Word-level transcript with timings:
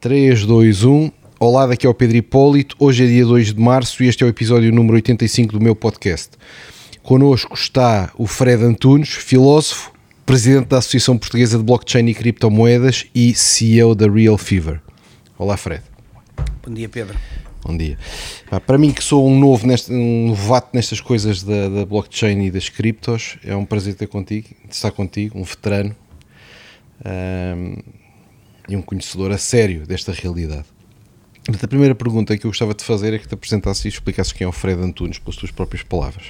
3, 0.00 0.46
2, 0.46 0.84
1. 0.84 1.12
Olá, 1.38 1.66
daqui 1.66 1.86
é 1.86 1.90
o 1.90 1.92
Pedro 1.92 2.16
Hipólito. 2.16 2.74
Hoje 2.78 3.04
é 3.04 3.06
dia 3.06 3.22
2 3.26 3.52
de 3.52 3.60
março 3.60 4.02
e 4.02 4.08
este 4.08 4.24
é 4.24 4.26
o 4.26 4.30
episódio 4.30 4.72
número 4.72 4.94
85 4.94 5.52
do 5.52 5.60
meu 5.60 5.76
podcast. 5.76 6.30
Connosco 7.02 7.54
está 7.54 8.10
o 8.16 8.26
Fred 8.26 8.64
Antunes, 8.64 9.10
filósofo, 9.10 9.92
presidente 10.24 10.68
da 10.68 10.78
Associação 10.78 11.18
Portuguesa 11.18 11.58
de 11.58 11.64
Blockchain 11.64 12.08
e 12.08 12.14
Criptomoedas 12.14 13.08
e 13.14 13.34
CEO 13.34 13.94
da 13.94 14.08
Real 14.08 14.38
Fever. 14.38 14.80
Olá, 15.36 15.58
Fred. 15.58 15.82
Bom 16.66 16.72
dia, 16.72 16.88
Pedro. 16.88 17.18
Bom 17.62 17.76
dia. 17.76 17.98
para 18.66 18.78
mim, 18.78 18.92
que 18.92 19.04
sou 19.04 19.28
um 19.28 19.38
novo, 19.38 19.66
neste, 19.66 19.92
um 19.92 20.28
novato 20.28 20.70
nestas 20.72 21.02
coisas 21.02 21.42
da, 21.42 21.68
da, 21.68 21.84
blockchain 21.84 22.46
e 22.46 22.50
das 22.50 22.70
criptos, 22.70 23.36
é 23.44 23.54
um 23.54 23.66
prazer 23.66 23.94
ter 23.96 24.06
contigo, 24.06 24.48
estar 24.70 24.92
contigo, 24.92 25.38
um 25.38 25.44
veterano 25.44 25.94
um, 27.04 27.99
e 28.70 28.76
um 28.76 28.82
conhecedor 28.82 29.32
a 29.32 29.38
sério 29.38 29.86
desta 29.86 30.12
realidade. 30.12 30.66
Mas 31.48 31.62
a 31.62 31.68
primeira 31.68 31.94
pergunta 31.94 32.36
que 32.36 32.46
eu 32.46 32.50
gostava 32.50 32.74
de 32.74 32.84
fazer 32.84 33.12
é 33.12 33.18
que 33.18 33.26
te 33.26 33.34
apresentasses 33.34 33.84
e 33.84 33.88
explicasses 33.88 34.32
quem 34.32 34.44
é 34.44 34.48
o 34.48 34.52
Fred 34.52 34.80
Antunes, 34.80 35.18
pelas 35.18 35.36
tuas 35.36 35.50
próprias 35.50 35.82
palavras. 35.82 36.26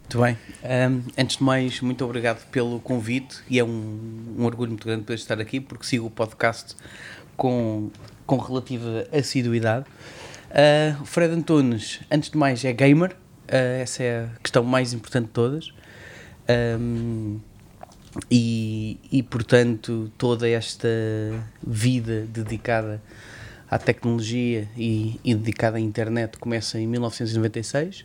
Muito 0.00 0.20
bem. 0.20 0.38
Um, 0.62 1.02
antes 1.18 1.36
de 1.36 1.42
mais, 1.42 1.80
muito 1.80 2.04
obrigado 2.04 2.46
pelo 2.50 2.80
convite 2.80 3.36
e 3.48 3.58
é 3.58 3.64
um, 3.64 4.34
um 4.38 4.44
orgulho 4.44 4.70
muito 4.70 4.86
grande 4.86 5.02
poder 5.02 5.14
estar 5.14 5.40
aqui 5.40 5.60
porque 5.60 5.84
sigo 5.84 6.06
o 6.06 6.10
podcast 6.10 6.74
com, 7.36 7.90
com 8.26 8.36
relativa 8.36 9.06
assiduidade. 9.12 9.86
Uh, 10.50 11.02
o 11.02 11.06
Fred 11.06 11.34
Antunes, 11.34 12.00
antes 12.10 12.30
de 12.30 12.36
mais, 12.36 12.64
é 12.64 12.72
gamer. 12.72 13.12
Uh, 13.12 13.82
essa 13.82 14.02
é 14.02 14.24
a 14.24 14.38
questão 14.42 14.62
mais 14.62 14.92
importante 14.92 15.26
de 15.26 15.32
todas. 15.32 15.72
Um, 16.78 17.40
e, 18.30 18.98
e, 19.10 19.22
portanto, 19.22 20.10
toda 20.18 20.48
esta 20.48 20.88
vida 21.66 22.26
dedicada 22.28 23.02
à 23.70 23.78
tecnologia 23.78 24.68
e, 24.76 25.18
e, 25.24 25.34
dedicada 25.34 25.78
à 25.78 25.80
internet 25.80 26.38
começa 26.38 26.78
em 26.78 26.86
1996, 26.86 28.04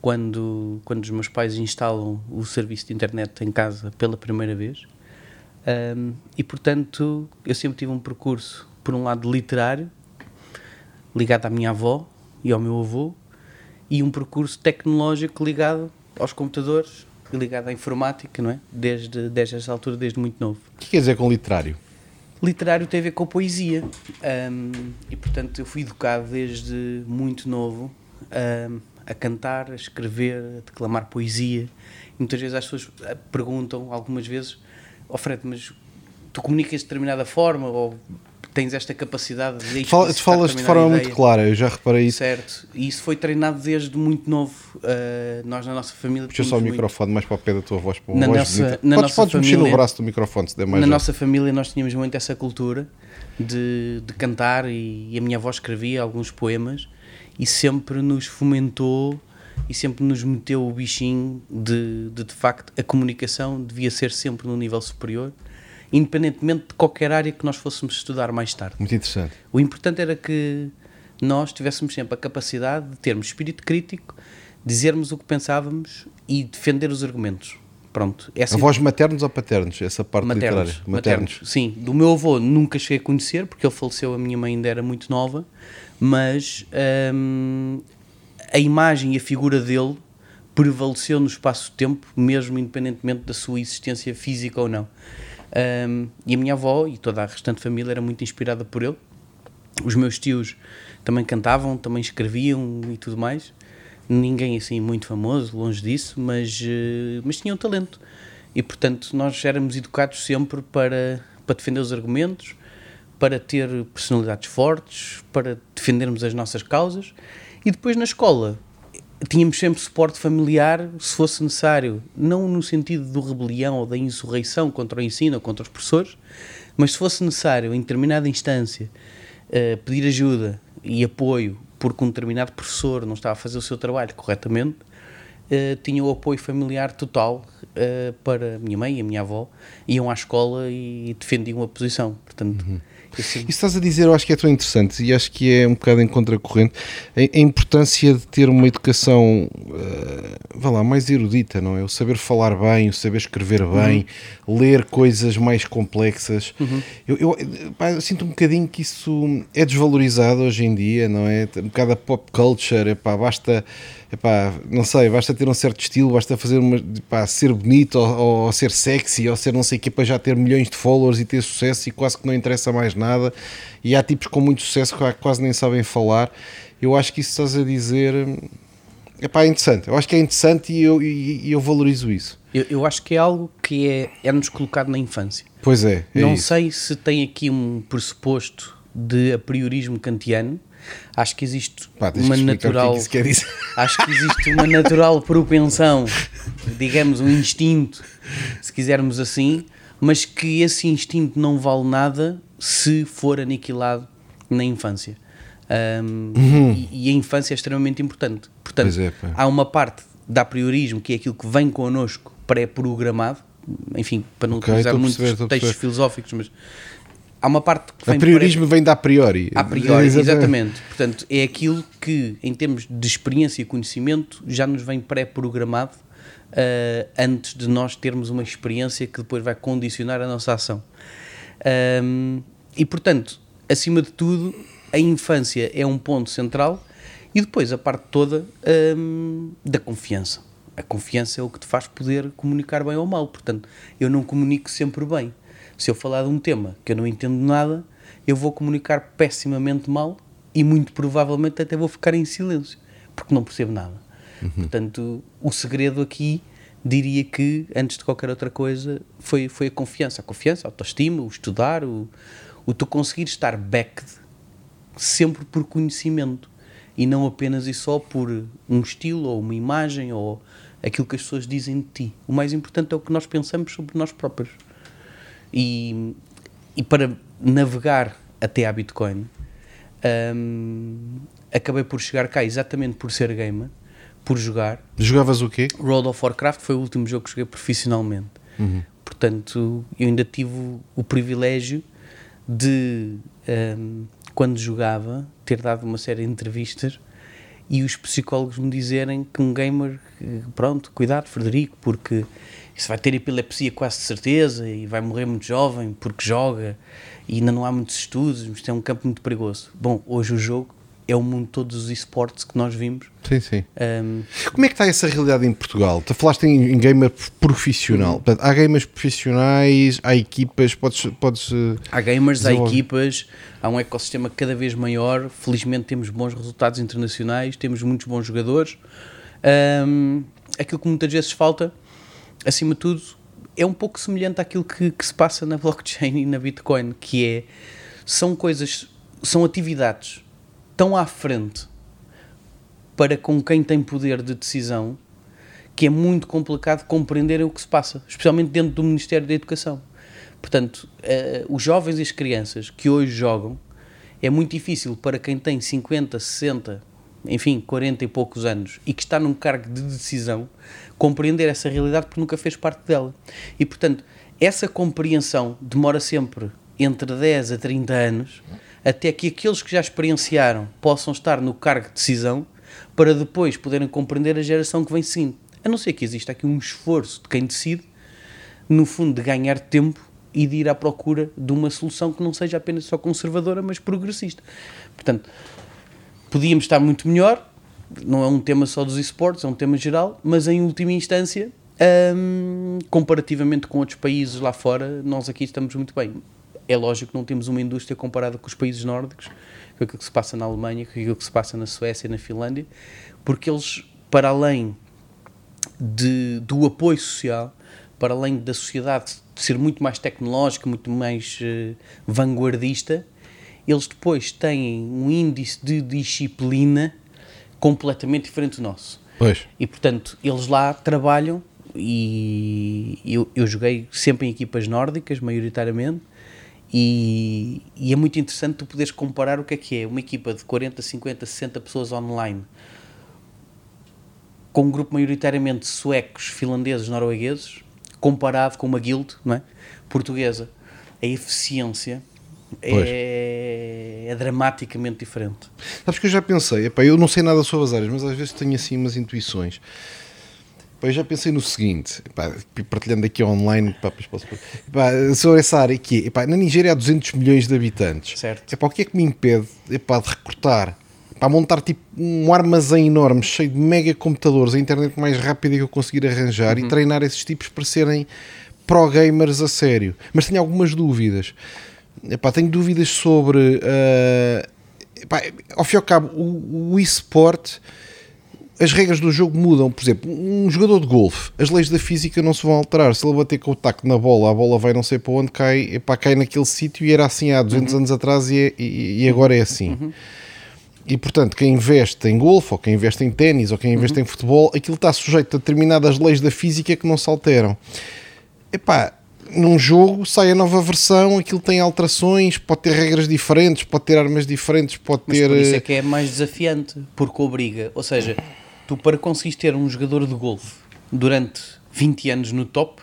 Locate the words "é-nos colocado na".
184.22-184.98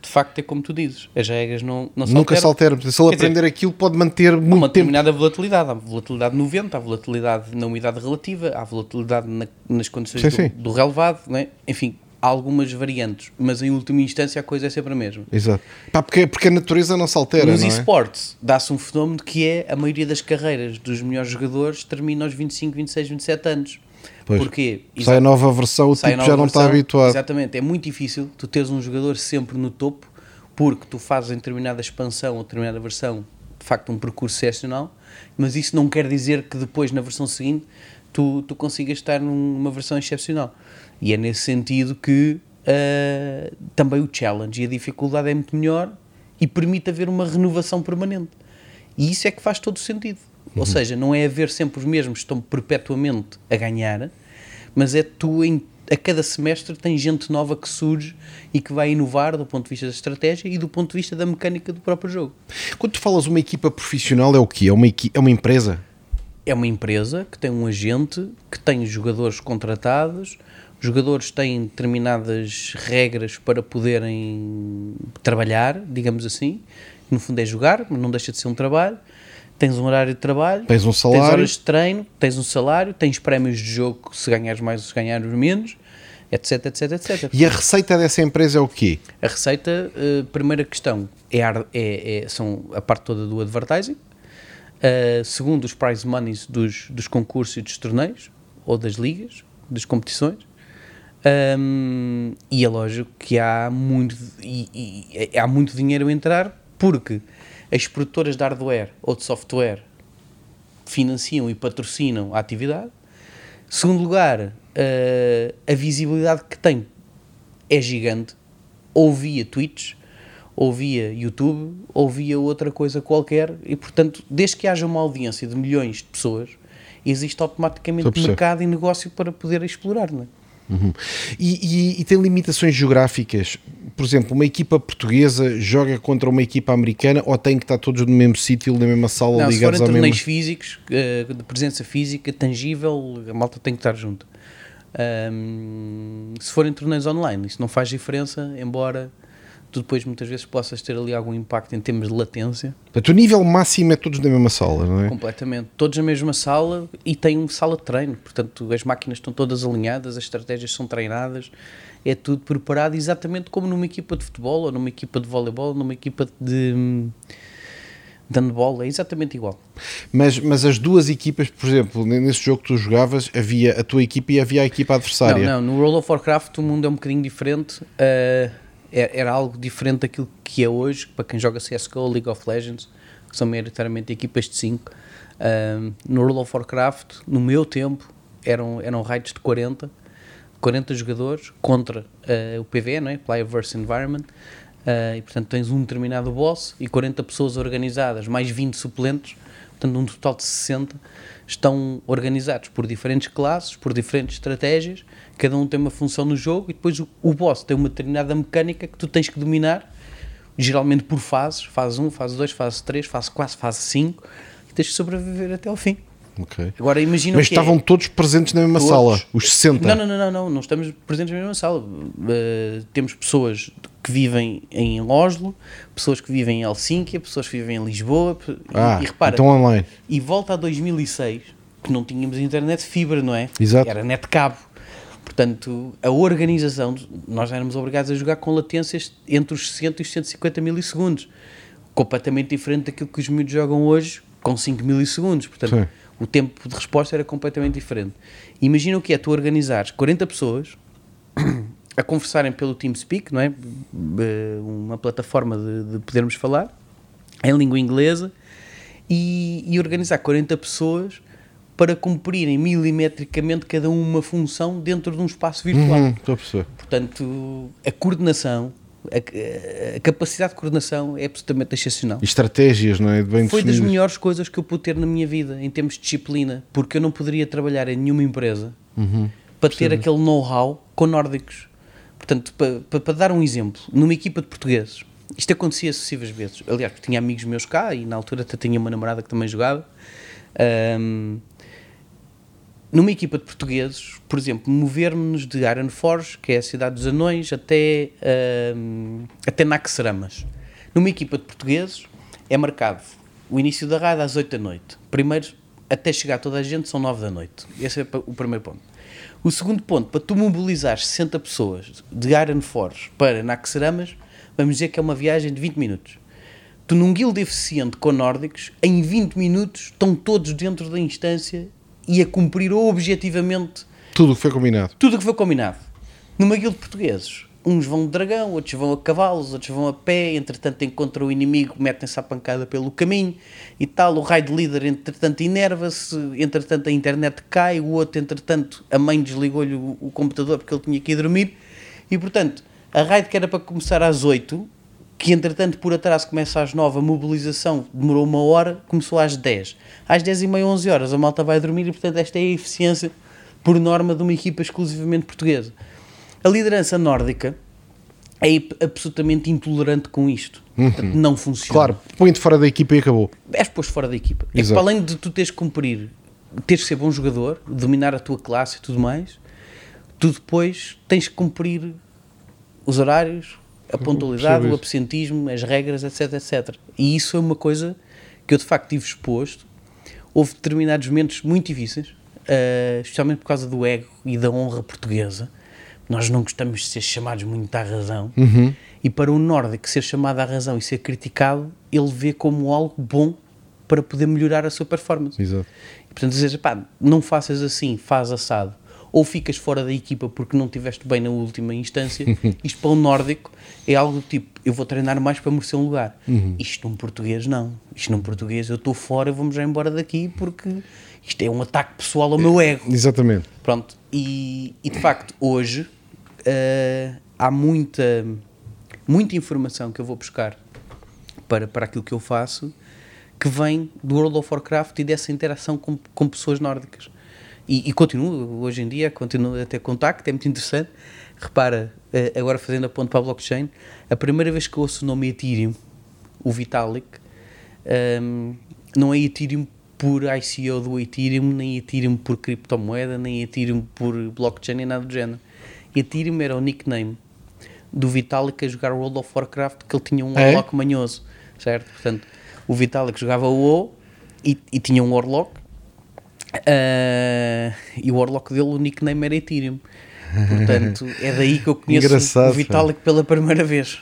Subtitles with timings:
[0.00, 2.80] de facto é como tu dizes, as regras não, não se Nunca se alteram.
[2.80, 5.70] Se ele aprender dizer, aquilo pode manter muito uma determinada volatilidade.
[5.70, 10.28] Há volatilidade no vento, há volatilidade na umidade relativa, há volatilidade na, nas condições sim,
[10.28, 10.48] do, sim.
[10.54, 11.48] do, relevado, né?
[11.66, 15.24] enfim, algumas variantes, mas em última instância a coisa é sempre a mesma.
[15.30, 15.62] Exato.
[15.92, 17.70] Pá, porque, porque a natureza não se altera, Nos não é?
[17.70, 22.34] esportes dá-se um fenómeno que é a maioria das carreiras dos melhores jogadores termina aos
[22.34, 23.80] 25, 26, 27 anos.
[24.26, 24.40] Pois.
[24.40, 24.82] Porquê?
[25.00, 26.62] Sai a nova versão, o tipo já não está versão.
[26.62, 27.08] habituado.
[27.10, 30.10] Exatamente, é muito difícil tu teres um jogador sempre no topo,
[30.54, 33.24] porque tu fazes em determinada expansão ou determinada versão,
[33.58, 34.94] de facto, um percurso excepcional,
[35.36, 37.64] mas isso não quer dizer que depois, na versão seguinte,
[38.12, 40.54] tu, tu consigas estar numa versão excepcional.
[41.00, 45.90] E é nesse sentido que ah, também o challenge e a dificuldade é muito melhor
[46.38, 48.30] e permite haver uma renovação permanente.
[48.96, 50.18] E isso é que faz todo o sentido.
[50.54, 54.10] Ou seja, não é haver sempre os mesmos que estão perpetuamente a ganhar,
[54.74, 58.16] mas é tu em, a cada semestre tem gente nova que surge
[58.52, 61.14] e que vai inovar do ponto de vista da estratégia e do ponto de vista
[61.14, 62.34] da mecânica do próprio jogo.
[62.76, 64.68] Quando tu falas uma equipa profissional, é o quê?
[64.68, 65.80] É uma, é uma empresa?
[66.44, 70.38] É uma empresa que tem um agente, que tem jogadores contratados, os
[70.80, 76.60] jogadores têm determinadas regras para poderem trabalhar, digamos assim.
[77.10, 78.98] No fundo é jogar, mas não deixa de ser um trabalho.
[79.58, 81.22] Tens um horário de trabalho, Tens um salário.
[81.22, 84.86] tens horas de treino, tens um salário, tens prémios de jogo se ganhares mais ou
[84.86, 85.76] se ganhares menos,
[86.30, 87.30] etc, etc, etc.
[87.32, 89.00] E a receita dessa empresa é o quê?
[89.20, 91.64] A receita, eh, primeira questão, é, é-
[92.24, 93.96] é- são a parte toda do advertising.
[94.80, 98.30] Uh, segundo, os prize monies dos, dos concursos e dos torneios,
[98.64, 100.38] ou das ligas, das competições.
[101.26, 107.20] Um, e é lógico que há muito, e, e- há muito dinheiro a entrar, porque
[107.72, 109.82] as produtoras de hardware ou de software
[110.86, 112.90] financiam e patrocinam a atividade.
[113.68, 116.86] Segundo lugar, eh, a visibilidade que tem
[117.68, 118.34] é gigante,
[118.94, 119.94] ou via Twitch,
[120.56, 125.46] ou via YouTube, ou via outra coisa qualquer, e portanto, desde que haja uma audiência
[125.46, 126.48] de milhões de pessoas,
[127.04, 130.26] existe automaticamente mercado e negócio para poder explorar, não é?
[130.70, 130.92] Uhum.
[131.38, 133.56] E, e- e tem limitações geográficas?
[133.96, 138.02] Por exemplo, uma equipa portuguesa joga contra uma equipa americana ou tem que estar todos
[138.02, 141.42] no mesmo sítio, na mesma sala, Não, se ligados forem ao torneios físicos, eh, de
[141.42, 144.24] presença física, tangível, a malta tem que estar junto.
[144.96, 149.10] Ahm, se forem torneios online, isso não faz diferença, embora
[149.70, 152.74] tu depois muitas vezes possas ter ali algum impacto em termos de latência.
[152.84, 155.08] Portanto, o nível máximo é todos na mesma sala, não é?
[155.08, 155.68] Completamente.
[155.76, 158.16] Todos na mesma sala e tem uma sala de treino.
[158.16, 161.50] Portanto, as máquinas estão todas alinhadas, as estratégias são treinadas,
[162.04, 165.74] é tudo preparado exatamente como numa equipa de futebol, ou numa equipa de voleibol, ou
[165.74, 166.72] numa equipa de,
[168.30, 169.58] de handball, é exatamente igual.
[170.12, 174.02] Mas, mas as duas equipas, por exemplo, nesse jogo que tu jogavas, havia a tua
[174.02, 175.44] equipa e havia a equipa adversária.
[175.44, 177.82] Não, não, no World of Warcraft o mundo é um bocadinho diferente.
[177.82, 182.88] uh, era algo diferente daquilo que é hoje, para quem joga CSGO, League of Legends,
[183.28, 184.90] que são maioritariamente equipas de 5.
[186.08, 188.12] no World of Warcraft, no meu tempo,
[188.44, 189.90] eram, eram raids de 40,
[190.60, 193.18] 40 jogadores contra uh, o PvE, não é?
[193.18, 194.24] Player versus Environment.
[194.86, 199.36] Uh, e portanto tens um determinado boss e 40 pessoas organizadas, mais 20 suplentes,
[199.78, 200.96] portanto um total de 60,
[201.46, 205.04] estão organizados por diferentes classes, por diferentes estratégias,
[205.36, 208.34] cada um tem uma função no jogo e depois o, o boss tem uma determinada
[208.34, 209.94] mecânica que tu tens que dominar,
[210.58, 214.24] geralmente por fases, fase 1, fase 2, fase 3, fase 4, fase 5,
[214.68, 215.96] e tens que sobreviver até ao fim.
[216.40, 216.72] Ok.
[216.78, 218.88] Agora imagina Mas que é- estavam todos presentes na mesma Todos.
[218.94, 219.86] sala, os 60.
[219.88, 221.80] não, não, não, não, não, não estamos presentes na mesma sala.
[221.80, 223.70] Uh, temos pessoas
[224.08, 225.54] que vivem em Oslo,
[225.94, 228.38] pessoas que vivem em Helsínquia, pessoas que vivem em Lisboa.
[228.48, 229.84] e- Ah, e, repara, então online.
[230.08, 231.42] e volta a 2006,
[231.84, 233.50] que não tínhamos internet fibra, não é?
[233.60, 233.88] Exato.
[233.88, 234.56] Era net cabo.
[235.22, 236.94] Portanto, a organização,
[237.28, 241.28] nós éramos obrigados a jogar com latências entre os 60 e os 150 milissegundos.
[241.94, 245.46] Completamente diferente daquilo que os miúdos jogam hoje com 5 milissegundos.
[245.48, 245.86] Portanto, Sim.
[246.18, 248.14] o tempo de resposta era completamente diferente.
[248.60, 250.78] Imagina o que é tu organizares 40 pessoas
[251.98, 253.46] a conversarem pelo TeamSpeak, não é?
[254.18, 256.72] Eh, Uma plataforma de, de podermos falar
[257.42, 258.30] em língua inglesa
[259.10, 261.20] e, e organizar 40 pessoas
[261.76, 266.00] para cumprirem milimetricamente cada um uma função dentro de um espaço virtual.
[266.00, 266.66] Uhum, estou a perceber.
[266.76, 268.72] Portanto, a coordenação,
[269.12, 272.18] a, a capacidade de coordenação é absolutamente excepcional.
[272.20, 273.22] E estratégias, não é?
[273.22, 276.00] Bem Foi das melhores coisas que eu pude ter na minha vida em termos de
[276.00, 279.30] disciplina, porque eu não poderia trabalhar em nenhuma empresa Uhum.
[279.60, 281.67] para ter aquele know-how com nórdicos.
[282.28, 282.52] Portanto,
[282.90, 285.02] para, dar um exemplo, numa equipa de portugueses,
[285.34, 286.62] isto acontecia sucessivas vezes.
[286.68, 289.88] Aliás, tinha amigos meus cá e na altura até tinha uma namorada que também jogava.
[290.58, 291.38] Ahm,
[292.92, 297.50] numa equipa de portugueses, por exemplo, movermos-nos de Ironforge, que é a cidade dos anões,
[297.50, 300.46] até, ahm, até Naxaramas.
[300.94, 302.04] Numa equipa de portugueses
[302.50, 303.02] é marcado
[303.48, 304.98] o início da raid às 8 da noite.
[305.10, 305.48] Primeiro,
[305.88, 307.64] até chegar toda a gente, são 9 da noite.
[307.80, 308.87] Esse é o primeiro ponto.
[309.48, 314.14] O segundo ponto, para tu mobilizar 60 pessoas de Iron Force para Naxaramas,
[314.58, 316.18] vamos dizer que é uma viagem de 20 minutos.
[316.86, 321.66] Tu num guild eficiente com nórdicos, em 20 minutos estão todos dentro da instância
[322.06, 324.92] e a cumprir objetivamente Tudo o que foi combinado.
[324.98, 325.78] tudo o que foi combinado.
[326.38, 329.92] Numa guild de portugueses, uns vão de dragão, outros vão a cavalos, outros vão a
[329.92, 333.34] pé, entretanto encontram o inimigo, metem-se à pancada pelo caminho
[333.78, 334.16] e tal.
[334.16, 339.74] O raid líder, entretanto, enerva-se, entretanto a internet cai, o outro, entretanto, a mãe desligou-lhe
[339.74, 341.58] o, o computador porque ele tinha que ir dormir.
[342.10, 344.66] E portanto, a raid que era para começar às 8,
[345.18, 349.76] que entretanto por atraso começa às 9, a mobilização demorou uma hora, começou às 10.
[350.08, 352.44] Às 10 e meia, 11 horas, a malta vai dormir e portanto esta é a
[352.46, 353.10] eficiência
[353.62, 355.74] por norma de uma equipa exclusivamente portuguesa.
[356.42, 357.56] A liderança nórdica
[358.40, 360.62] é absolutamente intolerante com isto.
[360.76, 361.72] Portanto, não funciona.
[361.72, 363.30] Claro, põe-te fora da equipa e acabou.
[363.52, 364.46] És posto fora da equipa.
[364.54, 366.10] É que para além de tu teres que cumprir,
[366.66, 369.40] teres que ser bom jogador, dominar a tua classe e tudo mais,
[370.18, 371.94] tu depois tens que cumprir
[372.86, 373.58] os horários,
[373.92, 376.76] a pontualidade, percebo o absentismo, as regras, etc, etc.
[376.96, 377.96] E isso é uma coisa
[378.46, 379.66] que eu de facto tive exposto.
[380.32, 382.14] Houve determinados momentos muito difíceis,
[382.46, 385.50] eh, especialmente por causa do ego e da honra portuguesa.
[386.08, 388.32] Nós não gostamos de ser chamados muito à razão.
[388.36, 388.72] Uhum.
[389.02, 392.94] E para o nórdico ser chamado à razão e ser criticado, ele vê como algo
[392.96, 393.34] bom
[393.86, 395.40] para poder melhorar a sua performance.
[395.40, 395.66] Exato.
[396.04, 398.74] E, portanto, dizer, pá, não faças assim, faz assado.
[399.10, 402.26] Ou ficas fora da equipa porque não estiveste bem na última instância.
[402.62, 403.50] Isto para o nórdico
[403.86, 406.18] é algo do tipo, eu vou treinar mais para merecer um lugar.
[406.58, 407.72] Isto num português não.
[407.96, 410.82] Isto num português eu estou fora, vamos já embora daqui porque
[411.26, 412.92] isto é um ataque pessoal ao meu ego.
[412.92, 413.48] Exatamente.
[413.62, 415.86] Pronto, e, e de facto, hoje
[416.50, 418.26] eh, há muita,
[419.06, 420.58] muita informação que eu vou buscar
[421.46, 422.72] para, para aquilo que eu faço
[423.38, 427.10] que vem do World of Warcraft e dessa interação com, com pessoas nórdicas.
[427.68, 430.88] E, e continuo, hoje em dia, continuo a ter contacto, é muito interessante.
[431.36, 433.68] Repara, eh, agora fazendo a ponto para a blockchain,
[434.08, 435.74] a primeira vez que eu ouço o nome Ethereum,
[436.42, 437.06] o Vitalik,
[437.84, 438.54] ehm,
[438.96, 439.66] não é Ethereum
[439.98, 445.12] por ICO do Ethereum, nem Ethereum por criptomoeda, nem Ethereum por blockchain, nem nada do
[445.12, 445.38] género.
[445.98, 447.16] Ethereum era o nickname
[447.92, 450.46] do Vitalik a jogar World of Warcraft, que ele tinha um É?
[450.46, 451.24] Warlock manhoso,
[451.58, 451.90] certo?
[451.90, 452.26] Portanto,
[452.66, 453.94] o Vitalik jogava o WoW
[454.44, 455.52] e, e tinha um Warlock,
[456.54, 459.78] ah, e o Warlock dele, o nickname era Ethereum.
[460.48, 464.00] Portanto, é daí que eu conheço Engraçado, o Vitalik pela primeira vez.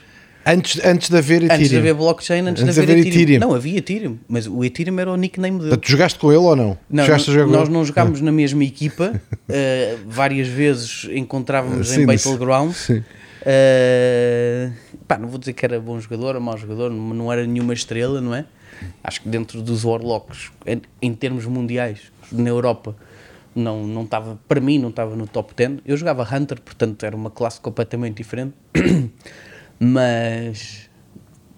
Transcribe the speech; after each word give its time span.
Antes, 0.48 0.80
antes 0.84 1.08
de 1.10 1.16
haver 1.16 1.42
Ethereum. 1.42 1.54
Antes 1.56 1.70
de 1.70 1.76
haver 1.76 1.94
blockchain, 1.94 2.40
antes, 2.46 2.62
Antes 2.62 2.74
de 2.76 2.80
haver, 2.80 2.98
Ethereum. 2.98 3.20
Ethereum. 3.22 3.40
Não, 3.40 3.54
havia 3.54 3.78
Ethereum, 3.78 4.18
mas 4.28 4.46
o 4.46 4.64
Ethereum 4.64 4.98
era 5.00 5.10
o 5.10 5.16
nickname 5.16 5.58
dele. 5.58 5.70
Portanto, 5.70 5.88
jogaste 5.90 6.18
com 6.20 6.28
ele 6.30 6.38
ou 6.38 6.54
não? 6.54 6.78
Não, 6.88 7.04
nós, 7.48 7.68
não 7.68 7.84
jogámos 7.84 8.20
na 8.20 8.30
mesma 8.30 8.62
equipa, 8.62 9.20
eh, 9.48 9.96
várias 10.06 10.46
vezes 10.46 11.08
encontrávamos 11.10 11.88
Sim, 11.88 12.02
em 12.02 12.06
disse- 12.06 12.28
Battleground. 12.28 12.72
Sim. 12.78 13.02
Eh, 13.44 14.70
pá, 15.06 15.18
não 15.18 15.28
vou 15.28 15.38
dizer 15.38 15.52
que 15.52 15.64
era 15.64 15.80
bom 15.80 15.98
jogador 16.00 16.34
ou 16.36 16.40
mau 16.40 16.56
jogador, 16.56 16.90
não 16.90 17.14
não 17.14 17.32
era 17.32 17.46
nenhuma 17.46 17.72
estrela, 17.74 18.20
não 18.20 18.34
é? 18.34 18.44
Acho 19.02 19.22
que 19.22 19.28
dentro 19.28 19.62
dos 19.62 19.84
Warlocks, 19.84 20.50
em, 20.66 20.80
em 21.00 21.14
termos 21.14 21.44
mundiais, 21.46 22.00
na 22.30 22.48
Europa, 22.48 22.94
não, 23.54 23.86
não 23.86 24.02
estava, 24.02 24.38
para 24.46 24.60
mim, 24.60 24.78
não 24.78 24.90
estava 24.90 25.16
no 25.16 25.26
top 25.26 25.54
10. 25.56 25.78
Eu 25.86 25.96
jogava 25.96 26.22
Hunter, 26.30 26.60
portanto 26.60 27.04
era 27.06 27.16
uma 27.16 27.30
classe 27.30 27.58
completamente 27.60 28.16
diferente, 28.16 28.52
mas 29.80 30.86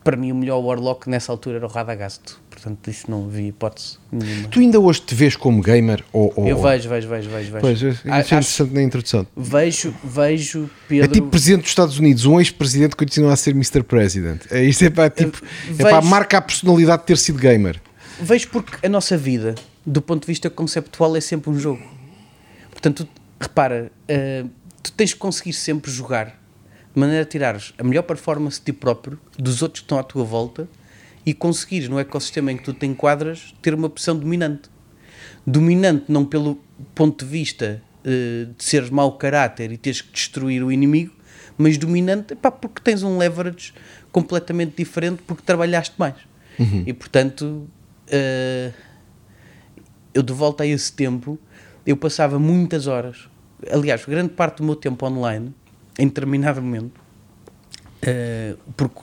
para 0.05 0.17
mim 0.17 0.33
o 0.33 0.35
melhor 0.35 0.59
Warlock 0.61 1.09
nessa 1.11 1.31
altura 1.33 1.57
era 1.59 1.67
o 1.67 1.69
Radagasto, 1.69 2.41
portanto 2.51 2.89
isso 2.89 3.11
não 3.11 3.27
havia 3.27 3.49
hipótese 3.49 3.99
nenhuma. 4.11 4.49
Tu 4.49 4.61
ainda 4.61 4.81
hoje 4.81 5.03
te 5.03 5.15
vês 5.15 5.37
como 5.37 5.61
gamer? 5.63 6.03
Ou, 6.13 6.33
ou- 6.35 6.49
Eu 6.49 6.61
vejo, 6.63 6.89
vejo, 6.89 7.09
vejo, 7.09 7.29
vejo. 7.31 7.53
vejo. 7.53 7.61
Pois, 7.61 7.83
isso 7.83 8.09
é 8.09 8.11
acho- 8.13 8.29
interessante 8.35 8.73
na 8.73 8.83
introdução. 8.83 9.27
vejo, 9.37 9.95
vejo 10.03 10.65
É 10.65 10.89
Pedro. 10.89 11.13
tipo 11.13 11.29
presidente 11.29 11.61
dos 11.63 11.71
Estados 11.71 11.99
Unidos, 11.99 12.25
um 12.25 12.39
ex-presidente 12.41 12.93
que 12.97 13.05
continua 13.05 13.33
a 13.35 13.37
ser 13.37 13.51
Mr. 13.51 13.83
President. 13.83 14.43
É 14.51 14.63
isto 14.63 14.83
é 14.85 14.91
para 14.91 15.11
tipo, 15.11 15.43
é 15.79 15.83
para 15.83 16.01
marca 16.01 16.39
a 16.39 16.41
personalidade 16.43 17.03
de 17.03 17.07
ter 17.09 17.19
sido 17.19 17.39
gamer. 17.39 17.79
Vejo 18.21 18.49
porque 18.49 18.85
a 18.87 18.89
nossa 18.89 19.17
vida, 19.17 19.55
do 19.85 20.01
ponto 20.01 20.23
de 20.23 20.27
vista 20.27 20.49
conceptual, 20.49 21.15
é 21.17 21.21
sempre 21.21 21.51
um 21.51 21.59
jogo. 21.59 21.83
Portanto, 22.71 23.07
repara, 23.39 23.93
eh, 24.09 24.45
tu 24.83 24.91
tens 24.93 25.13
que 25.13 25.19
conseguir 25.19 25.53
sempre 25.53 25.91
jogar 25.91 26.37
de 26.95 27.01
maneira 27.01 27.23
a 27.23 27.27
tirares 27.27 27.75
a 27.79 27.85
melhor 27.85 28.03
performance 28.03 28.59
de 28.59 28.67
ti 28.67 28.73
próprio, 28.73 29.19
dos 29.39 29.63
outros 29.63 29.81
que 29.81 29.85
estão 29.85 29.99
à 29.99 30.03
tua 30.03 30.25
volta 30.25 30.69
e 31.25 31.35
conseguires 31.35 31.89
no 31.89 31.99
ecossistema 31.99 32.53
em 32.53 32.57
que 32.57 32.65
tu 32.65 32.73
te 32.73 32.87
enquadras 32.87 33.55
ter 33.61 33.75
uma 33.75 33.89
posição 33.91 34.17
dominante. 34.17 34.71
Dominante 35.47 36.07
não 36.09 36.25
pelo 36.25 36.61
ponto 36.95 37.25
de 37.25 37.31
vista 37.31 37.83
eh, 38.05 38.47
de 38.57 38.65
seres 38.65 38.91
mau 38.91 39.13
caráter 39.19 39.73
e 39.73 39.77
teres 39.77 40.01
que 40.01 40.13
destruir 40.13 40.63
o 40.63 40.73
inimigo, 40.73 41.13
mas 41.57 41.77
dominante 41.77 42.33
epá, 42.33 42.51
porque 42.51 42.81
tens 42.83 43.03
um 43.03 43.19
leverage 43.19 43.75
completamente 44.11 44.77
diferente 44.77 45.23
porque 45.27 45.43
trabalhaste 45.43 45.95
mais. 45.99 46.15
E 46.87 46.93
portanto, 46.93 47.69
eh, 48.07 48.73
eu 50.15 50.23
de 50.23 50.33
volta 50.33 50.65
a 50.65 50.67
esse 50.67 50.93
tempo, 50.93 51.39
eu 51.87 51.97
passava 51.97 52.39
muitas 52.39 52.87
horas, 52.87 53.29
aliás, 53.71 54.05
grande 54.05 54.31
parte 54.31 54.59
do 54.59 54.65
meu 54.65 54.77
tempo 54.77 55.05
online, 55.07 55.55
em 55.99 56.07
determinado 56.07 56.63
momento, 56.63 57.01
eh, 58.03 58.55
porque, 58.77 59.01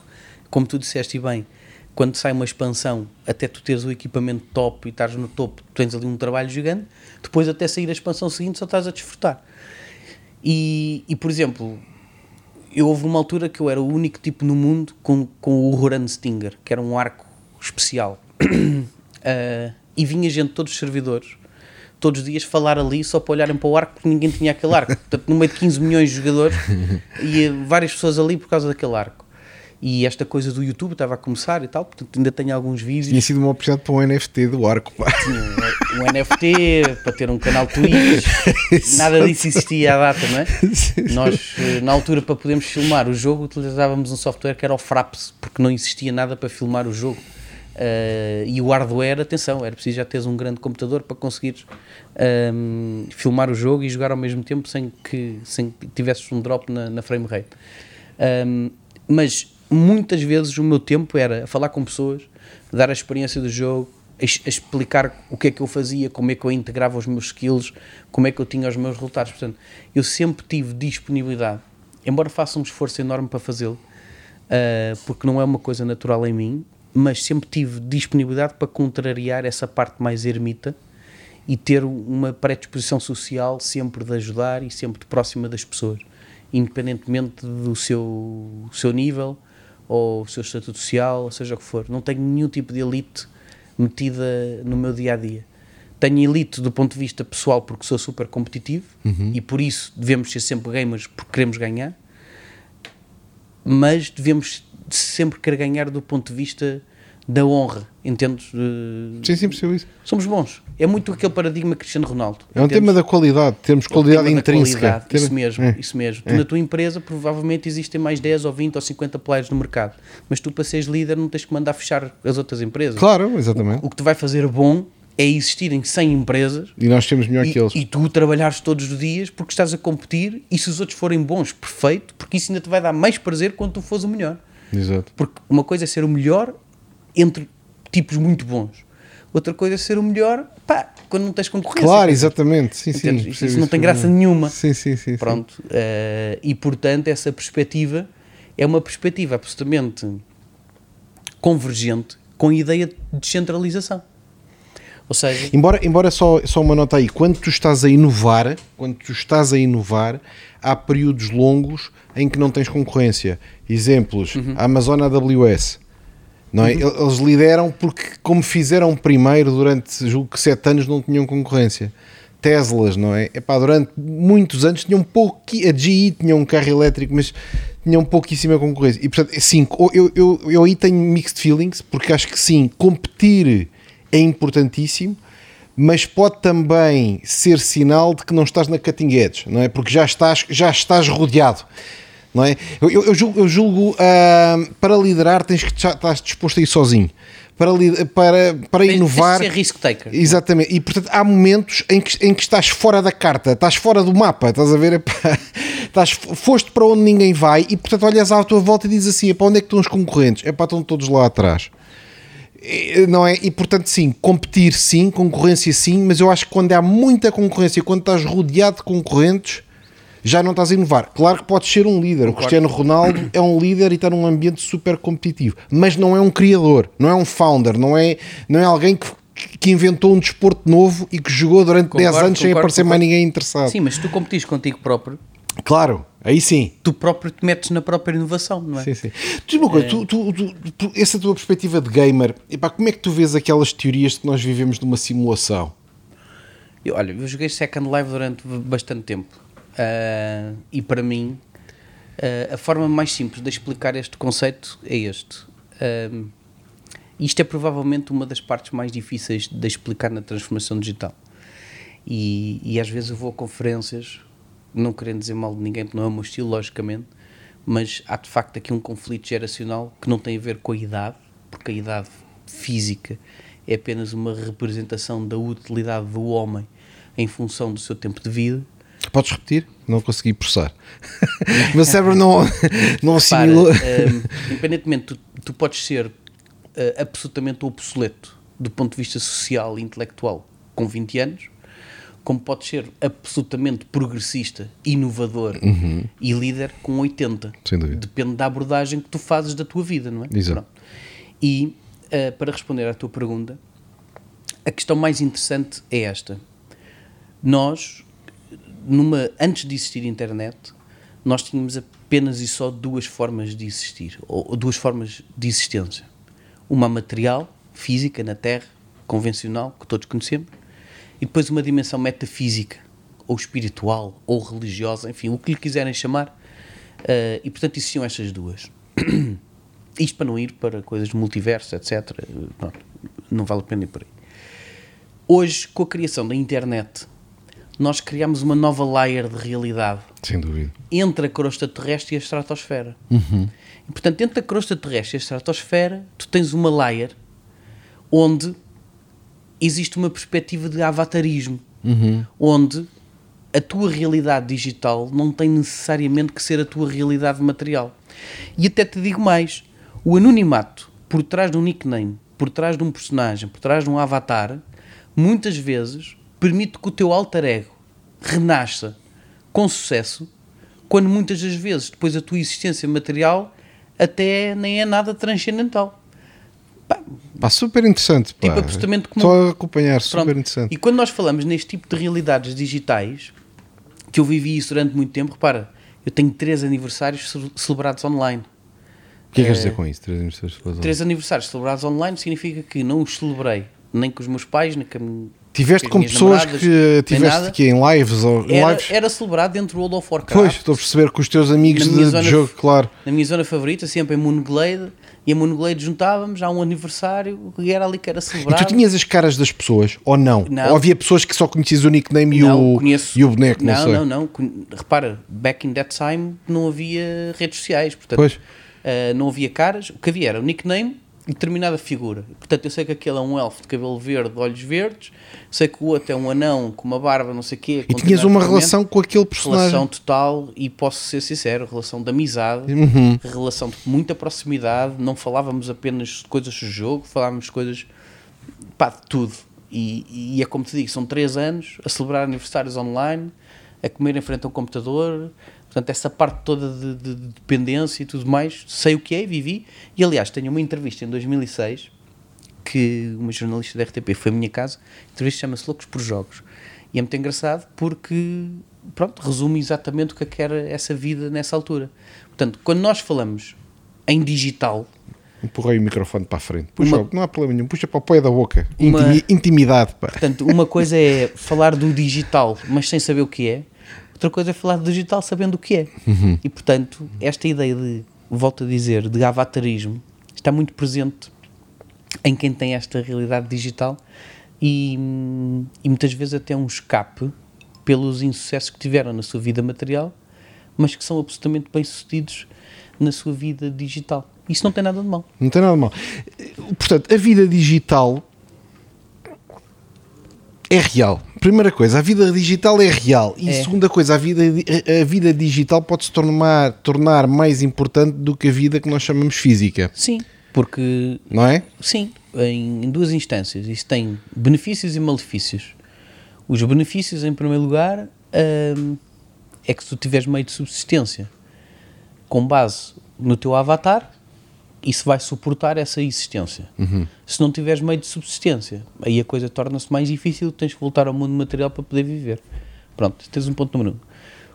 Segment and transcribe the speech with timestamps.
[0.50, 1.46] como tu disseste bem,
[1.94, 5.94] quando sai uma expansão, até tu teres o equipamento top e estás no topo, tens
[5.94, 6.86] ali um trabalho gigante,
[7.22, 9.42] depois até sair a expansão seguinte só estás a desfrutar.
[10.42, 11.78] E, e por exemplo,
[12.74, 15.74] eu houve uma altura que eu era o único tipo no mundo com, com o
[15.74, 17.26] Huron Stinger, que era um arco
[17.60, 18.22] especial.
[19.24, 21.38] Ah, e vinha gente todos os servidores,
[22.00, 24.74] todos os dias, falar ali só para olharem para o arco porque ninguém tinha aquele
[24.74, 24.94] arco.
[24.96, 26.56] Portanto, no meio de 15 milhões de jogadores,
[27.22, 29.26] e várias pessoas ali por causa daquele arco.
[29.80, 33.08] E esta coisa do YouTube estava a começar e tal, portanto ainda tenho alguns vídeos.
[33.08, 34.90] Tinha sido uma oportunidade para um NFT do arco.
[34.92, 35.04] pá.
[35.28, 38.24] um, um NFT, para ter um canal Twitch,
[38.96, 40.46] nada disso existia à data, não é?
[41.12, 44.78] Nós, eh, na altura, para podermos filmar o jogo, utilizávamos um software que era o
[44.78, 47.18] Fraps, porque não existia nada para filmar o jogo.
[47.76, 51.66] Uh, e o hardware, atenção, era preciso já teres um grande computador para conseguires
[52.54, 56.40] um, filmar o jogo e jogar ao mesmo tempo sem que, sem que tivesses um
[56.40, 57.50] drop na, na frame rate.
[58.46, 58.70] Um,
[59.06, 62.22] mas muitas vezes o meu tempo era a falar com pessoas,
[62.72, 66.46] dar a experiência do jogo, explicar o que é que eu fazia, como é que
[66.46, 67.74] eu integrava os meus skills,
[68.10, 69.32] como é que eu tinha os meus resultados.
[69.32, 69.58] Portanto,
[69.94, 71.60] eu sempre tive disponibilidade,
[72.06, 76.32] embora faça um esforço enorme para fazê-lo, uh, porque não é uma coisa natural em
[76.32, 76.64] mim,
[76.96, 80.74] mas sempre tive disponibilidade para contrariar essa parte mais ermita
[81.46, 86.00] e ter uma predisposição social sempre de ajudar e sempre de próxima das pessoas,
[86.50, 89.36] independentemente do seu, seu nível
[89.86, 91.86] ou o seu estatuto social, ou seja o que for.
[91.88, 93.28] Não tenho nenhum tipo de elite
[93.78, 95.44] metida no meu dia a dia.
[96.00, 99.32] Tenho elite do ponto de vista pessoal porque sou super competitivo uhum.
[99.34, 101.96] e por isso devemos ser sempre gamers porque queremos ganhar,
[103.62, 106.82] mas devemos sempre querer ganhar do ponto de vista
[107.28, 108.52] da honra, entendes?
[109.22, 109.86] Sim, sim, percebo isso.
[110.04, 110.62] Somos bons.
[110.78, 112.38] É muito aquele paradigma Cristiano Ronaldo.
[112.54, 112.80] É um entendes?
[112.80, 114.78] tema da qualidade, temos qualidade é um intrínseca.
[114.78, 115.76] Qualidade, isso mesmo, é.
[115.78, 116.22] isso mesmo.
[116.24, 116.30] É.
[116.30, 119.94] Tu, na tua empresa provavelmente existem mais 10 ou 20 ou 50 players no mercado,
[120.28, 122.98] mas tu para seres líder não tens que mandar fechar as outras empresas.
[122.98, 123.82] Claro, exatamente.
[123.82, 124.86] O, o que te vai fazer bom
[125.18, 127.74] é existirem 100 empresas e nós temos melhor e, que eles.
[127.74, 131.22] E tu trabalhares todos os dias porque estás a competir e se os outros forem
[131.22, 134.38] bons, perfeito, porque isso ainda te vai dar mais prazer quando tu fores o melhor.
[134.72, 135.12] Exato.
[135.16, 136.54] Porque uma coisa é ser o melhor
[137.14, 137.48] entre
[137.90, 138.84] tipos muito bons.
[139.32, 141.86] Outra coisa é ser o melhor, pá, quando não tens concorrência.
[141.86, 142.76] Claro, exatamente.
[142.76, 144.48] Sim, sim, isso, isso não tem graça nenhuma.
[144.48, 145.16] Sim, sim, sim.
[145.16, 145.54] Pronto.
[145.56, 145.68] Sim.
[145.68, 148.08] Uh, e portanto, essa perspectiva
[148.56, 150.06] é uma perspectiva absolutamente
[151.40, 154.02] convergente com a ideia de descentralização.
[155.08, 158.96] Ou seja, embora, embora só, só uma nota aí, quando tu estás a inovar, quando
[158.96, 160.20] tu estás a inovar,
[160.60, 163.38] há períodos longos em que não tens concorrência.
[163.68, 164.54] Exemplos, uhum.
[164.56, 165.80] a Amazon AWS.
[166.52, 166.74] Não é?
[166.74, 167.04] Uhum.
[167.04, 171.92] Eles lideram porque, como fizeram primeiro, durante julgo que sete anos não tinham concorrência.
[172.40, 173.28] Teslas, não é?
[173.34, 175.40] Epá, durante muitos anos tinham pouco.
[175.52, 177.34] A GE tinha um carro elétrico, mas
[177.82, 179.00] tinham pouquíssima concorrência.
[179.02, 183.68] E portanto, sim, eu, eu, eu aí tenho mixed feelings, porque acho que sim, competir
[184.12, 185.16] é importantíssimo,
[185.76, 189.68] mas pode também ser sinal de que não estás na cutting edge, não é?
[189.68, 191.64] Porque já estás, já estás rodeado.
[192.36, 192.54] Não é?
[192.82, 196.66] eu, eu, eu julgo, eu julgo uh, para liderar tens que estar disposto a ir
[196.66, 197.10] sozinho
[197.56, 197.72] para,
[198.14, 199.38] para, para inovar.
[199.38, 200.14] Ser risk taker.
[200.14, 200.74] Exatamente.
[200.74, 204.14] E portanto há momentos em que, em que estás fora da carta, estás fora do
[204.14, 205.02] mapa, estás a ver?
[205.82, 209.32] estás, foste para onde ninguém vai e portanto olhas à tua volta e dizes assim:
[209.32, 210.44] para onde é que estão os concorrentes?
[210.46, 211.70] É para estão todos lá atrás
[213.08, 213.34] não é?
[213.42, 217.80] E portanto, sim, competir sim, concorrência sim, mas eu acho que quando há muita concorrência,
[217.80, 219.62] quando estás rodeado de concorrentes,
[220.26, 221.10] já não estás a inovar.
[221.14, 222.28] Claro que podes ser um líder.
[222.28, 226.20] O Cristiano Ronaldo é um líder e está num ambiente super competitivo, mas não é
[226.20, 228.16] um criador, não é um founder, não é,
[228.48, 229.06] não é alguém que
[229.60, 232.88] que inventou um desporto novo e que jogou durante concordo, 10 anos sem aparecer concordo.
[232.88, 233.68] mais ninguém interessado.
[233.68, 235.18] Sim, mas tu competis contigo próprio.
[235.62, 236.72] Claro, Aí sim.
[236.82, 238.82] Tu próprio te metes na própria inovação, não é?
[238.82, 239.12] Sim, sim.
[239.46, 239.90] Diz uma coisa, é...
[239.90, 240.32] tu, tu,
[240.76, 244.20] tu, essa tua perspectiva de gamer, epá, como é que tu vês aquelas teorias de
[244.20, 245.72] que nós vivemos numa simulação?
[246.84, 249.38] Eu, olha, eu joguei Second Life durante bastante tempo.
[249.78, 251.38] Uh, e para mim,
[252.18, 255.44] uh, a forma mais simples de explicar este conceito é este.
[255.80, 256.30] Uh,
[257.18, 261.14] isto é provavelmente uma das partes mais difíceis de explicar na transformação digital.
[262.06, 264.20] E, e às vezes eu vou a conferências
[264.76, 267.06] não querendo dizer mal de ninguém, porque não é o meu estilo, logicamente,
[267.64, 270.76] mas há de facto aqui um conflito geracional que não tem a ver com a
[270.76, 271.16] idade,
[271.50, 272.08] porque a idade
[272.46, 273.18] física
[273.66, 276.68] é apenas uma representação da utilidade do homem
[277.16, 278.62] em função do seu tempo de vida.
[279.10, 279.66] Podes repetir?
[279.86, 280.72] Não consegui processar.
[281.74, 282.40] Meu cérebro não,
[283.02, 283.70] não assimilou.
[283.70, 286.12] Um, independentemente, tu, tu podes ser uh,
[286.98, 291.48] absolutamente obsoleto do ponto de vista social e intelectual com 20 anos,
[292.24, 296.04] como pode ser absolutamente progressista, inovador uhum.
[296.20, 297.52] e líder com 80.
[297.64, 298.00] Sem dúvida.
[298.00, 300.28] Depende da abordagem que tu fazes da tua vida, não é?
[300.34, 300.62] Exato.
[300.62, 300.82] Pronto.
[301.40, 303.58] E uh, para responder à tua pergunta,
[304.64, 306.40] a questão mais interessante é esta.
[307.42, 308.04] Nós,
[308.86, 310.56] numa, antes de existir internet,
[311.24, 316.04] nós tínhamos apenas e só duas formas de existir, ou, ou duas formas de existência.
[316.70, 318.66] Uma material, física, na Terra,
[319.06, 320.48] convencional, que todos conhecemos,
[321.20, 322.78] e depois uma dimensão metafísica,
[323.26, 326.28] ou espiritual, ou religiosa, enfim, o que lhe quiserem chamar.
[327.00, 328.70] Uh, e portanto existiam estas duas.
[329.98, 332.12] Isto para não ir para coisas de multiverso, etc.
[332.58, 332.78] Pronto,
[333.30, 334.08] não vale a pena ir por aí.
[335.26, 337.06] Hoje, com a criação da internet,
[337.78, 340.00] nós criamos uma nova layer de realidade.
[340.22, 340.72] Sem dúvida.
[340.90, 342.96] Entre a crosta terrestre e a estratosfera.
[343.10, 343.48] Uhum.
[343.88, 347.10] E, portanto, entre a crosta terrestre e a estratosfera, tu tens uma layer
[348.10, 348.54] onde
[349.60, 351.60] existe uma perspectiva de avatarismo,
[352.38, 352.86] onde
[353.54, 357.96] a tua realidade digital não tem necessariamente que ser a tua realidade material.
[358.56, 359.64] E até te digo mais:
[360.04, 363.90] o anonimato por trás de um nickname, por trás de um personagem, por trás de
[363.90, 364.58] um avatar,
[365.14, 367.76] muitas vezes permite que o teu alter ego
[368.20, 368.96] renasça
[369.52, 370.28] com sucesso,
[370.88, 373.54] quando muitas das vezes depois a tua existência material
[373.98, 376.02] até nem é nada transcendental.
[376.86, 377.00] Pá,
[377.40, 378.34] Pá, super interessante.
[378.34, 378.48] Pá.
[378.48, 379.26] Tipo absolutamente comum.
[379.26, 380.38] Estou a acompanhar, super Pronto.
[380.38, 380.72] interessante.
[380.72, 383.32] E quando nós falamos neste tipo de realidades digitais,
[384.12, 385.70] que eu vivi isso durante muito tempo, repara,
[386.04, 388.42] eu tenho três aniversários ce- celebrados online.
[388.42, 390.00] O que é que queres dizer com isso?
[390.02, 390.80] Três aniversários de explosão?
[390.80, 394.86] Três aniversários celebrados online significa que não os celebrei nem com os meus pais, nem
[394.86, 398.90] com a minha- Tiveste com com pessoas que tiveste aqui em lives ou Era, lives?
[398.90, 400.32] era celebrado dentro do World of Warcraft.
[400.40, 402.90] Pois, estou a perceber que os teus amigos de, minha de zona- jogo, claro.
[403.04, 404.92] Na minha zona favorita, sempre em Moonglade,
[405.26, 408.64] e a Moonglade juntávamos, há um aniversário, e era ali que era E celebrado.
[408.64, 410.44] tu tinhas as caras das pessoas, ou não?
[410.48, 410.70] Não.
[410.70, 413.64] Ou havia pessoas que só conhecias o nickname e, Não, o, conheço- e o boneco,
[413.64, 413.92] não, não, sei.
[413.92, 414.28] não, não.
[414.76, 418.38] Repara, back in that time não havia redes sociais, portanto, Pois.
[418.84, 419.90] eh, não havia caras.
[419.90, 422.24] O que havia era o nickname e determinada figura.
[422.38, 425.10] Portanto, eu sei que aquele é um elfo de cabelo verde, de olhos verdes,
[425.50, 427.84] sei que o outro é um anão com uma barba, não sei o quê.
[427.88, 429.70] E tinhas uma relação com aquele personagem.
[429.70, 433.18] Relação total e posso ser sincero, relação de amizade, Uhum.
[433.22, 437.86] relação de muita proximidade, não falávamos apenas de coisas do jogo, falávamos de coisas
[438.78, 439.32] pá, de tudo.
[439.70, 443.32] E, e é como te digo, são três anos a celebrar aniversários online,
[443.82, 445.30] a comer em frente a um computador,
[445.76, 449.26] portanto, essa parte toda de, de- de dependência e tudo mais, sei o que é,
[449.26, 449.66] vivi.
[449.94, 451.90] E aliás, tenho uma entrevista em 2006
[452.64, 456.42] que uma jornalista da RTP foi à minha casa, a entrevista chama-se Loucos por Jogos.
[456.94, 458.46] E é muito engraçado porque,
[458.94, 461.90] pronto, resume exatamente o que é que era essa vida nessa altura.
[462.28, 463.54] Portanto, quando nós falamos
[464.08, 464.86] em digital,
[465.44, 466.68] Empurrei o microfone para a frente.
[466.74, 467.68] Puxa, Uma- não há problema nenhum.
[467.68, 468.66] Puxa para o pé da boca.
[468.78, 470.08] Uma- Intimi- intimidade, pá.
[470.08, 473.62] portanto, uma coisa é falar do digital, mas sem saber o que é,
[474.16, 475.88] outra coisa é falar do digital sabendo o que é.
[476.42, 480.02] E, portanto, esta ideia de, volto a dizer, de avatarismo,
[480.34, 481.30] está muito presente
[482.24, 483.96] em quem tem esta realidade digital
[484.60, 484.94] e,
[485.84, 487.30] e muitas vezes até um escape
[487.84, 490.12] pelos insucessos que tiveram na sua vida material,
[490.76, 492.46] mas que são absolutamente bem-sucedidos
[492.98, 494.28] na sua vida digital.
[494.48, 495.24] Isso não tem nada de mal.
[495.38, 495.92] Não tem nada de mal.
[496.78, 498.22] Portanto, a vida digital
[500.68, 501.20] é real.
[501.40, 503.34] Primeira coisa, a vida digital é real.
[503.38, 503.52] E É.
[503.52, 504.42] segunda coisa, a vida,
[505.00, 509.02] a vida digital pode se tornar, tornar mais importante do que a vida que nós
[509.02, 509.90] chamamos física.
[509.94, 510.18] Sim,
[510.52, 511.62] porque Não é?
[511.80, 513.66] Sim, em, em duas instâncias.
[513.68, 515.74] Isso tem benefícios e malefícios.
[516.48, 518.08] Os benefícios, em primeiro lugar,
[518.76, 518.96] hum,
[519.66, 521.28] é que se tu tiveres meio de subsistência
[522.28, 524.12] com base no teu avatar,
[524.86, 526.68] isso vai suportar essa existência.
[527.26, 531.08] Se não tiveres meio de subsistência, aí a coisa torna-se mais difícil, tens que voltar
[531.08, 532.40] ao mundo material para poder viver.
[532.96, 534.06] Pronto, tens um ponto número um.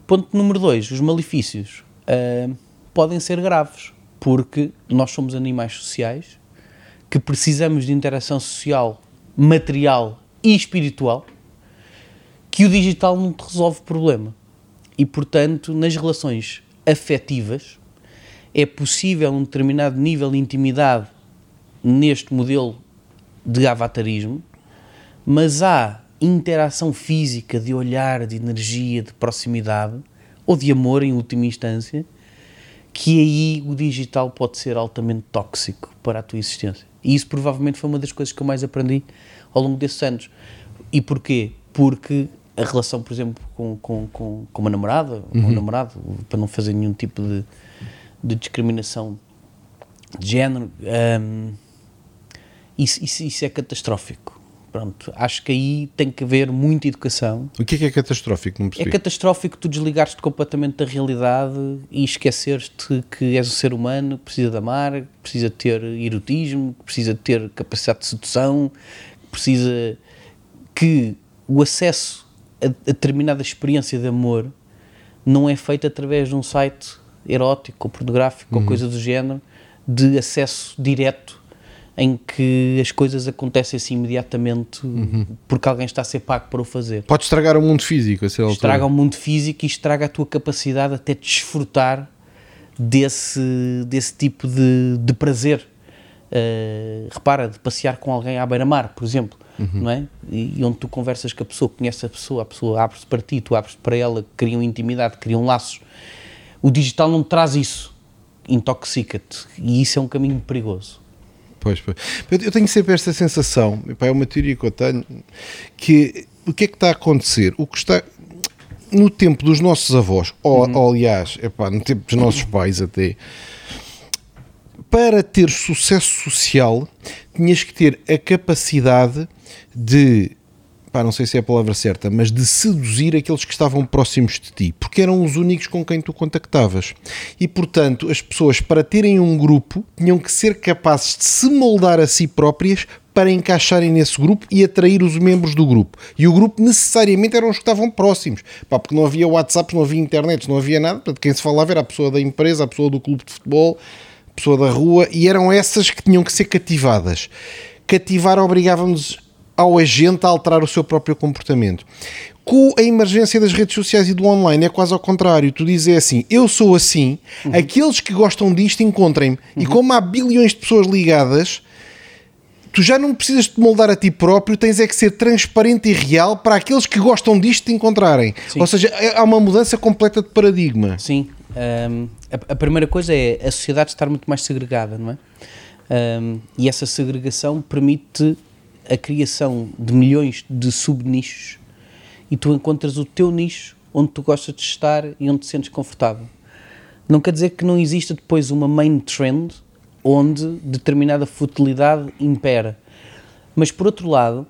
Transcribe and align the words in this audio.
Ponto 0.07 0.35
número 0.35 0.57
dois, 0.57 0.89
os 0.89 1.01
malefícios 1.01 1.83
hum, 2.07 2.55
podem 2.93 3.19
ser 3.19 3.41
graves, 3.41 3.91
porque 4.19 4.71
nós 4.87 5.11
somos 5.11 5.35
animais 5.35 5.73
sociais, 5.73 6.39
que 7.09 7.19
precisamos 7.19 7.85
de 7.85 7.91
interação 7.91 8.39
social, 8.39 9.01
material 9.35 10.23
e 10.41 10.55
espiritual, 10.55 11.25
que 12.49 12.65
o 12.65 12.69
digital 12.69 13.17
não 13.17 13.33
te 13.33 13.43
resolve 13.43 13.79
o 13.79 13.83
problema. 13.83 14.33
E, 14.97 15.05
portanto, 15.05 15.73
nas 15.73 15.95
relações 15.95 16.63
afetivas, 16.85 17.80
é 18.53 18.65
possível 18.65 19.31
um 19.31 19.43
determinado 19.43 19.99
nível 19.99 20.31
de 20.31 20.37
intimidade 20.37 21.07
neste 21.83 22.33
modelo 22.33 22.77
de 23.45 23.65
avatarismo, 23.65 24.41
mas 25.25 25.61
há 25.63 26.01
interação 26.19 26.93
física, 26.93 27.59
de 27.59 27.73
olhar, 27.73 28.27
de 28.27 28.35
energia, 28.35 29.01
de 29.01 29.13
proximidade, 29.13 29.99
ou 30.45 30.55
de 30.55 30.71
amor, 30.71 31.01
em 31.01 31.13
última 31.13 31.45
instância, 31.45 32.05
que 32.93 33.19
aí 33.19 33.63
o 33.65 33.73
digital 33.73 34.29
pode 34.29 34.57
ser 34.57 34.77
altamente 34.77 35.23
tóxico 35.31 35.93
para 36.03 36.19
a 36.19 36.23
tua 36.23 36.37
existência. 36.37 36.85
E 37.03 37.15
isso 37.15 37.27
provavelmente 37.27 37.79
foi 37.79 37.89
uma 37.89 37.97
das 37.97 38.11
coisas 38.11 38.31
que 38.33 38.41
eu 38.41 38.45
mais 38.45 38.63
aprendi 38.63 39.03
ao 39.53 39.63
longo 39.63 39.77
desses 39.77 40.01
anos. 40.03 40.29
E 40.91 41.01
porquê? 41.01 41.51
Porque 41.73 42.27
a 42.55 42.63
relação, 42.63 43.01
por 43.01 43.13
exemplo, 43.13 43.43
com, 43.55 43.77
com, 43.81 44.07
com, 44.07 44.45
com 44.51 44.61
uma 44.61 44.69
namorada, 44.69 45.23
ou 45.33 45.41
um 45.41 45.51
namorado, 45.51 45.93
para 46.29 46.37
não 46.37 46.47
fazer 46.47 46.73
nenhum 46.73 46.93
tipo 46.93 47.21
de, 47.21 47.45
de 48.23 48.35
discriminação 48.35 49.19
de 50.17 50.27
género, 50.27 50.71
hum, 51.19 51.53
isso, 52.77 53.03
isso, 53.03 53.23
isso 53.23 53.45
é 53.45 53.49
catastrófico. 53.49 54.41
Pronto, 54.71 55.11
acho 55.17 55.43
que 55.43 55.51
aí 55.51 55.89
tem 55.97 56.09
que 56.09 56.23
haver 56.23 56.49
muita 56.49 56.87
educação 56.87 57.51
O 57.59 57.65
que 57.65 57.75
é 57.75 57.77
que 57.77 57.85
é 57.85 57.91
catastrófico? 57.91 58.63
Não 58.63 58.71
é 58.73 58.85
catastrófico 58.85 59.57
tu 59.57 59.67
desligares-te 59.67 60.21
completamente 60.21 60.77
da 60.77 60.85
realidade 60.85 61.79
e 61.91 62.05
esqueceres-te 62.05 63.03
que 63.11 63.35
és 63.35 63.47
um 63.47 63.51
ser 63.51 63.73
humano 63.73 64.17
que 64.17 64.23
precisa 64.23 64.49
de 64.49 64.55
amar, 64.55 64.93
que 64.93 65.07
precisa 65.21 65.49
ter 65.49 65.83
erotismo, 65.83 66.73
que 66.79 66.85
precisa 66.85 67.13
ter 67.13 67.49
capacidade 67.49 67.99
de 67.99 68.05
sedução, 68.05 68.71
que 69.23 69.27
precisa 69.29 69.97
que 70.73 71.17
o 71.45 71.61
acesso 71.61 72.25
a, 72.61 72.67
a 72.67 72.93
determinada 72.93 73.41
experiência 73.41 73.99
de 73.99 74.07
amor 74.07 74.49
não 75.25 75.49
é 75.49 75.55
feito 75.57 75.85
através 75.85 76.29
de 76.29 76.35
um 76.35 76.41
site 76.41 77.00
erótico 77.27 77.87
ou 77.87 77.89
pornográfico 77.89 78.55
ou 78.55 78.65
coisa 78.65 78.87
do 78.87 78.99
género 78.99 79.41
de 79.87 80.17
acesso 80.17 80.75
direto 80.77 81.41
em 81.97 82.17
que 82.17 82.79
as 82.81 82.91
coisas 82.91 83.27
acontecem 83.27 83.77
assim 83.77 83.95
imediatamente 83.95 84.81
porque 85.47 85.67
alguém 85.67 85.85
está 85.85 86.01
a 86.01 86.05
ser 86.05 86.21
pago 86.21 86.47
para 86.49 86.61
o 86.61 86.63
fazer 86.63 87.03
Pode 87.03 87.23
estragar 87.23 87.57
o 87.57 87.61
mundo 87.61 87.83
físico, 87.83 88.25
a 88.25 88.29
ser 88.29 88.41
altura. 88.41 88.55
estraga 88.55 88.85
o 88.85 88.89
mundo 88.89 89.15
físico 89.15 89.65
e 89.65 89.67
estraga 89.67 90.05
a 90.05 90.09
tua 90.09 90.25
capacidade 90.25 90.93
até 90.93 91.13
de 91.13 91.19
desfrutar 91.21 92.09
desse, 92.79 93.41
desse 93.87 94.13
tipo 94.15 94.47
de, 94.47 94.97
de 94.99 95.13
prazer. 95.13 95.67
Uh, 96.31 97.09
repara, 97.11 97.49
de 97.49 97.59
passear 97.59 97.97
com 97.97 98.09
alguém 98.09 98.39
à 98.39 98.45
beira-mar, 98.45 98.93
por 98.95 99.03
exemplo, 99.03 99.37
não 99.73 99.91
é? 99.91 100.05
E, 100.31 100.59
e 100.59 100.63
onde 100.63 100.77
tu 100.77 100.87
conversas 100.87 101.33
com 101.33 101.43
a 101.43 101.45
pessoa, 101.45 101.69
conheces 101.69 102.03
a 102.05 102.09
pessoa, 102.09 102.43
a 102.43 102.45
pessoa 102.45 102.81
abre-se 102.81 103.05
para 103.05 103.21
ti, 103.21 103.41
tu 103.41 103.53
abres 103.53 103.75
para 103.75 103.97
ela, 103.97 104.25
criam 104.37 104.63
intimidade, 104.63 105.17
criam 105.17 105.43
laços. 105.45 105.81
O 106.61 106.69
digital 106.69 107.09
não 107.09 107.23
traz 107.23 107.55
isso, 107.55 107.93
intoxica-te, 108.47 109.47
e 109.57 109.81
isso 109.81 109.97
é 109.97 110.01
um 110.01 110.07
caminho 110.07 110.39
perigoso. 110.45 110.99
Pois, 111.59 111.79
pois. 111.79 111.95
Eu 112.31 112.51
tenho 112.51 112.67
sempre 112.67 112.93
esta 112.93 113.13
sensação, 113.13 113.83
epá, 113.87 114.07
é 114.07 114.11
uma 114.11 114.25
teoria 114.25 114.55
que 114.55 114.65
eu 114.65 114.71
tenho, 114.71 115.05
que 115.77 116.27
o 116.45 116.53
que 116.53 116.63
é 116.63 116.67
que 116.67 116.73
está 116.73 116.87
a 116.89 116.91
acontecer? 116.91 117.53
O 117.57 117.67
que 117.67 117.77
está 117.77 118.03
no 118.91 119.09
tempo 119.09 119.45
dos 119.45 119.59
nossos 119.59 119.95
avós, 119.95 120.33
ou, 120.43 120.65
Uhum. 120.65 120.75
ou 120.75 120.89
aliás, 120.91 121.37
epá, 121.41 121.69
no 121.69 121.81
tempo 121.81 122.03
dos 122.07 122.17
nossos 122.17 122.43
pais 122.43 122.81
até, 122.81 123.15
para 124.89 125.23
ter 125.23 125.49
sucesso 125.49 126.29
social, 126.29 126.87
tinhas 127.33 127.63
que 127.63 127.73
ter 127.73 127.99
a 128.09 128.17
capacidade 128.17 129.27
de, 129.73 130.35
pá, 130.91 131.03
não 131.03 131.11
sei 131.11 131.25
se 131.25 131.37
é 131.37 131.39
a 131.39 131.43
palavra 131.43 131.73
certa, 131.73 132.09
mas 132.09 132.31
de 132.31 132.45
seduzir 132.45 133.15
aqueles 133.15 133.45
que 133.45 133.53
estavam 133.53 133.85
próximos 133.85 134.33
de 134.33 134.51
ti, 134.51 134.75
porque 134.77 135.01
eram 135.01 135.23
os 135.23 135.35
únicos 135.37 135.67
com 135.67 135.85
quem 135.85 136.01
tu 136.01 136.11
contactavas. 136.11 136.93
E, 137.39 137.47
portanto, 137.47 138.11
as 138.11 138.21
pessoas, 138.21 138.59
para 138.59 138.83
terem 138.83 139.19
um 139.19 139.37
grupo, 139.37 139.83
tinham 139.95 140.17
que 140.17 140.31
ser 140.31 140.59
capazes 140.59 141.17
de 141.17 141.23
se 141.23 141.49
moldar 141.49 141.99
a 141.99 142.07
si 142.07 142.27
próprias 142.27 142.85
para 143.13 143.29
encaixarem 143.29 143.91
nesse 143.91 144.19
grupo 144.19 144.45
e 144.49 144.63
atrair 144.63 145.03
os 145.03 145.17
membros 145.17 145.53
do 145.53 145.65
grupo. 145.65 145.97
E 146.17 146.27
o 146.27 146.33
grupo 146.33 146.61
necessariamente 146.61 147.35
eram 147.35 147.49
os 147.49 147.57
que 147.57 147.61
estavam 147.61 147.89
próximos, 147.89 148.41
pá, 148.69 148.79
porque 148.79 148.95
não 148.95 149.05
havia 149.05 149.27
WhatsApp, 149.27 149.73
não 149.73 149.83
havia 149.83 149.99
internet, 149.99 150.49
não 150.49 150.57
havia 150.57 150.79
nada, 150.79 150.95
portanto, 150.95 151.19
quem 151.19 151.33
se 151.33 151.41
falava 151.41 151.71
era 151.71 151.81
a 151.81 151.83
pessoa 151.85 152.11
da 152.11 152.19
empresa, 152.19 152.63
a 152.63 152.67
pessoa 152.67 152.89
do 152.89 152.99
clube 152.99 153.23
de 153.25 153.33
futebol, 153.33 153.77
a 154.29 154.33
pessoa 154.33 154.57
da 154.57 154.69
rua, 154.69 155.07
e 155.11 155.27
eram 155.27 155.51
essas 155.51 155.89
que 155.89 156.03
tinham 156.03 156.23
que 156.23 156.31
ser 156.31 156.45
cativadas. 156.45 157.29
Cativar 157.85 158.39
obrigava-nos 158.39 159.19
ao 159.61 159.77
agente 159.77 160.25
a 160.25 160.29
alterar 160.29 160.63
o 160.63 160.67
seu 160.67 160.83
próprio 160.83 161.15
comportamento. 161.15 161.85
Com 162.43 162.73
a 162.77 162.81
emergência 162.81 163.39
das 163.39 163.53
redes 163.53 163.75
sociais 163.75 164.09
e 164.09 164.13
do 164.13 164.25
online 164.25 164.65
é 164.65 164.69
quase 164.69 164.91
ao 164.93 164.99
contrário. 164.99 165.51
Tu 165.51 165.63
dizes 165.63 165.95
assim, 165.95 166.25
eu 166.29 166.47
sou 166.47 166.75
assim, 166.75 167.17
aqueles 167.53 167.99
que 167.99 168.11
gostam 168.13 168.53
disto 168.53 168.81
encontrem-me. 168.81 169.37
E 169.55 169.65
como 169.65 169.93
há 169.93 170.01
bilhões 170.01 170.51
de 170.51 170.57
pessoas 170.57 170.87
ligadas, 170.87 171.61
tu 172.71 172.81
já 172.81 172.97
não 172.97 173.13
precisas 173.13 173.47
te 173.47 173.59
moldar 173.59 173.89
a 173.89 173.95
ti 173.95 174.09
próprio, 174.09 174.57
tens 174.57 174.79
é 174.79 174.87
que 174.87 174.95
ser 174.95 175.11
transparente 175.11 175.89
e 175.89 175.93
real 175.93 176.37
para 176.37 176.55
aqueles 176.55 176.85
que 176.85 176.99
gostam 176.99 177.39
disto 177.39 177.65
te 177.65 177.73
encontrarem. 177.73 178.33
Sim. 178.49 178.59
Ou 178.59 178.67
seja, 178.67 178.87
é- 178.87 179.17
há 179.17 179.23
uma 179.23 179.39
mudança 179.39 179.77
completa 179.77 180.21
de 180.21 180.29
paradigma. 180.29 180.97
Sim. 180.97 181.29
hum, 181.89 182.07
a, 182.31 182.53
a 182.53 182.55
primeira 182.55 182.87
coisa 182.87 183.13
é 183.13 183.39
a 183.45 183.51
sociedade 183.51 183.91
estar 183.91 184.09
muito 184.09 184.25
mais 184.25 184.41
segregada, 184.41 184.97
não 184.97 185.11
é? 185.11 185.17
Hum, 186.19 186.39
e 186.57 186.69
essa 186.69 186.85
segregação 186.85 187.61
permite 187.61 188.37
a 188.89 188.97
criação 188.97 189.69
de 189.77 189.93
milhões 189.93 190.45
de 190.49 190.71
subnichos 190.71 191.59
e 192.29 192.37
tu 192.37 192.53
encontras 192.53 192.97
o 192.97 193.05
teu 193.05 193.31
nicho 193.31 193.75
onde 193.93 194.11
tu 194.11 194.21
gostas 194.21 194.55
de 194.55 194.61
estar 194.61 195.05
e 195.19 195.29
onde 195.29 195.39
te 195.39 195.47
sentes 195.47 195.69
confortável. 195.69 196.27
Não 197.07 197.19
quer 197.19 197.31
dizer 197.31 197.51
que 197.51 197.65
não 197.65 197.77
exista 197.77 198.13
depois 198.13 198.51
uma 198.51 198.67
main 198.67 198.99
trend 198.99 199.53
onde 200.03 200.47
determinada 200.63 201.25
futilidade 201.25 202.11
impera. 202.19 202.79
Mas 203.55 203.71
por 203.71 203.85
outro 203.85 204.07
lado, 204.07 204.47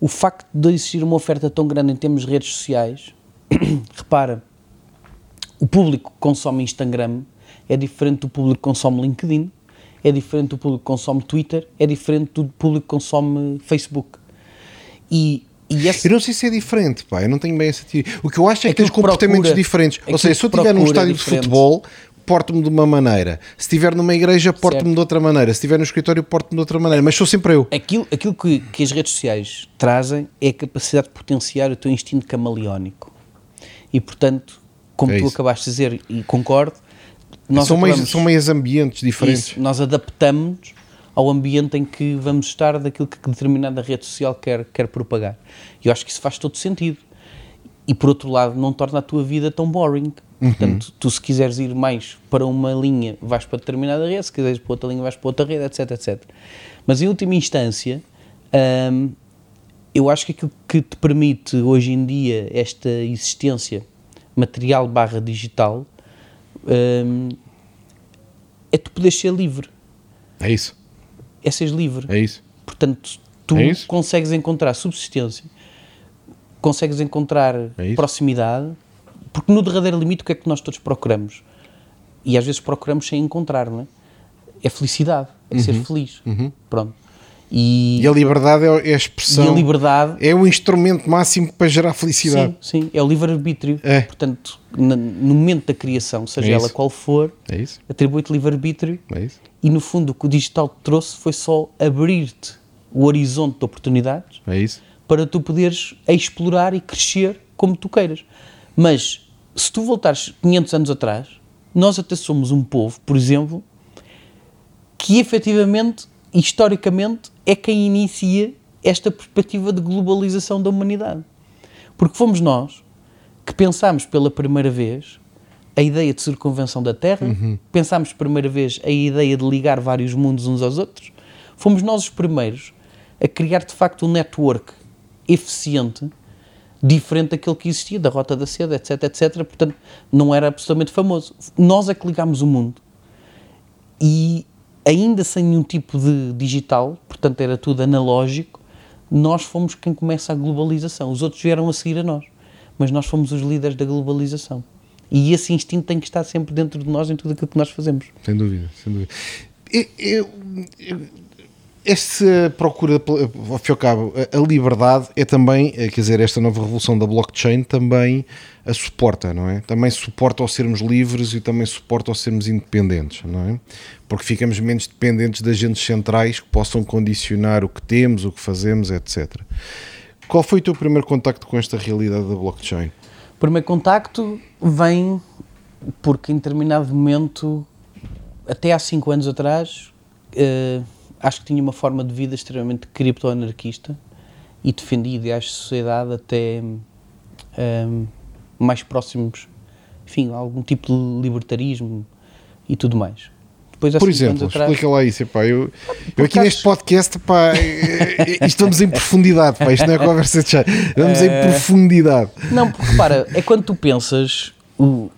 o 0.00 0.08
facto 0.08 0.46
de 0.52 0.68
existir 0.70 1.04
uma 1.04 1.14
oferta 1.14 1.50
tão 1.50 1.66
grande 1.66 1.92
em 1.92 1.96
termos 1.96 2.24
de 2.24 2.30
redes 2.30 2.54
sociais, 2.54 3.14
repara, 3.94 4.42
o 5.60 5.66
público 5.66 6.10
que 6.10 6.16
consome 6.18 6.64
Instagram 6.64 7.22
é 7.68 7.76
diferente 7.76 8.20
do 8.20 8.28
público 8.28 8.56
que 8.56 8.62
consome 8.62 9.02
LinkedIn, 9.02 9.50
é 10.04 10.10
diferente 10.12 10.48
do 10.50 10.58
público 10.58 10.80
que 10.80 10.86
consome 10.86 11.22
Twitter, 11.22 11.66
é 11.78 11.86
diferente 11.86 12.30
do 12.34 12.44
público 12.44 12.82
que 12.82 12.88
consome 12.90 13.58
Facebook. 13.64 14.18
E, 15.10 15.44
Eu 16.04 16.10
não 16.12 16.20
sei 16.20 16.34
se 16.34 16.46
é 16.46 16.50
diferente, 16.50 17.04
pá, 17.04 17.22
eu 17.22 17.28
não 17.28 17.38
tenho 17.38 17.56
bem 17.56 17.68
essa 17.68 17.84
teoria. 17.84 18.12
O 18.22 18.28
que 18.28 18.38
eu 18.38 18.48
acho 18.48 18.66
é 18.66 18.70
que 18.70 18.76
tens 18.76 18.90
comportamentos 18.90 19.42
procura- 19.48 19.54
diferentes. 19.62 20.00
Ou 20.06 20.18
seja, 20.18 20.34
se 20.34 20.44
eu 20.44 20.48
estiver 20.48 20.74
num 20.74 20.82
é 20.82 20.84
estádio 20.84 21.12
de 21.12 21.18
diferente. 21.18 21.44
futebol, 21.44 21.82
porto-me 22.26 22.62
de 22.62 22.68
uma 22.68 22.86
maneira. 22.86 23.40
Se 23.56 23.64
estiver 23.64 23.94
numa 23.94 24.14
igreja, 24.14 24.52
porto-me 24.52 24.92
de 24.92 24.98
outra 25.00 25.18
maneira. 25.20 25.52
Se 25.52 25.58
estiver 25.58 25.78
no 25.78 25.84
escritório, 25.84 26.22
porto-me 26.22 26.56
de 26.56 26.60
outra 26.60 26.78
maneira. 26.78 27.02
Mas 27.02 27.14
sou 27.14 27.26
sempre 27.26 27.54
eu. 27.54 27.66
aquilo, 27.70 28.06
aquilo 28.12 28.34
que, 28.34 28.60
que 28.60 28.82
as 28.82 28.90
redes 28.90 29.12
sociais 29.12 29.68
trazem 29.78 30.28
é 30.40 30.48
a 30.48 30.52
capacidade 30.52 31.08
de 31.08 31.14
potenciar 31.14 31.70
o 31.70 31.76
teu 31.76 31.90
instinto 31.90 32.26
camaleónico. 32.26 33.12
E 33.92 34.00
portanto, 34.00 34.60
como 34.96 35.12
É 35.12 35.18
tu 35.20 35.26
acabaste 35.28 35.64
de 35.66 35.70
dizer, 35.70 36.00
e 36.08 36.22
concordo, 36.22 36.76
nós 37.52 37.68
São 37.68 37.76
meios, 37.76 38.08
são 38.08 38.20
meios 38.22 38.48
ambientes 38.48 39.00
diferentes. 39.00 39.48
Isso, 39.48 39.60
nós 39.60 39.80
adaptamos 39.80 40.74
ao 41.14 41.28
ambiente 41.28 41.76
em 41.76 41.84
que 41.84 42.14
vamos 42.14 42.46
estar 42.46 42.78
daquilo 42.78 43.06
que 43.06 43.18
determinada 43.28 43.82
rede 43.82 44.06
social 44.06 44.34
quer, 44.34 44.64
quer 44.64 44.88
propagar. 44.88 45.38
E 45.84 45.88
eu 45.88 45.92
acho 45.92 46.04
que 46.04 46.10
isso 46.10 46.20
faz 46.20 46.38
todo 46.38 46.56
sentido. 46.56 46.98
E 47.86 47.94
por 47.94 48.08
outro 48.08 48.30
lado, 48.30 48.58
não 48.58 48.72
torna 48.72 49.00
a 49.00 49.02
tua 49.02 49.22
vida 49.22 49.50
tão 49.50 49.70
boring. 49.70 50.12
Portanto, 50.40 50.92
tu 50.98 51.08
se 51.10 51.20
quiseres 51.20 51.58
ir 51.58 51.72
mais 51.74 52.16
para 52.28 52.44
uma 52.44 52.72
linha, 52.72 53.16
vais 53.20 53.44
para 53.44 53.58
determinada 53.58 54.08
rede, 54.08 54.24
se 54.24 54.32
quiseres 54.32 54.58
para 54.58 54.72
outra 54.72 54.88
linha, 54.88 55.02
vais 55.02 55.14
para 55.14 55.28
outra 55.28 55.46
rede, 55.46 55.64
etc, 55.64 55.90
etc. 55.92 56.20
Mas 56.84 57.00
em 57.00 57.06
última 57.06 57.34
instância, 57.34 58.02
hum, 58.90 59.10
eu 59.94 60.10
acho 60.10 60.26
que 60.26 60.32
aquilo 60.32 60.50
que 60.66 60.82
te 60.82 60.96
permite 60.96 61.56
hoje 61.56 61.92
em 61.92 62.04
dia 62.04 62.48
esta 62.52 62.88
existência 62.88 63.86
material 64.34 64.88
barra 64.88 65.20
digital 65.20 65.86
hum, 66.66 67.28
é 68.72 68.78
tu 68.78 68.90
poderes 68.90 69.18
ser 69.18 69.32
livre, 69.32 69.68
É 70.40 70.50
isso. 70.50 70.76
é 71.44 71.50
seres 71.50 71.72
livre. 71.72 72.06
É 72.08 72.18
isso. 72.18 72.42
Portanto, 72.66 73.20
tu 73.46 73.56
É 73.56 73.66
isso? 73.66 73.86
consegues 73.86 74.32
encontrar 74.32 74.72
subsistência, 74.74 75.44
consegues 76.60 77.00
encontrar 77.00 77.54
É 77.78 77.94
proximidade, 77.94 78.72
porque 79.32 79.52
no 79.52 79.62
derradeiro 79.62 79.98
limite 79.98 80.22
o 80.22 80.24
que 80.24 80.32
é 80.32 80.34
que 80.34 80.48
nós 80.48 80.60
todos 80.60 80.78
procuramos? 80.78 81.42
E 82.24 82.38
às 82.38 82.44
vezes 82.44 82.60
procuramos 82.60 83.06
sem 83.06 83.20
encontrar, 83.22 83.68
não 83.68 83.80
é? 83.80 83.86
É 84.62 84.68
felicidade, 84.68 85.28
é 85.50 85.58
ser 85.58 85.74
feliz. 85.84 86.22
Pronto. 86.70 86.94
E. 87.54 88.00
E 88.02 88.08
a 88.08 88.10
liberdade 88.10 88.64
é 88.64 88.68
é 88.68 88.70
a 88.70 88.92
e 88.92 88.96
expressão. 88.96 89.52
a 89.52 89.54
liberdade 89.54 90.26
É 90.26 90.34
o 90.34 90.46
instrumento 90.46 91.08
máximo 91.08 91.52
para 91.52 91.68
gerar 91.68 91.92
felicidade. 91.92 92.56
Sim, 92.62 92.82
sim, 92.84 92.90
é 92.94 93.02
o 93.02 93.06
livre-arbítrio. 93.06 93.78
É. 93.82 94.00
Portanto, 94.00 94.58
no 94.74 94.96
momento 95.34 95.66
da 95.66 95.74
criação, 95.74 96.26
seja 96.26 96.48
É 96.48 96.52
ela 96.52 96.70
qual 96.70 96.88
for, 96.88 97.30
É 97.50 97.62
atribui-te 97.88 98.32
livre-arbítrio 98.32 98.98
É 99.14 99.28
e, 99.62 99.68
no 99.70 99.78
fundo, 99.80 100.10
o 100.10 100.14
que 100.14 100.24
o 100.26 100.28
digital 100.28 100.68
te 100.68 100.82
trouxe 100.82 101.16
foi 101.16 101.32
só 101.32 101.68
abrir-te 101.78 102.54
o 102.90 103.04
horizonte 103.04 103.58
de 103.58 103.64
oportunidades 103.64 104.40
É 104.46 104.64
para 105.06 105.26
tu 105.26 105.40
poderes 105.42 105.94
explorar 106.08 106.72
e 106.72 106.80
crescer 106.80 107.38
como 107.54 107.76
tu 107.76 107.86
queiras. 107.88 108.24
Mas, 108.74 109.28
se 109.54 109.70
tu 109.70 109.82
voltares 109.82 110.32
500 110.40 110.72
anos 110.74 110.90
atrás, 110.90 111.28
nós 111.74 111.98
até 111.98 112.16
somos 112.16 112.50
um 112.50 112.62
povo, 112.64 112.98
por 113.04 113.14
exemplo, 113.14 113.62
que 114.96 115.18
efetivamente, 115.18 116.06
historicamente, 116.32 117.30
é 117.44 117.54
quem 117.54 117.86
inicia 117.86 118.54
esta 118.82 119.10
perspectiva 119.10 119.72
de 119.72 119.80
globalização 119.80 120.62
da 120.62 120.70
humanidade. 120.70 121.24
Porque 121.96 122.16
fomos 122.16 122.40
nós 122.40 122.82
que 123.44 123.54
pensámos 123.54 124.06
pela 124.06 124.30
primeira 124.30 124.70
vez 124.70 125.20
a 125.76 125.82
ideia 125.82 126.12
de 126.12 126.20
circunvenção 126.20 126.82
da 126.82 126.92
Terra, 126.92 127.26
pensámos 127.70 128.12
pela 128.12 128.18
primeira 128.18 128.48
vez 128.48 128.80
a 128.84 128.90
ideia 128.90 129.36
de 129.36 129.44
ligar 129.44 129.80
vários 129.80 130.14
mundos 130.14 130.46
uns 130.46 130.62
aos 130.62 130.78
outros. 130.78 131.12
Fomos 131.56 131.82
nós 131.82 132.02
os 132.02 132.08
primeiros 132.08 132.72
a 133.22 133.28
criar 133.28 133.64
de 133.64 133.72
facto 133.72 134.06
um 134.06 134.10
network 134.10 134.72
eficiente, 135.28 136.10
diferente 136.82 137.30
daquele 137.30 137.56
que 137.56 137.68
existia, 137.68 137.98
da 137.98 138.10
Rota 138.10 138.36
da 138.36 138.46
Seda, 138.46 138.74
etc, 138.74 139.02
etc. 139.04 139.36
Portanto, 139.36 139.74
não 140.10 140.34
era 140.34 140.48
absolutamente 140.48 140.90
famoso. 140.90 141.34
Nós 141.56 141.88
é 141.88 141.94
que 141.94 142.06
ligámos 142.06 142.42
o 142.42 142.46
mundo 142.46 142.82
e 144.00 144.44
ainda 144.84 145.22
sem 145.24 145.44
nenhum 145.44 145.62
tipo 145.62 145.98
de 145.98 146.32
digital, 146.34 146.98
portanto 147.08 147.40
era 147.40 147.56
tudo 147.56 147.82
analógico, 147.82 148.60
nós 149.10 149.42
fomos 149.42 149.74
quem 149.74 149.92
começa 149.92 150.32
a 150.32 150.36
globalização. 150.36 151.12
Os 151.12 151.22
outros 151.22 151.42
vieram 151.42 151.68
a 151.68 151.72
seguir 151.72 151.98
a 151.98 152.02
nós, 152.02 152.24
mas 152.78 152.90
nós 152.90 153.06
fomos 153.06 153.30
os 153.32 153.42
líderes 153.42 153.76
da 153.76 153.84
globalização. 153.84 154.64
E 155.10 155.32
esse 155.34 155.52
instinto 155.52 155.84
tem 155.84 156.00
que 156.00 156.06
estar 156.06 156.24
sempre 156.24 156.54
dentro 156.54 156.82
de 156.82 156.88
nós 156.88 157.10
em 157.10 157.16
tudo 157.16 157.32
aquilo 157.32 157.48
que 157.48 157.58
nós 157.58 157.70
fazemos. 157.70 158.06
Sem 158.24 158.34
dúvida, 158.34 158.70
sem 158.82 158.92
dúvida. 158.92 159.12
Eu, 159.70 160.28
eu- 160.78 161.08
essa 161.84 162.54
procura, 162.56 163.00
ao 163.50 163.58
fim 163.58 163.70
e 163.70 163.72
ao 163.72 163.76
cabo, 163.76 164.12
a, 164.32 164.38
liberdade 164.38 165.08
é 165.16 165.24
também, 165.24 165.74
eh, 165.76 165.88
quer 165.88 166.00
dizer, 166.00 166.20
esta 166.20 166.40
nova 166.40 166.60
revolução 166.60 166.96
da 166.96 167.06
blockchain 167.06 167.64
também 167.64 168.24
a 168.64 168.72
suporta, 168.72 169.34
não 169.34 169.48
é? 169.48 169.60
Também 169.60 169.90
suporta 169.90 170.42
ao 170.42 170.48
sermos 170.48 170.80
livres 170.80 171.34
e 171.34 171.40
também 171.40 171.66
suporta 171.66 172.10
ao 172.10 172.14
sermos 172.14 172.46
independentes, 172.46 173.24
não 173.24 173.48
é? 173.48 173.60
Porque 174.08 174.24
ficamos 174.24 174.60
menos 174.60 174.86
dependentes 174.86 175.42
de 175.42 175.50
agentes 175.50 175.84
centrais 175.84 176.38
que 176.38 176.48
possam 176.48 176.84
condicionar 176.84 177.64
o 177.64 177.68
que 177.68 177.82
temos, 177.82 178.24
o 178.24 178.30
que 178.30 178.40
fazemos, 178.40 178.90
etc. 178.90 179.40
Qual 180.28 180.42
foi 180.42 180.60
o 180.60 180.62
teu 180.62 180.74
primeiro 180.74 181.06
contacto 181.06 181.46
com 181.46 181.58
esta 181.58 181.76
realidade 181.76 182.28
da 182.28 182.34
blockchain? 182.34 182.92
O 183.36 183.40
primeiro 183.40 183.66
contacto 183.66 184.40
vem 184.60 185.20
porque 186.00 186.30
em 186.30 186.36
determinado 186.36 186.94
momento, 186.94 187.66
até 188.48 188.72
há 188.72 188.78
5 188.78 189.10
anos 189.10 189.26
atrás, 189.26 189.92
eh, 190.34 190.80
acho 191.22 191.40
que 191.40 191.46
tinha 191.46 191.62
uma 191.62 191.72
forma 191.72 192.02
de 192.04 192.12
vida 192.12 192.34
extremamente 192.34 192.86
criptoanarquista 192.88 193.96
e 194.64 194.72
defendia 194.72 195.16
ideais 195.16 195.44
de 195.44 195.50
sociedade 195.50 196.12
até 196.14 196.62
ehm, 197.58 198.04
mais 198.58 198.82
próximos, 198.82 199.48
enfim, 200.06 200.30
a 200.32 200.36
algum 200.36 200.62
tipo 200.62 200.86
de 200.88 201.20
libertarismo 201.22 202.06
e 202.68 202.76
tudo 202.76 202.96
mais. 202.96 203.30
depois 203.72 203.94
Por 203.96 204.08
exemplo, 204.08 204.46
atrás. 204.46 204.70
explica 204.70 204.88
lá 204.88 205.02
isso. 205.04 205.22
Epá, 205.24 205.44
eu, 205.44 205.70
eu 206.16 206.24
aqui 206.24 206.38
neste 206.40 206.62
podcast, 206.62 207.18
pá, 207.18 207.52
eh, 207.58 208.36
eh, 208.40 208.48
vamos 208.58 208.80
em 208.80 208.88
profundidade. 208.88 209.58
Pá, 209.58 209.72
isto 209.72 209.86
não 209.86 209.94
é 209.94 209.98
conversa 209.98 210.42
de 210.42 210.48
chá. 210.48 210.64
Vamos 210.96 211.20
em 211.20 211.28
Eh, 211.28 211.42
profundidade. 211.48 212.30
Não, 212.52 212.70
porque 212.70 212.86
repara, 212.92 213.26
é 213.34 213.42
quando 213.42 213.62
tu 213.64 213.74
pensas, 213.74 214.52
o- 214.78 215.10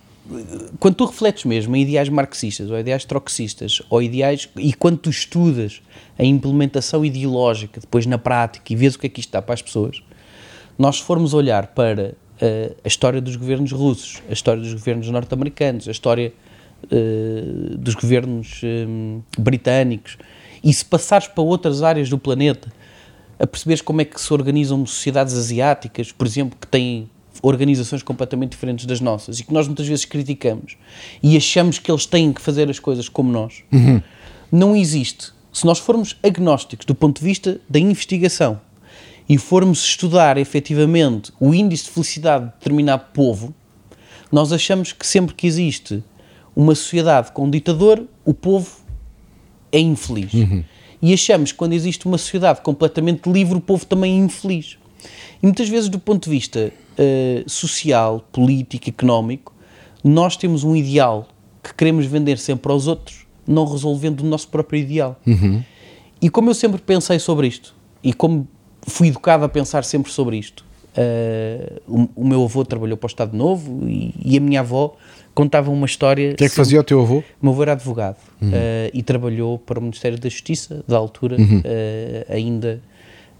quando 0.80 0.94
tu 0.94 1.04
refletes 1.04 1.44
mesmo 1.44 1.76
em 1.76 1.82
ideais 1.82 2.08
marxistas 2.08 2.70
ou 2.70 2.78
ideais 2.78 3.04
trotskistas 3.04 3.82
ou 3.90 4.02
ideais, 4.02 4.48
e 4.56 4.72
quando 4.72 4.98
tu 4.98 5.10
estudas 5.10 5.82
a 6.18 6.24
implementação 6.24 7.04
ideológica 7.04 7.80
depois 7.80 8.06
na 8.06 8.16
prática 8.16 8.72
e 8.72 8.76
vês 8.76 8.94
o 8.94 8.98
que 8.98 9.06
é 9.06 9.10
que 9.10 9.20
isto 9.20 9.30
dá 9.30 9.42
para 9.42 9.54
as 9.54 9.62
pessoas, 9.62 10.02
nós 10.78 10.98
formos 10.98 11.34
olhar 11.34 11.68
para 11.68 12.14
eh, 12.40 12.72
a 12.82 12.88
história 12.88 13.20
dos 13.20 13.36
governos 13.36 13.70
russos, 13.72 14.22
a 14.28 14.32
história 14.32 14.62
dos 14.62 14.72
governos 14.72 15.08
norte-americanos, 15.08 15.86
a 15.88 15.90
história 15.90 16.32
eh, 16.90 17.76
dos 17.76 17.94
governos 17.94 18.60
eh, 18.64 18.86
britânicos, 19.38 20.16
e 20.62 20.72
se 20.72 20.84
passares 20.84 21.28
para 21.28 21.44
outras 21.44 21.82
áreas 21.82 22.08
do 22.08 22.18
planeta, 22.18 22.72
a 23.38 23.46
perceberes 23.46 23.82
como 23.82 24.00
é 24.00 24.04
que 24.04 24.20
se 24.20 24.32
organizam 24.32 24.84
sociedades 24.86 25.34
asiáticas, 25.34 26.10
por 26.10 26.26
exemplo, 26.26 26.56
que 26.58 26.66
têm 26.66 27.10
organizações 27.42 28.02
completamente 28.02 28.52
diferentes 28.52 28.86
das 28.86 29.00
nossas 29.00 29.40
e 29.40 29.44
que 29.44 29.52
nós 29.52 29.66
muitas 29.66 29.86
vezes 29.86 30.04
criticamos 30.04 30.76
e 31.22 31.36
achamos 31.36 31.78
que 31.78 31.90
eles 31.90 32.06
têm 32.06 32.32
que 32.32 32.40
fazer 32.40 32.70
as 32.70 32.78
coisas 32.78 33.08
como 33.08 33.30
nós, 33.30 33.62
não 34.50 34.76
existe. 34.76 35.32
Se 35.52 35.64
nós 35.66 35.78
formos 35.78 36.16
agnósticos 36.22 36.86
do 36.86 36.94
ponto 36.94 37.20
de 37.20 37.24
vista 37.24 37.60
da 37.68 37.78
investigação 37.78 38.60
e 39.28 39.38
formos 39.38 39.84
estudar 39.84 40.36
efetivamente 40.36 41.32
o 41.40 41.54
índice 41.54 41.84
de 41.84 41.90
felicidade 41.90 42.46
de 42.46 42.52
determinado 42.52 43.04
povo, 43.12 43.54
nós 44.30 44.52
achamos 44.52 44.92
que 44.92 45.06
sempre 45.06 45.34
que 45.34 45.46
existe 45.46 46.02
uma 46.56 46.74
sociedade 46.74 47.32
com 47.32 47.44
um 47.44 47.50
ditador, 47.50 48.04
o 48.24 48.34
povo 48.34 48.70
é 49.70 49.78
infeliz. 49.78 50.32
E 51.02 51.12
achamos 51.12 51.52
que 51.52 51.58
quando 51.58 51.72
existe 51.72 52.06
uma 52.06 52.16
sociedade 52.16 52.60
completamente 52.62 53.28
livre, 53.30 53.56
o 53.56 53.60
povo 53.60 53.84
também 53.84 54.20
é 54.20 54.24
infeliz. 54.24 54.78
E 55.42 55.46
muitas 55.46 55.68
vezes, 55.68 55.88
do 55.88 55.98
ponto 55.98 56.24
de 56.24 56.30
vista 56.30 56.72
eh, 56.98 57.44
social, 57.46 58.26
político, 58.32 58.88
económico, 58.88 59.52
nós 60.02 60.36
temos 60.36 60.64
um 60.64 60.74
ideal 60.76 61.28
que 61.62 61.74
queremos 61.74 62.06
vender 62.06 62.38
sempre 62.38 62.70
aos 62.70 62.86
outros, 62.86 63.26
não 63.46 63.64
resolvendo 63.64 64.20
o 64.20 64.24
nosso 64.24 64.48
próprio 64.48 64.80
ideal. 64.80 65.18
E 66.20 66.30
como 66.30 66.50
eu 66.50 66.54
sempre 66.54 66.80
pensei 66.80 67.18
sobre 67.18 67.46
isto, 67.46 67.74
e 68.02 68.12
como 68.12 68.46
fui 68.82 69.08
educado 69.08 69.44
a 69.44 69.48
pensar 69.48 69.84
sempre 69.84 70.12
sobre 70.12 70.36
isto, 70.36 70.64
eh, 70.96 71.80
o, 71.88 72.08
o 72.16 72.26
meu 72.26 72.44
avô 72.44 72.64
trabalhou 72.64 72.96
para 72.96 73.06
o 73.06 73.08
Estado 73.08 73.36
Novo 73.36 73.88
e, 73.88 74.14
e 74.24 74.36
a 74.36 74.40
minha 74.40 74.60
avó 74.60 74.94
contava 75.34 75.70
uma 75.70 75.86
história. 75.86 76.32
O 76.32 76.36
que 76.36 76.44
é 76.44 76.48
que 76.48 76.54
fazia 76.54 76.80
o 76.80 76.84
teu 76.84 77.00
avô? 77.00 77.18
O 77.18 77.22
meu 77.42 77.52
avô 77.52 77.62
era 77.62 77.72
advogado 77.72 78.18
eh, 78.42 78.90
e 78.94 79.02
trabalhou 79.02 79.58
para 79.58 79.78
o 79.78 79.82
Ministério 79.82 80.18
da 80.18 80.28
Justiça, 80.28 80.84
da 80.86 80.96
altura, 80.96 81.36
eh, 81.64 82.26
ainda, 82.28 82.80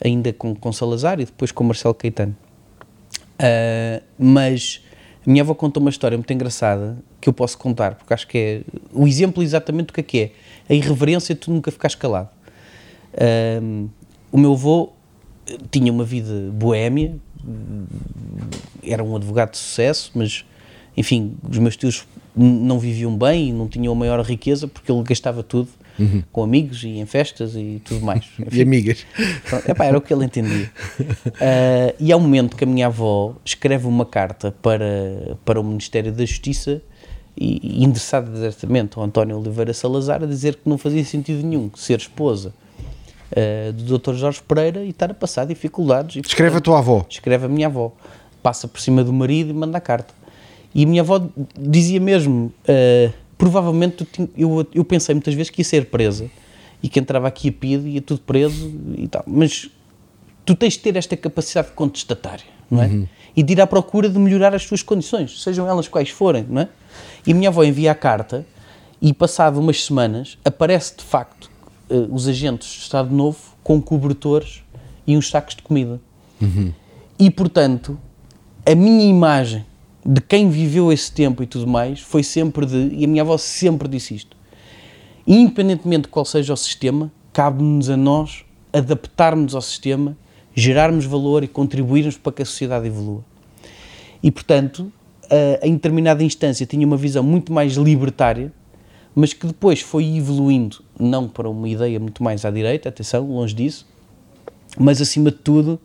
ainda 0.03 0.33
com, 0.33 0.55
com 0.55 0.73
Salazar 0.73 1.21
e 1.21 1.25
depois 1.25 1.53
com 1.53 1.65
Marcelo 1.65 1.95
Caetano. 1.95 2.37
Eh, 3.39 4.03
mas 4.19 4.81
a 5.27 5.31
minha 5.31 5.43
avó 5.43 5.55
contou 5.55 5.81
uma 5.81 5.91
história 5.91 6.17
muito 6.17 6.33
engraçada 6.33 6.97
que 7.21 7.29
eu 7.29 7.33
posso 7.33 7.57
contar, 7.59 7.95
porque 7.95 8.13
acho 8.13 8.27
que 8.29 8.39
é 8.39 8.63
o 8.93 9.07
exemplo 9.07 9.43
exatamente 9.43 9.87
do 9.87 9.93
que 9.93 10.01
é 10.01 10.03
que 10.03 10.21
é. 10.21 10.33
A 10.69 10.75
irreverência 10.75 11.35
de 11.35 11.41
tu 11.41 11.51
nunca 11.51 11.71
ficares 11.71 11.95
calado. 11.95 12.29
Um, 13.63 13.89
o 14.31 14.39
meu 14.39 14.53
avô 14.53 14.93
tinha 15.71 15.91
uma 15.91 16.05
vida 16.05 16.51
boémia, 16.53 17.17
era 18.83 19.03
um 19.03 19.17
advogado 19.17 19.53
de 19.53 19.59
sucesso, 19.59 20.11
mas 20.15 20.45
enfim, 20.97 21.37
os 21.49 21.59
meus 21.59 21.77
tios 21.77 22.07
não 22.37 22.79
viviam 22.79 23.17
bem 23.17 23.49
e 23.49 23.53
não 23.53 23.69
tinham 23.69 23.93
a 23.93 23.97
maior 23.97 24.21
riqueza 24.21 24.67
porque 24.67 24.91
ele 24.91 25.03
gastava 25.03 25.43
tudo 25.43 25.69
com 26.33 26.43
amigos 26.43 26.83
e 26.83 26.99
em 26.99 27.07
festas 27.07 27.55
e 27.55 27.81
tudo 27.85 28.05
mais. 28.05 28.25
E 28.53 28.63
amigas? 28.63 29.07
Pronto, 29.49 29.71
epá, 29.71 29.85
era 29.85 29.97
o 29.99 30.01
que 30.01 30.13
ele 30.13 30.25
entendia. 30.25 30.71
Ah, 31.41 31.95
e 31.99 32.13
há 32.13 32.17
um 32.17 32.21
momento 32.21 32.57
que 32.57 32.65
a 32.65 32.67
minha 32.67 32.87
avó 32.87 33.35
escreve 33.45 33.87
uma 33.87 34.05
carta 34.05 34.55
para, 34.63 35.37
para 35.45 35.61
o 35.61 35.65
Ministério 35.65 36.13
da 36.13 36.25
Justiça 36.25 36.83
e, 37.37 37.81
e 37.81 37.85
endereçada 37.85 38.31
diretamente 38.33 38.99
ao 38.99 39.05
António 39.05 39.39
Oliveira 39.39 39.73
Salazar 39.73 40.23
a 40.23 40.27
dizer 40.27 40.57
que 40.57 40.69
não 40.69 40.79
fazia 40.79 41.05
sentido 41.05 41.45
nenhum 41.47 41.71
ser 41.75 41.99
esposa 41.99 42.53
ah, 43.37 43.73
do 43.73 43.99
Dr. 43.99 44.15
Jorge 44.15 44.43
Pereira 44.47 44.85
e 44.85 44.91
estar 44.91 45.11
a 45.11 45.15
passar 45.15 45.47
dificuldades. 45.47 46.17
E, 46.17 46.21
Escreve 46.21 46.59
a 46.59 46.61
tua 46.61 46.79
avó. 46.79 47.05
escreve 47.09 47.47
a 47.47 47.49
minha 47.49 47.67
avó, 47.67 47.93
passa 48.43 48.69
por 48.69 48.81
cima 48.81 49.03
do 49.03 49.13
marido 49.13 49.51
e 49.51 49.53
manda 49.53 49.79
a 49.79 49.81
carta. 49.81 50.13
E 50.75 50.85
a 50.85 50.87
minha 50.87 51.03
avó 51.03 51.25
dizia 51.57 52.01
mesmo: 52.01 52.53
eh, 52.67 53.11
provavelmente 53.37 54.07
eu, 54.37 54.66
eu 54.74 54.85
pensei 54.85 55.14
muitas 55.14 55.35
vezes 55.35 55.51
que 55.51 55.61
ia 55.61 55.64
ser 55.64 55.87
presa 55.87 56.30
e 56.82 56.89
que 56.89 57.01
entrava 57.01 57.28
aqui 57.28 57.49
a 57.49 57.53
PID 57.53 57.87
e 57.87 57.91
ia 57.95 58.03
tudo 58.03 58.20
preso 58.20 58.72
e 58.97 59.09
tal, 59.09 59.24
mas 59.26 59.70
tu 60.45 60.55
tens 60.55 60.74
de 60.74 60.80
ter 60.80 60.97
esta 60.97 61.16
capacidade 61.16 61.72
contestatária, 61.72 62.45
não 62.70 62.82
é? 62.82 62.89
E 63.37 63.43
de 63.43 63.53
ir 63.53 63.61
à 63.61 63.66
procura 63.66 64.09
de 64.09 64.18
melhorar 64.18 64.55
as 64.55 64.64
tuas 64.66 64.82
condições, 64.82 65.43
sejam 65.43 65.68
elas 65.68 65.89
quais 65.89 66.11
forem, 66.11 66.45
não 66.49 66.62
é? 66.62 66.68
E 67.26 67.32
a 67.32 67.35
minha 67.35 67.49
avó 67.49 67.64
envia 67.64 67.91
a 67.91 67.95
carta 67.95 68.47
e, 69.01 69.12
passado 69.12 69.59
umas 69.59 69.85
semanas, 69.85 70.39
aparece 70.45 70.97
de 70.97 71.05
facto 71.05 71.51
eh, 71.91 72.07
os 72.11 72.28
agentes 72.28 72.68
do 72.76 72.82
Estado 72.82 73.14
Novo 73.14 73.39
com 73.62 73.80
cobertores 73.80 74.62
e 75.07 75.16
uns 75.16 75.28
sacos 75.30 75.55
de 75.57 75.62
comida. 75.62 76.01
E, 77.18 77.30
portanto, 77.30 77.99
a 78.64 78.74
minha 78.74 79.05
imagem 79.05 79.64
de 80.05 80.21
quem 80.21 80.51
viveu 80.51 80.93
esse 80.93 81.11
tempo 81.11 81.43
e 81.43 81.47
tudo 81.47 81.67
mais 81.67 82.01
foi 82.01 82.23
sempre 82.23 82.67
de. 82.67 82.95
E 82.95 83.05
a 83.05 83.09
minha 83.09 83.23
avó 83.23 83.39
sempre 83.39 83.89
disse 83.89 84.15
isto. 84.15 84.37
Independentemente 85.27 86.03
de 86.03 86.09
qual 86.09 86.25
seja 86.25 86.53
o 86.53 86.57
sistema, 86.57 87.11
cabe-nos 87.33 87.89
a 87.89 87.97
nós 87.97 88.45
adaptarmos 88.73 89.55
ao 89.55 89.63
sistema, 89.63 90.17
gerarmos 90.55 91.07
valor 91.07 91.43
e 91.43 91.49
contribuirmos 91.49 92.19
para 92.19 92.33
que 92.33 92.43
a 92.43 92.45
sociedade 92.45 92.87
evolua. 92.87 93.25
E, 94.23 94.31
portanto, 94.31 94.93
em 95.63 95.73
determinada 95.75 96.23
instância 96.23 96.67
tinha 96.67 96.87
uma 96.87 96.97
visão 96.97 97.23
muito 97.23 97.53
mais 97.53 97.75
libertária, 97.75 98.53
mas 99.15 99.33
que 99.33 99.47
depois 99.47 99.81
foi 99.81 100.17
evoluindo, 100.17 100.83
não 100.99 101.29
para 101.29 101.49
uma 101.49 101.69
ideia 101.69 101.99
muito 101.99 102.23
mais 102.23 102.45
à 102.45 102.51
direita, 102.51 102.89
atenção, 102.89 103.27
longe 103.27 103.55
disso, 103.55 103.87
mas 104.79 105.01
acima 105.01 105.31
de 105.31 105.39
tudo, 105.39 105.81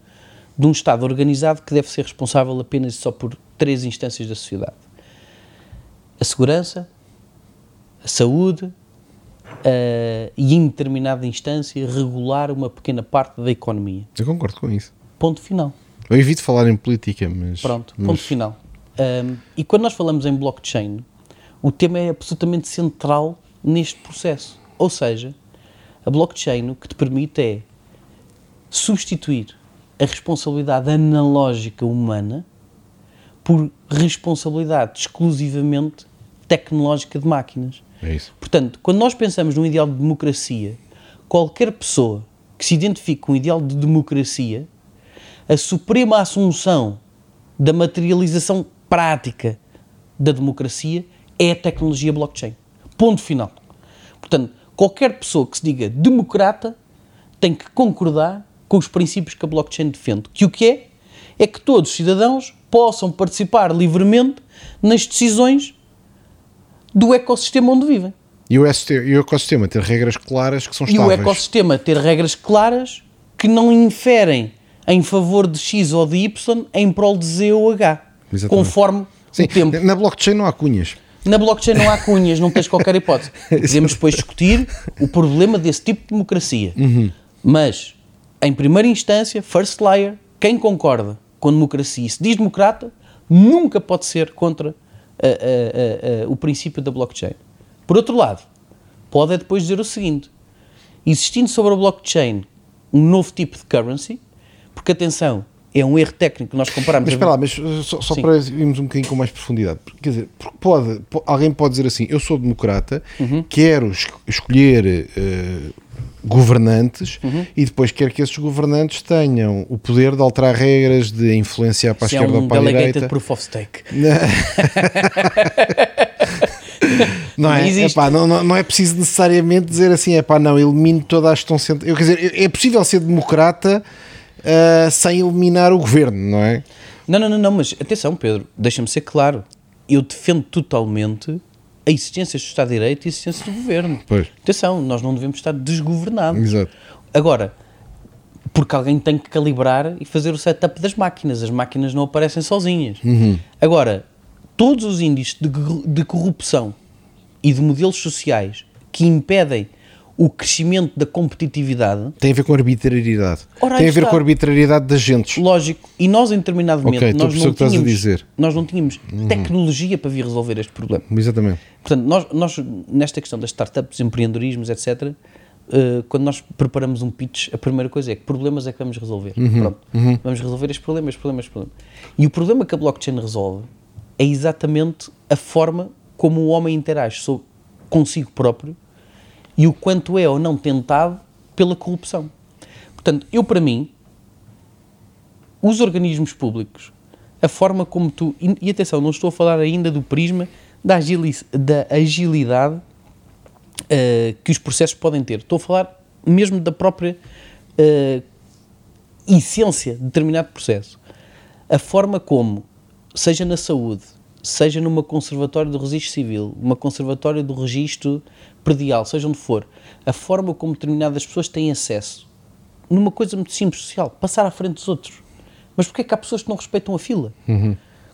de 0.58 0.68
um 0.68 0.72
Estado 0.72 1.04
organizado 1.04 1.62
que 1.62 1.74
deve 1.74 1.88
ser 1.88 2.02
responsável 2.02 2.60
apenas 2.60 2.96
só 2.96 3.12
por 3.12 3.38
três 3.60 3.84
instâncias 3.84 4.28
da 4.28 4.34
sociedade: 4.34 4.74
a 6.20 6.24
segurança, 6.24 6.90
a 8.04 8.08
saúde 8.08 8.74
e, 10.36 10.56
em 10.56 10.68
determinada 10.68 11.28
instância, 11.28 11.86
regular 11.86 12.50
uma 12.50 12.70
pequena 12.70 13.04
parte 13.04 13.40
da 13.42 13.52
economia. 13.52 14.08
Eu 14.18 14.26
concordo 14.26 14.60
com 14.60 14.72
isso. 14.72 14.94
Ponto 15.20 15.42
final. 15.42 15.74
Eu 16.10 16.18
evito 16.18 16.42
falar 16.42 16.68
em 16.68 16.76
política, 16.76 17.30
mas. 17.30 17.62
Pronto, 17.62 17.94
mas- 17.98 18.08
ponto 18.08 18.22
final. 18.22 18.58
Um, 18.98 19.38
e 19.56 19.64
quando 19.64 19.84
nós 19.84 19.94
falamos 19.94 20.26
em 20.26 20.36
blockchain, 20.36 21.06
o 21.62 21.72
tema 21.72 22.00
é 22.00 22.10
absolutamente 22.10 22.68
central 22.68 23.40
neste 23.64 24.00
processo. 24.00 24.60
Ou 24.78 24.90
seja, 24.90 25.34
a 26.06 26.10
blockchain 26.10 26.70
o 26.70 26.76
que 26.76 26.88
te 26.88 26.96
permite 26.96 27.42
é 27.42 27.62
substituir 28.70 29.56
a 29.98 30.06
responsabilidade 30.06 30.90
analógica 30.90 31.86
humana 31.86 32.46
por 33.50 33.72
responsabilidade 33.90 35.00
exclusivamente 35.00 36.06
tecnológica 36.48 37.18
de 37.18 37.28
máquinas. 37.28 37.82
É 38.00 38.14
isso. 38.14 38.32
Portanto, 38.40 38.80
quando 38.84 39.00
nós 39.00 39.16
pensamos 39.16 39.56
num 39.56 39.66
ideal 39.66 39.88
de 39.88 39.94
democracia, 39.94 40.78
qualquer 41.28 41.72
pessoa 41.72 42.24
que 42.60 42.64
se 42.64 42.76
identifique 42.76 43.22
com 43.22 43.32
um 43.32 43.36
ideal 43.36 43.60
de 43.60 43.76
democracia, 43.76 44.68
a 45.48 45.58
suprema 45.58 46.20
assunção 46.20 47.00
da 47.58 47.74
materialização 47.74 48.64
prática 48.88 49.60
da 50.20 50.32
democracia 50.32 51.04
é 51.40 51.50
a 51.50 51.56
tecnologia 51.56 52.14
blockchain. 52.14 52.56
Ponto 52.96 53.20
final. 53.20 53.52
Portanto, 54.22 54.54
qualquer 54.76 55.18
pessoa 55.18 55.48
que 55.48 55.58
se 55.58 55.64
diga 55.64 55.90
democrata 55.90 56.78
tem 57.40 57.56
que 57.56 57.68
concordar 57.72 58.48
com 58.68 58.78
os 58.78 58.88
princípios 58.88 59.34
que 59.34 59.44
a 59.44 59.50
blockchain 59.50 59.90
defende. 59.90 60.30
Que 60.32 60.46
o 60.46 60.52
que 60.52 60.66
é? 60.68 60.90
É 61.40 61.48
que 61.48 61.60
todos 61.60 61.90
os 61.90 61.96
cidadãos 61.96 62.54
possam 62.70 63.12
participar 63.12 63.72
livremente 63.76 64.36
nas 64.82 65.06
decisões 65.06 65.74
do 66.94 67.14
ecossistema 67.14 67.72
onde 67.72 67.86
vivem. 67.86 68.14
E 68.50 68.58
o, 68.58 68.66
e 68.66 69.18
o 69.18 69.20
ecossistema 69.20 69.68
ter 69.68 69.82
regras 69.82 70.18
claras 70.18 70.66
que 70.68 70.76
são 70.76 70.88
E 70.88 70.92
o 70.92 70.94
estáveis. 70.94 71.20
ecossistema 71.20 71.78
ter 71.78 71.98
regras 71.98 72.34
claras 72.34 73.04
que 73.38 73.48
não 73.48 73.72
inferem 73.72 74.54
em 74.88 75.04
favor 75.04 75.46
de 75.46 75.60
X 75.60 75.94
ou 75.94 76.06
de 76.06 76.18
Y 76.18 76.66
em 76.74 76.92
prol 76.92 77.16
de 77.16 77.26
Z 77.26 77.54
ou 77.54 77.72
H, 77.72 78.02
Exatamente. 78.34 78.50
conforme 78.50 79.06
Sim, 79.32 79.44
o 79.44 79.48
tempo. 79.48 79.80
Na 79.82 79.96
blockchain 79.96 80.34
não 80.34 80.46
há 80.48 80.52
cunhas. 80.52 80.96
Na 81.24 81.38
blockchain 81.38 81.76
não 81.76 81.90
há 81.90 81.98
cunhas, 82.00 82.40
não 82.40 82.50
tens 82.50 82.68
qualquer 82.68 82.96
hipótese. 82.96 83.30
Podemos 83.50 83.94
depois 83.94 84.16
discutir 84.16 84.68
o 85.00 85.08
problema 85.08 85.60
desse 85.60 85.84
tipo 85.84 86.02
de 86.02 86.08
democracia. 86.10 86.74
Mas, 87.44 87.94
em 88.42 88.52
primeira 88.52 88.88
instância, 88.88 89.44
first 89.44 89.80
layer, 89.80 90.16
quem 90.40 90.58
concorda 90.58 91.20
com 91.40 91.52
democracia 91.52 92.06
e 92.06 92.10
se 92.10 92.22
diz 92.22 92.36
democrata, 92.36 92.92
nunca 93.30 93.80
pode 93.82 94.06
ser 94.06 94.32
contra 94.34 94.70
ah, 95.22 95.28
ah, 95.28 96.24
ah, 96.26 96.30
o 96.30 96.36
princípio 96.36 96.82
da 96.82 96.92
blockchain. 96.92 97.34
Por 97.88 97.98
outro 97.98 98.16
lado, 98.16 98.42
pode 99.12 99.34
é 99.34 99.38
depois 99.38 99.64
dizer 99.64 99.80
o 99.80 99.84
seguinte: 99.84 100.30
existindo 101.06 101.50
sobre 101.50 101.74
a 101.74 101.76
blockchain 101.76 102.44
um 102.92 103.02
novo 103.08 103.32
tipo 103.32 103.58
de 103.58 103.64
currency, 103.66 104.20
porque 104.74 104.92
atenção, 104.92 105.46
é 105.74 105.86
um 105.86 106.00
erro 106.00 106.14
técnico 106.14 106.52
que 106.52 106.58
nós 106.58 106.70
comparamos. 106.72 107.06
Mas 107.08 107.14
espera 107.14 107.32
lá, 107.32 107.38
mas 107.38 107.52
só, 107.86 108.02
só 108.02 108.16
para 108.20 108.38
irmos 108.38 108.80
um 108.80 108.84
bocadinho 108.84 109.08
com 109.08 109.16
mais 109.16 109.30
profundidade. 109.30 109.80
Quer 110.02 110.10
dizer, 110.10 110.30
pode, 110.60 111.00
po- 111.10 111.24
alguém 111.28 111.52
pode 111.52 111.72
dizer 111.72 111.86
assim: 111.86 112.08
eu 112.10 112.20
sou 112.20 112.38
democrata, 112.40 113.04
Uhum. 113.20 113.44
quero 113.48 113.92
es- 113.92 114.08
escolher 114.28 115.08
uh, 115.16 115.74
governantes 116.30 117.20
Uhum. 117.24 117.46
e 117.58 117.66
depois 117.66 117.92
quero 117.92 118.12
que 118.12 118.22
esses 118.22 118.38
governantes 118.38 119.02
tenham 119.02 119.66
o 119.70 119.78
poder 119.78 120.16
de 120.16 120.22
alterar 120.22 120.56
regras, 120.56 121.12
de 121.12 121.36
influenciar 121.36 121.94
para 121.96 122.06
a 122.06 122.10
se 122.10 122.16
é 122.16 122.20
esquerda 122.20 122.38
um 122.38 122.44
ou 122.44 122.48
para 122.48 122.60
a 122.62 122.66
direita. 122.66 123.08
proof 123.08 123.32
of 123.32 123.44
stake. 123.44 123.84
Não 127.38 127.54
é? 127.54 127.68
Existe. 127.68 127.92
Epá, 127.98 128.10
não, 128.10 128.28
não, 128.28 128.44
não 128.44 128.56
é 128.56 128.64
preciso 128.64 128.96
necessariamente 128.96 129.68
dizer 129.68 129.92
assim: 129.92 130.16
é 130.16 130.22
pá, 130.22 130.40
não, 130.40 130.58
elimino 130.58 131.04
toda 131.04 131.30
a 131.30 131.36
gestão 131.36 131.58
central. 131.58 131.90
Eu, 131.90 131.96
quer 131.96 132.04
dizer, 132.04 132.34
é 132.36 132.48
possível 132.50 132.84
ser 132.84 133.00
democrata 133.00 133.84
uh, 134.40 134.92
sem 134.92 135.20
eliminar 135.20 135.72
o 135.72 135.78
governo, 135.78 136.18
não 136.32 136.40
é? 136.40 136.64
Não, 137.08 137.20
não, 137.20 137.30
não, 137.30 137.38
não, 137.38 137.52
mas 137.52 137.74
atenção, 137.80 138.16
Pedro, 138.16 138.46
deixa-me 138.58 138.88
ser 138.88 139.02
claro. 139.02 139.44
Eu 139.88 140.02
defendo 140.02 140.44
totalmente 140.44 141.40
a 141.90 141.92
existência 141.92 142.38
do 142.38 142.44
Estado 142.44 142.68
de 142.68 142.76
Direito 142.76 143.06
e 143.06 143.08
a 143.08 143.10
existência 143.10 143.46
do 143.46 143.52
governo. 143.52 144.00
Pois. 144.08 144.28
Atenção, 144.44 144.82
nós 144.82 145.02
não 145.02 145.14
devemos 145.14 145.38
estar 145.38 145.52
desgovernados. 145.52 146.42
Exato. 146.42 146.72
Agora, 147.12 147.54
porque 148.54 148.76
alguém 148.76 149.00
tem 149.00 149.18
que 149.18 149.30
calibrar 149.30 149.96
e 150.00 150.06
fazer 150.06 150.32
o 150.32 150.38
setup 150.38 150.80
das 150.80 150.94
máquinas. 150.94 151.42
As 151.42 151.50
máquinas 151.50 151.94
não 151.94 152.04
aparecem 152.04 152.44
sozinhas. 152.44 153.00
Agora, 153.60 154.06
todos 154.56 154.86
os 154.86 155.02
índices 155.02 155.36
de, 155.40 155.50
de 155.88 156.06
corrupção 156.06 156.76
e 157.42 157.52
de 157.52 157.62
modelos 157.62 157.96
sociais 157.96 158.66
que 158.92 159.06
impedem 159.06 159.68
o 160.22 160.30
crescimento 160.30 160.92
da 161.00 161.06
competitividade, 161.06 162.12
Tem 162.20 162.32
a 162.32 162.36
ver 162.36 162.44
com 162.44 162.54
arbitrariedade. 162.54 163.44
Ora, 163.62 163.78
Tem 163.78 163.88
a 163.88 163.92
ver 163.92 164.00
está. 164.00 164.10
com 164.10 164.18
a 164.18 164.20
arbitrariedade 164.20 164.86
das 164.86 165.00
gentes. 165.00 165.38
lógico, 165.38 165.90
e 165.98 166.10
nós 166.10 166.30
em 166.34 166.38
determinado 166.40 166.84
momento 166.84 166.98
Ok, 166.98 167.12
estou 167.12 167.26
a 167.26 167.30
nós, 167.30 167.42
não 167.42 167.52
a 167.52 167.54
tínhamos, 167.54 167.90
dizer. 167.90 168.26
nós 168.38 168.54
não 168.54 168.66
tínhamos 168.66 169.00
tecnologia 169.30 169.98
para 169.98 170.12
vir 170.12 170.26
resolver 170.26 170.60
este 170.60 170.74
problema. 170.74 171.06
Exatamente. 171.10 171.62
Portanto, 171.82 172.06
nós, 172.06 172.28
nós 172.34 172.58
nesta 172.92 173.22
questão 173.22 173.40
das 173.40 173.52
startups, 173.52 174.02
empreendedorismos, 174.02 174.70
etc., 174.70 175.14
eh, 175.72 176.04
quando 176.10 176.24
nós 176.24 176.44
preparamos 176.58 177.02
um 177.02 177.10
pitch, 177.10 177.48
a 177.54 177.58
primeira 177.58 177.88
coisa 177.88 178.12
é 178.12 178.16
que 178.18 178.24
problemas 178.24 178.68
é 178.68 178.74
que 178.74 178.80
vamos 178.80 178.98
resolver. 178.98 179.32
Pronto. 179.34 179.78
Vamos 180.22 180.42
resolver 180.42 180.70
este 180.70 180.84
problema, 180.84 181.08
este 181.08 181.22
problema, 181.22 181.40
este 181.40 181.52
problema. 181.52 181.72
E 182.18 182.26
o 182.26 182.30
problema 182.30 182.66
que 182.66 182.76
a 182.76 182.78
blockchain 182.78 183.18
resolve 183.18 183.64
é 184.18 184.26
exatamente 184.26 185.10
a 185.30 185.38
forma 185.38 185.92
como 186.18 186.42
o 186.42 186.48
homem 186.48 186.76
interage 186.76 187.22
consigo 187.90 188.30
próprio 188.32 188.76
e 189.60 189.68
o 189.68 189.74
quanto 189.74 190.18
é 190.18 190.28
ou 190.28 190.40
não 190.40 190.56
tentado 190.56 191.20
pela 191.54 191.76
corrupção. 191.76 192.32
Portanto, 192.94 193.28
eu 193.30 193.44
para 193.44 193.60
mim, 193.60 193.92
os 195.62 195.82
organismos 195.82 196.32
públicos, 196.32 196.94
a 197.42 197.50
forma 197.50 197.86
como 197.86 198.10
tu. 198.10 198.34
E, 198.40 198.70
atenção, 198.70 199.02
não 199.02 199.10
estou 199.10 199.28
a 199.28 199.32
falar 199.34 199.60
ainda 199.60 199.92
do 199.92 200.02
prisma 200.02 200.48
da, 200.82 200.98
da 201.52 201.94
agilidade 201.94 202.82
eh, 203.90 204.36
que 204.46 204.52
os 204.52 204.58
processos 204.58 204.96
podem 204.96 205.22
ter. 205.26 205.40
Estou 205.40 205.58
a 205.58 205.60
falar 205.60 206.04
mesmo 206.26 206.62
da 206.62 206.72
própria 206.72 207.18
eh, 207.78 208.22
essência 209.28 209.96
de 209.96 210.04
determinado 210.04 210.54
processo. 210.54 210.98
A 211.68 211.78
forma 211.78 212.18
como, 212.18 212.64
seja 213.14 213.44
na 213.44 213.58
saúde, 213.58 214.04
seja 214.42 214.80
numa 214.82 215.04
conservatória 215.04 215.72
do 215.72 215.78
registro 215.78 216.12
civil, 216.12 216.56
uma 216.62 216.76
conservatória 216.76 217.44
do 217.44 217.54
registro 217.54 218.22
predial, 218.64 219.06
seja 219.06 219.28
onde 219.28 219.38
for, 219.38 219.68
a 220.06 220.14
forma 220.14 220.54
como 220.54 220.74
determinadas 220.74 221.26
pessoas 221.26 221.48
têm 221.48 221.72
acesso 221.72 222.30
numa 222.90 223.12
coisa 223.12 223.36
muito 223.36 223.52
simples 223.54 223.84
social, 223.84 224.10
passar 224.10 224.46
à 224.46 224.52
frente 224.52 224.74
dos 224.74 224.88
outros. 224.88 225.22
Mas 225.78 225.86
porquê 225.88 226.02
é 226.02 226.04
que 226.04 226.14
há 226.14 226.18
pessoas 226.18 226.42
que 226.42 226.50
não 226.50 226.56
respeitam 226.56 226.96
a 226.96 227.00
fila? 227.00 227.32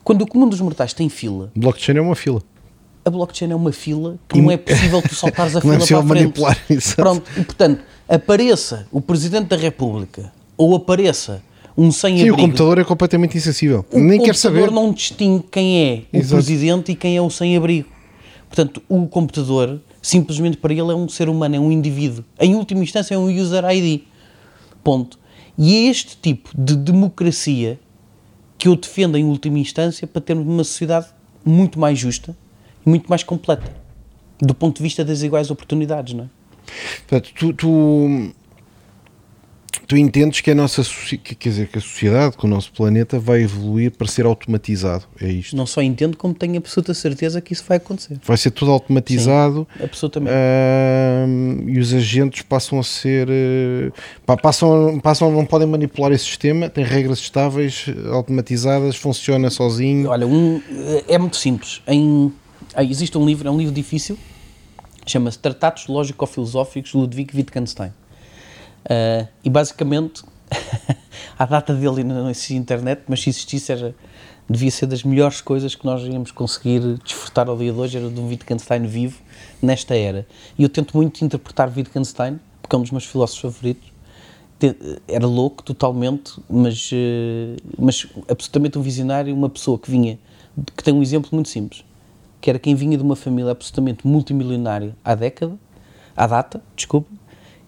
Quando 0.03 0.21
o 0.23 0.27
comum 0.27 0.47
dos 0.47 0.59
mortais 0.59 0.93
tem 0.93 1.07
fila, 1.09 1.51
Blockchain 1.55 1.97
é 1.97 2.01
uma 2.01 2.15
fila. 2.15 2.41
a 3.05 3.09
blockchain 3.09 3.51
é 3.51 3.55
uma 3.55 3.71
fila 3.71 4.19
que 4.27 4.41
não 4.41 4.51
é 4.51 4.57
possível 4.57 5.01
tu 5.01 5.15
saltares 5.15 5.55
a 5.55 5.59
é 5.59 5.61
fila 5.61 5.77
para 5.77 5.79
a 5.79 6.03
frente. 6.03 6.07
manipular, 6.07 6.57
exato. 6.69 6.95
Pronto, 6.97 7.31
e 7.37 7.43
portanto, 7.43 7.83
apareça 8.07 8.87
o 8.91 8.99
Presidente 8.99 9.47
da 9.47 9.55
República 9.55 10.31
ou 10.57 10.75
apareça 10.75 11.41
um 11.77 11.91
Sim, 11.91 11.99
sem-abrigo. 11.99 12.35
o 12.35 12.39
computador 12.39 12.79
é 12.79 12.83
completamente 12.83 13.37
insensível. 13.37 13.85
o 13.91 13.99
Nem 13.99 14.19
quer 14.19 14.33
computador 14.33 14.37
saber. 14.67 14.71
não 14.71 14.91
distingue 14.93 15.45
quem 15.51 15.81
é 15.83 16.03
o 16.13 16.17
Exato. 16.17 16.35
Presidente 16.35 16.91
e 16.91 16.95
quem 16.95 17.17
é 17.17 17.21
o 17.21 17.29
sem-abrigo. 17.29 17.89
Portanto, 18.47 18.81
o 18.87 19.05
computador, 19.07 19.81
simplesmente 20.01 20.57
para 20.57 20.71
ele, 20.73 20.91
é 20.91 20.95
um 20.95 21.09
ser 21.09 21.27
humano, 21.27 21.55
é 21.55 21.59
um 21.59 21.71
indivíduo. 21.71 22.23
Em 22.39 22.55
última 22.55 22.81
instância, 22.83 23.15
é 23.15 23.17
um 23.17 23.25
user 23.29 23.63
ID. 23.65 24.01
Ponto. 24.83 25.19
E 25.57 25.75
é 25.75 25.89
este 25.89 26.17
tipo 26.21 26.49
de 26.57 26.75
democracia 26.75 27.79
que 28.57 28.67
eu 28.67 28.75
defendo 28.75 29.17
em 29.17 29.25
última 29.25 29.59
instância 29.59 30.07
para 30.07 30.21
termos 30.21 30.45
uma 30.47 30.63
sociedade 30.63 31.07
muito 31.43 31.79
mais 31.79 31.99
justa 31.99 32.35
e 32.85 32.89
muito 32.89 33.07
mais 33.07 33.23
completa 33.23 33.69
do 34.39 34.53
ponto 34.53 34.77
de 34.77 34.83
vista 34.83 35.03
das 35.03 35.21
iguais 35.21 35.49
oportunidades, 35.49 36.13
não 36.13 36.25
é? 36.25 36.27
Portanto, 37.07 37.33
tu, 37.37 37.53
tu, 37.53 38.31
tu 39.87 39.97
entendes 39.97 40.41
que 40.41 40.51
a 40.51 40.55
nossa 40.55 40.81
que- 41.17 41.35
quer 41.35 41.49
dizer, 41.49 41.67
que 41.67 41.77
a 41.77 41.81
sociedade, 41.81 42.37
que 42.37 42.45
o 42.45 42.47
nosso 42.47 42.71
planeta 42.71 43.19
vai 43.19 43.41
evoluir 43.43 43.91
para 43.91 44.07
ser 44.07 44.25
automatizado. 44.25 45.03
É 45.21 45.27
isto. 45.27 45.55
Não 45.55 45.65
só 45.65 45.81
entendo, 45.81 46.17
como 46.17 46.33
tenho 46.33 46.57
absoluta 46.57 46.93
certeza 46.93 47.41
que 47.41 47.53
isso 47.53 47.63
vai 47.67 47.77
acontecer. 47.77 48.17
Vai 48.23 48.37
ser 48.37 48.51
tudo 48.51 48.71
automatizado. 48.71 49.67
Absolutamente. 49.81 50.33
ahm, 50.33 51.69
e 51.69 51.79
os 51.79 51.93
agentes 51.93 52.41
passam 52.41 52.79
a 52.79 52.83
ser 52.83 53.27
pá, 54.25 54.37
passam, 54.37 54.99
passam 54.99 55.31
não 55.31 55.45
podem 55.45 55.67
manipular 55.67 56.11
esse 56.11 56.25
sistema 56.25 56.69
tem 56.69 56.83
regras 56.83 57.19
estáveis 57.19 57.85
automatizadas 58.11 58.95
funciona 58.95 59.49
sozinho 59.49 60.09
Olha, 60.09 60.27
um, 60.27 60.61
é 61.07 61.17
muito 61.17 61.37
simples. 61.37 61.81
Em, 61.87 62.31
ah, 62.73 62.83
existe 62.83 63.17
um 63.17 63.25
livro, 63.25 63.47
é 63.47 63.51
um 63.51 63.57
livro 63.57 63.73
difícil, 63.73 64.17
chama-se 65.05 65.37
Tratados 65.39 65.87
Lógico-Filosóficos 65.87 66.91
de 66.91 66.97
Ludwig 66.97 67.35
Wittgenstein. 67.35 67.91
Ah, 68.89 69.27
e 69.43 69.49
basicamente, 69.49 70.23
a 71.37 71.45
data 71.45 71.73
dele 71.73 72.01
ainda 72.01 72.13
não 72.13 72.29
existe 72.29 72.53
internet, 72.53 73.03
mas 73.07 73.21
se 73.21 73.29
existisse 73.29 73.71
era, 73.71 73.95
devia 74.49 74.71
ser 74.71 74.85
das 74.85 75.03
melhores 75.03 75.41
coisas 75.41 75.75
que 75.75 75.85
nós 75.85 76.03
íamos 76.03 76.31
conseguir 76.31 76.97
desfrutar 77.03 77.49
ao 77.49 77.57
dia 77.57 77.73
de 77.73 77.79
hoje, 77.79 77.97
era 77.97 78.09
de 78.09 78.19
um 78.19 78.27
Wittgenstein 78.27 78.85
vivo 78.85 79.19
nesta 79.61 79.95
era. 79.95 80.27
E 80.57 80.63
eu 80.63 80.69
tento 80.69 80.95
muito 80.95 81.23
interpretar 81.25 81.71
Wittgenstein, 81.75 82.39
porque 82.61 82.75
é 82.75 82.79
um 82.79 82.81
dos 82.81 82.91
meus 82.91 83.05
filósofos 83.05 83.41
favoritos, 83.41 83.95
era 85.07 85.27
louco 85.27 85.61
totalmente, 85.61 86.39
mas, 86.49 86.89
eh, 86.93 87.57
mas 87.77 88.07
absolutamente 88.29 88.79
um 88.79 88.81
visionário, 88.81 89.35
uma 89.35 89.49
pessoa 89.49 89.77
que 89.77 89.91
vinha, 89.91 90.17
que 90.75 90.83
tem 90.83 90.93
um 90.93 91.01
exemplo 91.01 91.29
muito 91.33 91.49
simples, 91.49 91.83
que 92.39 92.49
era 92.49 92.57
quem 92.57 92.73
vinha 92.73 92.97
de 92.97 93.03
uma 93.03 93.17
família 93.17 93.51
absolutamente 93.51 94.07
multimilionária 94.07 94.95
à 95.03 95.13
década, 95.13 95.57
à 96.15 96.25
data, 96.25 96.61
desculpa, 96.75 97.09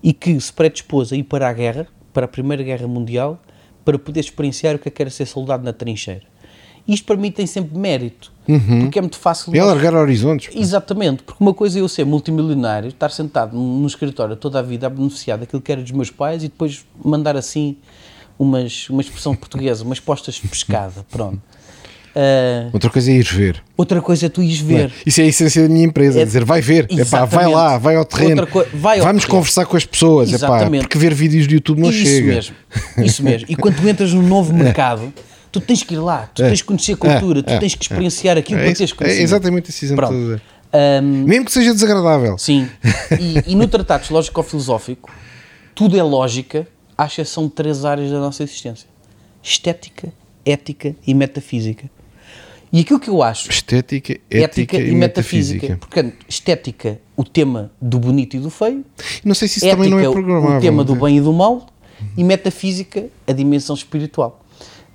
e 0.08 0.14
que 0.14 0.39
se 0.39 0.53
predispôs 0.53 1.12
a 1.12 1.18
ir 1.18 1.24
para 1.24 1.49
a 1.49 1.51
guerra, 1.51 1.86
para 2.14 2.24
a 2.24 2.28
Primeira 2.30 2.64
Guerra 2.64 2.88
Mundial, 2.88 3.41
para 3.84 3.99
poder 3.99 4.22
experienciar 4.22 4.74
o 4.74 4.80
que 4.80 4.88
é 4.88 4.91
que 4.91 5.01
era 5.01 5.12
ser 5.12 5.26
soldado 5.26 5.66
na 5.66 5.74
trincheira. 5.74 6.24
Isto 6.88 7.05
para 7.08 7.18
mim 7.18 7.30
tem 7.30 7.45
sempre 7.45 7.78
mérito, 7.78 8.32
porque 8.80 8.97
é 8.99 9.01
muito 9.01 9.18
fácil... 9.20 9.51
nós- 9.51 9.68
alargar 9.68 9.93
horizontes 9.93 10.55
Exatamente, 10.55 11.24
porque 11.24 11.43
uma 11.43 11.53
coisa 11.53 11.78
é 11.78 11.82
eu 11.82 11.89
ser 11.89 12.05
multimilionário, 12.05 12.88
estar 12.88 13.10
sentado 13.12 13.53
num 13.58 13.80
num 13.82 13.86
escritório 13.88 14.38
toda 14.38 14.60
a 14.60 14.62
vida 14.62 14.88
a 14.88 14.89
beneficiar 14.89 15.38
daquilo 15.38 15.62
que 15.62 15.74
era 15.74 15.82
dos 15.82 15.91
meus 15.91 16.10
pais 16.10 16.41
e 16.41 16.47
depois 16.47 16.86
mandar 17.03 17.36
assim 17.36 17.76
umas, 18.39 18.89
uma 18.89 19.01
expressão 19.01 19.36
portuguesa, 19.36 19.84
umas 19.84 19.99
postas 19.99 20.36
de 20.36 20.47
pescada, 20.47 21.05
pronto. 21.12 21.41
Ah, 22.20 22.70
outra 22.74 22.89
coisa 22.89 23.11
é 23.11 23.13
ir 23.13 23.24
ver. 23.24 23.63
outra 23.78 24.01
coisa 24.01 24.26
é 24.26 24.30
tu 24.30 24.41
ires 24.41 24.57
ver. 24.59 24.91
isso 25.05 25.22
é 25.22 25.26
a 25.26 25.28
essência 25.28 25.61
da 25.61 25.70
minha 25.70 25.86
empresa 25.86 26.20
É- 26.20 26.26
dizer 26.26 26.43
vai 26.43 26.61
ver. 26.61 26.88
Epá, 26.89 27.26
vai 27.26 27.47
lá 27.47 27.78
vai 27.78 27.95
ao 27.95 28.03
terreno. 28.03 28.47
Coi- 28.47 28.65
vai 28.74 28.97
ao 28.99 29.05
vamos 29.05 29.22
terreno. 29.22 29.38
conversar 29.39 29.65
com 29.68 29.78
as 29.78 29.86
pessoas 29.86 30.34
Epá, 30.34 30.65
porque 30.68 30.97
ver 30.97 31.13
vídeos 31.13 31.47
de 31.47 31.53
YouTube 31.55 31.80
não 31.80 31.91
isso 31.91 31.99
chega. 32.03 32.28
mesmo, 32.34 32.55
isso 32.97 33.24
mesmo. 33.24 33.45
E 33.49 33.55
quando 33.55 33.76
tu 33.76 33.88
entras 33.88 34.11
num 34.13 34.24
novo 34.24 34.51
mercado, 34.55 35.13
tu 35.51 35.59
tens 35.61 35.84
que 35.84 35.93
ir 35.93 35.99
lá, 35.99 36.28
tu 36.34 36.41
tens 36.41 36.61
que 36.61 36.68
conhecer 36.68 36.93
a 36.93 36.97
cultura, 36.97 37.43
tu 37.43 37.51
é, 37.53 37.59
tens 37.59 37.76
que 37.76 37.84
experienciar 37.84 38.36
aquilo 38.36 38.59
é, 38.59 38.63
para 38.63 38.72
isso- 38.84 38.95
teres 38.95 39.18
é 39.20 39.22
exatamente 39.22 39.70
esse 39.70 39.86
exemplo 39.86 40.03
que 40.07 40.07
Pronto. 40.09 40.20
estou 40.22 40.34
a 40.34 40.38
dizer. 40.38 40.57
Ahm, 40.99 41.24
mesmo 41.26 41.45
que 41.45 41.51
seja 41.51 41.72
desagradável. 41.74 42.36
Sim, 42.39 42.68
e, 43.20 43.51
e 43.51 43.55
no 43.55 43.68
Tratados 43.68 44.09
Lógico-Filosófico, 44.09 45.09
tudo 45.76 45.95
é 45.97 46.01
lógica, 46.01 46.68
à 46.97 47.05
exceção 47.05 47.45
de 47.45 47.51
três 47.53 47.86
áreas 47.86 48.09
da 48.09 48.20
nossa 48.20 48.41
existência: 48.43 48.88
estética, 49.43 50.09
ética 50.45 50.95
e 51.05 51.13
metafísica. 51.13 51.86
E 52.72 52.82
aquilo 52.82 52.99
que 52.99 53.09
eu 53.09 53.24
acho, 53.24 53.49
estética 53.49 54.20
ética, 54.30 54.78
e, 54.78 54.91
metafísica, 54.91 55.78
Portanto, 55.78 56.15
estética, 56.28 56.99
o 57.15 57.24
tema 57.24 57.72
do 57.82 57.97
bonito 57.99 58.36
e 58.36 58.39
do 58.39 58.49
feio, 58.49 58.84
não 59.24 59.34
sei 59.34 59.47
se 59.47 59.59
isso 59.59 59.65
ética, 59.68 59.78
também 59.84 59.89
não 59.89 59.99
é 59.99 60.11
programável 60.11 60.57
o 60.57 60.61
tema 60.61 60.84
do 60.84 60.95
é? 60.95 60.99
bem 60.99 61.18
e 61.18 61.22
do 61.22 61.32
mal, 61.32 61.68
e 62.15 62.24
metafísica, 62.24 63.07
a 63.26 63.32
dimensão 63.32 63.76
espiritual. 63.76 64.43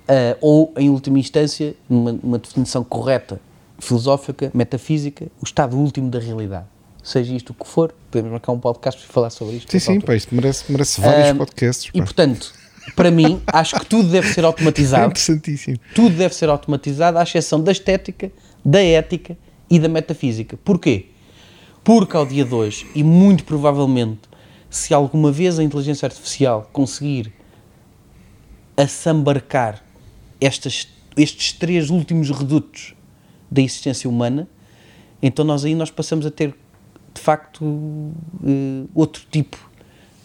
Ah, 0.07 0.37
ou, 0.41 0.73
em 0.77 0.89
última 0.89 1.17
instância, 1.19 1.75
numa, 1.89 2.37
definição 2.37 2.83
correta, 2.83 3.39
filosófica, 3.79 4.51
metafísica, 4.53 5.25
o 5.41 5.45
estado 5.45 5.77
último 5.77 6.09
da 6.09 6.19
realidade. 6.19 6.65
seja 7.01 7.33
isto 7.33 7.49
o 7.49 7.53
que 7.53 7.67
for. 7.67 7.93
Podemos 8.11 8.31
marcar 8.31 8.51
um 8.51 8.59
podcast 8.59 9.01
para 9.01 9.13
falar 9.13 9.29
sobre 9.29 9.55
isto. 9.55 9.71
Sim, 9.71 9.79
sim, 9.79 9.99
pá, 9.99 10.15
isto 10.15 10.33
merece, 10.33 10.71
merece 10.71 11.01
vários 11.01 11.31
Um, 11.31 11.37
podcasts. 11.37 11.89
E 11.93 11.99
pá. 11.99 12.05
portanto, 12.05 12.53
para 12.95 13.09
mim, 13.11 13.41
acho 13.47 13.79
que 13.79 13.85
tudo 13.85 14.09
deve 14.09 14.27
ser 14.33 14.41
É 14.41 14.45
automatizado. 14.45 15.05
interessantíssimo. 15.07 15.77
tudo 15.95 16.15
deve 16.15 16.35
ser 16.35 16.49
automatizado, 16.49 17.17
à 17.17 17.23
exceção 17.23 17.61
da 17.61 17.71
estética, 17.71 18.31
da 18.63 18.81
ética 18.83 19.37
e 19.69 19.79
da 19.79 19.87
metafísica. 19.87 20.57
Porquê? 20.63 21.07
Porque 21.83 22.15
ao 22.15 22.25
dia 22.25 22.45
de 22.45 22.53
hoje, 22.53 22.85
e 22.95 23.03
muito 23.03 23.43
provavelmente, 23.43 24.21
se 24.69 24.93
alguma 24.93 25.31
vez 25.31 25.59
a 25.59 25.63
inteligência 25.63 26.05
artificial 26.05 26.69
conseguir 26.73 27.31
assambarcar 28.75 29.83
estas, 30.41 30.87
estes 31.15 31.51
três 31.53 31.89
últimos 31.89 32.29
redutos 32.29 32.95
da 33.49 33.61
existência 33.61 34.09
humana, 34.09 34.47
então 35.21 35.45
nós 35.45 35.63
aí 35.63 35.75
nós 35.75 35.91
passamos 35.91 36.25
a 36.25 36.31
ter, 36.31 36.55
de 37.13 37.21
facto, 37.21 38.11
eh, 38.43 38.83
outro 38.95 39.23
tipo 39.31 39.57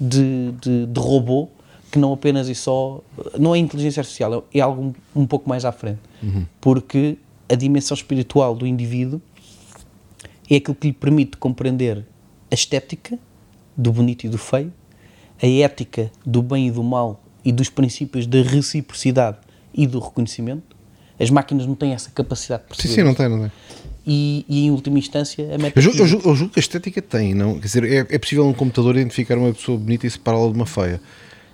de, 0.01 0.53
de, 0.61 0.87
de 0.87 1.01
robô 1.01 1.49
que 1.91 1.99
não 1.99 2.13
apenas 2.13 2.49
e 2.49 2.55
só 2.55 3.03
não 3.39 3.55
é 3.55 3.59
inteligência 3.59 4.01
artificial, 4.01 4.47
é 4.53 4.61
algo 4.61 4.95
um, 5.15 5.27
pouco 5.27 5.49
mais 5.49 5.65
à 5.65 5.73
frente, 5.73 6.01
porque 6.61 7.17
a 7.49 7.55
dimensão 7.55 7.95
espiritual 7.95 8.55
do 8.55 8.67
indivíduo 8.67 9.21
é 10.51 10.57
aquilo 10.57 10.75
que 10.75 10.89
lhe 10.89 10.93
permite 10.93 11.37
compreender 11.37 12.05
a 12.51 12.55
estética 12.55 13.19
do 13.77 13.93
bonito 13.93 14.25
e 14.25 14.29
do 14.29 14.39
feio, 14.39 14.73
a 15.43 15.47
ética 15.47 16.11
do 16.27 16.43
bem 16.43 16.69
e 16.69 16.71
do 16.71 16.83
mal 16.83 17.23
e 17.45 17.53
dos 17.53 17.71
princípios 17.71 18.27
da 18.27 18.43
reciprocidade 18.43 19.39
e 19.73 19.87
do 19.87 19.99
reconhecimento. 19.99 20.77
As 21.19 21.31
máquinas 21.31 21.67
não 21.67 21.75
têm 21.75 21.93
essa 21.93 22.11
capacidade 22.11 22.63
de 22.65 22.69
Sim, 22.69 22.83
perceber 22.83 22.95
sim, 22.95 23.03
não 23.03 23.11
isso. 23.11 23.17
tem, 23.19 23.29
não 23.29 23.41
tem. 23.41 23.53
E, 24.07 24.45
e 24.49 24.67
em 24.67 24.71
última 24.71 24.99
instância 24.99 25.45
a 25.45 25.53
Eu 25.53 25.59
metafísica. 25.59 25.81
julgo, 25.83 25.99
eu, 26.03 26.07
julgo, 26.07 26.29
eu 26.31 26.35
julgo 26.35 26.53
que 26.55 26.59
a 26.59 26.63
estética 26.63 27.03
tem, 27.03 27.35
não? 27.35 27.55
Quer 27.55 27.67
dizer, 27.67 27.85
é, 27.85 28.07
é 28.15 28.19
possível 28.19 28.47
um 28.47 28.53
computador 28.55 28.97
identificar 28.97 29.37
uma 29.37 29.53
pessoa 29.53 29.77
bonita 29.79 30.07
e 30.07 30.11
separá-la 30.11 30.49
de 30.51 30.55
uma 30.55 30.67
feia. 30.67 31.01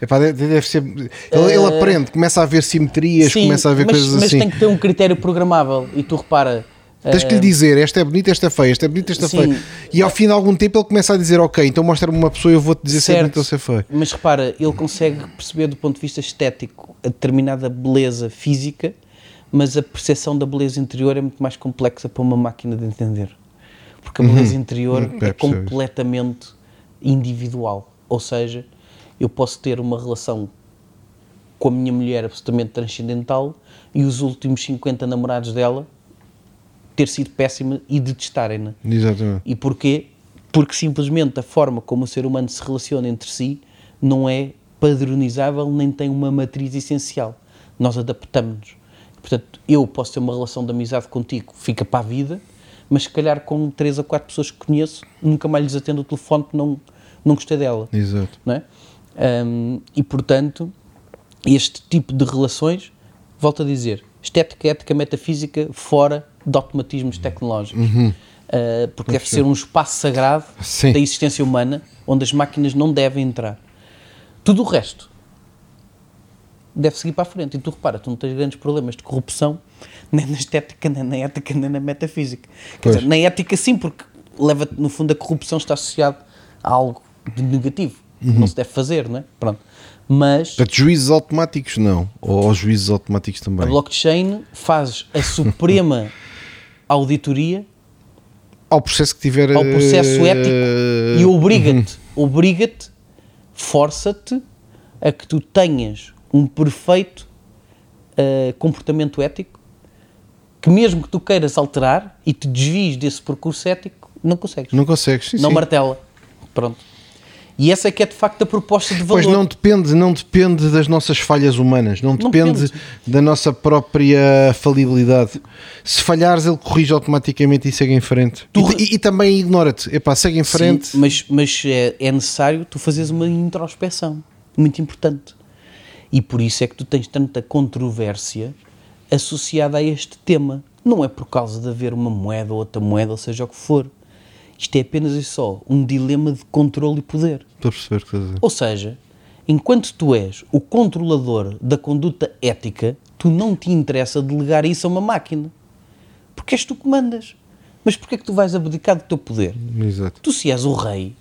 Epá, 0.05 0.19
deve, 0.19 0.47
deve 0.47 0.67
ser. 0.69 0.83
Ele, 0.83 1.09
ele 1.33 1.67
aprende, 1.67 2.11
começa 2.11 2.43
a 2.43 2.47
ver 2.47 2.63
simetrias, 2.63 3.27
Eh, 3.29 3.31
Sim, 3.31 3.43
começa 3.45 3.71
a 3.71 3.75
ver 3.75 3.87
mas, 3.87 3.97
coisas 3.97 4.15
mas 4.15 4.25
assim. 4.25 4.39
tem 4.39 4.51
que 4.51 4.59
ter 4.59 4.67
um 4.67 4.77
critério 4.77 5.17
programável 5.17 5.89
e 5.95 6.03
tu 6.03 6.17
repara. 6.17 6.65
Tens 7.03 7.23
que 7.23 7.33
lhe 7.33 7.37
eh, 7.37 7.41
dizer, 7.41 7.77
esta 7.77 8.01
é 8.01 8.05
bonita, 8.05 8.31
esta 8.31 8.47
é 8.47 8.51
feia, 8.51 8.73
esta 8.73 8.87
é 8.87 8.89
bonita, 8.89 9.13
esta 9.13 9.27
é 9.27 9.29
feia. 9.29 9.61
E 9.93 10.01
ao 10.01 10.09
fim 10.09 10.25
de 10.27 10.33
algum 10.33 10.55
tempo 10.57 10.79
ele 10.79 10.85
começa 10.87 11.13
a 11.13 11.17
dizer, 11.19 11.39
ok, 11.39 11.67
então 11.67 11.85
mostra-me 11.85 12.17
uma 12.17 12.31
pessoa 12.31 12.51
e 12.53 12.55
eu 12.55 12.61
vou-te 12.63 12.81
dizer 12.83 13.03
se 13.03 13.13
é 13.13 13.15
Certo. 13.17 13.23
bonita 13.25 13.41
ou 13.41 13.45
se 13.45 13.55
é 13.55 13.59
feia. 13.59 13.87
Mas 13.91 14.11
repara, 14.13 14.55
ele 14.59 14.73
consegue 14.73 15.27
perceber 15.37 15.67
do 15.67 15.77
ponto 15.77 15.97
de 15.97 16.01
vista 16.01 16.21
estético 16.21 16.97
a 17.05 17.09
determinada 17.09 17.69
beleza 17.69 18.31
física, 18.31 18.95
mas 19.53 19.77
a 19.77 19.83
percepção 19.83 20.37
da 20.37 20.47
beleza 20.47 20.81
interior 20.81 21.15
é 21.17 21.21
muito 21.21 21.43
mais 21.43 21.57
complexa 21.59 22.09
para 22.09 22.23
uma 22.23 22.39
máquina 22.39 22.75
de 22.75 22.85
entender. 22.87 23.29
Porque 24.03 24.23
a 24.23 24.25
beleza 24.25 24.55
interior 24.57 25.03
Uhum. 25.03 25.19
É, 25.21 25.29
é 25.29 25.33
completamente 25.35 26.49
individual. 27.03 27.93
Ou 28.09 28.19
seja, 28.21 28.65
eu 29.19 29.29
posso 29.29 29.59
ter 29.59 29.81
uma 29.81 29.99
relação 30.01 30.49
com 31.59 31.69
a 31.69 31.71
minha 31.71 31.93
mulher 31.93 32.25
absolutamente 32.25 32.71
transcendental 32.71 33.55
e 33.95 34.05
os 34.05 34.21
últimos 34.21 34.63
50 34.65 35.07
namorados 35.07 35.53
dela 35.53 35.87
ter 36.95 37.09
sido 37.09 37.31
péssima 37.31 37.81
e 37.89 37.99
detestarem-na. 37.99 38.75
Exatamente. 38.85 39.43
E 39.45 39.57
porquê? 39.57 40.07
Porque 40.53 40.75
simplesmente 40.75 41.41
a 41.41 41.43
forma 41.43 41.81
como 41.81 42.05
o 42.05 42.07
ser 42.07 42.25
humano 42.27 42.49
se 42.49 42.63
relaciona 42.63 43.09
entre 43.09 43.29
si 43.29 43.61
não 44.01 44.29
é 44.29 44.53
padronizável 44.79 45.71
nem 45.71 45.91
tem 45.91 46.09
uma 46.09 46.31
matriz 46.31 46.75
essencial. 46.75 47.41
Nós 47.79 47.97
adaptamos-nos. 47.97 48.77
Portanto, 49.21 49.59
eu 49.67 49.87
posso 49.87 50.13
ter 50.13 50.19
uma 50.19 50.35
relação 50.35 50.65
de 50.65 50.71
amizade 50.71 51.09
contigo, 51.09 51.55
fica 51.57 51.85
para 51.85 52.01
a 52.01 52.03
vida, 52.03 52.41
mas 52.91 53.05
se 53.05 53.11
calhar 53.11 53.41
com 53.41 53.71
três 53.71 53.97
ou 53.97 54.05
quatro 54.05 54.29
pessoas 54.29 54.51
que 54.51 54.59
conheço, 54.59 55.03
nunca 55.23 55.49
mais 55.49 55.65
lhes 55.65 55.75
atendo 55.75 56.03
o 56.03 56.05
telefone 56.05 56.45
porque 56.45 56.57
não, 56.57 56.79
não 57.25 57.35
gostei 57.35 57.57
dela 57.57 57.89
Exato. 57.91 58.39
não 58.45 58.55
é? 58.55 58.63
Hum, 59.17 59.81
e 59.95 60.03
portanto, 60.03 60.73
este 61.47 61.83
tipo 61.89 62.13
de 62.13 62.25
relações, 62.25 62.93
volto 63.39 63.63
a 63.63 63.67
dizer, 63.67 64.05
estética, 64.23 64.69
ética, 64.69 64.95
metafísica, 64.95 65.69
fora 65.73 66.27
de 66.45 66.57
automatismos 66.57 67.19
tecnológicos. 67.19 67.85
Uh, 67.85 68.89
porque 68.95 69.13
deve 69.13 69.29
ser 69.29 69.43
um 69.43 69.53
espaço 69.53 69.97
sagrado 69.97 70.45
Sim. 70.61 70.93
da 70.93 70.99
existência 70.99 71.43
humana 71.43 71.83
onde 72.07 72.25
as 72.25 72.33
máquinas 72.33 72.75
não 72.75 72.93
devem 72.93 73.25
entrar. 73.25 73.59
Tudo 74.45 74.63
o 74.63 74.65
resto 74.65 75.11
deve 76.75 76.97
seguir 76.97 77.13
para 77.13 77.23
a 77.23 77.25
frente. 77.25 77.57
E 77.57 77.61
tu 77.61 77.71
repara, 77.71 77.99
tu 77.99 78.11
não 78.11 78.17
tens 78.17 78.35
grandes 78.35 78.59
problemas 78.59 78.97
de 78.97 79.03
corrupção 79.03 79.59
nem 80.13 80.27
na 80.27 80.37
estética, 80.37 80.89
nem 80.89 81.03
na 81.03 81.17
ética, 81.17 81.55
nem 81.55 81.71
na 81.71 81.81
metafísica. 81.81 82.49
Quer 82.75 82.79
Pois. 82.81 82.97
dizer, 82.97 83.09
na 83.09 83.17
ética 83.17 83.57
sim, 83.57 83.77
porque 83.77 84.05
leva 84.39 84.69
no 84.77 84.89
fundo 84.89 85.13
a 85.13 85.15
corrupção 85.15 85.59
está 85.59 85.75
associada 85.75 86.19
a 86.63 86.71
algo 86.71 87.03
de 87.35 87.43
negativo. 87.43 88.04
Uhum. 88.23 88.41
Não 88.41 88.47
se 88.47 88.55
deve 88.55 88.69
fazer, 88.71 89.09
não 89.09 89.19
é? 89.19 89.25
Pronto. 89.39 89.61
Mas 90.09 90.51
Portanto, 90.51 90.75
juízes 90.77 91.11
automáticos 91.11 91.79
não. 91.79 92.09
Ou 92.21 92.53
juízes 92.55 92.91
automáticos 92.91 93.41
a 93.43 93.45
também. 93.45 93.67
blockchain 93.67 94.43
faz 94.53 95.07
a 95.15 95.23
suprema 95.23 96.11
auditoria 96.89 97.65
Ao 98.69 98.81
processo 98.83 99.15
que 99.15 99.23
tiver. 99.23 99.51
ao 99.55 99.63
processo 99.65 100.25
eh, 100.27 100.29
ético 100.29 101.21
e 101.21 101.25
obriga-te, 101.25 101.99
obriga-te, 102.15 102.91
força-te 103.55 104.43
a 105.01 105.11
que 105.13 105.27
tu 105.27 105.41
tenhas 105.41 106.13
um 106.33 106.47
perfeito 106.47 107.27
eh, 108.17 108.55
comportamento 108.59 109.23
ético 109.23 109.59
que 110.61 110.71
mesmo 110.71 111.03
que 111.03 111.09
tu 111.09 111.21
queiras 111.21 111.57
alterar 111.59 112.19
e 112.25 112.33
te 112.33 112.49
desvies 112.49 112.97
desse 112.97 113.21
percurso 113.21 113.69
ético, 113.69 114.11
não 114.23 114.35
consegues. 114.37 114.73
Não 114.73 114.87
consegues. 114.87 115.31
Sim, 115.31 115.37
não 115.39 115.51
sim. 115.51 115.55
martela. 115.55 116.01
Pronto. 116.55 116.79
E 117.57 117.71
essa 117.71 117.87
é 117.87 117.93
que 117.93 118.03
é 118.03 118.07
de 118.07 118.15
facto 118.15 118.43
a 118.43 118.47
proposta 118.47 118.95
de 118.95 119.03
valor. 119.05 119.23
Pois 119.23 119.33
não 119.37 119.45
depende, 119.45 119.95
não 119.95 120.13
depende 120.13 120.69
das 120.71 120.89
nossas 120.89 121.19
falhas 121.19 121.57
humanas, 121.57 122.03
não, 122.03 122.11
Não 122.11 122.17
depende, 122.31 122.63
depende. 122.63 122.73
da 123.07 123.23
nossa 123.23 123.53
própria 123.53 124.53
falibilidade. 124.55 125.41
Se 125.85 126.03
falhares, 126.03 126.47
ele 126.47 126.57
corrige 126.57 126.93
automaticamente 126.93 127.69
e 127.69 127.73
segue 127.73 127.93
em 127.93 128.01
frente. 128.01 128.49
Tu- 128.53 128.73
E, 128.77 128.83
e- 128.83 128.95
e 128.95 128.99
também 128.99 129.39
ignora-te. 129.39 129.95
Epá, 129.95 130.17
segue 130.17 130.39
em 130.39 130.45
frente. 130.45 130.89
Sim, 130.89 130.99
mas 130.99 131.25
mas 131.29 131.63
é, 131.65 131.95
é 132.01 132.11
necessário 132.11 132.65
tu 132.65 132.79
fazeres 132.79 133.11
uma 133.11 133.29
introspeção 133.29 134.23
muito 134.57 134.83
importante. 134.83 135.35
E 136.13 136.21
por 136.21 136.41
isso 136.41 136.65
é 136.65 136.67
que 136.67 136.75
tu 136.75 136.85
tens 136.85 137.07
tanta 137.07 137.41
controvérsia 137.41 138.53
associada 139.11 139.79
a 139.79 139.83
este 139.83 140.19
tema. 140.19 140.63
Não 140.85 141.05
é 141.05 141.09
por 141.09 141.25
causa 141.27 141.61
de 141.61 141.69
haver 141.69 141.95
uma 141.95 142.11
moeda 142.11 142.53
ou 142.53 142.59
outra 142.59 142.81
moeda, 142.81 143.13
ou 143.13 143.17
seja 143.17 143.45
o 143.45 143.49
que 143.49 143.57
for. 143.57 143.87
Isto 144.59 144.77
é 144.77 144.81
apenas 144.81 145.13
e 145.13 145.23
só 145.25 145.61
um 145.69 145.85
dilema 145.85 146.33
de 146.33 146.45
controle 146.47 146.99
e 146.99 147.03
poder. 147.03 147.47
Estou 147.57 147.69
a 147.69 147.73
perceber 147.73 147.97
o 147.97 148.01
que 148.01 148.07
estás 148.07 148.23
a 148.23 148.27
dizer. 148.27 148.39
Ou 148.41 148.51
seja, 148.51 148.99
enquanto 149.49 149.93
tu 149.95 150.15
és 150.15 150.45
o 150.53 150.61
controlador 150.61 151.57
da 151.61 151.77
conduta 151.77 152.33
ética, 152.41 152.97
tu 153.19 153.31
não 153.31 153.55
te 153.57 153.71
interessa 153.71 154.23
delegar 154.23 154.65
isso 154.65 154.87
a 154.87 154.91
uma 154.91 155.01
máquina. 155.01 155.51
Porque 156.37 156.55
és 156.55 156.65
tu 156.65 156.75
que 156.75 156.89
mandas. 156.89 157.35
Mas 157.85 157.97
porquê 157.97 158.15
é 158.15 158.19
que 158.19 158.25
tu 158.25 158.33
vais 158.33 158.55
abdicar 158.55 158.97
do 158.97 159.03
teu 159.03 159.19
poder? 159.19 159.55
Exato. 159.79 160.21
Tu, 160.21 160.33
se 160.33 160.51
és 160.51 160.65
o 160.65 160.73
rei, 160.73 161.15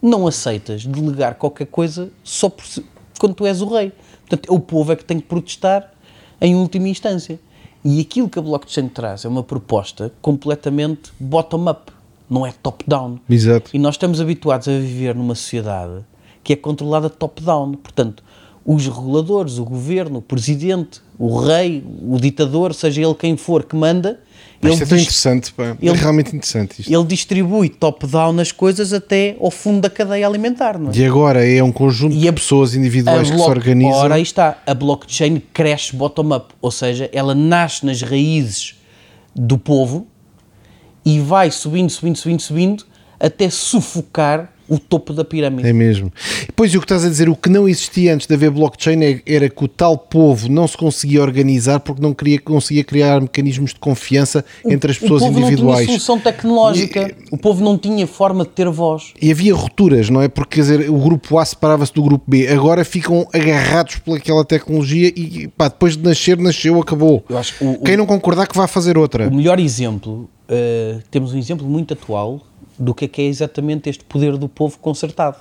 não 0.00 0.26
aceitas 0.26 0.86
delegar 0.86 1.34
qualquer 1.34 1.66
coisa 1.66 2.10
só 2.24 2.48
por 2.48 2.64
se- 2.64 2.84
quando 3.18 3.34
tu 3.34 3.44
és 3.46 3.60
o 3.60 3.66
rei. 3.68 3.92
Portanto, 4.26 4.52
o 4.54 4.58
povo 4.58 4.92
é 4.92 4.96
que 4.96 5.04
tem 5.04 5.20
que 5.20 5.26
protestar 5.26 5.92
em 6.40 6.54
última 6.56 6.88
instância. 6.88 7.38
E 7.84 8.00
aquilo 8.00 8.28
que 8.28 8.38
a 8.38 8.42
blockchain 8.42 8.88
traz 8.88 9.24
é 9.24 9.28
uma 9.28 9.42
proposta 9.42 10.12
completamente 10.22 11.12
bottom-up, 11.20 11.92
não 12.28 12.46
é 12.46 12.52
top-down. 12.62 13.18
Exato. 13.28 13.70
E 13.74 13.78
nós 13.78 13.94
estamos 13.94 14.20
habituados 14.20 14.68
a 14.68 14.72
viver 14.72 15.14
numa 15.14 15.34
sociedade 15.34 16.04
que 16.42 16.52
é 16.52 16.56
controlada 16.56 17.08
top-down. 17.10 17.72
Portanto, 17.74 18.22
os 18.64 18.86
reguladores, 18.86 19.58
o 19.58 19.64
governo, 19.64 20.18
o 20.18 20.22
presidente, 20.22 21.00
o 21.18 21.38
rei, 21.38 21.84
o 22.02 22.18
ditador, 22.18 22.74
seja 22.74 23.00
ele 23.02 23.14
quem 23.14 23.36
for 23.36 23.64
que 23.64 23.74
manda, 23.76 24.20
ele, 24.62 24.72
Isto 24.72 24.82
é 24.82 24.86
interessante, 24.98 25.52
pá. 25.52 25.64
é 25.64 25.76
ele- 25.80 25.96
realmente 25.96 26.28
interessante 26.34 26.80
isto. 26.80 26.92
ele 26.92 27.04
distribui 27.04 27.68
top-down 27.68 28.40
as 28.40 28.50
coisas 28.52 28.92
até 28.92 29.36
ao 29.40 29.50
fundo 29.50 29.82
da 29.82 29.90
cadeia 29.90 30.26
alimentar, 30.26 30.78
não 30.78 30.90
é? 30.90 30.96
E 30.96 31.04
agora 31.04 31.46
é 31.46 31.62
um 31.62 31.70
conjunto 31.70 32.14
E 32.16 32.18
de 32.20 32.28
a- 32.28 32.32
pessoas 32.32 32.74
individuais 32.74 33.30
que 33.30 33.36
se 33.36 33.42
organizam. 33.42 33.92
Ora, 34.00 34.14
aí 34.16 34.22
está. 34.22 34.58
A 34.66 34.74
blockchain 34.74 35.40
cresce 35.52 35.94
bottom-up, 35.94 36.54
ou 36.60 36.70
seja, 36.70 37.08
ela 37.12 37.34
nasce 37.34 37.84
nas 37.86 38.02
raízes 38.02 38.74
do 39.34 39.58
povo 39.58 40.06
e 41.06 41.20
vai 41.20 41.50
subindo, 41.50 41.88
subindo, 41.88 42.16
subindo, 42.18 42.40
subindo 42.42 42.84
até 43.18 43.48
sufocar 43.48 44.52
o 44.68 44.80
topo 44.80 45.12
da 45.12 45.24
pirâmide. 45.24 45.68
É 45.68 45.72
mesmo. 45.72 46.12
E 46.42 46.46
Depois, 46.46 46.74
e 46.74 46.76
o 46.76 46.80
que 46.80 46.86
estás 46.86 47.04
a 47.04 47.08
dizer, 47.08 47.28
o 47.28 47.36
que 47.36 47.48
não 47.48 47.68
existia 47.68 48.12
antes 48.12 48.26
de 48.26 48.34
haver 48.34 48.50
blockchain 48.50 49.00
é- 49.04 49.22
era 49.24 49.48
que 49.48 49.64
o 49.64 49.68
tal 49.68 49.96
povo 49.96 50.48
não 50.48 50.66
se 50.66 50.76
conseguia 50.76 51.22
organizar 51.22 51.78
porque 51.78 52.02
não 52.02 52.12
queria, 52.12 52.40
conseguia 52.40 52.82
criar 52.82 53.20
mecanismos 53.20 53.72
de 53.72 53.78
confiança 53.78 54.44
entre 54.68 54.90
as 54.90 54.98
pessoas 54.98 55.22
o 55.22 55.26
povo 55.26 55.38
individuais. 55.38 55.78
não 55.78 55.86
tinha 55.86 56.00
solução 56.00 56.18
tecnológica, 56.18 57.14
o 57.30 57.38
povo 57.38 57.62
não 57.62 57.78
tinha 57.78 58.08
forma 58.08 58.42
de 58.42 58.50
ter 58.50 58.68
voz. 58.68 59.12
E 59.22 59.30
havia 59.30 59.54
rupturas, 59.54 60.10
não 60.10 60.20
é? 60.20 60.26
Porque 60.26 60.56
quer 60.56 60.62
dizer, 60.62 60.90
o 60.90 60.98
grupo 60.98 61.38
A 61.38 61.44
separava-se 61.44 61.94
do 61.94 62.02
grupo 62.02 62.24
B. 62.28 62.48
Agora 62.48 62.84
ficam 62.84 63.24
agarrados 63.32 63.96
pelaquela 63.98 64.44
tecnologia 64.44 65.12
e 65.14 65.46
pá, 65.46 65.68
depois 65.68 65.96
de 65.96 66.02
nascer, 66.02 66.36
nasceu, 66.38 66.80
acabou. 66.80 67.24
O- 67.60 67.84
Quem 67.84 67.96
não 67.96 68.04
concordar 68.04 68.48
que 68.48 68.56
vai 68.56 68.66
fazer 68.66 68.98
outra. 68.98 69.28
O 69.28 69.34
melhor 69.34 69.60
exemplo, 69.60 70.28
uh, 70.48 71.02
temos 71.10 71.32
um 71.32 71.38
exemplo 71.38 71.66
muito 71.66 71.94
atual 71.94 72.40
do 72.78 72.94
que 72.94 73.06
é 73.06 73.08
que 73.08 73.22
é 73.22 73.24
exatamente 73.24 73.88
este 73.88 74.04
poder 74.04 74.36
do 74.36 74.48
povo 74.48 74.78
concertado, 74.78 75.38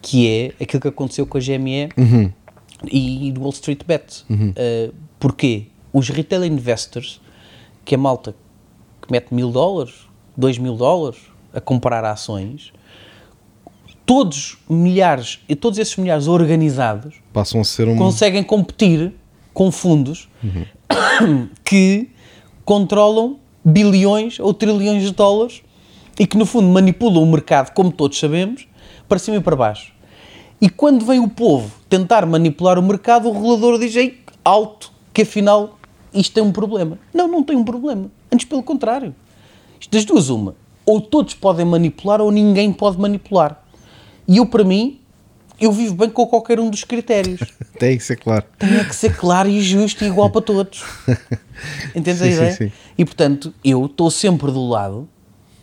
que 0.00 0.28
é 0.28 0.62
aquilo 0.62 0.80
que 0.80 0.88
aconteceu 0.88 1.26
com 1.26 1.38
a 1.38 1.40
GME 1.40 1.88
e 2.90 3.32
do 3.32 3.40
Wall 3.40 3.50
Street 3.50 3.80
Bet. 3.86 4.24
Uh, 4.30 4.94
porquê? 5.18 5.66
Os 5.92 6.08
retail 6.08 6.44
investors, 6.44 7.20
que 7.84 7.94
é 7.94 7.98
malta 7.98 8.34
que 9.02 9.10
mete 9.10 9.32
mil 9.34 9.50
dólares, 9.50 9.94
dois 10.36 10.58
mil 10.58 10.76
dólares 10.76 11.18
a 11.52 11.60
comprar 11.60 12.04
ações, 12.04 12.72
todos 14.04 14.58
milhares 14.68 15.40
e 15.48 15.54
todos 15.54 15.78
esses 15.78 15.96
milhares 15.96 16.28
organizados 16.28 17.16
Passam 17.32 17.60
a 17.60 17.64
ser 17.64 17.88
um. 17.88 17.96
conseguem 17.96 18.42
competir 18.42 19.12
com 19.52 19.70
fundos 19.70 20.28
que 21.64 22.08
controlam 22.64 23.38
bilhões 23.68 24.40
ou 24.40 24.54
trilhões 24.54 25.02
de 25.02 25.12
dólares 25.12 25.62
e 26.18 26.26
que 26.26 26.36
no 26.36 26.46
fundo 26.46 26.68
manipulam 26.68 27.22
o 27.22 27.26
mercado, 27.26 27.72
como 27.72 27.92
todos 27.92 28.18
sabemos, 28.18 28.66
para 29.08 29.18
cima 29.18 29.36
e 29.36 29.40
para 29.40 29.54
baixo. 29.54 29.92
E 30.60 30.68
quando 30.68 31.04
vem 31.04 31.20
o 31.20 31.28
povo 31.28 31.70
tentar 31.88 32.26
manipular 32.26 32.78
o 32.78 32.82
mercado, 32.82 33.28
o 33.28 33.32
regulador 33.32 33.78
diz 33.78 33.94
Ei, 33.94 34.18
alto, 34.44 34.90
que 35.12 35.22
afinal 35.22 35.78
isto 36.12 36.34
tem 36.34 36.42
um 36.42 36.50
problema. 36.50 36.98
Não, 37.14 37.28
não 37.28 37.42
tem 37.42 37.56
um 37.56 37.64
problema. 37.64 38.10
Antes 38.32 38.46
pelo 38.46 38.62
contrário. 38.62 39.14
Isto 39.78 39.92
das 39.92 40.04
duas, 40.04 40.28
uma. 40.28 40.56
Ou 40.84 41.00
todos 41.00 41.34
podem 41.34 41.64
manipular 41.64 42.20
ou 42.20 42.32
ninguém 42.32 42.72
pode 42.72 42.98
manipular. 42.98 43.62
E 44.26 44.38
eu, 44.38 44.46
para 44.46 44.64
mim, 44.64 44.98
eu 45.60 45.72
vivo 45.72 45.94
bem 45.94 46.10
com 46.10 46.26
qualquer 46.26 46.60
um 46.60 46.70
dos 46.70 46.84
critérios. 46.84 47.40
Tem 47.78 47.96
que 47.96 48.04
ser 48.04 48.16
claro. 48.16 48.44
Tem 48.58 48.84
que 48.84 48.94
ser 48.94 49.16
claro 49.16 49.48
e 49.48 49.60
justo 49.60 50.04
e 50.04 50.08
igual 50.08 50.30
para 50.30 50.42
todos. 50.42 50.84
Entendes 51.94 52.22
a 52.22 52.24
Sim, 52.24 52.30
sim, 52.30 52.36
ideia? 52.36 52.52
sim. 52.52 52.72
E 52.96 53.04
portanto, 53.04 53.52
eu 53.64 53.86
estou 53.86 54.10
sempre 54.10 54.50
do 54.50 54.66
lado 54.66 55.08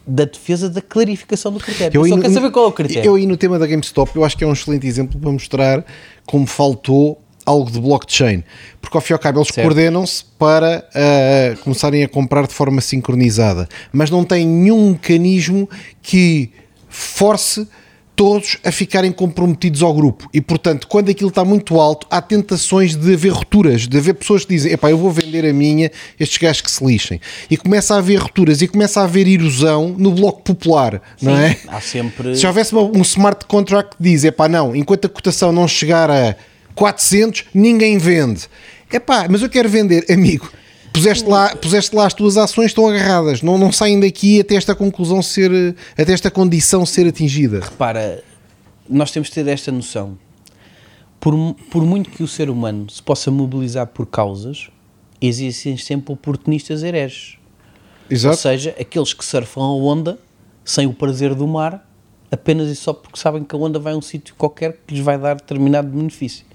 da 0.08 0.26
defesa 0.26 0.70
da 0.70 0.82
clarificação 0.82 1.52
do 1.52 1.60
critério. 1.60 2.00
Eu, 2.00 2.08
só 2.08 2.20
quero 2.20 2.34
saber 2.34 2.52
qual 2.52 2.66
é 2.66 2.68
o 2.68 2.72
critério. 2.72 3.08
Eu 3.08 3.16
aí 3.16 3.26
no 3.26 3.38
tema 3.38 3.58
da 3.58 3.66
GameStop, 3.66 4.16
eu 4.16 4.24
acho 4.24 4.38
que 4.38 4.44
é 4.44 4.48
um 4.48 4.54
excelente 4.54 4.86
exemplo 4.86 5.20
para 5.20 5.32
mostrar 5.32 5.84
como 6.26 6.46
faltou 6.46 7.22
algo 7.46 7.72
de 7.72 7.80
blockchain. 7.80 8.44
Porque 8.82 8.98
ao 8.98 9.02
fim 9.02 9.14
e 9.14 9.16
ao 9.16 9.20
cabo 9.20 9.40
eles 9.40 9.52
coordenam-se 9.52 10.26
para 10.38 10.88
ah, 10.94 11.56
começarem 11.64 12.04
a 12.04 12.08
comprar 12.08 12.48
de 12.48 12.54
forma 12.54 12.82
sincronizada. 12.82 13.68
Mas 13.92 14.10
não 14.10 14.24
tem 14.24 14.46
nenhum 14.46 14.92
mecanismo 14.92 15.70
que 16.02 16.52
force 16.90 17.68
todos 18.16 18.58
a 18.64 18.72
ficarem 18.72 19.12
comprometidos 19.12 19.84
ao 19.84 19.94
grupo. 19.94 20.30
E 20.34 20.40
portanto, 20.40 20.88
quando 20.88 21.10
aquilo 21.10 21.30
está 21.30 21.44
muito 21.44 21.80
alto, 21.80 22.08
há 22.10 22.22
tentações 22.22 22.96
de 22.96 23.14
haver 23.14 23.32
rupturas, 23.32 23.88
de 23.88 23.98
haver 23.98 24.14
pessoas 24.14 24.46
que 24.46 24.54
dizem, 24.54 24.72
epá, 24.72 24.90
eu 24.90 24.98
vou 24.98 25.12
vender 25.12 25.46
a 25.46 25.54
minha, 25.54 25.92
estes 26.20 26.38
gajos 26.38 26.62
que 26.62 26.72
se 26.72 26.84
lixem. 26.86 27.20
E 27.50 27.58
começa 27.58 27.96
a 27.96 27.98
haver 27.98 28.20
rupturas 28.20 28.62
e 28.62 28.68
começa 28.68 29.02
a 29.02 29.04
haver 29.04 29.28
erosão 29.28 29.94
no 29.98 30.12
bloco 30.12 30.42
popular, 30.42 31.02
não 31.22 31.36
Sim, 31.36 31.42
é? 31.42 31.58
Há 31.68 31.82
sempre. 31.82 32.36
Se 32.36 32.48
houvesse 32.48 32.74
um 32.76 33.02
smart 33.02 33.46
contract 33.46 33.98
que 33.98 34.04
diz, 34.04 34.24
epá, 34.24 34.48
não, 34.48 34.76
enquanto 34.76 35.06
a 35.06 35.10
cotação 35.10 35.52
não 35.52 35.68
chegar 35.68 36.10
a 36.10 36.36
400, 36.74 37.46
ninguém 37.54 37.98
vende. 37.98 38.44
Epá, 38.92 39.28
mas 39.30 39.42
eu 39.42 39.50
quero 39.50 39.68
vender, 39.68 40.06
amigo. 40.10 40.50
Puseste 40.96 41.28
lá, 41.28 41.54
puseste 41.58 41.94
lá 41.94 42.06
as 42.06 42.14
tuas 42.14 42.38
ações, 42.38 42.68
estão 42.68 42.88
agarradas. 42.88 43.42
Não, 43.42 43.58
não 43.58 43.70
saem 43.70 44.00
daqui 44.00 44.40
até 44.40 44.56
esta 44.56 44.74
conclusão 44.74 45.22
ser, 45.22 45.76
até 45.98 46.14
esta 46.14 46.32
condição 46.32 46.86
ser 46.86 47.06
atingida. 47.06 47.60
Repara, 47.60 48.24
nós 48.90 49.12
temos 49.12 49.28
de 49.28 49.36
ter 49.36 49.46
esta 49.48 49.74
noção. 49.74 50.18
Por, 51.20 51.56
por 51.70 51.84
muito 51.84 52.10
que 52.10 52.24
o 52.24 52.28
ser 52.28 52.50
humano 52.50 52.90
se 52.90 53.04
possa 53.04 53.30
mobilizar 53.30 53.88
por 53.88 54.06
causas, 54.06 54.70
existem 55.20 55.76
sempre 55.76 56.14
oportunistas 56.14 56.82
hereges. 56.82 57.38
Ou 58.10 58.16
Exato. 58.16 58.38
seja, 58.38 58.76
aqueles 58.80 59.14
que 59.14 59.26
surfam 59.26 59.64
a 59.64 59.76
onda 59.76 60.18
sem 60.64 60.88
o 60.88 60.94
prazer 60.94 61.36
do 61.36 61.46
mar, 61.46 61.86
apenas 62.32 62.70
e 62.70 62.76
só 62.76 62.94
porque 62.94 63.20
sabem 63.20 63.44
que 63.44 63.54
a 63.54 63.58
onda 63.58 63.80
vai 63.80 63.94
a 63.94 63.98
um 63.98 64.02
sítio 64.02 64.34
qualquer 64.36 64.80
que 64.88 64.96
lhes 64.96 65.04
vai 65.04 65.18
dar 65.18 65.36
determinado 65.36 65.90
benefício. 65.90 66.46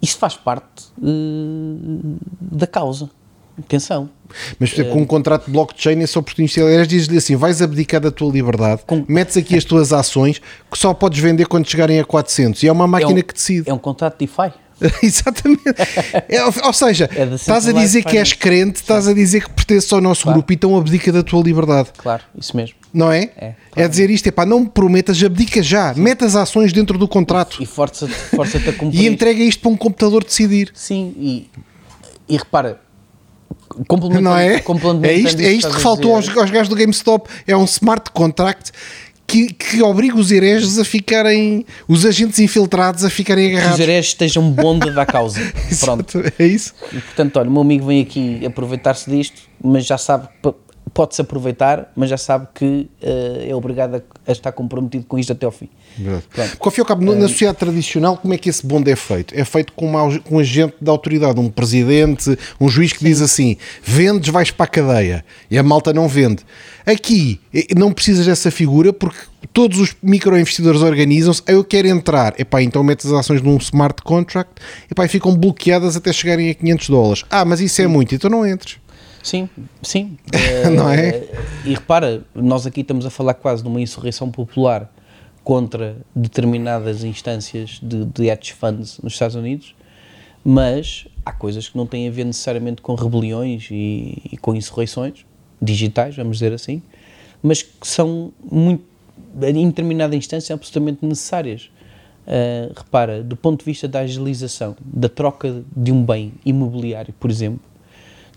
Isso 0.00 0.16
faz 0.16 0.36
parte 0.36 0.84
eh, 1.02 2.16
da 2.40 2.66
causa. 2.66 3.10
Atenção. 3.58 4.08
Mas 4.58 4.72
exemplo, 4.72 4.92
com 4.94 5.02
um 5.02 5.04
contrato 5.04 5.44
de 5.46 5.50
blockchain, 5.52 6.00
esse 6.00 6.18
oportunista 6.18 6.60
hereges 6.60 6.88
diz-lhe 6.88 7.18
assim: 7.18 7.36
vais 7.36 7.60
abdicar 7.60 8.00
da 8.00 8.10
tua 8.10 8.32
liberdade, 8.32 8.82
Com- 8.86 9.04
metes 9.06 9.36
aqui 9.36 9.56
as 9.56 9.64
tuas 9.64 9.92
ações 9.92 10.40
que 10.70 10.78
só 10.78 10.94
podes 10.94 11.18
vender 11.20 11.46
quando 11.46 11.68
chegarem 11.68 12.00
a 12.00 12.04
400. 12.04 12.62
E 12.62 12.68
é 12.68 12.72
uma 12.72 12.86
máquina 12.86 13.12
é 13.12 13.22
um, 13.22 13.26
que 13.26 13.34
decide. 13.34 13.68
É 13.68 13.74
um 13.74 13.78
contrato 13.78 14.18
DeFi. 14.18 14.52
Exatamente. 15.02 15.62
É, 16.28 16.42
ou 16.44 16.72
seja, 16.72 17.08
É 17.14 17.24
estás 17.34 17.68
a 17.68 17.72
dizer 17.72 18.02
que 18.04 18.16
és 18.16 18.32
crente, 18.32 18.76
estás 18.80 19.06
a 19.06 19.12
dizer 19.12 19.44
que 19.44 19.50
pertences 19.50 19.92
ao 19.92 20.00
nosso 20.00 20.22
Claro. 20.22 20.38
grupo 20.38 20.52
e 20.52 20.54
então 20.56 20.76
abdica 20.76 21.12
da 21.12 21.22
tua 21.22 21.42
liberdade. 21.42 21.90
Claro, 21.96 22.22
isso 22.36 22.56
mesmo. 22.56 22.74
Não 22.92 23.12
é? 23.12 23.30
É, 23.36 23.54
É 23.76 23.86
dizer 23.88 24.10
isto, 24.10 24.26
é 24.26 24.30
pá, 24.32 24.44
não 24.44 24.60
me 24.60 24.68
prometas, 24.68 25.22
abdica 25.22 25.62
já, 25.62 25.94
mete 25.94 26.24
as 26.24 26.34
ações 26.34 26.72
dentro 26.72 26.98
do 26.98 27.06
contrato 27.06 27.62
E 27.62 27.66
força-te 27.66 28.12
força 28.12 28.58
a 28.58 28.72
cumprir. 28.72 29.02
e 29.02 29.06
entrega 29.06 29.42
isto 29.42 29.60
para 29.62 29.70
um 29.70 29.76
computador 29.76 30.24
decidir. 30.24 30.70
Sim, 30.74 31.14
e, 31.16 31.50
e 32.28 32.36
repara, 32.36 32.80
complementando, 33.88 34.28
Não 34.30 34.36
é? 34.36 34.60
complementando 34.60 35.06
É 35.06 35.14
isto, 35.14 35.40
é 35.40 35.52
isto 35.52 35.70
que 35.74 35.80
faltou 35.80 36.14
aos, 36.14 36.28
aos 36.36 36.50
gajos 36.50 36.68
do 36.68 36.74
GameStop. 36.76 37.28
É 37.46 37.56
um 37.56 37.64
smart 37.64 38.10
contract 38.12 38.70
que, 39.26 39.52
que 39.52 39.82
obriga 39.82 40.16
os 40.16 40.30
hereges 40.30 40.78
a 40.78 40.84
ficarem, 40.84 41.64
os 41.88 42.04
agentes 42.04 42.38
infiltrados 42.38 43.04
a 43.04 43.08
ficarem 43.10 43.48
Que 43.48 43.54
os 43.54 43.60
agarrados. 43.60 43.80
hereges 43.80 44.06
estejam 44.10 44.50
bonde 44.50 44.90
da 44.90 45.06
causa. 45.06 45.40
Pronto. 45.80 46.22
É 46.38 46.44
isso? 46.46 46.74
E, 46.92 47.00
portanto, 47.00 47.38
olha, 47.38 47.48
o 47.48 47.52
meu 47.52 47.62
amigo 47.62 47.86
vem 47.86 48.02
aqui 48.02 48.44
aproveitar-se 48.44 49.08
disto, 49.10 49.40
mas 49.62 49.86
já 49.86 49.96
sabe, 49.96 50.28
pode-se 50.94 51.20
aproveitar, 51.20 51.90
mas 51.96 52.10
já 52.10 52.16
sabe 52.18 52.46
que 52.54 52.88
eh, 53.02 53.46
é 53.50 53.54
obrigado 53.54 54.02
a, 54.26 54.32
estar 54.32 54.52
comprometido 54.52 55.04
com 55.06 55.18
isto 55.18 55.32
até 55.32 55.46
ao 55.46 55.52
fim. 55.52 55.68
Porque, 56.30 56.40
ao 56.60 56.70
fim 56.70 56.80
e 56.80 56.82
ao 56.82 56.86
cabo, 56.86 57.04
no- 57.04 57.14
na 57.14 57.28
sociedade 57.28 57.58
tradicional, 57.58 58.16
como 58.16 58.32
é 58.34 58.38
que 58.38 58.48
esse 58.48 58.66
bonde 58.66 58.90
é 58.90 58.96
feito? 58.96 59.34
É 59.36 59.44
feito 59.44 59.72
com, 59.74 59.86
uma, 59.86 60.18
com 60.20 60.36
um 60.36 60.38
agente 60.38 60.74
da 60.80 60.90
autoridade, 60.92 61.38
um 61.40 61.48
presidente, 61.50 62.36
um 62.60 62.68
juiz 62.68 62.92
que 62.92 63.04
diz 63.04 63.20
assim: 63.20 63.56
vendes, 63.82 64.28
vais 64.30 64.50
para 64.50 64.64
a 64.64 64.68
cadeia. 64.68 65.24
E 65.50 65.58
a 65.58 65.62
malta 65.62 65.92
não 65.92 66.08
vende. 66.08 66.42
Aqui, 66.84 67.40
eh, 67.54 67.66
não 67.76 67.92
precisas 67.92 68.26
dessa 68.26 68.50
figura 68.50 68.92
porque 68.92 69.18
todos 69.52 69.78
os 69.78 69.94
microinvestidores 70.02 70.82
organizam-se. 70.82 71.42
"Ah, 71.46 71.52
Eu 71.52 71.64
quero 71.64 71.88
entrar. 71.88 72.34
Epá, 72.38 72.62
então 72.62 72.82
metes 72.82 73.06
as 73.06 73.12
ações 73.12 73.40
num 73.42 73.56
smart 73.58 74.02
contract 74.02 74.52
epá, 74.90 75.04
e 75.04 75.08
ficam 75.08 75.34
bloqueadas 75.36 75.96
até 75.96 76.12
chegarem 76.12 76.50
a 76.50 76.54
500 76.54 76.88
dólares. 76.88 77.24
Ah, 77.30 77.44
mas 77.44 77.60
isso 77.60 77.80
é 77.82 77.86
muito, 77.86 78.14
então 78.14 78.30
não 78.30 78.46
entres. 78.46 78.76
Sim, 79.22 79.48
sim. 79.82 80.16
Não 80.74 80.90
é? 80.90 81.08
Eh, 81.08 81.28
E 81.64 81.74
repara, 81.74 82.22
nós 82.34 82.66
aqui 82.66 82.80
estamos 82.80 83.06
a 83.06 83.10
falar 83.10 83.34
quase 83.34 83.62
de 83.62 83.68
uma 83.68 83.80
insurreição 83.80 84.30
popular 84.30 84.92
contra 85.44 85.96
determinadas 86.14 87.04
instâncias 87.04 87.78
de, 87.82 88.04
de 88.04 88.28
hedge 88.28 88.52
funds 88.52 88.98
nos 89.02 89.12
Estados 89.12 89.36
Unidos, 89.36 89.74
mas 90.44 91.06
há 91.24 91.32
coisas 91.32 91.68
que 91.68 91.76
não 91.76 91.86
têm 91.86 92.08
a 92.08 92.10
ver 92.10 92.24
necessariamente 92.24 92.82
com 92.82 92.94
rebeliões 92.94 93.68
e, 93.70 94.22
e 94.32 94.36
com 94.36 94.54
insurreições 94.54 95.24
digitais, 95.60 96.16
vamos 96.16 96.38
dizer 96.38 96.52
assim, 96.52 96.82
mas 97.42 97.62
que 97.62 97.86
são 97.86 98.32
muito, 98.50 98.84
em 99.42 99.66
determinada 99.68 100.14
instância, 100.16 100.54
absolutamente 100.54 101.04
necessárias. 101.04 101.70
Uh, 102.24 102.72
repara, 102.76 103.20
do 103.20 103.34
ponto 103.34 103.60
de 103.60 103.64
vista 103.64 103.88
da 103.88 104.00
agilização, 104.00 104.76
da 104.80 105.08
troca 105.08 105.64
de 105.76 105.90
um 105.90 106.04
bem 106.04 106.32
imobiliário, 106.44 107.12
por 107.18 107.28
exemplo, 107.28 107.60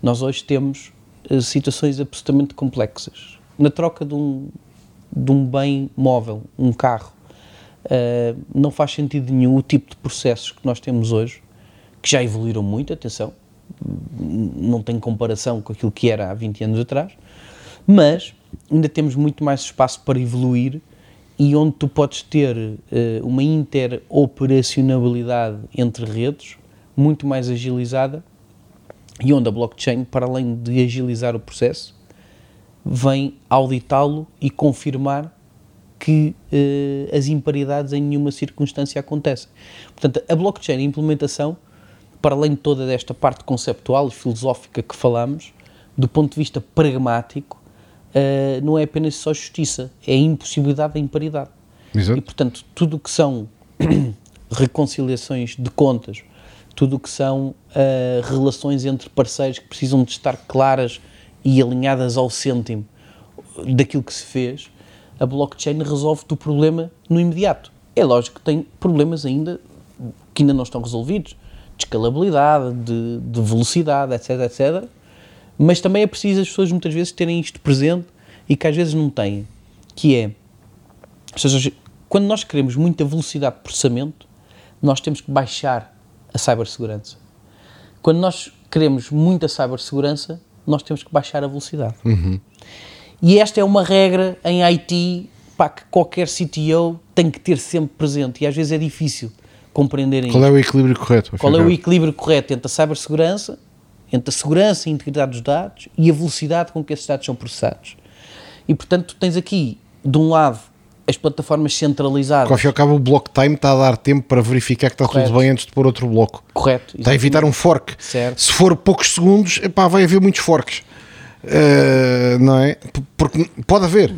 nós 0.06 0.22
hoje 0.22 0.42
temos 0.44 0.92
uh, 1.28 1.42
situações 1.42 1.98
absolutamente 1.98 2.54
complexas. 2.54 3.36
Na 3.58 3.70
troca 3.70 4.04
de 4.04 4.14
um, 4.14 4.46
de 5.14 5.32
um 5.32 5.44
bem 5.44 5.90
móvel, 5.96 6.44
um 6.56 6.72
carro, 6.72 7.12
uh, 7.86 8.38
não 8.54 8.70
faz 8.70 8.92
sentido 8.92 9.32
nenhum 9.32 9.56
o 9.56 9.62
tipo 9.62 9.90
de 9.90 9.96
processos 9.96 10.52
que 10.52 10.64
nós 10.64 10.78
temos 10.78 11.10
hoje, 11.10 11.42
que 12.00 12.08
já 12.08 12.22
evoluíram 12.22 12.62
muito, 12.62 12.92
atenção, 12.92 13.32
não 14.16 14.80
tem 14.80 15.00
comparação 15.00 15.60
com 15.60 15.72
aquilo 15.72 15.90
que 15.90 16.08
era 16.08 16.30
há 16.30 16.34
20 16.34 16.62
anos 16.62 16.78
atrás, 16.78 17.10
mas 17.84 18.32
ainda 18.70 18.88
temos 18.88 19.16
muito 19.16 19.42
mais 19.42 19.62
espaço 19.62 20.02
para 20.02 20.20
evoluir 20.20 20.80
e 21.36 21.56
onde 21.56 21.72
tu 21.72 21.88
podes 21.88 22.22
ter 22.22 22.56
uh, 22.56 22.78
uma 23.24 23.42
interoperacionalidade 23.42 25.58
entre 25.76 26.04
redes 26.04 26.56
muito 26.96 27.26
mais 27.26 27.50
agilizada 27.50 28.22
e 29.24 29.32
onde 29.32 29.48
a 29.48 29.52
blockchain, 29.52 30.04
para 30.04 30.26
além 30.26 30.54
de 30.56 30.82
agilizar 30.82 31.34
o 31.34 31.40
processo, 31.40 31.94
vem 32.84 33.36
auditá-lo 33.48 34.26
e 34.40 34.50
confirmar 34.50 35.34
que 35.98 36.34
uh, 36.52 37.16
as 37.16 37.26
imparidades 37.26 37.92
em 37.92 38.02
nenhuma 38.02 38.30
circunstância 38.30 39.00
acontecem. 39.00 39.48
Portanto, 39.94 40.22
a 40.28 40.36
blockchain, 40.36 40.78
a 40.78 40.82
implementação, 40.82 41.56
para 42.20 42.34
além 42.34 42.52
de 42.52 42.58
toda 42.58 42.92
esta 42.92 43.14
parte 43.14 43.44
conceptual 43.44 44.08
e 44.08 44.10
filosófica 44.10 44.82
que 44.82 44.94
falamos, 44.94 45.52
do 45.96 46.06
ponto 46.06 46.32
de 46.32 46.38
vista 46.38 46.60
pragmático, 46.60 47.60
uh, 48.10 48.64
não 48.64 48.78
é 48.78 48.82
apenas 48.82 49.14
só 49.14 49.32
justiça, 49.32 49.90
é 50.06 50.12
a 50.12 50.16
impossibilidade 50.16 50.94
da 50.94 51.00
imparidade. 51.00 51.50
Exato. 51.94 52.18
E, 52.18 52.20
portanto, 52.20 52.64
tudo 52.74 52.96
o 52.96 53.00
que 53.00 53.10
são 53.10 53.48
reconciliações 54.50 55.56
de 55.58 55.70
contas, 55.70 56.22
tudo 56.76 56.96
o 56.96 56.98
que 57.00 57.10
são 57.10 57.48
uh, 57.48 58.20
relações 58.22 58.84
entre 58.84 59.08
parceiros 59.08 59.58
que 59.58 59.66
precisam 59.66 60.04
de 60.04 60.12
estar 60.12 60.36
claras 60.46 61.00
e 61.44 61.60
alinhadas 61.60 62.16
ao 62.16 62.30
cêntimo 62.30 62.86
daquilo 63.74 64.02
que 64.02 64.12
se 64.12 64.24
fez, 64.24 64.70
a 65.18 65.24
blockchain 65.24 65.78
resolve-te 65.78 66.34
o 66.34 66.36
problema 66.36 66.92
no 67.08 67.18
imediato. 67.18 67.72
É 67.96 68.04
lógico 68.04 68.38
que 68.38 68.44
tem 68.44 68.66
problemas 68.78 69.24
ainda 69.24 69.58
que 70.34 70.42
ainda 70.42 70.52
não 70.52 70.62
estão 70.62 70.82
resolvidos, 70.82 71.34
de 71.76 71.84
escalabilidade, 71.84 72.74
de, 72.74 73.20
de 73.20 73.40
velocidade, 73.40 74.14
etc, 74.14 74.30
etc. 74.42 74.84
Mas 75.58 75.80
também 75.80 76.02
é 76.02 76.06
preciso 76.06 76.42
as 76.42 76.48
pessoas 76.48 76.70
muitas 76.70 76.92
vezes 76.92 77.10
terem 77.10 77.40
isto 77.40 77.58
presente 77.60 78.06
e 78.46 78.54
que 78.54 78.66
às 78.66 78.76
vezes 78.76 78.92
não 78.92 79.08
têm, 79.08 79.48
que 79.94 80.14
é, 80.14 80.30
seja, 81.34 81.72
quando 82.08 82.26
nós 82.26 82.44
queremos 82.44 82.76
muita 82.76 83.04
velocidade 83.04 83.56
de 83.56 83.62
processamento, 83.62 84.26
nós 84.80 85.00
temos 85.00 85.22
que 85.22 85.30
baixar 85.30 85.95
a 86.36 86.38
cibersegurança. 86.38 87.16
Quando 88.00 88.18
nós 88.18 88.52
queremos 88.70 89.10
muita 89.10 89.48
cibersegurança, 89.48 90.40
nós 90.66 90.82
temos 90.82 91.02
que 91.02 91.12
baixar 91.12 91.42
a 91.42 91.46
velocidade. 91.46 91.94
E 93.20 93.38
esta 93.38 93.60
é 93.60 93.64
uma 93.64 93.82
regra 93.82 94.38
em 94.44 94.62
IT 94.62 95.28
pá, 95.56 95.68
que 95.68 95.84
qualquer 95.90 96.28
CTO 96.28 97.00
tem 97.14 97.30
que 97.30 97.40
ter 97.40 97.58
sempre 97.58 97.94
presente 97.96 98.44
e 98.44 98.46
às 98.46 98.54
vezes 98.54 98.72
é 98.72 98.78
difícil 98.78 99.32
compreenderem 99.72 100.30
Qual 100.30 100.44
é 100.44 100.50
o 100.50 100.58
equilíbrio 100.58 100.96
correto? 100.98 101.36
qual 101.38 101.54
é 101.56 101.62
o 101.62 101.70
equilíbrio 101.70 102.12
correto 102.12 102.52
entre 102.52 102.66
a 102.66 102.68
cibersegurança, 102.68 103.58
entre 104.12 104.30
a 104.30 104.32
segurança 104.32 104.88
e 104.88 104.92
a 104.92 104.94
integridade 104.94 105.32
dos 105.32 105.40
dados 105.40 105.88
e 105.96 106.10
a 106.10 106.12
velocidade 106.14 106.72
com 106.72 106.84
que 106.84 106.92
esses 106.92 107.06
dados 107.06 107.24
são 107.26 107.34
processados. 107.34 107.96
E 108.68 108.74
portanto, 108.74 109.14
tu 109.14 109.16
tens 109.16 109.36
aqui, 109.36 109.78
de 110.04 110.18
um 110.18 110.28
lado, 110.28 110.60
as 111.08 111.16
plataformas 111.16 111.74
centralizadas. 111.76 112.50
Ao 112.50 112.58
fim 112.58 112.66
e 112.66 112.68
ao 112.68 112.74
cabo, 112.74 112.94
o 112.94 112.98
block 112.98 113.30
time 113.30 113.54
está 113.54 113.72
a 113.72 113.76
dar 113.76 113.96
tempo 113.96 114.26
para 114.26 114.42
verificar 114.42 114.88
que 114.90 114.94
está 114.94 115.06
Correto. 115.06 115.28
tudo 115.28 115.38
bem 115.38 115.50
antes 115.50 115.66
de 115.66 115.72
pôr 115.72 115.86
outro 115.86 116.08
bloco. 116.08 116.42
Correto. 116.52 116.96
Está 116.98 117.12
a 117.12 117.14
evitar 117.14 117.44
um 117.44 117.52
fork. 117.52 117.94
Certo. 117.98 118.40
Se 118.40 118.52
for 118.52 118.76
poucos 118.76 119.14
segundos, 119.14 119.60
epá, 119.62 119.86
vai 119.86 120.04
haver 120.04 120.20
muitos 120.20 120.40
forks. 120.40 120.82
Eh, 121.44 122.38
não 122.40 122.58
é? 122.58 122.76
Porque 123.16 123.48
pode 123.66 123.84
haver. 123.84 124.14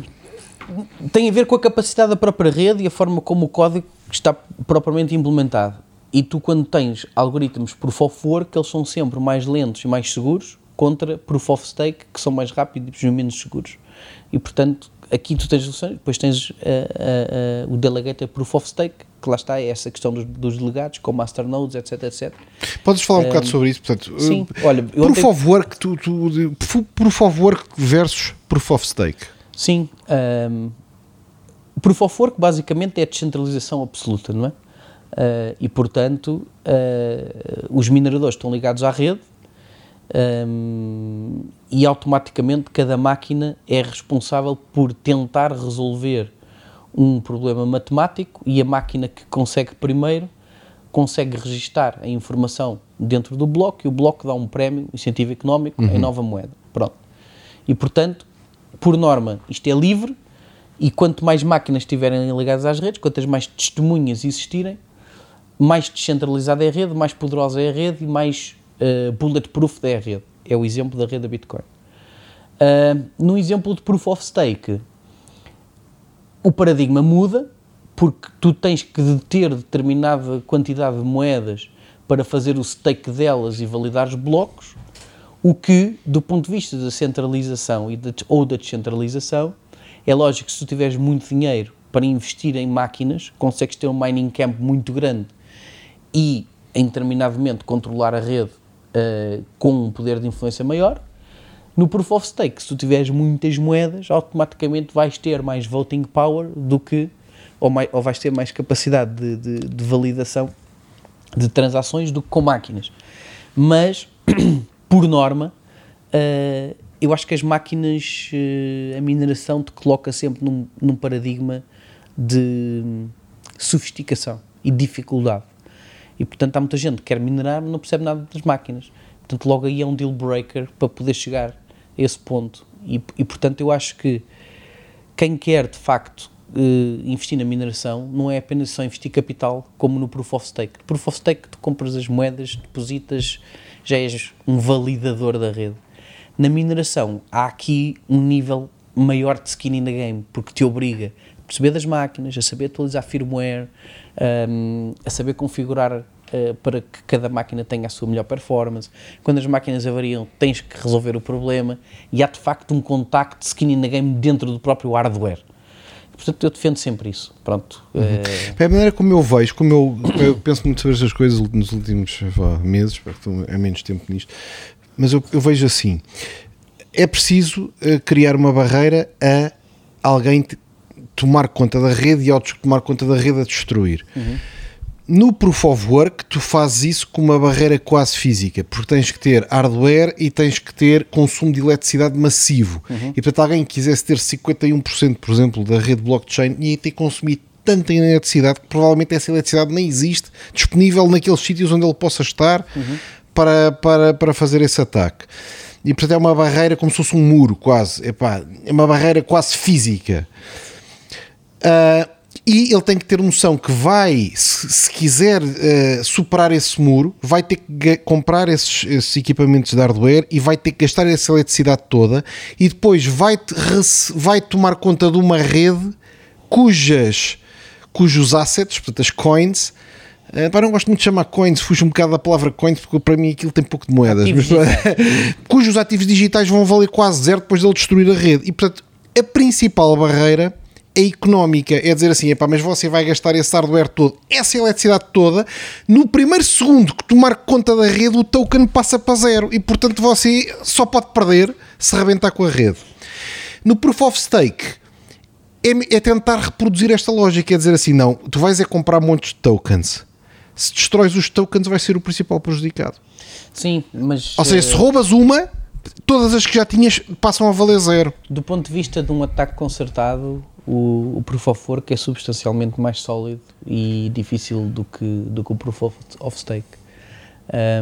tem 1.11 1.29
a 1.29 1.31
ver 1.31 1.45
com 1.45 1.55
a 1.55 1.59
capacidade 1.59 2.09
da 2.09 2.15
própria 2.15 2.51
rede 2.51 2.83
e 2.83 2.87
a 2.87 2.89
forma 2.89 3.21
como 3.21 3.45
o 3.45 3.49
código 3.49 3.85
está 4.11 4.33
propriamente 4.65 5.13
implementado. 5.13 5.75
E 6.11 6.23
tu, 6.23 6.39
quando 6.39 6.65
tens 6.65 7.05
algoritmos 7.15 7.75
proof 7.75 8.01
of 8.01 8.27
work, 8.27 8.57
eles 8.57 8.67
são 8.67 8.83
sempre 8.83 9.19
mais 9.19 9.45
lentos 9.45 9.83
e 9.83 9.87
mais 9.87 10.11
seguros 10.11 10.57
contra 10.75 11.17
proof 11.19 11.49
of 11.51 11.67
stake, 11.67 12.05
que 12.11 12.19
são 12.19 12.31
mais 12.31 12.51
rápidos 12.51 13.03
e 13.03 13.11
menos 13.11 13.39
seguros. 13.39 13.77
E, 14.31 14.39
portanto, 14.39 14.89
aqui 15.11 15.35
tu 15.35 15.47
tens 15.47 15.61
soluções, 15.63 15.91
depois 15.93 16.17
tens 16.17 16.51
eh, 16.61 16.89
eh, 16.95 17.27
eh, 17.31 17.65
o 17.69 17.77
delegated 17.77 18.31
proof 18.31 18.55
of 18.55 18.67
stake, 18.67 18.95
que 19.21 19.29
lá 19.29 19.35
está, 19.35 19.59
é 19.59 19.67
essa 19.67 19.91
questão 19.91 20.13
dos, 20.13 20.25
dos 20.25 20.57
delegados, 20.57 20.99
com 20.99 21.11
masternodes, 21.11 21.75
etc, 21.75 22.03
etc. 22.03 22.33
Podes 22.83 23.01
falar 23.01 23.19
um 23.19 23.23
bocado 23.23 23.47
sobre 23.47 23.69
isso? 23.69 23.81
Portanto, 23.81 24.19
sim, 24.19 24.47
olha, 24.63 24.83
proof 24.83 25.09
ontem- 25.09 25.25
of 25.25 25.47
work, 25.47 25.79
tu, 25.79 25.95
tu, 25.97 26.83
proof 26.95 27.21
of 27.21 27.41
work 27.41 27.65
versus 27.77 28.33
proof 28.47 28.71
of 28.71 28.85
stake. 28.85 29.25
Sim. 29.55 29.89
Um, 30.09 30.71
proof 31.81 32.01
of 32.01 32.21
Work 32.21 32.39
basicamente 32.39 32.99
é 32.99 33.03
a 33.03 33.05
descentralização 33.05 33.81
absoluta, 33.83 34.33
não 34.33 34.45
é? 34.45 34.49
Uh, 34.49 35.55
e 35.59 35.67
portanto, 35.67 36.47
uh, 36.65 37.67
os 37.69 37.89
mineradores 37.89 38.35
estão 38.35 38.51
ligados 38.51 38.83
à 38.83 38.91
rede 38.91 39.19
um, 40.47 41.41
e 41.71 41.85
automaticamente 41.85 42.69
cada 42.71 42.97
máquina 42.97 43.57
é 43.67 43.81
responsável 43.81 44.55
por 44.55 44.93
tentar 44.93 45.51
resolver 45.51 46.31
um 46.95 47.19
problema 47.19 47.65
matemático 47.65 48.41
e 48.45 48.59
a 48.59 48.65
máquina 48.65 49.07
que 49.07 49.25
consegue 49.25 49.75
primeiro 49.75 50.27
consegue 50.91 51.37
registar 51.37 51.99
a 52.01 52.07
informação 52.07 52.79
dentro 52.97 53.37
do 53.37 53.45
bloco 53.45 53.81
e 53.85 53.87
o 53.87 53.91
bloco 53.91 54.25
dá 54.27 54.33
um 54.33 54.47
prémio, 54.47 54.87
incentivo 54.91 55.31
económico, 55.31 55.81
em 55.83 55.99
nova 55.99 56.23
moeda. 56.23 56.49
Pronto. 56.73 56.95
E 57.67 57.75
portanto, 57.75 58.25
por 58.79 58.97
norma, 58.97 59.39
isto 59.47 59.67
é 59.67 59.73
livre 59.73 60.17
e 60.79 60.89
quanto 60.89 61.23
mais 61.23 61.43
máquinas 61.43 61.83
estiverem 61.83 62.35
ligadas 62.35 62.65
às 62.65 62.79
redes, 62.79 62.99
quantas 62.99 63.25
mais 63.25 63.45
testemunhas 63.45 64.25
existirem, 64.25 64.79
mais 65.59 65.89
descentralizada 65.89 66.63
é 66.63 66.69
a 66.69 66.71
rede, 66.71 66.95
mais 66.95 67.13
poderosa 67.13 67.61
é 67.61 67.69
a 67.69 67.71
rede 67.71 68.03
e 68.03 68.07
mais 68.07 68.55
uh, 68.79 69.11
bulletproof 69.11 69.79
é 69.83 69.97
a 69.97 69.99
rede. 69.99 70.23
É 70.45 70.55
o 70.55 70.65
exemplo 70.65 70.97
da 70.97 71.05
rede 71.05 71.19
da 71.19 71.27
Bitcoin. 71.27 71.61
Uh, 71.61 73.05
no 73.17 73.37
exemplo 73.37 73.73
de 73.73 73.81
Proof 73.81 74.07
of 74.07 74.23
Stake, 74.23 74.81
o 76.43 76.51
paradigma 76.51 77.01
muda 77.01 77.51
porque 77.95 78.29
tu 78.39 78.53
tens 78.53 78.81
que 78.81 79.01
deter 79.01 79.53
determinada 79.53 80.41
quantidade 80.47 80.97
de 80.97 81.03
moedas 81.03 81.69
para 82.07 82.23
fazer 82.23 82.57
o 82.57 82.63
stake 82.63 83.11
delas 83.11 83.59
e 83.59 83.65
validar 83.65 84.07
os 84.07 84.15
blocos, 84.15 84.75
o 85.43 85.53
que, 85.53 85.99
do 86.05 86.21
ponto 86.21 86.45
de 86.45 86.51
vista 86.51 86.77
da 86.77 86.89
centralização 86.89 87.91
e 87.91 87.97
da, 87.97 88.13
ou 88.29 88.45
da 88.45 88.55
descentralização, 88.55 89.53
é 90.07 90.15
lógico 90.15 90.45
que 90.45 90.51
se 90.53 90.59
tu 90.59 90.65
tiveres 90.65 90.95
muito 90.95 91.27
dinheiro 91.27 91.73
para 91.91 92.05
investir 92.05 92.55
em 92.55 92.65
máquinas, 92.65 93.33
consegues 93.37 93.75
ter 93.75 93.87
um 93.87 93.93
mining 93.93 94.29
camp 94.29 94.57
muito 94.59 94.93
grande 94.93 95.27
e, 96.13 96.47
em 96.73 96.85
determinado 96.85 97.37
momento, 97.37 97.65
controlar 97.65 98.15
a 98.15 98.19
rede 98.19 98.51
uh, 98.95 99.43
com 99.57 99.85
um 99.85 99.91
poder 99.91 100.19
de 100.19 100.27
influência 100.27 100.63
maior. 100.63 101.01
No 101.75 101.87
Proof 101.87 102.11
of 102.11 102.27
Stake, 102.27 102.61
se 102.61 102.67
tu 102.67 102.75
tiveres 102.75 103.09
muitas 103.09 103.57
moedas, 103.57 104.11
automaticamente 104.11 104.93
vais 104.93 105.17
ter 105.17 105.41
mais 105.41 105.65
voting 105.65 106.03
power 106.03 106.49
do 106.55 106.79
que, 106.79 107.09
ou, 107.59 107.69
mais, 107.69 107.87
ou 107.91 108.01
vais 108.01 108.19
ter 108.19 108.31
mais 108.31 108.51
capacidade 108.51 109.13
de, 109.15 109.37
de, 109.37 109.59
de 109.67 109.83
validação 109.83 110.49
de 111.37 111.47
transações 111.47 112.11
do 112.11 112.21
que 112.21 112.27
com 112.27 112.41
máquinas. 112.41 112.91
Mas, 113.55 114.07
por 114.89 115.07
norma, 115.07 115.53
uh, 116.13 116.75
eu 116.99 117.13
acho 117.13 117.25
que 117.25 117.33
as 117.33 117.41
máquinas, 117.41 118.29
uh, 118.33 118.97
a 118.97 119.01
mineração 119.01 119.63
te 119.63 119.71
coloca 119.71 120.11
sempre 120.11 120.43
num, 120.43 120.67
num 120.81 120.95
paradigma 120.95 121.63
de 122.17 122.83
sofisticação 123.57 124.41
e 124.63 124.71
dificuldade. 124.71 125.43
E 126.19 126.25
portanto 126.25 126.57
há 126.57 126.59
muita 126.59 126.77
gente 126.77 126.97
que 126.97 127.03
quer 127.03 127.19
minerar, 127.19 127.61
mas 127.61 127.71
não 127.71 127.79
percebe 127.79 128.03
nada 128.03 128.27
das 128.31 128.41
máquinas. 128.43 128.91
Portanto, 129.21 129.47
logo 129.47 129.67
aí 129.67 129.81
é 129.81 129.85
um 129.85 129.95
deal 129.95 130.11
breaker 130.11 130.67
para 130.77 130.89
poder 130.89 131.13
chegar 131.13 131.51
a 131.51 132.01
esse 132.01 132.19
ponto. 132.19 132.65
E, 132.83 133.01
e 133.17 133.23
portanto, 133.23 133.61
eu 133.61 133.71
acho 133.71 133.95
que 133.95 134.21
quem 135.15 135.37
quer 135.37 135.67
de 135.67 135.77
facto 135.77 136.31
uh, 136.55 137.01
investir 137.05 137.37
na 137.37 137.45
mineração 137.45 138.07
não 138.07 138.31
é 138.31 138.37
apenas 138.37 138.71
só 138.71 138.83
investir 138.83 139.11
capital, 139.11 139.67
como 139.77 139.99
no 139.99 140.07
Proof 140.07 140.33
of 140.33 140.47
Stake. 140.47 140.79
Proof 140.85 141.07
of 141.07 141.17
Stake, 141.17 141.47
tu 141.47 141.57
compras 141.59 141.95
as 141.95 142.07
moedas, 142.07 142.55
depositas, 142.55 143.39
já 143.83 143.97
és 143.97 144.33
um 144.47 144.57
validador 144.59 145.37
da 145.37 145.51
rede. 145.51 145.75
Na 146.37 146.49
mineração, 146.49 147.21
há 147.31 147.45
aqui 147.45 147.95
um 148.07 148.21
nível 148.21 148.69
maior 148.95 149.39
de 149.39 149.49
skin 149.49 149.75
in 149.75 149.83
the 149.83 149.91
game, 149.91 150.25
porque 150.33 150.53
te 150.53 150.63
obriga 150.63 151.13
a 151.37 151.41
perceber 151.45 151.71
das 151.71 151.85
máquinas, 151.85 152.37
a 152.37 152.41
saber 152.41 152.65
atualizar 152.65 153.03
firmware, 153.03 153.67
um, 154.19 154.93
a 155.05 155.09
saber 155.09 155.33
configurar 155.33 155.93
uh, 155.93 156.53
para 156.55 156.81
que 156.81 157.03
cada 157.07 157.29
máquina 157.29 157.63
tenha 157.63 157.87
a 157.87 157.89
sua 157.89 158.07
melhor 158.07 158.23
performance. 158.23 158.89
Quando 159.23 159.37
as 159.37 159.45
máquinas 159.45 159.85
avariam, 159.85 160.27
tens 160.37 160.61
que 160.61 160.75
resolver 160.81 161.15
o 161.15 161.21
problema 161.21 161.79
e 162.11 162.23
há 162.23 162.27
de 162.27 162.39
facto 162.39 162.73
um 162.73 162.81
contacto 162.81 163.45
skin 163.45 163.71
in 163.71 163.81
the 163.81 163.87
game 163.87 164.13
dentro 164.15 164.51
do 164.51 164.59
próprio 164.59 164.91
hardware. 164.91 165.39
Portanto, 166.19 166.43
eu 166.43 166.49
defendo 166.49 166.75
sempre 166.75 167.09
isso. 167.09 167.33
Pronto. 167.45 167.81
Uhum. 167.93 168.03
É 168.59 168.65
a 168.65 168.69
maneira 168.69 168.91
como 168.91 169.13
eu 169.13 169.21
vejo, 169.21 169.55
como 169.55 169.73
eu, 169.73 169.99
eu 170.21 170.35
penso 170.35 170.63
muito 170.65 170.81
sobre 170.81 170.95
estas 170.95 171.13
coisas 171.13 171.39
nos 171.39 171.71
últimos 171.71 172.19
vá, 172.35 172.57
meses, 172.57 172.99
porque 172.99 173.17
estou 173.19 173.45
há 173.47 173.57
menos 173.57 173.81
tempo 173.81 174.03
nisto, 174.09 174.33
mas 174.97 175.13
eu, 175.13 175.23
eu 175.31 175.39
vejo 175.39 175.65
assim: 175.65 176.01
é 176.91 177.07
preciso 177.07 177.71
uh, 177.81 178.01
criar 178.03 178.35
uma 178.35 178.51
barreira 178.51 179.09
a 179.21 179.53
alguém 180.03 180.45
tomar 181.19 181.49
conta 181.49 181.81
da 181.81 181.91
rede 181.91 182.23
e 182.23 182.31
ao 182.31 182.39
tomar 182.39 182.79
conta 182.79 183.05
da 183.05 183.15
rede 183.15 183.41
a 183.41 183.43
destruir. 183.43 184.05
Uhum. 184.15 184.37
No 185.05 185.33
Proof 185.33 185.65
of 185.65 185.87
Work, 185.87 186.25
tu 186.25 186.39
fazes 186.39 186.83
isso 186.83 187.07
com 187.11 187.21
uma 187.21 187.37
barreira 187.37 187.77
quase 187.77 188.15
física, 188.15 188.63
porque 188.63 188.87
tens 188.87 189.11
que 189.11 189.19
ter 189.19 189.45
hardware 189.49 190.13
e 190.17 190.29
tens 190.29 190.59
que 190.59 190.73
ter 190.73 191.03
consumo 191.05 191.51
de 191.51 191.59
eletricidade 191.59 192.17
massivo. 192.17 192.81
Uhum. 192.89 193.09
E 193.09 193.21
portanto, 193.21 193.39
alguém 193.39 193.65
que 193.65 193.73
quisesse 193.73 194.05
ter 194.05 194.17
51%, 194.17 195.17
por 195.17 195.33
exemplo, 195.33 195.63
da 195.63 195.79
rede 195.79 196.01
blockchain, 196.01 196.55
ia 196.59 196.77
ter 196.77 196.91
que 196.91 196.97
consumir 196.97 197.41
tanta 197.65 197.93
eletricidade 197.93 198.61
que 198.61 198.67
provavelmente 198.67 199.13
essa 199.13 199.31
eletricidade 199.31 199.73
nem 199.73 199.87
existe 199.87 200.29
disponível 200.53 201.07
naqueles 201.09 201.39
sítios 201.39 201.71
onde 201.71 201.85
ele 201.85 201.93
possa 201.93 202.21
estar 202.21 202.65
uhum. 202.75 202.97
para, 203.33 203.71
para, 203.71 204.13
para 204.13 204.33
fazer 204.33 204.61
esse 204.61 204.79
ataque. 204.79 205.25
E 205.83 205.93
portanto, 205.93 206.11
é 206.11 206.17
uma 206.17 206.35
barreira 206.35 206.75
como 206.75 206.91
se 206.91 206.97
fosse 206.97 207.15
um 207.15 207.21
muro, 207.21 207.55
quase. 207.55 208.07
Epá, 208.07 208.43
é 208.65 208.71
uma 208.71 208.85
barreira 208.85 209.21
quase 209.21 209.57
física. 209.57 210.27
Uh, 211.59 212.19
e 212.45 212.73
ele 212.73 212.81
tem 212.81 212.97
que 212.97 213.05
ter 213.05 213.21
noção 213.21 213.57
que 213.57 213.71
vai, 213.71 214.31
se, 214.35 214.69
se 214.69 214.89
quiser 214.89 215.41
uh, 215.41 216.03
superar 216.03 216.51
esse 216.51 216.81
muro, 216.81 217.15
vai 217.21 217.43
ter 217.43 217.57
que 217.57 217.97
comprar 217.97 218.47
esses, 218.49 218.85
esses, 218.85 219.17
equipamentos 219.17 219.71
de 219.71 219.77
hardware 219.79 220.25
e 220.31 220.39
vai 220.39 220.55
ter 220.55 220.71
que 220.71 220.85
gastar 220.85 221.07
essa 221.07 221.31
eletricidade 221.31 221.83
toda 221.89 222.23
e 222.59 222.69
depois 222.69 223.05
vai, 223.05 223.37
vai 224.15 224.41
tomar 224.41 224.75
conta 224.75 225.11
de 225.11 225.17
uma 225.17 225.37
rede 225.37 225.91
cujas, 226.49 227.37
cujos 227.91 228.33
assets, 228.33 228.79
portanto 228.79 229.01
as 229.01 229.11
coins, 229.11 229.73
uh, 230.29 230.61
não 230.61 230.71
gosto 230.71 230.87
muito 230.87 230.99
de 230.99 231.05
chamar 231.05 231.25
coins, 231.25 231.59
fujo 231.59 231.85
um 231.85 231.89
bocado 231.89 232.11
da 232.11 232.19
palavra 232.19 232.51
coins 232.51 232.79
porque 232.79 232.99
para 232.99 233.17
mim 233.17 233.31
aquilo 233.31 233.51
tem 233.51 233.63
pouco 233.63 233.87
de 233.87 233.93
moedas, 233.93 234.23
ativos 234.23 234.49
mas, 234.49 234.69
cujos 235.47 235.77
ativos 235.77 236.07
digitais 236.07 236.47
vão 236.47 236.63
valer 236.63 236.89
quase 236.89 237.23
zero 237.23 237.41
depois 237.41 237.61
dele 237.61 237.73
destruir 237.73 238.09
a 238.09 238.13
rede. 238.13 238.43
E 238.47 238.51
portanto 238.51 238.83
a 239.17 239.23
principal 239.23 239.95
barreira 239.97 240.53
é 240.95 241.05
económica, 241.05 241.75
é 241.75 241.93
dizer 241.93 242.11
assim, 242.11 242.29
epá, 242.29 242.47
mas 242.47 242.61
você 242.61 242.89
vai 242.89 243.05
gastar 243.05 243.35
esse 243.35 243.55
hardware 243.55 243.87
todo, 243.87 244.17
essa 244.29 244.57
eletricidade 244.57 245.05
toda, 245.13 245.45
no 245.87 246.07
primeiro 246.07 246.43
segundo 246.43 246.95
que 246.95 247.03
tomar 247.03 247.35
conta 247.35 247.75
da 247.75 247.87
rede, 247.87 248.17
o 248.17 248.23
token 248.23 248.65
passa 248.67 248.97
para 248.97 249.15
zero 249.15 249.49
e, 249.51 249.59
portanto, 249.59 250.01
você 250.01 250.53
só 250.63 250.85
pode 250.85 251.07
perder 251.13 251.55
se 251.77 251.95
rebentar 251.95 252.31
com 252.31 252.43
a 252.43 252.49
rede. 252.49 252.77
No 253.63 253.75
Proof 253.75 254.01
of 254.01 254.19
Stake, 254.19 254.65
é, 255.63 255.95
é 255.95 255.99
tentar 255.99 256.37
reproduzir 256.37 256.91
esta 256.91 257.11
lógica, 257.11 257.53
é 257.53 257.57
dizer 257.57 257.73
assim, 257.73 257.93
não, 257.93 258.15
tu 258.15 258.39
vais 258.39 258.59
é 258.59 258.65
comprar 258.65 258.99
montes 258.99 259.29
de 259.29 259.35
tokens. 259.35 260.05
Se 260.55 260.73
destróis 260.73 261.15
os 261.15 261.29
tokens, 261.29 261.67
vai 261.67 261.79
ser 261.79 261.95
o 261.95 262.01
principal 262.01 262.39
prejudicado. 262.39 262.97
Sim, 263.53 263.83
mas. 263.93 264.37
Ou 264.37 264.43
seja, 264.43 264.61
se 264.61 264.73
eh, 264.73 264.77
roubas 264.77 265.11
uma, 265.11 265.49
todas 266.05 266.33
as 266.33 266.45
que 266.45 266.55
já 266.55 266.65
tinhas 266.65 266.99
passam 267.21 267.47
a 267.47 267.51
valer 267.51 267.79
zero. 267.79 268.13
Do 268.29 268.41
ponto 268.41 268.67
de 268.67 268.73
vista 268.73 269.01
de 269.01 269.11
um 269.11 269.23
ataque 269.23 269.55
concertado, 269.55 270.43
o, 270.69 271.17
o 271.17 271.23
Proof 271.23 271.47
of 271.47 271.63
Work 271.67 271.91
é 271.91 271.97
substancialmente 271.97 272.79
mais 272.79 273.01
sólido 273.01 273.41
e 273.65 274.11
difícil 274.13 274.67
do 274.69 274.83
que, 274.83 275.05
do 275.05 275.43
que 275.43 275.51
o 275.51 275.55
Proof 275.55 275.81
of, 275.81 275.97
of 276.19 276.37
Stake. 276.37 276.67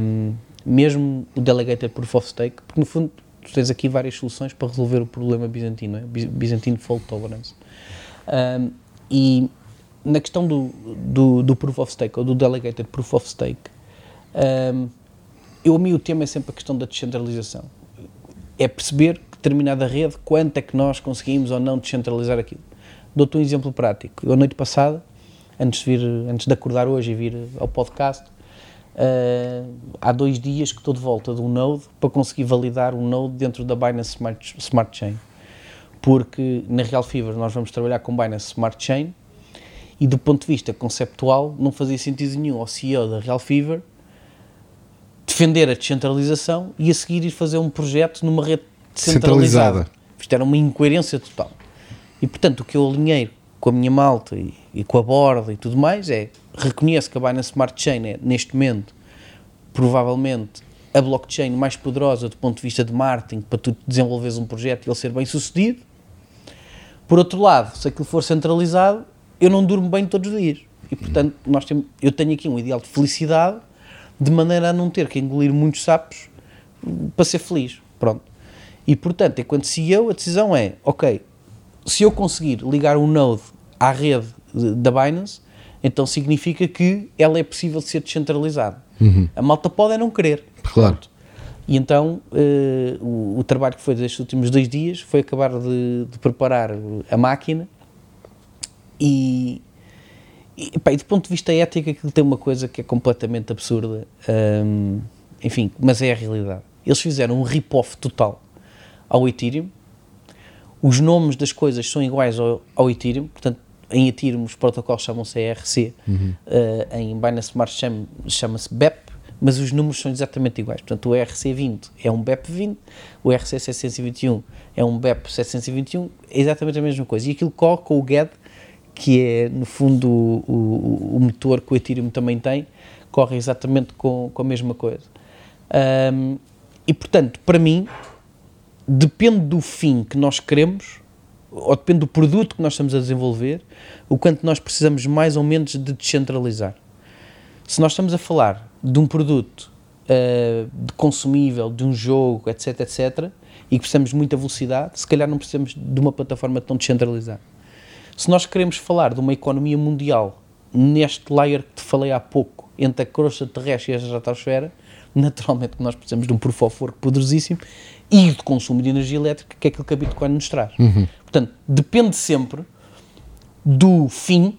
Um, 0.01 0.33
mesmo 0.65 1.27
o 1.35 1.41
Delegated 1.41 1.93
Proof 1.93 2.15
of 2.15 2.29
Stake, 2.29 2.61
porque 2.65 2.79
no 2.79 2.85
fundo 2.85 3.11
tu 3.41 3.51
tens 3.51 3.69
aqui 3.69 3.89
várias 3.89 4.15
soluções 4.15 4.53
para 4.53 4.69
resolver 4.69 5.01
o 5.01 5.05
problema 5.05 5.49
bizantino, 5.49 5.97
é? 5.97 6.01
Byzantine 6.01 6.77
Fault 6.77 7.03
Tolerance. 7.07 7.53
Um, 8.27 8.71
e 9.11 9.49
na 10.05 10.21
questão 10.21 10.47
do, 10.47 10.69
do, 10.95 11.43
do, 11.43 11.55
Proof 11.57 11.79
of 11.79 11.91
Stake 11.91 12.17
ou 12.17 12.23
do 12.23 12.33
Delegated 12.33 12.87
Proof 12.87 13.13
of 13.13 13.27
Stake, 13.27 13.69
um, 14.73 14.87
eu 15.63 15.75
a 15.75 15.79
mim 15.79 15.91
o 15.91 15.99
tema 15.99 16.23
é 16.23 16.25
sempre 16.25 16.51
a 16.51 16.53
questão 16.53 16.77
da 16.77 16.85
descentralização. 16.85 17.65
É 18.57 18.65
perceber 18.65 19.19
que 19.19 19.37
determinada 19.37 19.85
rede, 19.85 20.15
quanto 20.23 20.57
é 20.57 20.61
que 20.61 20.75
nós 20.75 21.01
conseguimos 21.01 21.51
ou 21.51 21.59
não 21.59 21.77
descentralizar 21.77 22.39
aquilo. 22.39 22.61
Dou-te 23.17 23.35
um 23.35 23.41
exemplo 23.41 23.73
prático. 23.73 24.27
Eu, 24.27 24.33
a 24.33 24.35
noite 24.35 24.53
passada, 24.53 25.03
antes 25.59 25.79
de, 25.79 25.85
vir, 25.85 26.05
antes 26.29 26.45
de 26.45 26.53
acordar 26.53 26.87
hoje 26.87 27.13
e 27.13 27.15
vir 27.15 27.35
ao 27.59 27.67
podcast, 27.67 28.23
uh, 28.93 29.73
há 29.99 30.11
dois 30.11 30.39
dias 30.39 30.71
que 30.71 30.77
estou 30.77 30.93
de 30.93 30.99
volta 30.99 31.33
de 31.33 31.41
um 31.41 31.49
Node 31.49 31.85
para 31.99 32.11
conseguir 32.11 32.43
validar 32.43 32.93
um 32.93 33.09
Node 33.09 33.33
dentro 33.33 33.63
da 33.63 33.75
Binance 33.75 34.11
Smart, 34.11 34.55
Smart 34.59 34.95
Chain. 34.95 35.17
Porque 35.99 36.63
na 36.69 36.83
Real 36.83 37.01
Fever 37.01 37.33
nós 37.33 37.51
vamos 37.51 37.71
trabalhar 37.71 37.97
com 37.97 38.15
Binance 38.15 38.49
Smart 38.49 38.77
Chain 38.77 39.15
e 39.99 40.05
do 40.05 40.19
ponto 40.19 40.41
de 40.41 40.53
vista 40.53 40.71
conceptual 40.71 41.55
não 41.57 41.71
fazia 41.71 41.97
sentido 41.97 42.37
nenhum 42.37 42.59
ao 42.59 42.67
CEO 42.67 43.09
da 43.09 43.19
Real 43.19 43.39
Fever 43.39 43.81
defender 45.25 45.67
a 45.71 45.73
descentralização 45.73 46.71
e 46.77 46.91
a 46.91 46.93
seguir 46.93 47.25
ir 47.25 47.31
fazer 47.31 47.57
um 47.57 47.67
projeto 47.67 48.23
numa 48.23 48.45
rede 48.45 48.61
centralizada. 48.93 49.87
Isto 50.19 50.33
era 50.33 50.43
uma 50.43 50.55
incoerência 50.55 51.19
total. 51.19 51.49
E 52.21 52.27
portanto, 52.27 52.61
o 52.61 52.65
que 52.65 52.75
eu 52.75 52.87
alinhei 52.87 53.29
com 53.59 53.69
a 53.69 53.71
minha 53.71 53.91
malta 53.91 54.35
e, 54.35 54.53
e, 54.73 54.83
com 54.83 54.97
a 54.97 55.03
borda 55.03 55.51
e 55.51 55.57
tudo 55.57 55.77
mais 55.77 56.09
é 56.09 56.29
reconheço 56.57 57.09
que 57.09 57.17
a 57.17 57.21
Binance 57.21 57.49
Smart 57.49 57.81
Chain 57.81 58.07
é, 58.07 58.19
neste 58.21 58.55
momento, 58.55 58.95
provavelmente 59.73 60.61
a 60.93 61.01
blockchain 61.01 61.51
mais 61.51 61.75
poderosa 61.75 62.29
do 62.29 62.37
ponto 62.37 62.57
de 62.57 62.61
vista 62.63 62.83
de 62.83 62.91
marketing 62.91 63.41
para 63.41 63.59
tu 63.59 63.75
desenvolveres 63.85 64.37
um 64.37 64.45
projeto 64.45 64.85
e 64.85 64.89
ele 64.89 64.95
ser 64.95 65.11
bem 65.11 65.25
sucedido. 65.25 65.81
Por 67.07 67.19
outro 67.19 67.39
lado, 67.39 67.75
se 67.77 67.87
aquilo 67.87 68.05
for 68.05 68.23
centralizado, 68.23 69.05
eu 69.39 69.49
não 69.49 69.63
durmo 69.63 69.89
bem 69.89 70.05
todos 70.05 70.31
os 70.31 70.39
dias. 70.39 70.59
E 70.91 70.95
portanto, 70.95 71.35
nós 71.45 71.65
temos, 71.65 71.85
eu 72.01 72.11
tenho 72.11 72.33
aqui 72.33 72.49
um 72.49 72.57
ideal 72.57 72.79
de 72.79 72.87
felicidade 72.87 73.59
de 74.19 74.31
maneira 74.31 74.69
a 74.69 74.73
não 74.73 74.89
ter 74.89 75.07
que 75.07 75.19
engolir 75.19 75.53
muitos 75.53 75.83
sapos 75.83 76.29
para 77.15 77.25
ser 77.25 77.39
feliz. 77.39 77.81
Pronto. 77.99 78.21
E 78.85 78.95
portanto, 78.95 79.39
enquanto 79.39 79.67
CEO, 79.67 80.09
a 80.09 80.13
decisão 80.13 80.55
é: 80.55 80.75
ok, 80.83 81.21
se 81.87 82.03
eu 82.03 82.11
conseguir 82.11 82.61
ligar 82.63 82.97
um 82.97 83.07
node 83.07 83.41
à 83.79 83.91
rede 83.91 84.27
da 84.53 84.91
Binance, 84.91 85.41
então 85.83 86.05
significa 86.05 86.67
que 86.67 87.09
ela 87.17 87.39
é 87.39 87.43
possível 87.43 87.79
de 87.79 87.87
ser 87.87 88.01
descentralizada. 88.01 88.83
Uhum. 88.99 89.29
A 89.35 89.41
malta 89.41 89.69
pode 89.69 89.93
é 89.93 89.97
não 89.97 90.09
querer. 90.09 90.43
Claro. 90.63 90.93
Pronto. 90.93 91.09
E 91.67 91.75
então 91.75 92.21
uh, 92.31 93.05
o, 93.05 93.39
o, 93.39 93.43
trabalho 93.43 93.75
que 93.75 93.81
foi 93.81 93.93
destes 93.93 94.19
últimos 94.19 94.49
dois 94.49 94.69
dias 94.69 95.01
foi 95.01 95.19
acabar 95.19 95.49
de, 95.49 96.05
de 96.09 96.17
preparar 96.17 96.71
a 97.11 97.17
máquina 97.17 97.67
e, 98.99 99.61
e, 100.55 100.79
pá, 100.79 100.91
e 100.91 100.97
do 100.97 101.05
ponto 101.05 101.25
de 101.25 101.29
vista 101.29 101.53
ético, 101.53 101.89
aquilo 101.89 102.11
tem 102.11 102.23
uma 102.23 102.37
coisa 102.37 102.67
que 102.67 102.81
é 102.81 102.83
completamente 102.83 103.51
absurda. 103.51 104.07
Um, 104.29 105.01
enfim, 105.43 105.71
mas 105.79 106.01
é 106.01 106.11
a 106.11 106.15
realidade. 106.15 106.61
Eles 106.85 106.99
fizeram 106.99 107.39
um 107.39 107.43
rip-off 107.43 107.97
total 107.97 108.41
ao 109.07 109.27
Ethereum. 109.27 109.69
Os 110.81 110.99
nomes 110.99 111.35
das 111.35 111.51
coisas 111.51 111.89
são 111.89 112.01
iguais 112.01 112.39
ao, 112.39 112.61
ao 112.75 112.89
Ethereum, 112.89 113.27
portanto, 113.27 113.57
em 113.89 114.07
Ethereum 114.07 114.43
os 114.43 114.55
protocolos 114.55 115.01
chamam-se 115.01 115.39
ERC, 115.39 115.93
uhum. 116.07 116.33
uh, 116.45 116.97
em 116.97 117.15
Binance 117.15 117.49
Smart 117.49 117.73
chama-se 118.27 118.73
BEP, 118.73 118.97
mas 119.39 119.59
os 119.59 119.71
números 119.71 119.99
são 119.99 120.11
exatamente 120.11 120.59
iguais. 120.59 120.81
Portanto, 120.81 121.09
o 121.09 121.13
ERC20 121.13 121.89
é 122.03 122.11
um 122.11 122.23
BEP20, 122.23 122.75
o 123.23 123.29
ERC721 123.29 124.43
é 124.75 124.83
um 124.83 124.99
BEP721, 124.99 126.09
é 126.29 126.39
exatamente 126.41 126.79
a 126.79 126.81
mesma 126.81 127.05
coisa. 127.05 127.29
E 127.29 127.31
aquilo 127.31 127.51
corre 127.51 127.81
com 127.83 127.99
o 127.99 128.05
GED 128.05 128.29
que 128.99 129.21
é 129.21 129.49
no 129.49 129.65
fundo 129.65 130.09
o, 130.09 130.43
o, 130.47 131.17
o, 131.17 131.19
motor 131.19 131.61
que 131.61 131.71
o 131.71 131.75
Ethereum 131.75 132.09
também 132.09 132.39
tem, 132.39 132.65
corre 133.11 133.35
exatamente 133.37 133.93
com, 133.93 134.31
com 134.33 134.41
a 134.41 134.45
mesma 134.45 134.73
coisa. 134.73 135.03
Um, 136.11 136.37
e 136.85 136.93
portanto, 136.93 137.39
para 137.45 137.59
mim, 137.59 137.87
depende 138.87 139.39
do 139.41 139.59
fim 139.59 140.03
que 140.03 140.17
nós 140.17 140.39
queremos, 140.39 141.01
ou 141.51 141.75
depende 141.75 141.99
do 141.99 142.07
produto 142.07 142.55
que 142.55 142.61
nós 142.61 142.73
estamos 142.73 142.95
a 142.95 142.99
desenvolver, 142.99 143.61
o 144.07 144.17
quanto 144.17 144.45
nós 144.45 144.59
precisamos 144.59 145.05
mais 145.05 145.35
ou 145.35 145.43
menos 145.43 145.71
de 145.71 145.93
descentralizar. 145.93 146.75
Se 147.67 147.81
nós 147.81 147.91
estamos 147.91 148.13
a 148.13 148.17
falar 148.17 148.71
de 148.81 148.97
um 148.97 149.05
produto 149.05 149.71
uh, 150.03 150.69
de 150.85 150.93
consumível, 150.93 151.69
de 151.69 151.83
um 151.83 151.93
jogo, 151.93 152.49
etc, 152.49 152.79
etc, 152.79 153.31
e 153.69 153.75
que 153.75 153.79
precisamos 153.79 154.11
de 154.11 154.15
muita 154.15 154.37
velocidade, 154.37 154.99
se 154.99 155.05
calhar 155.05 155.27
não 155.27 155.37
precisamos 155.37 155.75
de 155.75 155.99
uma 155.99 156.11
plataforma 156.11 156.61
tão 156.61 156.77
descentralizada. 156.77 157.41
Se 158.15 158.29
nós 158.29 158.45
queremos 158.45 158.77
falar 158.77 159.13
de 159.13 159.19
uma 159.19 159.33
economia 159.33 159.77
mundial 159.77 160.41
neste 160.73 161.31
layer 161.31 161.61
que 161.63 161.75
te 161.75 161.81
falei 161.81 162.11
há 162.11 162.19
pouco, 162.19 162.69
entre 162.77 163.03
a 163.03 163.05
crosta 163.05 163.45
terrestre 163.45 163.91
e 163.91 163.95
a 163.95 163.97
estratosfera, 163.97 164.71
naturalmente 165.13 165.73
nós 165.79 165.95
precisamos 165.95 166.25
de 166.25 166.33
um 166.33 166.37
proof 166.37 166.61
poderosíssimo 167.01 167.59
e 168.09 168.31
de 168.31 168.43
consumo 168.43 168.81
de 168.81 168.89
energia 168.89 169.17
elétrica, 169.17 169.55
que 169.59 169.67
é 169.67 169.69
aquilo 169.69 169.83
que 169.83 169.93
a 169.93 169.97
Bitcoin 169.97 170.29
nos 170.29 170.49
traz. 170.49 170.71
Uhum. 170.79 171.07
Portanto, 171.23 171.53
depende 171.67 172.15
sempre 172.15 172.63
do 173.65 174.07
fim 174.07 174.57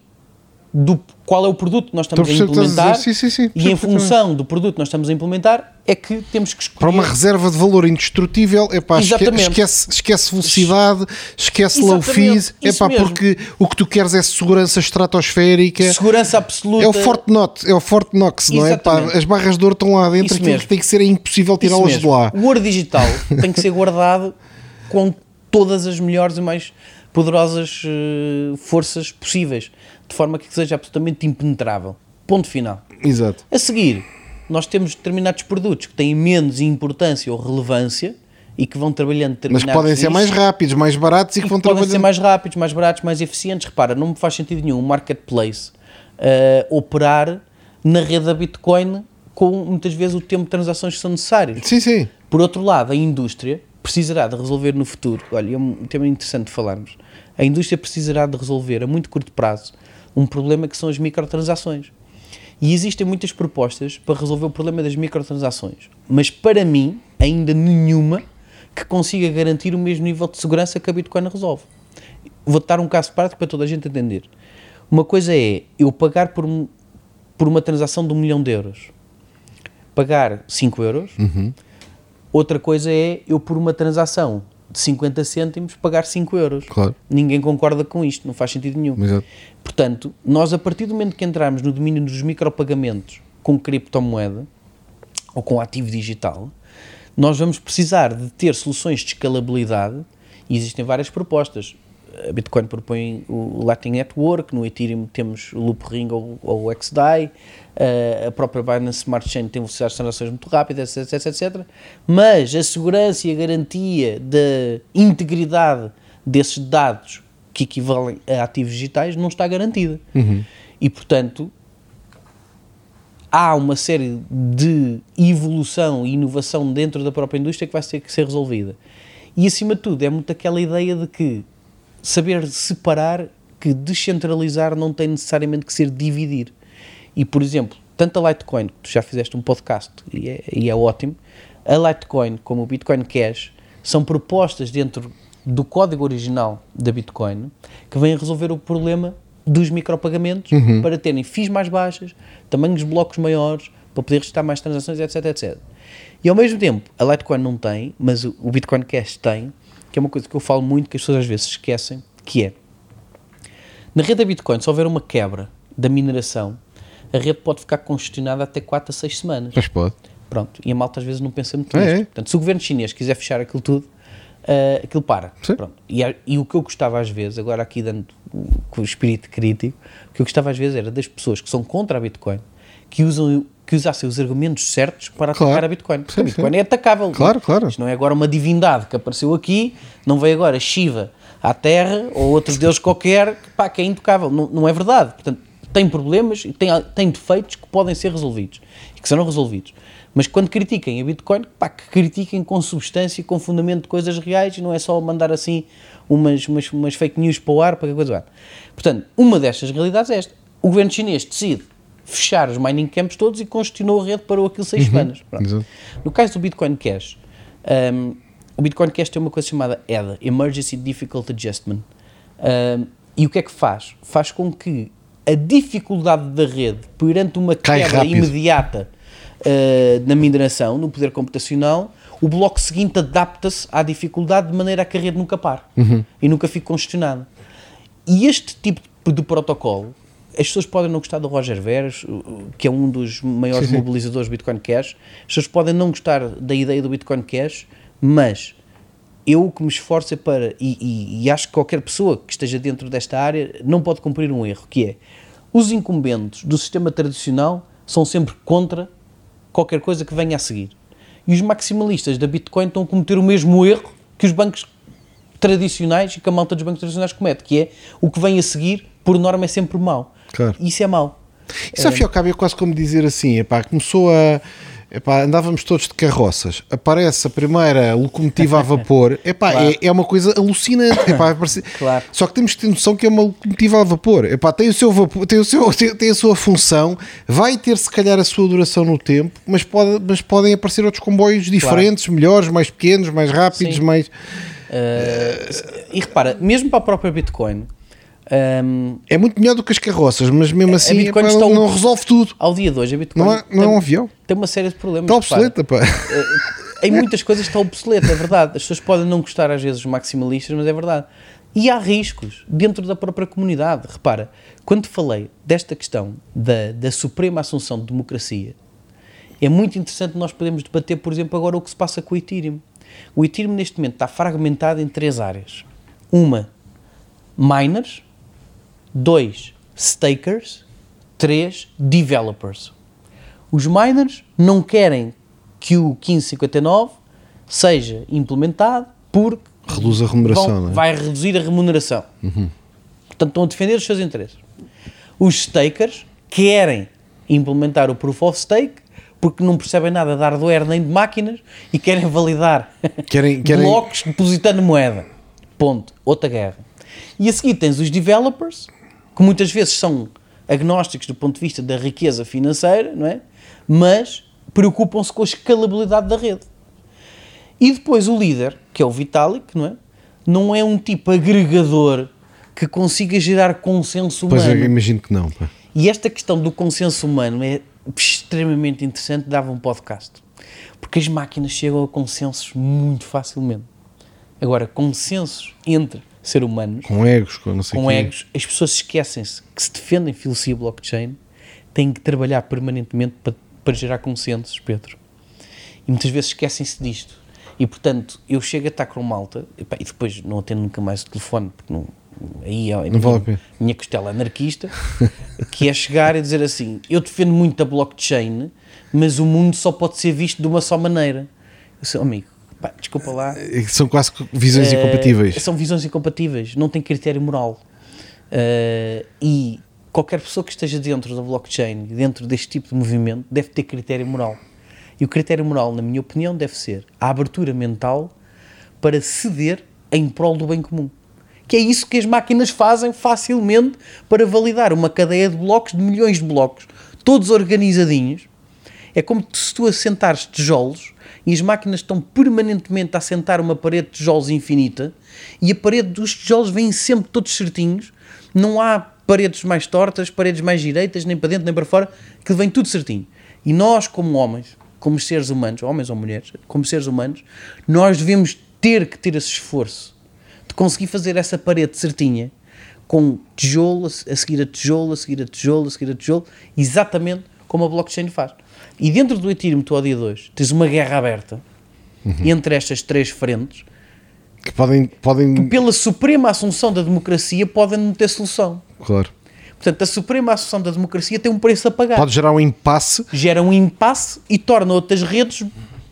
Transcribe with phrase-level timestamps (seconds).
[0.72, 3.76] do qual é o produto que nós estamos a implementar sim, sim, sim, e em
[3.76, 6.80] função do produto que nós estamos a implementar é que temos que escolher.
[6.80, 8.68] Para uma reserva de valor indestrutível,
[9.38, 14.80] esquece, esquece velocidade, esquece low fees, é pá, porque o que tu queres é segurança
[14.80, 15.90] estratosférica.
[15.90, 16.84] Segurança absoluta.
[16.84, 18.78] É o Fort Knox, é o Fort Knox, não é?
[19.14, 21.98] As barras de ouro estão lá dentro, aquilo que tem que ser é impossível tirá-las
[21.98, 22.30] de lá.
[22.34, 23.06] O ouro digital
[23.40, 24.34] tem que ser guardado
[24.90, 25.14] com
[25.50, 26.72] todas as melhores e mais
[27.12, 29.70] poderosas uh, forças possíveis
[30.06, 31.96] de forma que seja absolutamente impenetrável.
[32.26, 32.82] Ponto final.
[33.02, 33.44] Exato.
[33.50, 34.04] A seguir,
[34.48, 38.16] nós temos determinados produtos que têm menos importância ou relevância
[38.56, 41.42] e que vão trabalhando determinados Mas que podem ser mais rápidos, mais baratos e, e
[41.42, 41.92] que vão podem trabalhando...
[41.92, 43.68] ser mais rápidos, mais baratos, mais eficientes.
[43.68, 45.70] Repara, não me faz sentido nenhum um marketplace
[46.18, 47.40] uh, operar
[47.84, 49.04] na rede da Bitcoin
[49.34, 51.61] com muitas vezes o tempo de transações que são necessários.
[51.62, 52.09] Sim, sim.
[52.28, 55.24] Por outro lado, a indústria precisará de resolver no futuro.
[55.32, 56.99] Olha, é um tema interessante falarmos.
[57.39, 59.72] A indústria precisará de resolver a muito curto prazo
[60.14, 61.91] um problema que são as microtransações.
[62.61, 68.22] E existem muitas propostas para resolver o problema das microtransações, mas para mim, ainda nenhuma
[68.74, 71.62] que consiga garantir o mesmo nível de segurança que a Bitcoin resolve.
[72.45, 74.24] Vou dar um caso prático para toda a gente entender.
[74.91, 76.45] Uma coisa é eu pagar por,
[77.39, 78.91] por uma transação de um milhão de euros,
[79.95, 81.11] pagar 5 euros.
[81.18, 81.55] Uhum.
[82.32, 86.64] Outra coisa é eu, por uma transação de 50 cêntimos pagar 5 euros.
[86.66, 86.94] Claro.
[87.08, 89.02] Ninguém concorda com isto, não faz sentido nenhum.
[89.02, 89.24] Exato.
[89.64, 94.46] Portanto, nós a partir do momento que entrarmos no domínio dos micropagamentos com criptomoeda
[95.34, 96.50] ou com ativo digital,
[97.16, 100.04] nós vamos precisar de ter soluções de escalabilidade
[100.48, 101.74] e existem várias propostas.
[102.28, 107.30] A Bitcoin propõe o Lightning Network, no Ethereum temos o Loopring ou, ou o XDAI,
[107.76, 111.66] eh, a própria Binance Smart Chain tem velocidades de transações muito rápidas, etc, etc, etc.
[112.06, 115.92] Mas a segurança e a garantia da integridade
[116.24, 120.00] desses dados que equivalem a ativos digitais não está garantida.
[120.80, 121.50] E, portanto,
[123.30, 128.11] há uma série de evolução e inovação dentro da própria indústria que vai ter que
[128.11, 128.76] ser resolvida.
[129.36, 131.44] E acima de tudo, é muito aquela ideia de que
[132.03, 133.28] saber separar
[133.61, 136.53] que descentralizar não tem necessariamente que ser dividir.
[137.14, 140.70] E, por exemplo, tanto a Litecoin, que tu já fizeste um podcast e é, e
[140.70, 141.16] é ótimo,
[141.64, 145.12] a Litecoin como o Bitcoin Cash são propostas dentro
[145.44, 147.51] do código original da Bitcoin
[147.90, 150.51] que vêm resolver o problema dos micropagamentos
[150.82, 152.14] para terem FIIs mais baixas,
[152.51, 155.57] tamanhos de blocos maiores, para poder registrar mais transações, etc, etc.
[156.22, 159.53] E ao mesmo tempo, a Litecoin não tem, mas o Bitcoin Cash tem,
[159.93, 162.45] que é uma coisa que eu falo muito que as pessoas às vezes esquecem, que
[162.45, 162.53] é,
[163.95, 166.59] na rede da Bitcoin, se houver uma quebra da mineração,
[167.12, 169.53] a rede pode ficar congestionada até 4 a 6 semanas.
[169.57, 169.95] Mas pode.
[170.28, 171.95] Pronto, e a malta às vezes não pensa muito É, nisto.
[171.95, 172.05] é.
[172.05, 173.89] Portanto, se o governo chinês quiser fechar aquilo tudo,
[174.47, 175.32] ah, aquilo para.
[175.43, 175.57] Sim.
[175.57, 175.72] Pronto.
[175.89, 178.07] E, e o que eu gostava às vezes, agora aqui dando
[178.70, 179.76] com o espírito crítico,
[180.11, 182.41] o que eu gostava às vezes era das pessoas que são contra a Bitcoin,
[182.91, 185.52] que, usam, que usassem os argumentos certos para Claro.
[185.52, 185.98] atacar a Bitcoin.
[185.98, 186.56] Porque Sim, a Bitcoin sim.
[186.56, 187.10] é atacável.
[187.12, 187.68] Claro, claro.
[187.68, 189.74] Isto não é agora uma divindade que apareceu aqui,
[190.06, 191.12] não veio agora Shiva
[191.42, 194.30] à Terra ou outro deus qualquer que, pá, que é intocável.
[194.30, 195.12] Não, não é verdade.
[195.12, 195.38] Portanto,
[195.70, 198.58] tem problemas e tem, tem defeitos que podem ser resolvidos
[198.96, 199.74] e que serão resolvidos.
[200.14, 204.18] Mas quando critiquem a Bitcoin, pá, que critiquem com substância e com fundamento de coisas
[204.18, 205.64] reais e não é só mandar assim
[206.08, 208.22] umas, umas, umas fake news para o ar para que coisa vá.
[208.74, 210.32] Portanto, uma destas realidades é esta.
[210.62, 211.62] O governo chinês decide
[212.09, 215.22] fechar os mining camps todos e congestionou a rede para aquilo seis semanas.
[215.30, 215.44] Pronto.
[215.44, 215.66] Exato.
[216.04, 217.18] No caso do Bitcoin Cash,
[217.92, 218.14] um,
[218.56, 221.80] o Bitcoin Cash tem uma coisa chamada EDA, Emergency Difficult Adjustment.
[222.40, 222.86] Um,
[223.16, 223.94] e o que é que faz?
[224.02, 224.90] Faz com que
[225.26, 228.16] a dificuldade da rede perante uma Cai quebra rápido.
[228.16, 228.88] imediata
[229.40, 231.92] uh, na mineração, no poder computacional,
[232.22, 235.61] o bloco seguinte adapta-se à dificuldade de maneira a que a rede nunca pare
[236.20, 237.28] e nunca fique congestionada.
[238.06, 238.80] E este tipo
[239.12, 239.94] de protocolo,
[240.39, 243.74] as pessoas podem não gostar do Roger Veres, o- que é um dos maiores Sim,
[243.74, 243.78] sim.
[243.80, 247.66] mobilizadores do Bitcoin Cash, as pessoas podem não gostar da ideia do Bitcoin Cash,
[248.01, 248.55] mas
[249.26, 252.32] eu o que me esforço é para, e, e- e acho que qualquer pessoa que
[252.32, 254.97] esteja dentro desta área não pode cumprir um erro, que é,
[255.53, 258.89] os incumbentes do sistema tradicional são sempre contra
[259.53, 260.70] qualquer coisa que venha a seguir.
[261.26, 264.66] E os maximalistas da Bitcoin estão a cometer o mesmo erro que os bancos
[265.41, 267.70] tradicionais e que a malta dos bancos tradicionais comete, que é
[268.01, 270.14] o que vem a seguir, por norma, é sempre mau.
[270.32, 270.54] Claro.
[270.60, 271.20] Isso é mau.
[271.76, 274.40] Isso ao fim e ao cabo é quase como dizer assim, epá, começou a...
[274.90, 279.68] Epá, andávamos todos de carroças, aparece a primeira locomotiva a vapor, epá, Claro.
[279.82, 281.10] é, é uma coisa alucinante.
[281.10, 282.04] Epá, parece- Claro.
[282.10, 284.24] Só que temos que ter noção que é uma locomotiva a vapor.
[284.24, 287.76] Epá, tem, o seu vapor tem, o seu, tem, tem a sua função, vai ter
[287.76, 292.08] se calhar a sua duração no tempo, mas, pode, mas podem aparecer outros comboios diferentes,
[292.08, 293.82] melhores, mais pequenos, mais rápidos, Sim.
[293.82, 294.10] mais.
[295.92, 297.66] E repara, mesmo para a própria Bitcoin,
[298.64, 302.04] hum, É muito melhor do que as carroças, mas mesmo assim Bitcoin um- não resolve
[302.04, 302.34] tudo.
[302.38, 304.10] ao dia de hoje, a Bitcoin Não é, não é tem, um avião.
[304.26, 305.04] tem uma série de problemas.
[305.10, 305.80] Está obsoleta, pá.
[306.82, 308.52] Eh, em muitas coisas está obsoleto, é verdade.
[308.56, 311.06] As pessoas podem não gostar às vezes dos maximalistas, mas é verdade.
[311.55, 313.86] E há riscos dentro da própria comunidade.
[313.90, 314.30] Repara,
[314.64, 318.55] quando falei desta questão da, da suprema assunção de democracia,
[319.40, 322.18] é muito interessante nós podermos debater, por exemplo, agora o que se passa com o
[322.18, 322.60] Ethereum.
[323.16, 325.64] O Ethereum neste momento está fragmentado em três áreas.
[326.12, 326.48] Uma,
[327.36, 328.02] miners.
[329.02, 330.64] Dois, stakers.
[331.16, 332.72] Três, developers.
[333.50, 335.12] Os miners não querem
[335.60, 336.92] que o 1559
[337.46, 340.72] seja implementado porque Reduz a remuneração, vão- é?
[340.72, 342.04] vai reduzir a remuneração.
[343.08, 344.36] Portanto, estão a defender os seus interesses.
[345.18, 346.88] Os stakers querem
[347.28, 348.82] implementar o Proof of Stake
[349.20, 351.40] porque não percebem nada de hardware nem de máquinas
[351.72, 352.72] e querem validar
[353.06, 355.04] Querem- querem- blocos depositando moeda.
[355.58, 355.92] Ponto.
[356.04, 356.56] Outra guerra.
[357.18, 358.68] E a seguir tens os developers,
[359.19, 360.09] que muitas vezes são
[360.47, 363.20] agnósticos do ponto de vista da riqueza financeira, não é?
[363.66, 364.23] Mas
[364.55, 366.43] preocupam-se com a escalabilidade da rede.
[367.61, 369.73] E depois o líder, que é o Vitalik, não é?
[370.24, 372.09] Não é um tipo agregador
[372.55, 374.61] que consiga gerar consenso Pois humano.
[374.61, 375.51] eu imagino que não, pá.
[375.74, 377.61] E esta questão do consenso humano é
[377.97, 380.23] extremamente interessante, dava um podcast.
[380.81, 383.65] Porque as máquinas chegam a consensos muito facilmente.
[384.40, 389.42] Agora, consensos entre ser humanos, Com egos, com não sei com egos, as pessoas esquecem-se
[389.55, 391.16] que se defendem filosofia blockchain
[391.72, 393.34] têm que trabalhar permanentemente para,
[393.64, 394.96] para gerar consensos, Pedro.
[395.86, 397.18] E muitas vezes esquecem-se disto.
[397.59, 401.02] E portanto, eu chego a estar com malta epá, e depois não atendo nunca mais
[401.02, 401.86] o telefone, porque não,
[402.42, 403.40] aí é vale a pena.
[403.59, 404.70] minha costela anarquista,
[405.50, 408.50] que é chegar e dizer assim: eu defendo muito a blockchain,
[408.92, 411.26] mas o mundo só pode ser visto de uma só maneira.
[411.80, 412.28] Eu sei, oh, amigo,
[412.60, 413.35] pá, desculpa lá.
[413.39, 415.35] É São quase visões Eh, incompatíveis.
[415.43, 417.60] São visões incompatíveis, não tem critério moral.
[418.30, 419.60] Eh, e
[419.93, 424.06] qualquer pessoa que esteja dentro da blockchain, dentro deste tipo de movimento, deve ter critério
[424.06, 424.36] moral.
[425.01, 428.10] E o critério moral, na minha opinião, deve ser a abertura mental
[428.80, 430.90] para ceder em prol do bem comum.
[431.47, 433.78] Que é isso que as máquinas fazem facilmente
[434.09, 436.66] para validar uma cadeia de blocos, de milhões de blocos,
[437.02, 438.28] todos organizadinhos.
[438.94, 440.93] É como se tu assentares tijolos
[441.27, 444.93] e as máquinas estão permanentemente a assentar uma parede de tijolos infinita
[445.40, 447.93] e a parede dos tijolos vem sempre todos certinhos.
[448.35, 451.90] Não há paredes mais tortas, paredes mais direitas, nem para dentro nem para fora,
[452.24, 453.07] que vem tudo certinho.
[453.45, 457.24] E nós, como homens, como seres humanos, homens ou mulheres, como seres humanos,
[457.66, 459.97] nós devemos ter que ter esse esforço
[460.47, 462.31] de conseguir fazer essa parede certinha
[462.86, 466.24] com tijolo, a seguir a tijolo, a seguir a tijolo, a seguir a tijolo,
[466.57, 468.32] exatamente como a blockchain faz.
[468.80, 471.40] E dentro do Ethereum, tu ao dia 2, tens uma guerra aberta
[472.24, 473.64] entre estas três frentes
[474.42, 478.62] Que podem, podem pela suprema assunção da democracia podem não ter solução.
[478.80, 479.10] claro.
[479.56, 481.96] Portanto, a suprema assunção da democracia tem um preço a pagar.
[481.96, 483.05] Pode gerar um impasse.
[483.12, 485.44] Gera um impasse e torna outras redes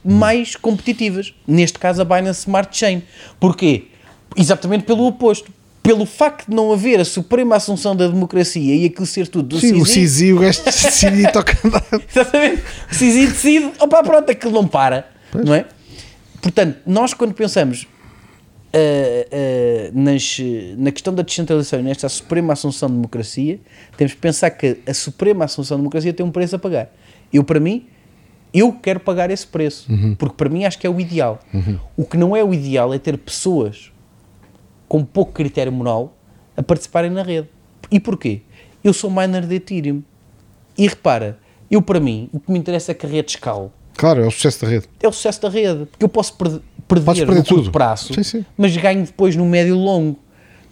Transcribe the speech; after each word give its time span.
mais 0.05 0.55
competitivas. 0.55 1.35
Neste 1.45 1.77
caso, 1.77 2.01
a 2.01 2.05
Binance 2.05 2.43
Smart 2.43 2.77
Chain. 2.79 3.03
Porquê? 3.41 3.89
Exatamente 4.37 4.85
pelo 4.85 5.05
oposto. 5.05 5.51
Pelo 5.87 6.05
facto 6.05 6.49
de 6.49 6.55
não 6.55 6.73
haver 6.73 7.01
a 7.01 7.05
suprema 7.05 7.57
assunção 7.57 7.95
da 7.95 8.09
democracia 8.09 8.75
e 8.75 8.87
aquilo 8.87 9.07
ser 9.07 9.29
tudo 9.29 9.49
do 9.49 9.61
Sim, 9.61 9.75
o 9.75 9.85
CZ, 9.85 9.95
CZ, 9.95 10.23
o 10.33 10.39
gajo 10.39 10.65
decide 10.65 11.23
e 11.23 11.33
toca 11.33 11.57
andar. 11.65 11.85
Exatamente. 12.11 12.63
O 12.91 12.95
CZ 12.95 13.33
decide, 13.33 13.73
opá, 13.79 14.03
pronto, 14.03 14.31
aquilo 14.31 14.53
não 14.53 14.67
para. 14.67 15.09
Não 15.33 15.55
é? 15.55 15.65
Portanto, 16.41 16.79
nós 16.87 17.15
quando 17.15 17.35
pensamos 17.35 17.87
ah, 18.73 18.79
ah, 18.79 19.91
nas, 19.95 20.39
na 20.77 20.93
questão 20.93 21.15
da 21.15 21.23
descentralização 21.23 21.81
e 21.81 21.83
nesta 21.83 22.09
suprema 22.09 22.53
assunção 22.53 22.89
de 22.89 22.95
democracia, 22.95 23.59
temos 23.97 24.13
que 24.13 24.21
pensar 24.21 24.51
que 24.51 24.79
a 24.87 24.93
suprema 24.93 25.45
assunção 25.47 25.77
de 25.77 25.83
democracia 25.83 26.13
tem 26.13 26.25
um 26.27 26.31
preço 26.31 26.57
a 26.57 26.59
pagar. 26.59 26.91
Eu, 27.33 27.43
para 27.43 27.59
mim, 27.59 27.87
eu 28.53 28.73
quero 28.73 29.01
pagar 29.01 29.31
esse 29.31 29.47
preço, 29.47 29.89
porque 30.19 30.35
para 30.37 30.49
mim 30.49 30.65
acho 30.65 30.79
que 30.79 30.87
é 30.87 30.91
o 30.91 31.01
ideal. 31.01 31.41
O 31.97 32.05
que 32.05 32.17
não 32.17 32.37
é 32.37 32.45
o 32.45 32.53
ideal 32.53 32.93
é 32.93 32.99
ter 32.99 33.17
pessoas 33.19 33.91
com 34.89 35.05
pouco 35.05 35.33
critério 35.33 35.73
moral 35.73 36.17
a 36.57 36.63
participarem 36.63 37.11
na 37.11 37.23
rede. 37.23 37.49
E 37.91 37.99
porquê? 38.01 38.43
Eu 38.83 38.93
sou 38.93 39.11
miner 39.11 39.47
de 39.47 39.55
Ethereum. 39.57 40.03
E 40.79 40.87
repara, 40.87 41.39
eu 41.71 41.81
para 41.83 41.99
mim, 42.01 42.29
o 42.33 42.39
que 42.41 42.51
me 42.53 42.59
interessa 42.59 42.93
é 42.93 42.95
que 42.95 43.07
a 43.07 43.09
rede 43.09 43.31
escale. 43.33 43.69
Claro, 43.97 44.23
é 44.23 44.27
o 44.27 44.31
sucesso 44.31 44.63
da 44.65 44.71
rede. 44.71 44.87
É 45.03 45.09
o 45.09 45.13
sucesso 45.13 45.41
da 45.43 45.49
rede. 45.49 45.87
Porque 45.87 46.05
eu 46.05 46.09
posso 46.09 46.35
perder, 46.37 46.61
perder, 46.87 47.05
Podes 47.05 47.21
perder 47.25 47.39
no 47.41 47.45
curto 47.45 47.63
tudo. 47.63 47.73
prazo, 47.73 48.15
Sim, 48.15 48.23
sim. 48.23 48.45
mas 48.57 48.77
ganho 48.77 49.05
depois 49.05 49.35
no 49.35 49.45
médio 49.47 49.75
e 49.75 49.79
longo. 49.79 50.19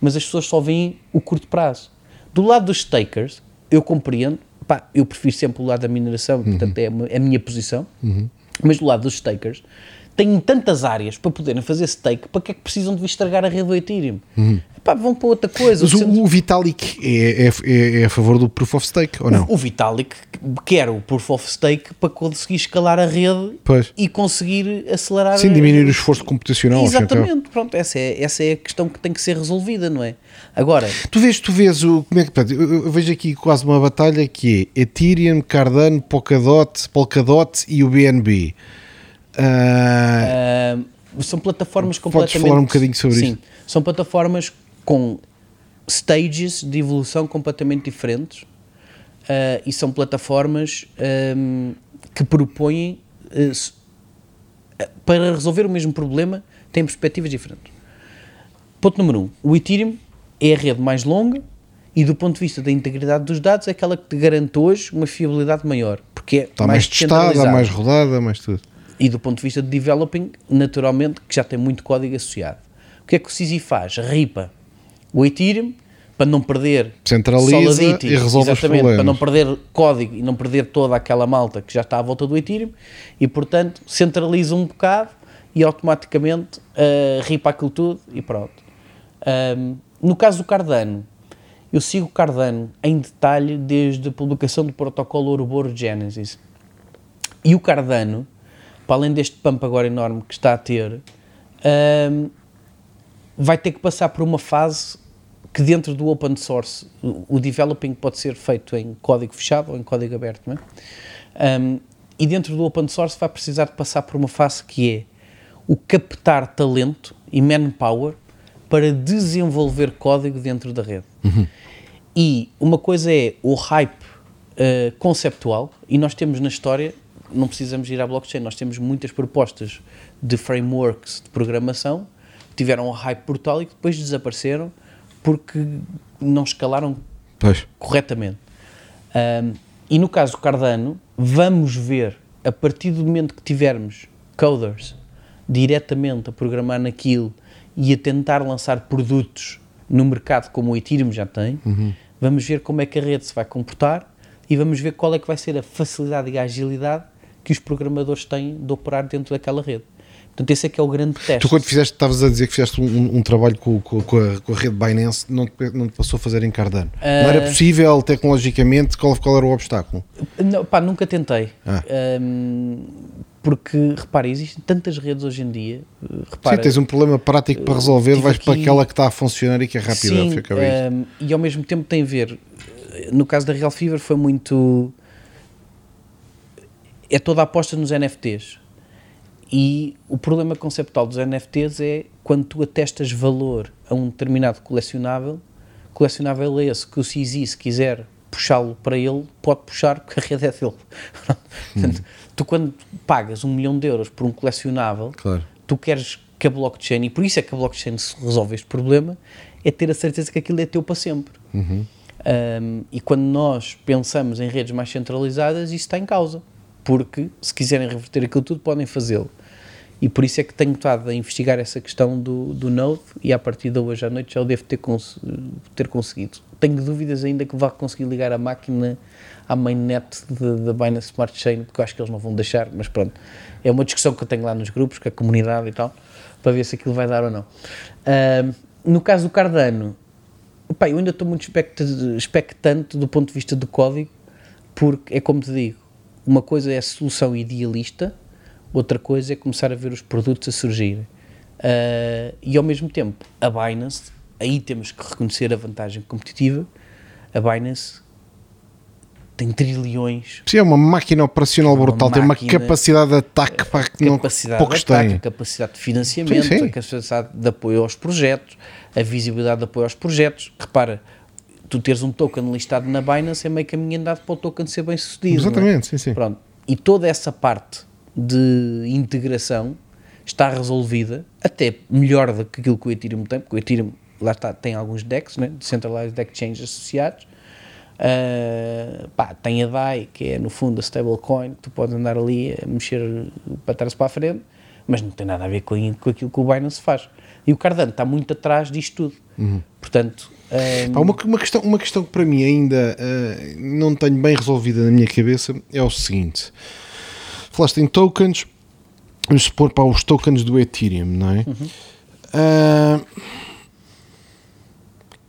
Mas 0.01 0.15
as 0.17 0.25
pessoas 0.25 0.47
só 0.47 0.61
veem 0.61 0.99
o 1.13 1.21
curto 1.21 1.47
prazo. 1.49 1.91
Do 2.35 2.43
lado 2.43 2.67
dos 2.67 2.79
stakers, 2.81 3.43
eu 3.71 3.81
compreendo, 3.81 4.39
pá, 4.67 4.89
eu 4.95 5.07
prefiro 5.07 5.35
sempre 5.35 5.63
o 5.63 5.67
lado 5.67 5.81
da 5.81 5.89
mineração, 5.89 6.39
Uhum. 6.39 6.45
portanto 6.45 6.79
é 6.79 6.87
a 6.87 6.91
mi- 6.91 7.15
a 7.15 7.19
minha 7.19 7.41
posição, 7.41 7.87
mas 8.63 8.79
do 8.79 8.85
lado 8.85 9.03
dos 9.03 9.15
stakers, 9.15 9.63
têm 10.17 10.39
tantas 10.41 10.85
áreas 10.85 11.17
para 11.19 11.31
poderem 11.31 11.63
fazer 11.63 11.87
stake, 11.87 12.29
para 12.29 12.41
que 12.41 12.51
é 12.53 12.55
que 12.55 12.61
precisam 12.61 12.95
de 12.95 13.05
estragar 13.05 13.45
a 13.45 13.49
rede 13.49 13.65
do 13.69 13.75
Ethereum? 13.75 14.19
Pá, 14.83 14.93
vão 14.93 15.15
para 15.15 15.29
outra 15.29 15.49
coisa. 15.49 15.85
Uhum. 15.87 15.91
Mas 15.91 16.01
O 16.03 16.21
o, 16.21 16.25
o 16.25 16.27
Vitalik 16.27 16.99
é, 17.03 17.47
é, 17.47 17.53
é, 17.65 18.01
é 18.03 18.05
a 18.05 18.11
favor 18.11 18.39
do 18.39 18.51
Proof 18.51 18.75
of 18.75 18.87
Stake, 18.87 19.23
ou 19.23 19.31
não? 19.31 19.45
O, 19.49 19.55
o 19.55 19.57
Vitalik 19.57 20.15
quer 20.67 20.91
o 20.91 21.01
Proof 21.01 21.31
of 21.31 21.51
Stake 21.51 21.95
para 21.95 22.11
conseguir 22.11 22.57
escalar 22.57 22.99
a 22.99 23.07
rede 23.07 23.53
Pois. 23.65 23.95
e 23.97 24.09
conseguir 24.11 24.85
acelerar 24.93 25.39
Sim, 25.39 25.55
diminuir 25.55 25.87
o 25.87 25.91
esforço 25.91 26.23
computacional. 26.23 26.81
e 26.81 26.91
cabo. 26.91 26.97
Exatamente, 27.05 27.49
pronto, 27.49 27.75
essa 27.75 27.99
é, 27.99 28.23
essa 28.23 28.45
é 28.45 28.53
a 28.53 28.57
questão 28.57 28.87
que 28.87 28.99
tem 28.99 29.11
que 29.11 29.23
ser 29.23 29.39
resolvida, 29.39 29.89
não 29.89 30.05
é? 30.05 30.17
Agora, 30.55 30.87
Tu 31.11 31.19
vês, 31.19 31.41
tu 31.41 31.51
vês 31.51 31.83
o, 31.83 32.05
como 32.07 32.21
é 32.21 32.25
que, 32.27 32.53
eu, 32.53 32.85
eu 32.85 32.91
vejo 32.93 33.11
aqui 33.11 33.35
quase 33.35 33.65
uma 33.65 33.81
batalha 33.81 34.29
que 34.29 34.69
é 34.77 34.83
Ethereum, 34.83 35.41
Cardano, 35.41 36.03
Polkadot, 36.03 36.91
Polkadot 36.91 37.65
e 37.69 37.83
o 37.83 37.89
BNB. 37.89 38.55
Ah, 39.39 40.77
são 41.21 41.39
plataformas 41.39 41.99
Podes 41.99 42.13
completamente... 42.15 42.49
falar 42.49 42.61
um 42.61 42.65
bocadinho 42.65 42.95
sobre 42.95 43.17
Sim, 43.19 43.27
isso? 43.33 43.39
são 43.67 43.83
plataformas 43.83 44.53
com 44.85 45.19
stages 45.89 46.63
de 46.63 46.79
evolução 46.79 47.27
completamente 47.27 47.85
diferentes 47.85 48.45
ah, 49.29 49.61
e 49.67 49.73
são 49.73 49.91
plataformas 49.93 50.87
que 52.15 52.25
propõem 52.25 52.99
ah, 53.31 53.39
s- 53.51 53.73
ah, 54.79 54.89
para 55.05 55.33
resolver 55.33 55.67
o 55.67 55.69
mesmo 55.69 55.93
problema 55.93 56.43
têm 56.73 56.85
perspectivas 56.85 57.31
diferentes. 57.31 57.73
Ponto 58.81 58.99
número 58.99 59.21
um, 59.23 59.31
o 59.43 59.57
Ethereum 59.57 59.97
é 60.41 60.53
a 60.55 60.59
rede 60.59 60.81
mais 60.81 61.05
longa 61.05 61.41
e 61.97 62.05
do 62.05 62.15
ponto 62.15 62.35
de 62.35 62.41
vista 62.41 62.61
da 62.61 62.71
integridade 62.73 63.25
dos 63.25 63.39
dados 63.41 63.69
é 63.69 63.71
aquela 63.71 63.97
que 63.97 64.05
te 64.09 64.17
garante 64.17 64.59
hoje 64.59 64.91
uma 64.93 65.07
fiabilidade 65.07 65.65
maior, 65.67 66.01
porque 66.15 66.39
é 66.39 66.43
está 66.45 66.67
mais 66.67 66.87
testada, 66.89 67.13
descentralizada. 67.29 67.53
mais 67.53 67.69
rodada, 67.71 68.21
mais 68.21 68.39
tudo. 68.41 68.61
E 68.99 69.09
do 69.09 69.19
ponto 69.19 69.39
de 69.39 69.43
vista 69.43 69.61
de 69.61 69.69
developing, 69.69 70.33
naturalmente, 70.49 71.21
que 71.21 71.35
já 71.35 71.45
tem 71.45 71.59
muito 71.59 71.83
código 71.83 72.15
associado. 72.15 72.59
O 73.03 73.07
que 73.07 73.17
é 73.17 73.19
que 73.19 73.29
o 73.29 73.33
CZ 73.33 73.63
faz? 73.63 73.97
Ripa 73.97 74.51
o 75.13 75.25
Ethereum 75.25 75.73
para 76.17 76.27
não 76.27 76.41
perder 76.41 76.93
Centraliza 77.05 77.51
Solidity, 77.51 78.07
e 78.07 78.17
resolve 78.17 78.51
exatamente, 78.51 78.83
para 78.83 79.03
não 79.03 79.17
perder 79.17 79.59
código 79.73 80.15
e 80.15 80.23
não 80.23 80.35
perder 80.35 80.67
toda 80.67 80.95
aquela 80.95 81.27
malta 81.27 81.61
que 81.61 81.73
já 81.73 81.81
está 81.81 81.99
à 81.99 82.03
volta 82.03 82.27
do 82.27 82.37
Ethereum 82.37 82.71
e, 83.21 83.27
portanto, 83.27 83.83
centraliza 83.87 84.55
um 84.55 84.65
bocado 84.65 85.11
e 85.55 85.63
automaticamente 85.63 86.59
uh, 86.59 87.23
ripa 87.23 87.51
aquilo 87.51 87.71
tudo 87.71 88.01
e 88.13 88.23
pronto. 88.23 88.63
Um, 89.57 89.77
no 90.03 90.15
caso 90.15 90.39
do 90.39 90.45
Cardano, 90.45 91.05
eu 91.73 91.81
sigo 91.81 92.07
o 92.07 92.09
Cardano 92.09 92.71
em 92.83 92.99
detalhe 92.99 93.57
desde 93.57 94.09
a 94.09 94.13
publicação 94.13 94.65
do 94.65 94.73
protocolo 94.73 95.31
Ouroboros 95.31 95.79
Genesis. 95.79 96.39
E 97.45 97.55
o 97.55 97.61
Cardano, 97.61 98.27
para 98.87 98.97
além 98.97 99.13
deste 99.13 99.37
pump 99.37 99.65
agora 99.65 99.87
enorme 99.87 100.23
que 100.27 100.35
está 100.35 100.55
a 100.55 100.59
ter, 100.59 101.01
hum, 102.11 102.31
vai 103.37 103.59
ter 103.59 103.73
que 103.73 103.79
passar 103.79 104.09
por 104.11 104.23
uma 104.23 104.39
fase 104.39 104.99
que 105.53 105.63
dentro 105.63 105.95
do 105.95 106.09
open 106.09 106.37
source, 106.37 106.87
o, 107.03 107.39
developing 107.39 107.95
pode 107.95 108.19
ser 108.19 108.35
feito 108.35 108.77
em 108.77 108.97
código 109.01 109.33
fechado 109.35 109.71
ou 109.71 109.79
em 109.79 109.83
código 109.83 110.15
aberto, 110.15 110.43
não 110.47 110.55
é? 110.55 111.59
Hum, 111.59 111.81
e 112.19 112.27
dentro 112.27 112.57
do 112.57 112.65
open 112.65 112.89
source 112.89 113.17
vai 113.19 113.29
precisar 113.29 113.67
de 113.67 113.73
passar 113.73 114.03
por 114.03 114.17
uma 114.17 114.29
fase 114.29 114.63
que 114.65 114.91
é 114.91 115.05
o 115.67 115.77
captar 115.77 116.55
talento 116.55 117.15
e 117.33 117.41
manpower 117.41 118.15
para 118.69 118.93
desenvolver 118.93 119.93
código 119.93 120.39
dentro 120.39 120.73
da 120.73 120.83
rede. 120.83 121.07
E 122.17 122.51
uma 122.61 122.79
coisa 122.79 123.13
é 123.13 123.35
o 123.43 123.55
hype 123.55 124.03
uh, 124.03 124.97
conceptual, 124.99 125.73
e 125.89 125.99
nós 125.99 126.15
temos 126.15 126.39
na 126.39 126.49
história, 126.49 126.95
não 127.35 127.49
precisamos 127.49 127.91
ir 127.91 128.01
à 128.01 128.07
blockchain, 128.07 128.41
nós 128.41 128.55
temos 128.55 128.79
muitas 128.79 129.11
propostas 129.13 129.81
de 130.23 130.37
frameworks 130.37 131.23
de 131.25 131.31
programação 131.31 132.07
que 132.51 132.57
tiveram 132.57 132.89
um 132.89 132.93
hype 132.93 133.25
brutal 133.27 133.63
e 133.63 133.67
que 133.67 133.75
depois 133.75 133.99
desapareceram 133.99 134.73
porque 135.23 135.67
não 136.21 136.45
escalaram 136.45 136.97
Pois. 137.39 137.67
corretamente. 137.79 138.39
Um, 139.15 139.55
e 139.89 139.99
no 139.99 140.09
caso 140.09 140.33
do 140.33 140.39
Cardano, 140.39 141.01
vamos 141.17 141.77
ver, 141.77 142.17
a 142.43 142.53
partir 142.53 142.91
do 142.91 143.05
momento 143.05 143.35
que 143.35 143.43
tivermos 143.43 144.07
coders 144.37 144.95
diretamente 145.49 146.31
a 146.31 146.33
programar 146.33 146.81
naquilo 146.81 147.33
e 147.77 147.93
a 147.93 147.97
tentar 147.97 148.39
lançar 148.43 148.83
produtos 148.83 149.61
no 149.89 150.05
mercado 150.05 150.51
como 150.51 150.73
o 150.73 150.77
Ethereum 150.77 151.13
já 151.13 151.27
tem, 151.27 151.61
vamos 152.21 152.47
ver 152.47 152.61
como 152.61 152.81
é 152.81 152.87
que 152.87 152.99
a 152.99 153.03
rede 153.03 153.27
se 153.27 153.35
vai 153.35 153.45
comportar 153.45 154.11
e 154.49 154.57
vamos 154.57 154.81
ver 154.81 154.93
qual 154.93 155.15
é 155.15 155.19
que 155.19 155.27
vai 155.27 155.37
ser 155.37 155.57
a 155.59 155.63
facilidade 155.63 156.31
e 156.31 156.39
a 156.39 156.43
agilidade 156.43 157.05
que 157.45 157.53
os 157.53 157.59
programadores 157.59 158.25
têm 158.25 158.57
de 158.59 158.73
operar 158.73 159.07
dentro 159.07 159.35
daquela 159.35 159.63
rede. 159.63 159.85
Portanto, 160.29 160.51
esse 160.51 160.67
é 160.67 160.69
que 160.69 160.81
é 160.81 160.83
o 160.83 160.89
grande 160.89 161.15
teste. 161.15 161.39
Tu, 161.39 161.49
quando 161.49 161.63
fizeste, 161.63 161.95
estavas 161.95 162.21
a 162.25 162.29
dizer 162.29 162.49
que 162.49 162.55
fizeste 162.55 162.81
um, 162.81 162.85
um- 162.87 163.19
um 163.19 163.23
trabalho 163.23 163.57
com, 163.57 163.81
com- 163.81 164.01
com 164.01 164.17
a, 164.19 164.41
com 164.41 164.53
a 164.53 164.57
rede 164.57 164.75
Binance, 164.75 165.27
não 165.29 165.47
te, 165.47 165.53
não 165.73 165.87
te 165.87 165.93
passou 165.93 166.17
a 166.17 166.21
fazer 166.21 166.43
em 166.43 166.51
Cardano. 166.51 166.91
Não 167.01 167.09
era 167.31 167.39
Ah. 167.39 167.43
possível, 167.49 168.03
tecnologicamente, 168.03 168.99
qual, 168.99 169.15
qual 169.17 169.37
era 169.37 169.47
o 169.47 169.53
obstáculo? 169.53 170.03
Não, 170.45 170.65
pá, 170.65 170.81
nunca 170.81 171.07
tentei. 171.07 171.51
Ah. 171.65 171.85
Hum, 172.21 172.85
porque, 173.43 173.95
repara, 173.97 174.27
existem 174.27 174.63
tantas 174.67 174.99
redes 174.99 175.23
hoje 175.23 175.43
em 175.43 175.51
dia. 175.53 175.83
uh, 176.03 176.25
Repara, 176.29 176.57
Sim, 176.57 176.63
tens 176.63 176.77
um 176.79 176.85
problema 176.85 177.17
prático 177.19 177.63
para 177.63 177.75
resolver, 177.75 178.13
tive 178.15 178.23
vais 178.25 178.39
para 178.39 178.53
aqui- 178.55 178.63
aquela 178.63 178.87
que 178.87 178.93
está 178.93 179.07
a 179.07 179.11
funcionar 179.13 179.61
e 179.63 179.69
que 179.69 179.79
é 179.79 179.81
rápida. 179.81 179.97
Sim, 179.99 180.31
hum, 180.91 181.05
e 181.21 181.33
ao 181.33 181.39
mesmo 181.39 181.63
tempo 181.63 181.85
tem 181.85 182.03
a 182.03 182.07
ver. 182.07 182.39
No 183.13 183.25
caso 183.27 183.47
da 183.47 183.53
Real 183.53 183.71
Fever 183.71 183.99
foi 184.01 184.17
muito. 184.17 184.93
É 187.11 187.19
toda 187.19 187.41
a 187.43 187.45
aposta 187.45 187.77
nos 187.77 187.91
NFTs. 187.91 188.59
E 189.53 189.97
o 190.09 190.17
problema 190.19 190.57
conceptual 190.57 191.07
dos 191.07 191.17
NFTs 191.17 191.81
é 191.81 192.07
quando 192.23 192.45
tu 192.45 192.63
atestas 192.63 193.13
valor 193.13 193.73
a 193.89 193.95
um 193.95 194.07
determinado 194.07 194.61
colecionável, 194.63 195.41
colecionável 195.93 196.59
é 196.59 196.65
esse 196.67 196.87
que 196.87 196.99
o 196.99 197.03
CZ, 197.03 197.51
se 197.51 197.57
quiser 197.57 198.07
puxá-lo 198.31 198.77
para 198.83 198.99
ele, 198.99 199.25
pode 199.41 199.61
puxar 199.67 200.01
porque 200.01 200.19
a 200.19 200.23
rede 200.23 200.47
é 200.47 200.51
dele. 200.51 200.73
Portanto, 201.73 202.05
Tu 202.35 202.45
quando 202.45 202.75
pagas 203.07 203.45
um 203.45 203.55
milhão 203.55 203.79
de 203.79 203.87
euros 203.87 204.09
por 204.09 204.27
um 204.27 204.33
colecionável, 204.33 205.13
Claro. 205.17 205.45
tu 205.67 205.77
queres 205.77 206.19
que 206.37 206.49
a 206.49 206.51
blockchain, 206.51 207.05
e 207.05 207.11
por 207.11 207.25
isso 207.25 207.39
é 207.39 207.43
que 207.43 207.55
a 207.55 207.59
blockchain 207.59 207.95
resolve 208.21 208.57
este 208.57 208.67
problema, 208.67 209.17
é 209.65 209.71
ter 209.71 209.89
a 209.89 209.95
certeza 209.95 210.33
que 210.33 210.39
aquilo 210.41 210.61
é 210.61 210.67
teu 210.67 210.83
para 210.83 210.97
sempre. 210.97 211.33
Um, 211.55 212.85
e 212.91 213.01
quando 213.01 213.23
nós 213.23 213.79
pensamos 213.87 214.41
em 214.41 214.49
redes 214.49 214.73
mais 214.73 214.91
centralizadas, 214.91 215.71
isso 215.71 215.85
está 215.85 215.97
em 215.97 216.05
causa. 216.07 216.43
Porque 216.85 217.31
se 217.41 217.55
quiserem 217.55 217.89
reverter 217.89 218.25
aquilo 218.25 218.43
tudo, 218.43 218.61
podem 218.61 218.87
fazê-lo. 218.87 219.31
E 220.03 220.09
por 220.09 220.25
isso 220.25 220.41
é 220.41 220.45
que 220.45 220.53
tenho 220.53 220.73
estado 220.73 221.09
a 221.09 221.15
investigar 221.15 221.59
essa 221.59 221.81
questão 221.81 222.21
do, 222.21 222.53
do 222.53 222.69
Node 222.69 223.01
e 223.23 223.33
a 223.33 223.39
partir 223.39 223.71
de 223.71 223.79
hoje 223.79 224.05
à 224.05 224.11
noite 224.11 224.35
já 224.35 224.41
o 224.41 224.45
devo 224.45 224.63
ter, 224.65 224.77
cons 224.77 225.19
ter 225.75 225.89
conseguido. 225.89 226.39
Tenho 226.61 226.77
dúvidas 226.83 227.25
ainda 227.25 227.47
que 227.47 227.57
vá 227.57 227.71
conseguir 227.71 228.05
ligar 228.05 228.31
a 228.33 228.37
máquina 228.37 228.99
à 229.49 229.57
mainnet 229.57 230.25
da 230.31 230.73
Binance 230.75 231.07
Smart 231.07 231.39
Chain, 231.39 231.65
porque 231.65 231.81
eu 231.81 231.85
acho 231.85 231.95
que 231.95 232.03
eles 232.03 232.11
não 232.11 232.19
vão 232.19 232.35
deixar, 232.35 232.69
mas 232.73 232.87
pronto. 232.89 233.19
É 233.63 233.71
uma 233.71 233.85
discussão 233.85 234.13
que 234.13 234.23
eu 234.23 234.27
tenho 234.29 234.43
lá 234.43 234.55
nos 234.55 234.69
grupos, 234.69 234.99
com 234.99 235.09
a 235.09 235.13
comunidade 235.13 235.69
e 235.69 235.73
tal, 235.73 235.95
para 236.43 236.53
ver 236.53 236.65
se 236.65 236.75
aquilo 236.75 236.93
vai 236.95 237.07
dar 237.07 237.25
ou 237.25 237.31
não. 237.31 237.47
Ahm, 238.05 238.53
no 238.85 239.01
caso 239.01 239.29
do 239.29 239.31
Cardano, 239.31 239.97
Pá, 240.79 240.89
eu 240.89 240.99
ainda 240.99 241.11
estou 241.11 241.27
muito 241.29 241.43
expecta- 241.43 241.85
expectante 242.17 242.97
do 242.97 243.07
ponto 243.07 243.29
de 243.29 243.35
vista 243.35 243.55
do 243.55 243.67
código, 243.67 244.11
porque 244.75 245.15
é 245.15 245.21
como 245.21 245.41
te 245.41 245.53
digo, 245.53 245.79
uma 246.27 246.43
coisa 246.43 246.73
é 246.73 246.79
a 246.79 246.83
solução 246.83 247.35
idealista, 247.37 248.15
outra 248.73 248.99
coisa 248.99 249.33
é 249.33 249.37
começar 249.37 249.71
a 249.73 249.75
ver 249.75 249.93
os 249.93 250.01
produtos 250.03 250.49
a 250.49 250.53
surgirem. 250.53 251.07
Ah, 251.63 252.35
e 252.43 252.57
ao 252.57 252.63
mesmo 252.63 252.89
tempo, 252.89 253.25
a 253.41 253.49
Binance, 253.51 254.11
aí 254.41 254.61
temos 254.61 254.93
que 254.93 255.03
reconhecer 255.09 255.53
a 255.53 255.57
vantagem 255.57 256.03
competitiva, 256.07 256.67
a 257.33 257.41
Binance 257.41 258.03
tem 259.37 259.51
trilhões 259.51 260.43
Sim, 260.47 260.59
é 260.59 260.63
uma 260.63 260.77
máquina 260.77 261.25
operacional 261.25 261.75
Uma 261.75 261.87
brutal, 261.87 262.09
tem 262.09 262.23
uma 262.23 262.29
máquina- 262.29 262.53
capacidade 262.53 263.11
de 263.11 263.17
ataque 263.17 263.65
para 263.65 263.89
que 263.89 264.05
não, 264.05 264.17
poucos 264.17 264.45
ataque, 264.45 265.09
têm. 265.09 265.17
a 265.17 265.19
capacidade 265.19 265.73
de 265.73 265.79
financiamento, 265.81 266.43
Sim, 266.45 266.59
sim. 266.59 266.65
a 266.67 266.69
capacidade 266.71 267.29
de 267.35 267.49
apoio 267.49 267.83
aos 267.83 267.97
projetos, 267.97 268.57
a 268.95 269.03
visibilidade 269.03 269.59
de 269.59 269.65
apoio 269.65 269.85
aos 269.87 269.95
projetos. 269.95 270.53
Repara, 270.57 271.03
tu 271.75 271.81
teres 271.81 272.05
um 272.05 272.13
token 272.13 272.53
listado 272.53 272.89
na 272.89 273.01
Binance 273.01 273.45
é 273.45 273.51
meio 273.51 273.67
caminho 273.67 274.01
andado 274.01 274.21
para 274.25 274.33
o 274.33 274.37
token 274.37 274.65
ser 274.67 274.83
bem 274.83 274.97
sucedido. 274.97 275.35
é? 275.35 275.41
Exatamente, 275.41 275.87
sim, 275.89 275.99
sim. 275.99 276.15
Pronto. 276.15 276.39
E 276.69 276.77
toda 276.77 277.09
essa 277.09 277.33
parte 277.33 277.81
de 278.17 278.85
integração 278.87 279.77
está 280.25 280.49
resolvida, 280.49 281.27
até 281.43 281.75
melhor 281.91 282.33
do 282.33 282.45
que 282.45 282.61
aquilo 282.61 282.79
que 282.79 282.89
o 282.89 282.91
Ethereum 282.93 283.25
tem, 283.25 283.41
porque 283.41 283.57
o 283.57 283.59
Ethereum, 283.59 283.93
lá 284.21 284.31
está, 284.31 284.53
tem 284.53 284.75
alguns 284.75 285.03
DEX, 285.03 285.37
né? 285.37 285.49
Decentralized 285.49 286.17
Exchange 286.19 286.63
associados. 286.63 287.27
Ah, 287.99 289.09
pá, 289.17 289.35
tem 289.35 289.65
a 289.65 289.67
DAI, 289.67 290.09
que 290.13 290.31
é 290.31 290.39
no 290.39 290.51
fundo 290.51 290.79
a 290.79 290.81
stablecoin, 290.81 291.55
que 291.55 291.63
tu 291.63 291.71
podes 291.71 291.95
andar 291.95 292.17
ali 292.17 292.53
a 292.63 292.67
mexer 292.67 293.27
para 293.67 293.75
trás 293.75 293.95
para 293.95 294.07
a 294.07 294.09
frente, 294.09 294.43
mas 294.87 295.03
não 295.03 295.11
tem 295.11 295.27
nada 295.27 295.45
a 295.45 295.49
ver 295.49 295.63
com, 295.63 295.77
com 295.95 296.11
aquilo 296.11 296.31
que 296.31 296.41
o 296.41 296.45
Binance 296.45 296.81
faz. 296.81 297.09
E 297.45 297.53
o 297.53 297.57
Cardano 297.57 297.91
está 297.91 298.05
muito 298.05 298.33
atrás 298.33 298.71
disto 298.71 299.11
tudo. 299.11 299.17
Portanto, 299.81 300.31
Pá, 300.93 301.01
uma, 301.01 301.15
uma 301.25 301.39
questão, 301.39 301.61
uma 301.63 301.79
questão 301.79 302.03
que 302.05 302.11
para 302.11 302.25
mim 302.25 302.45
ainda 302.45 302.97
eh, 302.99 303.55
não 303.59 303.95
tenho 303.95 304.17
bem 304.21 304.37
resolvida 304.37 304.83
na 304.83 304.91
minha 304.91 305.07
cabeça 305.07 305.55
é 305.73 305.83
o 305.83 305.91
seguinte: 305.91 306.53
falaste 307.51 307.79
em 307.81 307.87
tokens, 307.87 308.47
vamos 309.29 309.45
supor 309.45 309.73
para 309.73 309.85
os 309.85 310.05
tokens 310.05 310.45
do 310.45 310.59
Ethereum, 310.61 311.07
não 311.07 311.31
é? 311.31 311.45
Ah, 312.33 313.01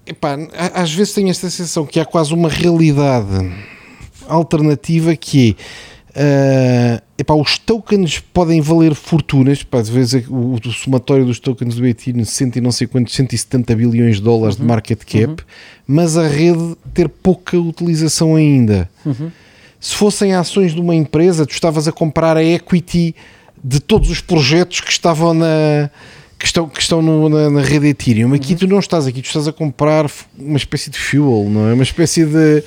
epá, 0.05 0.35
a- 0.57 0.81
às 0.81 0.93
vezes 0.93 1.13
tenho 1.13 1.29
esta 1.29 1.49
sensação 1.49 1.85
que 1.85 1.99
há 1.99 2.05
quase 2.05 2.33
uma 2.33 2.49
realidade 2.49 3.51
alternativa 4.27 5.15
que 5.15 5.55
é. 6.13 6.99
ah, 6.99 7.04
epá, 7.17 7.33
os 7.33 7.57
tokens 7.57 8.19
podem 8.33 8.59
valer 8.61 8.93
fortunas, 8.95 9.63
pá, 9.63 9.79
às 9.79 9.87
vezes 9.89 10.25
o, 10.29 10.55
o 10.55 10.71
somatório 10.71 11.25
dos 11.25 11.39
tokens 11.39 11.75
do 11.75 11.85
Ethereum, 11.85 12.25
100 12.25 12.51
e 12.55 12.61
não 12.61 12.71
sei 12.71 12.87
quantos, 12.87 13.13
170 13.15 13.75
bilhões 13.75 14.17
de 14.17 14.21
dólares 14.23 14.57
de 14.57 14.63
market 14.63 14.99
cap, 15.03 15.43
mas 15.87 16.17
a 16.17 16.27
rede 16.27 16.75
ter 16.93 17.07
pouca 17.09 17.57
utilização 17.57 18.35
ainda. 18.35 18.89
Se 19.79 19.93
fossem 19.95 20.33
ações 20.33 20.73
de 20.73 20.81
uma 20.81 20.95
empresa, 20.95 21.45
tu 21.45 21.51
estavas 21.51 21.87
a 21.87 21.91
comprar 21.91 22.35
a 22.37 22.43
equity 22.43 23.15
de 23.63 23.79
todos 23.79 24.09
os 24.09 24.19
projetos 24.21 24.79
que 24.81 24.91
estavam 24.91 25.33
na 25.33 25.89
que 26.37 26.45
estão, 26.45 26.67
que 26.67 26.81
estão 26.81 27.01
no- 27.01 27.29
na, 27.29 27.49
na 27.49 27.61
rede 27.61 27.87
Ethereum. 27.87 28.33
Aqui 28.33 28.55
tu 28.55 28.67
não 28.67 28.79
estás 28.79 29.07
aqui, 29.07 29.21
tu 29.21 29.25
estás 29.27 29.47
a 29.47 29.53
comprar 29.53 30.11
uma 30.37 30.57
espécie 30.57 30.89
de 30.89 30.97
fuel, 30.99 31.47
não 31.49 31.69
é? 31.69 31.73
Uma 31.73 31.83
espécie 31.83 32.25
de 32.25 32.61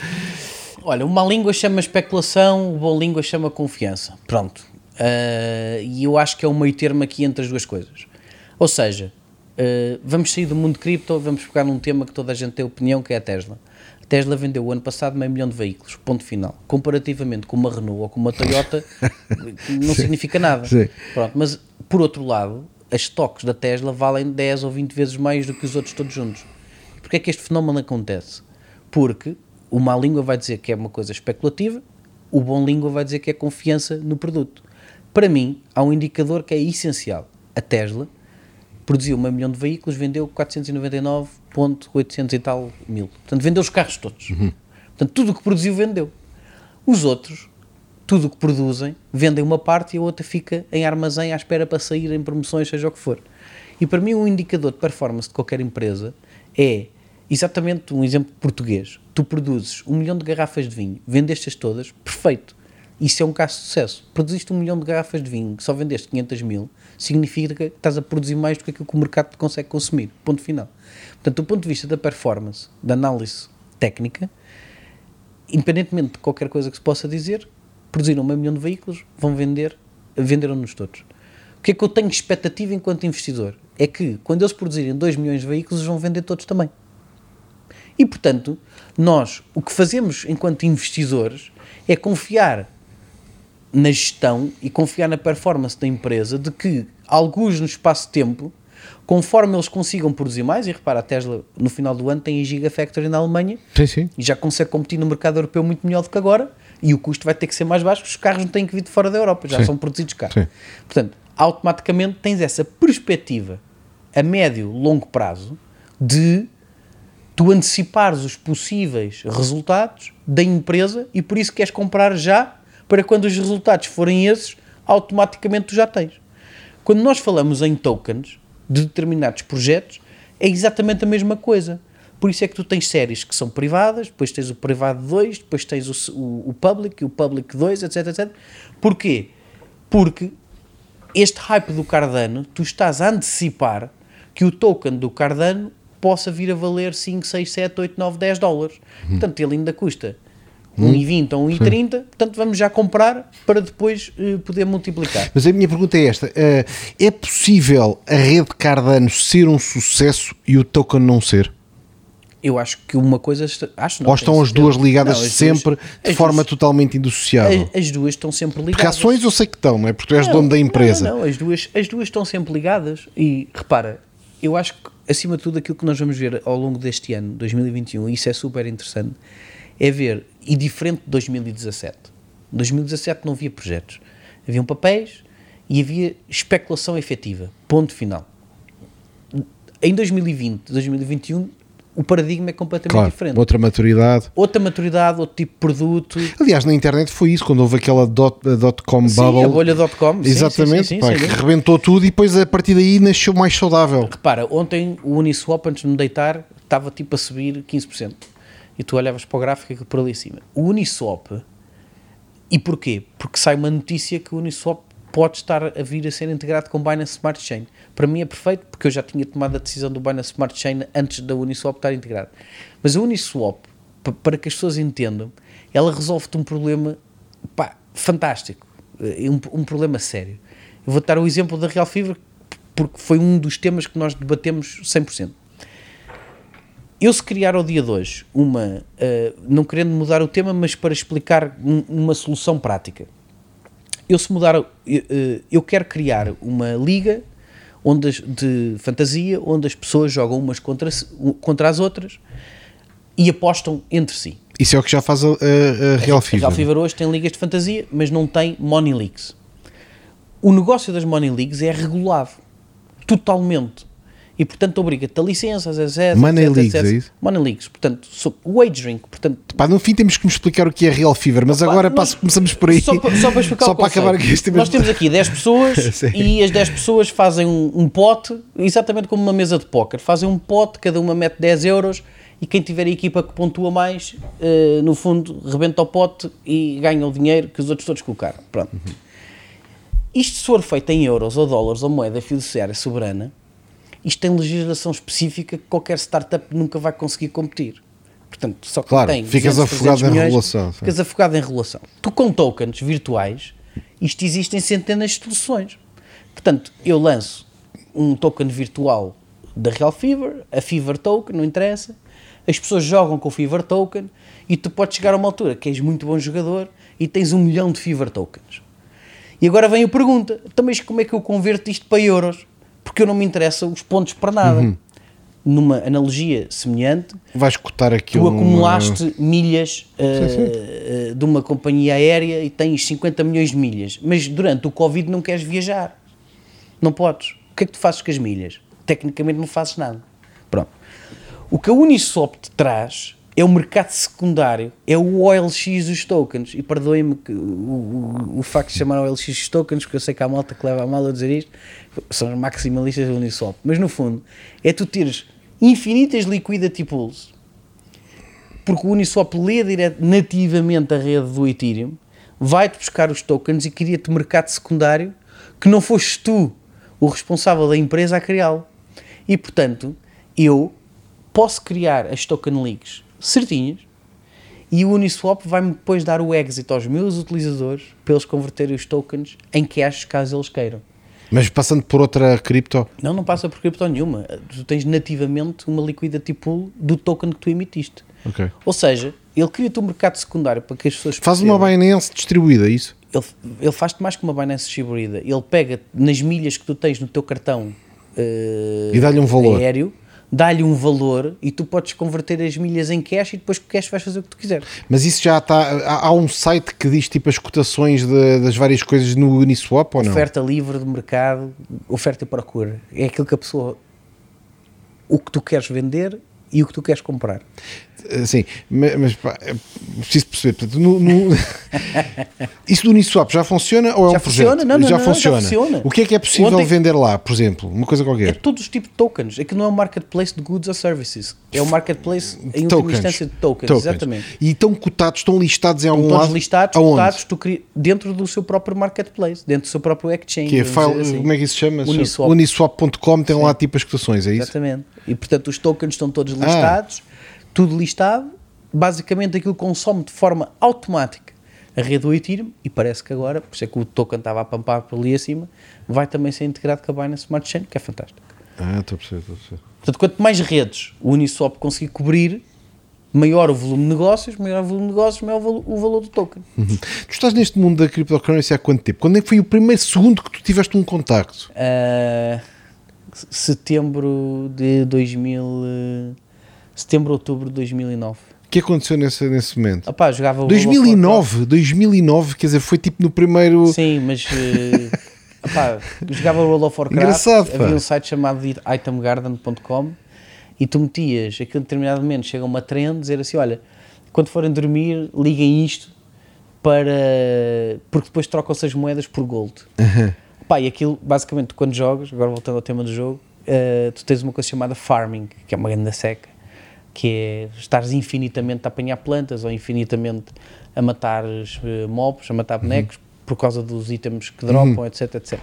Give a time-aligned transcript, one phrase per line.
[0.91, 4.15] Olha, uma língua chama especulação, boa língua chama confiança.
[4.27, 4.65] Pronto.
[4.99, 8.07] Ah, e eu acho que é um meio termo aqui entre as duas coisas.
[8.59, 9.13] Ou seja,
[9.59, 12.65] ah, vamos sair do mundo cripto, vamos pegar num tema que toda a gente tem
[12.65, 13.59] opinião, que é a Tesla.
[14.03, 16.59] A Tesla vendeu o ano passado meio milhão de veículos, ponto final.
[16.67, 18.83] Comparativamente com uma Renault ou com uma Toyota,
[19.69, 20.67] não significa nada.
[20.67, 20.89] Sim.
[21.13, 25.45] Pronto, mas por outro lado, as stocks da Tesla valem 10 ou 20 vezes mais
[25.45, 26.47] do que os outros todos juntos.
[27.03, 28.41] Porquê é que este fenómeno acontece?
[28.91, 29.37] Porque
[29.71, 31.83] o má língua vai dizer que é uma coisa especulativa,
[32.31, 34.63] o bom língua vai dizer que é confiança no produto.
[35.13, 37.29] Para mim, há um indicador que é essencial.
[37.55, 38.09] A Tesla
[38.85, 43.09] produziu meio milhão de veículos, vendeu 499.800 e tal mil.
[43.09, 44.29] Portanto, vendeu os carros todos.
[44.97, 46.11] Portanto, tudo o que produziu, vendeu.
[46.87, 47.51] Os outros,
[48.07, 51.67] tudo o que produzem, vendem uma parte e a outra fica em armazém à espera
[51.67, 53.21] para sair em promoções, seja o que for.
[53.81, 56.15] E para mim, um indicador de performance de qualquer empresa
[56.57, 56.87] é
[57.31, 58.99] exatamente um exemplo português.
[59.19, 62.55] Tu produzes um milhão de garrafas de vinho, vendeste-as todas, perfeito.
[63.01, 64.09] Isso é um caso de sucesso.
[64.15, 68.03] Produziste um milhão de garrafas de vinho, só vendeste 500 mil, significa que estás a
[68.03, 70.09] produzir mais do que aquilo que o mercado consegue consumir.
[70.25, 70.69] Ponto final.
[71.15, 73.49] Portanto, do ponto de vista da performance, da análise
[73.81, 74.31] técnica,
[75.49, 77.49] independentemente de qualquer coisa que se possa dizer,
[77.91, 79.77] produziram meio milhão de veículos, vão vender,
[80.17, 81.01] venderam-nos todos.
[81.59, 83.57] O que é que eu tenho expectativa enquanto investidor?
[83.77, 86.71] É que quando eles produzirem 2 milhões de veículos, eles vão vender todos também.
[87.99, 88.57] E portanto,
[88.97, 91.51] nós o que fazemos enquanto investidores
[91.87, 92.71] é confiar
[93.73, 98.53] na gestão e confiar na performance da empresa de que, alguns no espaço de tempo,
[99.07, 102.45] Conforme eles consigam produzir mais, e repara, a Tesla no final do ano tem a
[102.45, 104.11] Gigafactory na Alemanha Sim, sim.
[104.19, 106.53] e já consegue competir no mercado europeu muito melhor do que agora
[106.83, 108.75] e o custo vai ter que ser mais baixo porque os carros não têm que
[108.75, 109.65] vir de fora da Europa, já Sim.
[109.65, 110.29] são produzidos cá.
[110.87, 113.59] Portanto, automaticamente tens essa perspectiva
[114.15, 115.59] a médio, longo prazo
[115.99, 116.47] de
[117.39, 122.57] tu antecipares os possíveis resultados da empresa e por isso queres comprar já
[122.89, 126.15] para quando os resultados forem esses, automaticamente tu já tens.
[126.83, 130.01] Quando nós falamos em tokens de determinados projetos,
[130.41, 131.81] é exatamente a mesma coisa.
[132.19, 135.39] Por isso é que tu tens séries que são privadas, depois tens o privado 2,
[135.39, 138.33] depois tens o, o, o public, o public 2, etc, etc.
[138.81, 139.29] Porquê?
[139.89, 140.33] Porque
[141.15, 143.93] este hype do Cardano, tu estás a antecipar
[144.35, 145.71] que o token do Cardano
[146.01, 148.77] possa vir a valer 5, 6, 7, 8, 9, 10 dólares.
[149.09, 150.17] Portanto, ele ainda custa
[150.79, 155.29] 1,20 ou 1,30, portanto vamos já comprar para depois eh, poder multiplicar.
[155.35, 156.65] Mas a minha pergunta é esta: eh,
[157.01, 161.53] é possível a rede Cardano ser um sucesso e o token não ser?
[162.41, 163.45] Eu acho que uma coisa.
[163.77, 166.97] Acho não, Ou estão as duas ligadas Não, as sempre duas- de forma duas- totalmente
[166.97, 167.69] indissociável?
[167.75, 168.77] as, as duas estão sempre ligadas.
[168.77, 169.93] Porque ações eu sei que estão, não é?
[169.93, 171.05] Porque tu és Não, dono da empresa.
[171.11, 173.09] Não, não, as duas, as duas estão sempre ligadas.
[173.17, 174.01] E repara,
[174.41, 177.35] eu acho que acima de tudo aquilo que nós vamos ver ao longo deste ano,
[177.35, 179.15] 2021, e isso é super interessante,
[179.81, 181.97] é ver, e diferente de 2017.
[182.53, 184.01] 2017 não havia projetos.
[184.47, 185.23] Haviam papéis
[185.69, 187.51] e havia especulação efetiva.
[187.67, 188.29] Ponto final.
[189.81, 191.49] Em 2020, 2021,
[191.99, 193.37] o paradigma é completamente Claro, diferente.
[193.39, 194.31] outra maturidade.
[194.37, 196.21] Outra maturidade, outro tipo de produto.
[196.41, 199.45] Aliás, na internet foi isso, quando houve aquela dot, dot com Sim, bubble.
[199.45, 200.23] a bolha.com.
[200.23, 203.57] sim, Exatamente, sim, sim, pá, que rebentou tudo e depois a partir daí nasceu mais
[203.57, 204.09] saudável.
[204.11, 208.13] Repara, ontem o Uniswap, antes de me deitar, estava tipo a subir 15%.
[208.79, 210.39] E tu olhavas para o gráfico por ali acima.
[210.55, 211.33] O Uniswap,
[212.49, 213.03] e porquê?
[213.19, 214.81] Porque sai uma notícia que o Uniswap
[215.11, 217.67] pode estar a vir a ser integrado com o Binance Smart Chain.
[217.99, 220.83] Para mim é perfeito, porque eu já tinha tomado a decisão do Binance Smart Chain
[220.95, 222.29] antes da Uniswap estar integrado.
[222.81, 223.57] Mas a Uniswap,
[224.05, 225.33] pa- para que as pessoas entendam,
[225.75, 226.97] ela resolve-te um problema
[227.57, 228.65] pá, fantástico.
[229.01, 230.39] Eh, Um, um problema sério.
[230.87, 232.17] Eu vou dar o exemplo da Real Fever,
[232.77, 235.33] porque foi um dos temas que nós debatemos 100%.
[237.01, 240.77] Eu se criar ao dia de hoje uma, eh, não querendo mudar o tema, mas
[240.77, 243.09] para explicar um- uma solução prática.
[244.09, 247.25] Eu se mudar, eh, eh, eu quero criar uma liga
[247.91, 250.91] onde as- de fantasia, onde as pessoas jogam umas contra,
[251.41, 252.19] contra as outras
[253.17, 254.37] e apostam entre si.
[254.61, 255.31] Isso é o que já faz a, a-
[255.95, 256.41] a Real A Fever.
[256.41, 259.35] Real Fever hoje tem ligas de fantasia, mas não tem Money Leagues.
[260.43, 262.31] O negócio das Money Leagues é regulado
[263.07, 263.87] totalmente.
[264.39, 266.17] E portanto obriga-te a licenças, etc.
[266.17, 266.87] Money etc, Leagues, etc.
[266.87, 267.13] é isso?
[267.21, 270.87] Money Leagues, portanto, so, wagering, portanto, Pá, no fim temos que me explicar o que
[270.87, 272.81] é Real Fever, mas agora nós- passo, começamos por aí.
[272.81, 274.51] Só para, só para explicar Só para acabar aqui este.
[274.53, 279.21] Nós temos aqui 10 pessoas e as 10 pessoas fazem um, um pote, exatamente como
[279.21, 279.99] uma mesa de póquer.
[279.99, 282.05] Fazem um pote, cada uma mete 10 euros
[282.41, 286.79] e quem tiver a equipa que pontua mais, eh, no fundo, rebenta o pote e
[286.81, 288.39] ganha o dinheiro que os outros todos colocaram.
[288.53, 288.71] Pronto.
[290.15, 293.33] Isto se for feito em euros ou dólares ou moeda fiduciária soberana,
[294.09, 297.83] isto tem legislação específica que qualquer startup nunca vai conseguir competir.
[298.29, 300.79] Portanto, só que Claro, tem ficas 200, afogado 300 em regulação, sim.
[300.79, 301.81] Ficas afogado em regulação.
[302.03, 303.55] Tu com tokens virtuais,
[304.01, 305.79] isto existe em centenas de soluções.
[306.33, 307.47] Portanto, eu lanço
[307.95, 309.17] um token virtual
[309.55, 311.97] da Real Fever, a Fever Token, não interessa.
[312.47, 314.09] As pessoas jogam com o Fever Token
[314.49, 316.69] e tu podes chegar a uma altura que és muito bom jogador
[316.99, 318.63] e tens um milhão de Fever Tokens.
[319.41, 322.47] E agora vem a pergunta: então, mas como é que eu converto isto para euros?
[322.99, 324.59] Porque eu não me interessa os pontos para nada.
[324.61, 324.77] Uhum.
[325.45, 328.25] Numa analogia semelhante, Vais cotar aquilo.
[328.25, 333.57] tu numa- acumulaste milhas uh, uh, de uma companhia aérea e tens 50 milhões de
[333.57, 335.97] milhas, mas durante o Covid não queres viajar.
[336.83, 337.37] Não podes.
[337.53, 338.61] O que é que tu fazes com as milhas?
[338.85, 340.03] Tecnicamente não fazes nada.
[340.51, 340.69] Pronto.
[341.49, 341.73] O que a
[342.37, 346.55] te traz é o mercado secundário, é o OLX dos tokens.
[346.55, 350.23] E perdoem-me o, o, o facto de chamar OLX dos tokens, porque eu sei que
[350.23, 351.51] há malta que leva a mal a dizer isto,
[352.11, 353.57] são os maximalistas da Uniswap.
[353.65, 354.25] Mas no fundo,
[354.65, 355.27] é tu teres
[355.61, 357.33] infinitas liquidity pools
[358.65, 361.93] porque o Uniswap lê dire- nativamente a rede do Ethereum,
[362.39, 365.15] vai-te buscar os tokens e cria-te mercado secundário
[365.59, 366.53] que não foste tu
[367.01, 368.67] o responsável da empresa a criá-lo.
[369.27, 369.97] E portanto,
[370.37, 370.71] eu
[371.33, 373.79] posso criar as token leagues certinhas
[374.71, 378.85] e o Uniswap vai-me depois dar o exit aos meus utilizadores para eles converterem os
[378.85, 380.81] tokens em cash caso eles queiram.
[381.31, 382.87] Mas passando por outra cripto.
[383.03, 384.25] Não, não passa por cripto nenhuma.
[384.49, 388.03] Tu tens nativamente uma liquidity pool do token que tu emitiste.
[388.65, 391.79] Ou seja, ele cria-te um mercado secundário para que as pessoas Faz uma percebam.
[391.81, 392.97] Binance distribuída, é isso?
[393.13, 393.25] Ele,
[393.61, 395.19] ele faz-te mais que uma Binance distribuída.
[395.19, 397.75] Ele pega nas milhas que tu tens no teu cartão
[398.17, 399.59] eh, E dá-lhe um valor.
[399.61, 399.93] aéreo,
[400.31, 403.69] dá-lhe um valor e tu podes converter as milhas em cash e depois com o
[403.69, 404.67] cash vais fazer o que tu quiseres.
[404.89, 405.57] Mas isso já está.
[405.87, 409.95] Há, há um site que diz tipo as cotações de- das várias coisas no Uniswap
[409.95, 410.11] ou não?
[410.13, 411.55] Oferta livre de mercado,
[411.89, 412.81] oferta e procura.
[412.95, 413.77] É aquilo que a pessoa.
[415.09, 416.19] O que tu queres vender
[416.53, 417.41] e o que tu queres comprar.
[418.27, 419.55] Sim, mas, mas pá, é
[420.01, 420.53] preciso perceber.
[420.55, 421.37] Portanto, no- no-
[422.69, 424.51] isso do Uniswap já funciona ou é Já um funciona?
[424.51, 424.69] projeto?
[424.69, 425.41] Não, não, já, não, já funciona.
[425.41, 425.81] funciona.
[425.85, 427.69] O que é que é possível Ontem- vender lá, por exemplo?
[427.69, 428.37] Uma coisa É qualquer.
[428.37, 429.39] todos os tipos de tokens.
[429.39, 431.37] Aquilo não é um marketplace de goods or services.
[431.53, 432.95] É um marketplace em última Tokens.
[432.99, 433.69] instância de tokens.
[433.69, 433.87] Tokens.
[433.87, 434.25] Exatamente.
[434.41, 436.35] E estão cotados, estão listados em algum Todos lado?
[436.35, 436.91] listados, Aonde?
[436.93, 440.49] cotados, cri- dentro do seu próprio marketplace, dentro do seu próprio exchange.
[440.51, 441.17] Que é file, assim.
[441.19, 441.83] como é que isso se chama?
[441.85, 442.31] Uniswap.
[442.31, 444.43] Uniswap.com tem lá tipo as cotações, é isso?
[444.45, 444.85] Exatamente.
[445.07, 446.85] E portanto os tokens estão todos Ah.
[447.59, 448.31] Tudo listado.
[448.73, 451.33] Basicamente aquilo consome de forma automática
[451.77, 454.41] a rede do Ethereum e parece que agora, por isso é que o token estava
[454.41, 455.49] a pampar por ali acima,
[455.89, 458.21] vai também ser integrado com a Binance Smart Chain, que é fantástico.
[458.59, 459.61] Ah, estou a perceber, estou a perceber.
[459.79, 462.45] Portanto, quanto mais redes o Uniswap conseguir cobrir,
[463.13, 466.01] maior o volume de negócios, maior o volume de negócios, maior o valo- o valor
[466.03, 466.43] do token.
[466.57, 466.67] Uhum.
[466.67, 468.99] Tu estás neste mundo da cryptocurrency há quanto tempo?
[469.01, 471.51] Quando é que foi o primeiro segundo que tu tiveste um contacto?
[471.53, 472.41] Uh,
[473.31, 476.17] setembro de 2000, uh,
[476.81, 478.19] setembro, outubro de 2009.
[478.47, 479.91] O que aconteceu nesse, nesse momento?
[479.91, 483.67] Opá, jogava o World of 2009, 2009, quer dizer, foi tipo no primeiro.
[483.67, 484.97] Sim, mas uh,
[485.45, 485.79] opá,
[486.11, 487.03] jogava World of Warcraft.
[487.03, 487.65] Engraçado, pá.
[487.65, 489.93] havia um site chamado itemgarden.com
[490.59, 493.61] e tu metias aquele determinado momento, chega uma trend, dizer assim: olha,
[494.13, 495.91] quando forem dormir, liguem isto
[496.63, 496.91] para.
[497.91, 499.53] porque depois trocam-se as moedas por gold.
[500.49, 504.23] Pá, e aquilo, basicamente, quando jogas, agora voltando ao tema do jogo, eh, tu tens
[504.23, 506.28] uma coisa chamada farming, que é uma grande seca,
[506.99, 510.33] que é estares infinitamente a apanhar plantas ou infinitamente
[510.75, 515.39] a matar eh, mobs, a matar bonecos, por causa dos itens que dropam, etc, etc.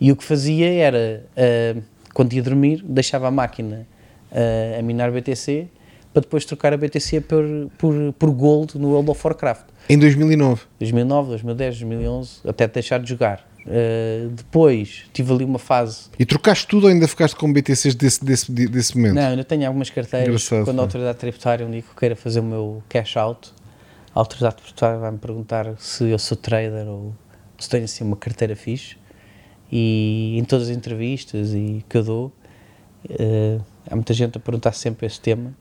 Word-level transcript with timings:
E 0.00 0.10
o 0.10 0.16
que 0.16 0.24
fazia 0.24 0.72
era, 0.72 1.26
eh, 1.36 1.76
quando 2.14 2.32
ia 2.32 2.42
dormir, 2.42 2.82
deixava 2.82 3.28
a 3.28 3.30
máquina 3.30 3.86
eh, 4.32 4.78
a 4.80 4.82
minar 4.82 5.10
BTC, 5.12 5.68
para 6.10 6.22
depois 6.22 6.46
trocar 6.46 6.72
a 6.72 6.76
BTC 6.78 7.20
por, 7.20 7.44
por, 7.76 7.94
por 8.18 8.30
gold 8.30 8.78
no 8.78 8.88
World 8.88 9.10
of 9.10 9.20
Warcraft. 9.22 9.66
Em 9.90 9.98
2009. 9.98 10.62
2009, 10.80 11.28
2010, 11.32 11.80
2011, 11.80 12.30
até 12.48 12.66
deixar 12.66 12.98
de 12.98 13.10
jogar. 13.10 13.46
Uh, 13.68 14.30
depois 14.30 15.04
tive 15.12 15.30
ali 15.30 15.44
uma 15.44 15.58
fase. 15.58 16.08
E 16.18 16.24
trocaste 16.24 16.66
tudo 16.66 16.84
ou 16.84 16.90
ainda 16.90 17.06
ficaste 17.06 17.36
com 17.36 17.52
BTCs 17.52 17.94
desse, 17.94 18.24
desse, 18.24 18.50
desse 18.50 18.96
momento? 18.96 19.16
Não, 19.16 19.28
ainda 19.28 19.44
tenho 19.44 19.66
algumas 19.66 19.90
carteiras. 19.90 20.26
Engraçado, 20.26 20.64
quando 20.64 20.78
a 20.78 20.82
autoridade 20.82 21.18
tributária 21.18 21.66
um 21.66 21.70
dia 21.70 21.82
que 21.82 21.90
eu 21.90 21.94
queira 21.94 22.16
fazer 22.16 22.40
o 22.40 22.44
meu 22.44 22.82
cash 22.88 23.18
out, 23.18 23.52
a 24.14 24.18
autoridade 24.18 24.56
tributária 24.56 24.98
vai-me 24.98 25.18
perguntar 25.18 25.74
se 25.76 26.08
eu 26.08 26.18
sou 26.18 26.34
trader 26.34 26.88
ou 26.88 27.14
se 27.58 27.68
tenho 27.68 27.84
assim 27.84 28.04
uma 28.04 28.16
carteira 28.16 28.56
fixe. 28.56 28.96
E 29.70 30.38
em 30.38 30.44
todas 30.44 30.70
as 30.70 30.74
entrevistas 30.74 31.52
e 31.52 31.84
que 31.86 31.98
eu 31.98 32.02
dou, 32.02 32.32
uh, 33.04 33.62
há 33.86 33.94
muita 33.94 34.14
gente 34.14 34.38
a 34.38 34.40
perguntar 34.40 34.72
sempre 34.72 35.06
esse 35.06 35.20
tema. 35.20 35.54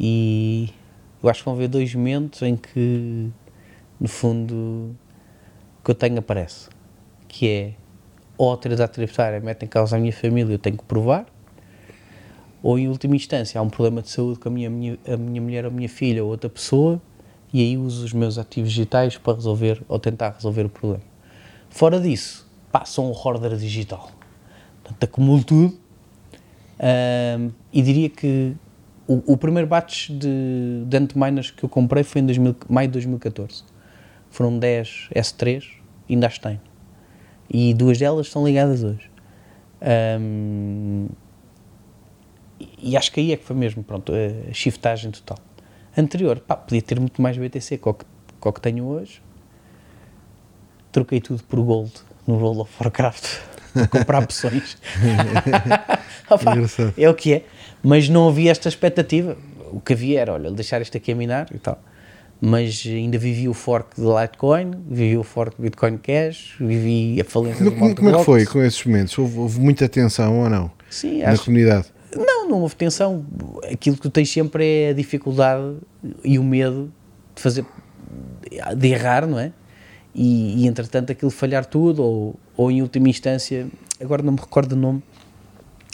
E 0.00 0.70
eu 1.22 1.28
acho 1.28 1.40
que 1.40 1.44
vão 1.44 1.52
haver 1.52 1.68
dois 1.68 1.94
momentos 1.94 2.40
em 2.40 2.56
que, 2.56 3.30
no 4.00 4.08
fundo, 4.08 4.54
o 4.54 5.84
que 5.84 5.90
eu 5.90 5.94
tenho 5.94 6.18
aparece. 6.18 6.74
Que 7.38 7.48
é, 7.48 7.72
ou 8.38 8.48
a 8.48 8.52
autoridade 8.52 8.92
tributária 8.92 9.38
mete 9.40 9.64
em 9.64 9.68
causa 9.68 9.94
a 9.96 9.98
minha 9.98 10.12
família, 10.12 10.54
eu 10.54 10.58
tenho 10.58 10.78
que 10.78 10.84
provar, 10.84 11.26
ou 12.62 12.78
em 12.78 12.88
última 12.88 13.14
instância 13.14 13.58
há 13.60 13.62
um 13.62 13.68
problema 13.68 14.00
de 14.00 14.08
saúde 14.08 14.38
com 14.38 14.48
a 14.48 14.52
minha, 14.52 14.70
minha- 14.70 14.98
a 15.06 15.18
minha 15.18 15.42
mulher 15.42 15.66
ou 15.66 15.70
a 15.70 15.74
minha 15.74 15.88
filha 15.88 16.24
ou 16.24 16.30
outra 16.30 16.48
pessoa, 16.48 16.98
e 17.52 17.60
aí 17.60 17.76
uso 17.76 18.06
os 18.06 18.14
meus 18.14 18.38
ativos 18.38 18.70
digitais 18.70 19.18
para 19.18 19.34
resolver 19.34 19.82
ou 19.86 19.98
tentar 19.98 20.30
resolver 20.30 20.64
o 20.64 20.70
problema. 20.70 21.02
Fora 21.68 22.00
disso, 22.00 22.48
pá, 22.72 22.86
sou 22.86 23.06
um 23.06 23.12
hoarder 23.12 23.54
digital. 23.56 24.10
Portanto, 24.82 25.04
acumulo 25.04 25.44
tudo 25.44 25.78
e 27.70 27.82
diria 27.82 28.08
que 28.08 28.56
o, 29.06 29.34
o 29.34 29.36
primeiro 29.36 29.68
batch 29.68 30.08
de, 30.08 30.84
de 30.86 31.52
que 31.52 31.64
eu 31.64 31.68
comprei 31.68 32.02
foi 32.02 32.22
em 32.22 32.24
2000 32.24 32.56
maio 32.66 32.88
de 32.88 32.92
2014. 32.92 33.62
Foram 34.30 34.58
10 34.58 35.10
S3, 35.14 35.64
ainda 36.08 36.28
as 36.28 36.38
tenho. 36.38 36.60
E 37.48 37.72
duas 37.74 37.98
delas 37.98 38.26
estão 38.26 38.44
ligadas 38.44 38.82
hoje. 38.82 39.10
Ahm, 39.80 41.06
e- 42.78 42.96
acho 42.96 43.12
que 43.12 43.20
aí 43.20 43.32
é 43.32 43.36
que 43.36 43.44
foi 43.44 43.56
mesmo, 43.56 43.82
pronto, 43.82 44.12
a 44.12 44.52
shiftagem 44.52 45.10
total. 45.10 45.38
Anterior, 45.96 46.40
pá, 46.40 46.56
podia 46.56 46.82
ter 46.82 46.98
muito 47.00 47.20
mais 47.22 47.36
BTC 47.36 47.78
que 47.78 47.88
o 47.88 47.94
que, 47.94 48.04
que 48.40 48.52
que 48.52 48.60
tenho 48.60 48.84
hoje. 48.84 49.22
Troquei 50.92 51.20
tudo 51.20 51.42
por 51.44 51.60
gold 51.60 51.92
no 52.26 52.34
World 52.36 52.60
of 52.60 52.72
Warcraft. 52.80 53.40
para 53.76 53.86
comprar 53.88 54.22
opções. 54.22 54.78
Opa, 56.30 56.54
é 56.96 57.10
o 57.10 57.14
que 57.14 57.34
é. 57.34 57.44
Mas 57.82 58.08
não 58.08 58.28
havia 58.28 58.50
esta 58.50 58.68
expectativa. 58.68 59.36
O 59.70 59.80
que 59.80 59.92
havia 59.92 60.20
era, 60.20 60.32
olha, 60.32 60.50
deixar 60.50 60.80
isto 60.80 60.96
aqui 60.96 61.12
a 61.12 61.14
minar 61.14 61.48
e 61.54 61.58
tal. 61.58 61.78
Mas 62.40 62.82
ainda 62.86 63.16
vivi 63.18 63.48
o 63.48 63.54
fork 63.54 63.96
de 63.98 64.06
Litecoin, 64.06 64.72
vivi 64.88 65.16
o 65.16 65.22
fork 65.22 65.56
de 65.56 65.62
Bitcoin 65.62 65.96
Cash, 65.96 66.56
vivi 66.60 67.18
a 67.20 67.24
falência 67.24 67.64
do 67.64 67.72
Como, 67.72 67.86
Mt. 67.86 67.94
como 67.96 68.10
é 68.10 68.12
que 68.18 68.24
foi 68.24 68.44
com 68.46 68.62
esses 68.62 68.84
momentos? 68.84 69.16
Houve, 69.18 69.38
houve 69.38 69.58
muita 69.60 69.88
tensão 69.88 70.40
ou 70.40 70.50
não? 70.50 70.70
Sim, 70.90 71.22
Na 71.22 71.30
acho, 71.30 71.44
comunidade? 71.46 71.86
não, 72.14 72.46
não 72.48 72.60
houve 72.60 72.76
tensão. 72.76 73.24
Aquilo 73.72 73.96
que 73.96 74.02
tu 74.02 74.10
tens 74.10 74.30
sempre 74.30 74.64
é 74.66 74.88
a 74.90 74.92
dificuldade 74.92 75.76
e 76.22 76.38
o 76.38 76.44
medo 76.44 76.92
de 77.34 77.40
fazer, 77.42 77.64
de 78.76 78.88
errar, 78.88 79.26
não 79.26 79.38
é? 79.38 79.50
E, 80.14 80.62
e 80.62 80.66
entretanto 80.66 81.10
aquilo 81.12 81.30
falhar 81.30 81.64
tudo, 81.64 82.02
ou, 82.02 82.36
ou 82.56 82.70
em 82.70 82.82
última 82.82 83.08
instância, 83.08 83.66
agora 84.00 84.22
não 84.22 84.32
me 84.34 84.38
recordo 84.40 84.72
o 84.72 84.76
nome, 84.76 85.02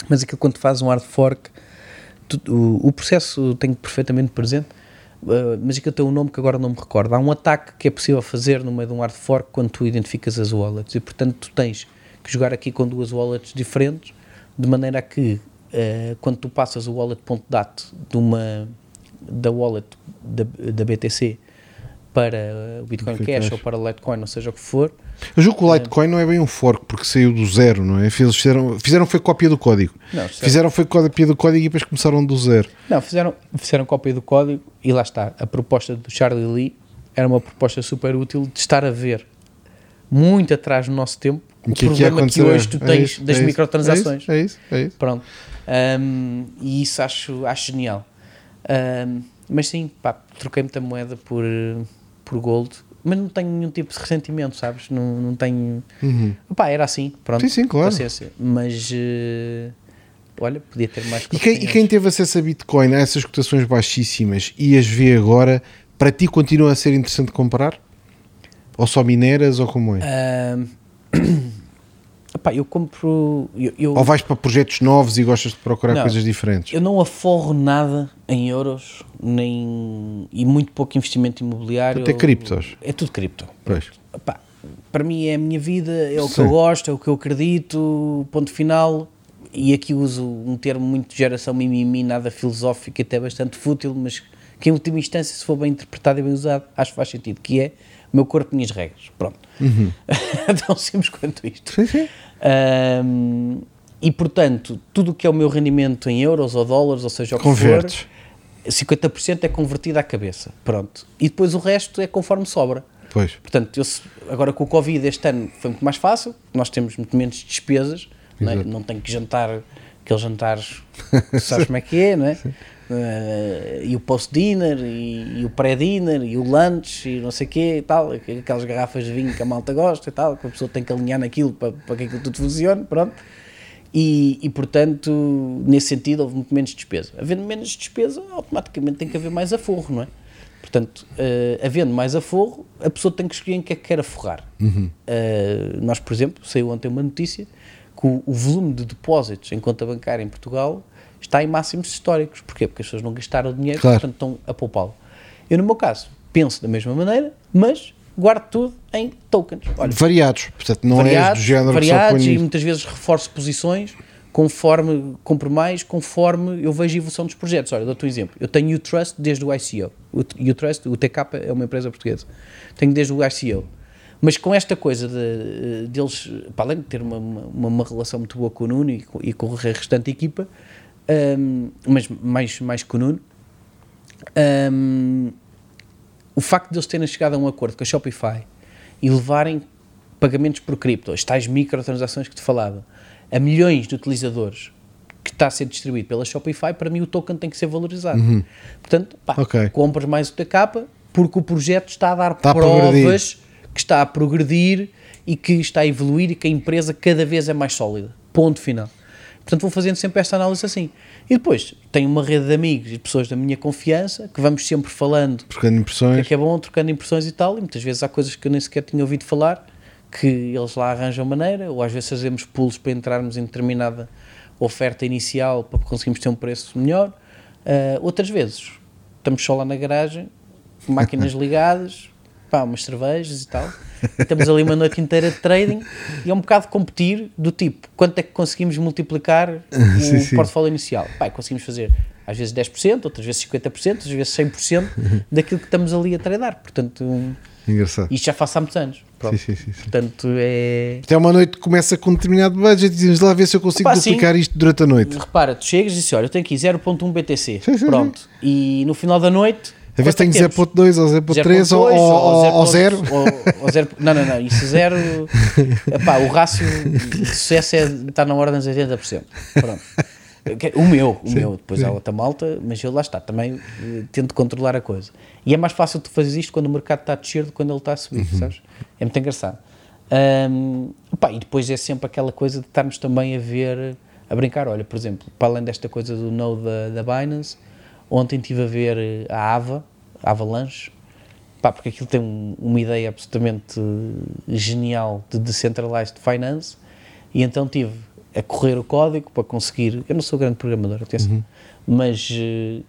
mas 0.08 0.22
aquilo 0.24 0.38
quando 0.38 0.58
fazes 0.58 0.82
um 0.82 0.88
hard 0.88 1.02
fork, 1.02 1.50
tu- 2.28 2.40
o, 2.52 2.88
o 2.88 2.92
processo 2.92 3.54
tenho 3.56 3.74
perfeitamente 3.76 4.30
presente, 4.32 4.66
uh, 5.22 5.58
mas 5.62 5.78
aquilo 5.78 5.92
tem 5.92 6.04
um 6.04 6.10
nome 6.10 6.30
que 6.30 6.40
agora 6.40 6.58
não 6.58 6.70
me 6.70 6.76
recordo. 6.76 7.14
Há 7.14 7.18
um 7.18 7.30
ataque 7.30 7.72
que 7.78 7.88
é 7.88 7.90
possível 7.90 8.22
fazer 8.22 8.62
no 8.62 8.72
meio 8.72 8.88
de 8.88 8.94
um 8.94 9.00
hard 9.00 9.12
fork 9.12 9.48
quando 9.52 9.70
tu 9.70 9.86
identificas 9.86 10.38
as 10.38 10.52
wallets, 10.52 10.94
e 10.94 11.00
portanto 11.00 11.34
tu 11.34 11.50
tens 11.50 11.86
que 12.22 12.32
jogar 12.32 12.52
aqui 12.52 12.70
com 12.70 12.86
duas 12.86 13.12
wallets 13.12 13.52
diferentes, 13.54 14.14
de 14.58 14.68
maneira 14.68 14.98
a 14.98 15.02
que 15.02 15.34
uh, 15.34 16.16
quando 16.20 16.36
tu 16.36 16.48
passas 16.48 16.86
o 16.86 16.92
wallet.dat 16.92 17.86
de 18.08 18.16
uma 18.16 18.68
da 19.20 19.50
wallet 19.50 19.86
da, 20.22 20.44
da 20.72 20.84
BTC 20.84 21.38
para 22.12 22.80
o 22.82 22.86
Bitcoin 22.86 23.16
Cash 23.16 23.26
Cash. 23.26 23.52
ou 23.52 23.58
para 23.58 23.78
o 23.78 23.86
Litecoin, 23.86 24.20
ou 24.20 24.26
seja 24.26 24.50
o 24.50 24.52
que 24.52 24.60
for, 24.60 24.92
Eu 25.36 25.42
julgo 25.42 25.58
que 25.58 25.64
o 25.64 25.74
Litecoin 25.74 26.08
não 26.08 26.18
é 26.18 26.26
bem 26.26 26.38
um 26.40 26.46
fork, 26.46 26.84
porque 26.86 27.04
saiu 27.04 27.32
do 27.32 27.44
zero, 27.46 27.84
não 27.84 27.98
é? 27.98 28.10
Fizeram, 28.10 28.78
fizeram 28.78 29.06
foi 29.06 29.20
cópia 29.20 29.48
do 29.48 29.58
código. 29.58 29.94
Não, 30.12 30.28
fizeram 30.28 30.70
foi 30.70 30.84
cópia 30.84 31.26
do 31.26 31.36
código 31.36 31.60
e 31.60 31.68
depois 31.68 31.84
começaram 31.84 32.24
do 32.24 32.36
zero. 32.36 32.68
Não, 32.88 33.00
fizeram, 33.00 33.34
fizeram 33.56 33.84
cópia 33.84 34.14
do 34.14 34.22
código 34.22 34.62
e 34.82 34.92
lá 34.92 35.02
está. 35.02 35.32
A 35.38 35.46
proposta 35.46 35.96
do 35.96 36.10
Charlie 36.10 36.46
Lee 36.46 36.76
era 37.14 37.26
uma 37.26 37.40
proposta 37.40 37.82
super 37.82 38.14
útil 38.16 38.50
de 38.52 38.60
estar 38.60 38.84
a 38.84 38.90
ver 38.90 39.26
muito 40.10 40.52
atrás 40.52 40.88
no 40.88 40.94
nosso 40.94 41.18
tempo 41.18 41.42
o, 41.66 41.72
que 41.72 41.86
é 41.86 41.88
que 41.88 41.94
problema 41.94 42.26
que, 42.26 42.42
hoje 42.42 42.68
tu 42.68 42.76
É 42.82 42.86
tens 42.86 43.10
isso, 43.12 43.24
das 43.24 43.36
é 43.36 43.38
isso, 43.38 43.46
microtransações. 43.46 44.28
É 44.28 44.40
isso, 44.40 44.58
é 44.70 44.82
isso. 44.82 44.96
Pronto. 44.98 45.24
Um, 46.00 46.46
e 46.60 46.82
isso 46.82 47.00
acho, 47.02 47.46
acho 47.46 47.72
genial. 47.72 48.06
Um, 48.68 49.22
mas 49.48 49.68
sim, 49.68 49.90
pá, 50.02 50.12
troquei 50.38 50.62
muita 50.62 50.80
moeda 50.80 51.16
por, 51.16 51.44
por 52.24 52.40
gold. 52.40 52.70
Mas 53.04 53.18
não 53.18 53.28
tenho 53.28 53.48
nenhum 53.48 53.70
tipo 53.70 53.92
de 53.92 53.98
ressentimento, 53.98 54.56
sabes? 54.56 54.88
Não, 54.90 55.20
não 55.20 55.34
tenho. 55.34 55.82
Uhum. 56.02 56.34
Opá, 56.48 56.68
era 56.68 56.84
assim, 56.84 57.12
pronto. 57.24 57.40
Sim, 57.42 57.48
sim, 57.48 57.68
claro. 57.68 57.90
Paciência. 57.90 58.32
Mas. 58.38 58.90
Uh, 58.90 59.72
olha, 60.40 60.60
podia 60.60 60.88
ter 60.88 61.04
mais 61.06 61.28
e 61.32 61.38
quem, 61.38 61.64
e 61.64 61.66
quem 61.66 61.86
teve 61.86 62.08
acesso 62.08 62.38
a 62.38 62.42
Bitcoin 62.42 62.94
a 62.94 62.98
essas 62.98 63.24
cotações 63.24 63.64
baixíssimas 63.64 64.54
e 64.58 64.76
as 64.76 64.86
vê 64.86 65.16
agora, 65.16 65.62
para 65.98 66.10
ti 66.10 66.26
continua 66.26 66.72
a 66.72 66.74
ser 66.74 66.92
interessante 66.94 67.32
comprar? 67.32 67.80
Ou 68.76 68.86
só 68.86 69.04
mineras 69.04 69.58
ou 69.58 69.66
como 69.66 69.96
é? 69.96 70.00
Uh... 70.56 71.52
Epá, 72.34 72.54
eu 72.54 72.64
compro. 72.64 73.48
Eu, 73.54 73.72
eu, 73.78 73.94
Ou 73.94 74.04
vais 74.04 74.22
para 74.22 74.34
projetos 74.34 74.80
novos 74.80 75.18
e 75.18 75.24
gostas 75.24 75.52
de 75.52 75.58
procurar 75.58 75.94
não, 75.94 76.02
coisas 76.02 76.24
diferentes? 76.24 76.72
Eu 76.72 76.80
não 76.80 77.00
aforro 77.00 77.52
nada 77.52 78.10
em 78.26 78.48
euros, 78.48 79.02
nem 79.22 80.28
e 80.32 80.46
muito 80.46 80.72
pouco 80.72 80.96
investimento 80.96 81.44
imobiliário. 81.44 82.02
Até 82.02 82.12
criptos. 82.12 82.76
É 82.80 82.92
tudo 82.92 83.12
cripto. 83.12 83.46
Pois. 83.64 83.90
Epá, 84.14 84.40
para 84.90 85.04
mim 85.04 85.26
é 85.26 85.34
a 85.34 85.38
minha 85.38 85.60
vida, 85.60 85.92
é 85.92 86.20
o 86.20 86.28
Sim. 86.28 86.34
que 86.34 86.40
eu 86.40 86.48
gosto, 86.48 86.90
é 86.90 86.94
o 86.94 86.98
que 86.98 87.08
eu 87.08 87.14
acredito, 87.14 88.26
ponto 88.30 88.50
final. 88.50 89.08
E 89.52 89.74
aqui 89.74 89.92
uso 89.92 90.24
um 90.24 90.56
termo 90.56 90.86
muito 90.86 91.10
de 91.10 91.18
geração 91.18 91.52
mimimi, 91.52 92.02
nada 92.02 92.30
filosófico, 92.30 93.02
até 93.02 93.20
bastante 93.20 93.58
fútil, 93.58 93.94
mas 93.94 94.22
que 94.58 94.70
em 94.70 94.72
última 94.72 94.98
instância, 94.98 95.36
se 95.36 95.44
for 95.44 95.56
bem 95.56 95.72
interpretado 95.72 96.20
e 96.20 96.22
bem 96.22 96.32
usado, 96.32 96.64
acho 96.74 96.92
que 96.92 96.96
faz 96.96 97.10
sentido, 97.10 97.40
que 97.42 97.60
é 97.60 97.72
meu 98.12 98.26
corpo, 98.26 98.54
minhas 98.54 98.70
regras. 98.70 99.10
Pronto. 99.18 99.38
Uhum. 99.60 99.92
Tão 100.66 100.76
simples 100.76 101.08
quanto 101.08 101.46
isto. 101.46 101.72
Sim, 101.72 101.86
sim. 101.86 102.08
Um, 103.04 103.60
e 104.00 104.10
portanto, 104.10 104.80
tudo 104.92 105.12
o 105.12 105.14
que 105.14 105.26
é 105.26 105.30
o 105.30 105.32
meu 105.32 105.48
rendimento 105.48 106.10
em 106.10 106.22
euros 106.22 106.54
ou 106.54 106.64
dólares, 106.64 107.04
ou 107.04 107.10
seja, 107.10 107.36
o 107.36 107.38
que 107.38 107.44
Convertes. 107.44 108.06
for, 108.64 108.70
50% 108.70 109.44
é 109.44 109.48
convertido 109.48 109.98
à 109.98 110.02
cabeça. 110.02 110.52
Pronto. 110.64 111.06
E 111.18 111.28
depois 111.28 111.54
o 111.54 111.58
resto 111.58 112.00
é 112.00 112.06
conforme 112.06 112.44
sobra. 112.46 112.84
Pois. 113.10 113.32
Portanto, 113.36 113.78
eu, 113.78 113.84
agora 114.30 114.52
com 114.52 114.64
o 114.64 114.66
Covid 114.66 115.06
este 115.06 115.28
ano 115.28 115.50
foi 115.60 115.70
muito 115.70 115.84
mais 115.84 115.96
fácil, 115.96 116.34
nós 116.54 116.70
temos 116.70 116.96
muito 116.96 117.16
menos 117.16 117.36
despesas, 117.36 118.08
não, 118.40 118.52
é? 118.52 118.64
não 118.64 118.82
tenho 118.82 119.00
que 119.00 119.12
jantar 119.12 119.60
aqueles 120.02 120.22
jantares, 120.22 120.82
sabes 121.40 121.66
como 121.66 121.76
é 121.76 121.80
que 121.80 122.00
é, 122.00 122.16
não 122.16 122.26
é? 122.26 122.38
Uh, 122.92 123.84
e 123.84 123.96
o 123.96 124.00
post-dinner, 124.00 124.78
e, 124.78 125.40
e, 125.40 125.44
o 125.44 125.50
pré-dinner, 125.50 126.22
e 126.22 126.36
o 126.36 126.42
lunch, 126.42 127.08
e 127.08 127.20
não 127.20 127.30
sei 127.30 127.46
o 127.46 127.50
quê, 127.50 127.76
e 127.78 127.82
tal, 127.82 128.12
aquelas 128.12 128.64
garrafas 128.64 129.04
de 129.04 129.12
vinho 129.12 129.34
que 129.34 129.42
a 129.42 129.46
malta 129.46 129.72
gosta 129.72 130.08
e 130.08 130.12
tal, 130.12 130.36
que 130.36 130.46
a 130.46 130.50
pessoa 130.50 130.68
tem 130.68 130.84
que 130.84 130.92
alinhar 130.92 131.18
naquilo 131.18 131.52
para, 131.52 131.72
para 131.72 131.96
que 131.96 132.04
aquilo 132.04 132.22
tudo 132.22 132.36
funcione, 132.36 132.84
pronto. 132.84 133.14
E, 133.94 134.38
e, 134.42 134.48
portanto, 134.48 135.10
nesse 135.66 135.88
sentido, 135.88 136.20
houve 136.20 136.34
muito 136.34 136.54
menos 136.54 136.74
despesa. 136.74 137.12
Havendo 137.18 137.42
menos 137.42 137.68
despesa, 137.76 138.22
automaticamente 138.30 138.98
tem 138.98 139.08
que 139.08 139.16
haver 139.16 139.30
mais 139.30 139.52
aforro, 139.52 139.94
não 139.94 140.02
é? 140.02 140.08
Portanto, 140.60 141.06
uh, 141.12 141.66
havendo 141.66 141.92
mais 141.92 142.14
aforro, 142.14 142.64
a 142.80 142.88
pessoa 142.88 143.12
tem 143.12 143.28
que 143.28 143.34
escolher 143.34 143.56
em 143.56 143.62
que 143.62 143.72
é 143.72 143.76
que 143.76 143.82
quer 143.82 144.00
aforrar. 144.00 144.48
Uhum. 144.60 144.90
Uh, 145.06 145.84
nós, 145.84 145.98
por 145.98 146.12
exemplo, 146.14 146.44
saiu 146.46 146.70
ontem 146.70 146.88
uma 146.88 147.02
notícia 147.02 147.46
que 148.00 148.06
o, 148.06 148.22
o 148.24 148.32
volume 148.32 148.72
de 148.72 148.86
depósitos 148.86 149.52
em 149.52 149.60
conta 149.60 149.84
bancária 149.84 150.22
em 150.22 150.28
Portugal 150.28 150.82
está 151.26 151.42
em 151.42 151.46
máximos 151.46 151.88
históricos. 151.88 152.40
Porquê? 152.40 152.66
Porque 152.66 152.82
as 152.82 152.86
pessoas 152.86 153.02
não 153.02 153.12
gastaram 153.12 153.52
dinheiro, 153.52 153.80
claro. 153.80 154.00
portanto 154.00 154.14
estão 154.14 154.38
a 154.46 154.54
poupá-lo. 154.54 154.94
Eu, 155.48 155.58
no 155.58 155.64
meu 155.64 155.74
caso, 155.74 156.08
penso 156.32 156.62
da 156.62 156.68
mesma 156.68 156.94
maneira, 156.94 157.32
mas 157.52 157.94
guardo 158.16 158.48
tudo 158.48 158.74
em 158.92 159.12
tokens. 159.30 159.64
Olha, 159.76 159.92
variados, 159.92 160.50
portanto 160.56 160.86
não 160.86 160.96
variados, 160.96 161.38
é 161.38 161.42
do 161.42 161.46
género 161.46 161.72
variados 161.72 162.26
e 162.26 162.38
muitas 162.38 162.62
vezes 162.62 162.84
reforço 162.84 163.30
posições 163.30 163.94
conforme 164.32 165.14
compro 165.22 165.50
mais, 165.50 165.82
conforme 165.82 166.64
eu 166.64 166.72
vejo 166.72 166.94
a 166.94 166.96
evolução 166.96 167.26
dos 167.26 167.34
projetos. 167.34 167.70
Olha, 167.72 167.84
dou-te 167.84 168.04
um 168.04 168.08
exemplo. 168.08 168.36
Eu 168.40 168.48
tenho 168.48 168.74
o 168.74 168.78
Trust 168.78 169.20
desde 169.20 169.44
o 169.44 169.52
ICO. 169.54 169.92
O, 170.10 170.20
o 170.20 170.54
Trust, 170.54 170.88
o 170.88 170.96
TK 170.96 171.46
é 171.46 171.52
uma 171.52 171.64
empresa 171.64 171.90
portuguesa. 171.90 172.26
Tenho 172.76 172.92
desde 172.92 173.12
o 173.12 173.18
ICO. 173.22 173.64
Mas 174.22 174.38
com 174.38 174.54
esta 174.54 174.74
coisa 174.74 175.08
de, 175.08 175.88
deles, 175.88 176.30
para 176.56 176.66
além 176.66 176.78
de 176.78 176.84
ter 176.84 177.02
uma, 177.02 177.18
uma, 177.18 177.68
uma 177.68 177.84
relação 177.84 178.20
muito 178.20 178.38
boa 178.38 178.50
com 178.50 178.64
o 178.64 178.68
Nuno 178.68 178.90
e 178.90 179.02
com, 179.02 179.18
e 179.20 179.32
com 179.32 179.52
a 179.52 179.56
restante 179.58 180.10
equipa, 180.10 180.48
um, 181.08 181.70
mas 181.86 182.08
mais, 182.08 182.60
mais 182.60 182.82
que 182.82 182.96
o 182.96 182.98
Nuno, 182.98 183.20
um, 184.72 185.32
o 186.34 186.40
facto 186.40 186.70
de 186.70 186.76
eles 186.76 186.86
terem 186.86 187.06
chegado 187.06 187.34
a 187.34 187.38
um 187.38 187.46
acordo 187.46 187.76
com 187.76 187.82
a 187.82 187.86
Shopify 187.86 188.46
e 189.00 189.10
levarem 189.10 189.62
pagamentos 190.20 190.60
por 190.60 190.76
cripto, 190.76 191.12
as 191.12 191.24
tais 191.24 191.46
microtransações 191.46 192.28
que 192.28 192.34
te 192.34 192.42
falava, 192.42 192.86
a 193.30 193.38
milhões 193.38 193.86
de 193.86 193.94
utilizadores 193.94 194.70
que 195.24 195.30
está 195.30 195.46
a 195.46 195.50
ser 195.50 195.66
distribuído 195.66 196.08
pela 196.08 196.24
Shopify, 196.24 196.72
para 196.72 196.90
mim 196.90 197.00
o 197.00 197.06
token 197.06 197.36
tem 197.36 197.50
que 197.50 197.56
ser 197.56 197.66
valorizado. 197.66 198.18
Uhum. 198.18 198.42
Portanto, 198.80 199.16
pá, 199.24 199.34
okay. 199.38 199.68
compras 199.70 200.04
mais 200.04 200.28
o 200.28 200.32
TK 200.32 200.86
porque 201.12 201.38
o 201.38 201.42
projeto 201.42 201.88
está 201.88 202.12
a 202.12 202.14
dar 202.14 202.32
está 202.32 202.54
provas 202.54 203.38
a 203.38 203.68
que 203.72 203.80
está 203.80 204.02
a 204.02 204.06
progredir 204.06 204.90
e 205.26 205.36
que 205.36 205.54
está 205.54 205.80
a 205.80 205.86
evoluir 205.86 206.30
e 206.30 206.34
que 206.34 206.46
a 206.46 206.50
empresa 206.50 206.92
cada 206.92 207.24
vez 207.24 207.48
é 207.48 207.52
mais 207.52 207.74
sólida. 207.74 208.14
Ponto 208.32 208.60
final. 208.60 208.88
Portanto, 209.44 209.62
vou 209.62 209.70
fazendo 209.70 209.96
sempre 209.96 210.20
esta 210.20 210.36
análise 210.36 210.64
assim. 210.64 210.90
E 211.28 211.34
depois, 211.34 211.74
tenho 211.90 212.08
uma 212.08 212.22
rede 212.24 212.46
de 212.46 212.54
amigos 212.54 212.92
e 212.92 212.98
pessoas 212.98 213.28
da 213.28 213.36
minha 213.36 213.56
confiança 213.56 214.30
que 214.32 214.40
vamos 214.40 214.66
sempre 214.66 214.90
falando. 214.90 215.44
Trocando 215.44 215.78
impressões. 215.78 216.14
Que 216.14 216.20
é, 216.20 216.24
que 216.24 216.34
é 216.34 216.36
bom, 216.36 216.58
trocando 216.58 216.90
impressões 216.90 217.26
e 217.26 217.32
tal. 217.32 217.56
E 217.58 217.60
muitas 217.60 217.82
vezes 217.82 218.02
há 218.02 218.08
coisas 218.08 218.36
que 218.36 218.46
eu 218.46 218.52
nem 218.52 218.60
sequer 218.60 218.82
tinha 218.82 219.02
ouvido 219.02 219.24
falar, 219.24 219.66
que 220.10 220.26
eles 220.26 220.74
lá 220.76 220.92
arranjam 220.92 221.24
maneira, 221.24 221.70
ou 221.70 221.82
às 221.82 221.92
vezes 221.92 222.08
fazemos 222.08 222.44
pulos 222.44 222.78
para 222.78 222.92
entrarmos 222.92 223.36
em 223.36 223.44
determinada 223.44 224.08
oferta 224.58 225.04
inicial 225.04 225.64
para 225.64 225.78
conseguirmos 225.80 226.20
ter 226.20 226.28
um 226.28 226.34
preço 226.34 226.78
melhor. 226.78 227.08
Uh, 227.64 227.98
outras 228.00 228.28
vezes, 228.28 228.70
estamos 229.18 229.44
só 229.44 229.56
lá 229.56 229.64
na 229.64 229.74
garagem, 229.74 230.28
máquinas 230.86 231.32
ligadas, 231.34 232.11
pá, 232.52 232.62
umas 232.62 232.84
cervejas 232.84 233.42
e 233.42 233.48
tal. 233.48 233.66
E 234.18 234.22
estamos 234.22 234.46
ali 234.46 234.62
uma 234.62 234.76
noite 234.76 235.00
inteira 235.00 235.30
de 235.30 235.38
trading 235.38 235.80
e 236.26 236.30
é 236.30 236.34
um 236.34 236.40
bocado 236.40 236.68
competir 236.68 237.30
do 237.38 237.50
tipo, 237.50 237.88
quanto 237.96 238.18
é 238.18 238.22
que 238.22 238.30
conseguimos 238.30 238.76
multiplicar 238.76 239.48
o 239.72 240.00
sim, 240.00 240.20
sim. 240.20 240.36
portfólio 240.36 240.68
inicial? 240.68 241.06
Pá, 241.18 241.30
conseguimos 241.30 241.62
fazer 241.64 241.90
às 242.26 242.36
vezes 242.36 242.52
10%, 242.52 243.06
outras 243.06 243.24
vezes 243.24 243.42
50%, 243.46 243.88
outras 243.88 244.10
vezes 244.10 244.36
100% 244.36 244.84
daquilo 245.32 245.58
que 245.58 245.66
estamos 245.66 245.94
ali 245.94 246.14
a 246.14 246.18
tradar. 246.18 246.56
Portanto, 246.56 247.34
Engraçado. 247.66 248.08
isto 248.10 248.24
já 248.26 248.34
faço 248.34 248.58
há 248.58 248.60
muitos 248.60 248.76
anos. 248.76 249.02
Sim, 249.30 249.38
sim, 249.38 249.54
sim, 249.54 249.70
Portanto, 249.70 250.28
é. 250.36 251.00
Até 251.02 251.16
uma 251.16 251.32
noite 251.32 251.56
começa 251.56 251.96
com 251.96 252.10
um 252.10 252.14
determinado 252.14 252.56
budget 252.56 252.86
e 252.86 252.90
dizemos 252.90 253.20
lá 253.20 253.32
ver 253.32 253.46
se 253.46 253.56
eu 253.56 253.60
consigo 253.60 253.88
Opa, 253.88 253.96
duplicar 253.96 254.34
sim, 254.34 254.40
isto 254.40 254.58
durante 254.58 254.82
a 254.82 254.86
noite. 254.86 255.16
Repara, 255.16 255.54
tu 255.54 255.64
chegas 255.64 255.92
e 255.92 255.94
dizes: 255.94 256.12
Olha, 256.12 256.24
eu 256.24 256.28
tenho 256.28 256.44
aqui 256.44 256.56
0.1 256.56 257.12
BTC. 257.12 257.60
Pronto. 257.86 258.28
E 258.42 258.84
no 258.84 258.94
final 258.94 259.20
da 259.20 259.30
noite 259.30 259.72
ver 259.94 260.10
se 260.12 260.16
tem 260.16 260.30
0.2 260.30 260.98
ou 260.98 261.06
0.3 261.06 261.76
ou, 261.76 261.92
ou, 261.92 262.54
ou 262.54 262.66
0. 262.66 263.02
Não, 263.98 264.14
não, 264.14 264.24
não. 264.24 264.40
Isso 264.40 264.66
0. 264.66 264.96
o 264.96 266.32
rácio 266.32 266.66
de 266.88 267.26
sucesso 267.26 267.76
é, 267.76 267.84
está 267.84 268.24
na 268.24 268.34
ordem 268.34 268.58
dos 268.58 268.66
80%. 268.66 269.22
Pronto. 269.54 269.82
O 270.74 270.82
meu, 270.82 271.20
o 271.22 271.28
sim, 271.28 271.36
meu, 271.36 271.52
depois 271.52 271.80
sim. 271.80 271.86
há 271.86 271.90
outra 271.90 272.12
malta, 272.12 272.58
mas 272.60 272.82
eu 272.82 272.90
lá 272.90 273.00
está, 273.00 273.20
também 273.20 273.54
uh, 273.54 273.60
tento 274.10 274.34
controlar 274.34 274.74
a 274.74 274.80
coisa. 274.80 275.12
E 275.46 275.54
é 275.54 275.56
mais 275.56 275.72
fácil 275.72 276.00
tu 276.00 276.10
fazer 276.10 276.40
isto 276.40 276.52
quando 276.52 276.66
o 276.66 276.68
mercado 276.68 277.00
está 277.00 277.12
a 277.12 277.16
descer 277.16 277.44
do 277.44 277.50
que 277.50 277.52
quando 277.52 277.70
ele 277.70 277.78
está 277.78 277.92
a 277.92 277.96
subir, 277.96 278.26
uhum. 278.32 278.38
sabes? 278.38 278.60
É 278.98 279.04
muito 279.04 279.16
engraçado. 279.16 279.58
Um, 280.50 280.90
opa, 281.12 281.30
e 281.30 281.38
depois 281.38 281.70
é 281.70 281.76
sempre 281.76 282.06
aquela 282.06 282.32
coisa 282.32 282.60
de 282.60 282.66
estarmos 282.66 282.98
também 282.98 283.36
a 283.36 283.38
ver, 283.38 283.96
a 284.28 284.34
brincar. 284.34 284.66
Olha, 284.66 284.82
por 284.82 284.96
exemplo, 284.96 285.28
para 285.38 285.46
além 285.46 285.62
desta 285.62 285.88
coisa 285.88 286.16
do 286.16 286.30
node 286.30 286.62
da, 286.62 287.02
da 287.02 287.02
Binance, 287.02 287.56
Ontem 288.14 288.36
estive 288.36 288.64
a 288.64 288.66
ver 288.66 288.98
eh, 288.98 289.26
a 289.30 289.54
Ava, 289.54 289.82
a 290.22 290.32
Avalanche, 290.32 290.92
pá, 291.62 291.72
porque 291.72 291.88
aquilo 291.88 292.06
tem 292.06 292.20
um, 292.20 292.54
uma 292.58 292.78
ideia 292.78 293.08
absolutamente 293.08 293.80
genial 294.46 295.24
de 295.30 295.38
decentralized 295.38 296.18
finance, 296.18 296.76
e 297.32 297.42
então 297.42 297.66
tive 297.66 297.94
a 298.36 298.42
correr 298.42 298.76
o 298.76 298.84
código 298.84 299.30
para 299.30 299.42
conseguir. 299.42 300.04
Eu 300.06 300.14
não 300.14 300.20
sou 300.20 300.38
grande 300.38 300.56
programador, 300.56 301.02
atenção, 301.02 301.32
uhum. 301.32 301.42
mas 301.86 302.28
uh, 302.30 302.84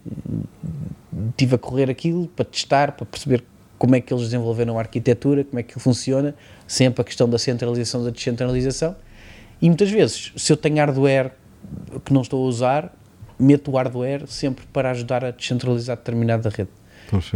tive 1.38 1.54
a 1.54 1.58
correr 1.58 1.88
aquilo 1.88 2.28
para 2.28 2.44
testar, 2.44 2.92
para 2.92 3.06
perceber 3.06 3.42
como 3.78 3.96
é 3.96 4.02
que 4.02 4.12
eles 4.12 4.24
desenvolveram 4.24 4.76
a 4.76 4.82
arquitetura, 4.82 5.42
como 5.42 5.58
é 5.58 5.62
que 5.62 5.80
funciona, 5.80 6.34
sempre 6.66 7.00
a 7.00 7.04
questão 7.04 7.26
da 7.26 7.38
centralização 7.38 8.04
da 8.04 8.10
descentralização. 8.10 8.94
E 9.62 9.68
muitas 9.68 9.90
vezes, 9.90 10.34
se 10.36 10.52
eu 10.52 10.56
tenho 10.58 10.76
hardware 10.76 11.32
que 12.04 12.12
não 12.12 12.20
estou 12.20 12.44
a 12.44 12.46
usar, 12.46 12.94
meto 13.38 13.70
o 13.70 13.76
hardware 13.76 14.26
sempre 14.26 14.64
para 14.72 14.90
ajudar 14.90 15.24
a 15.24 15.30
descentralizar 15.30 15.96
determinada 15.96 16.48
rede. 16.48 16.70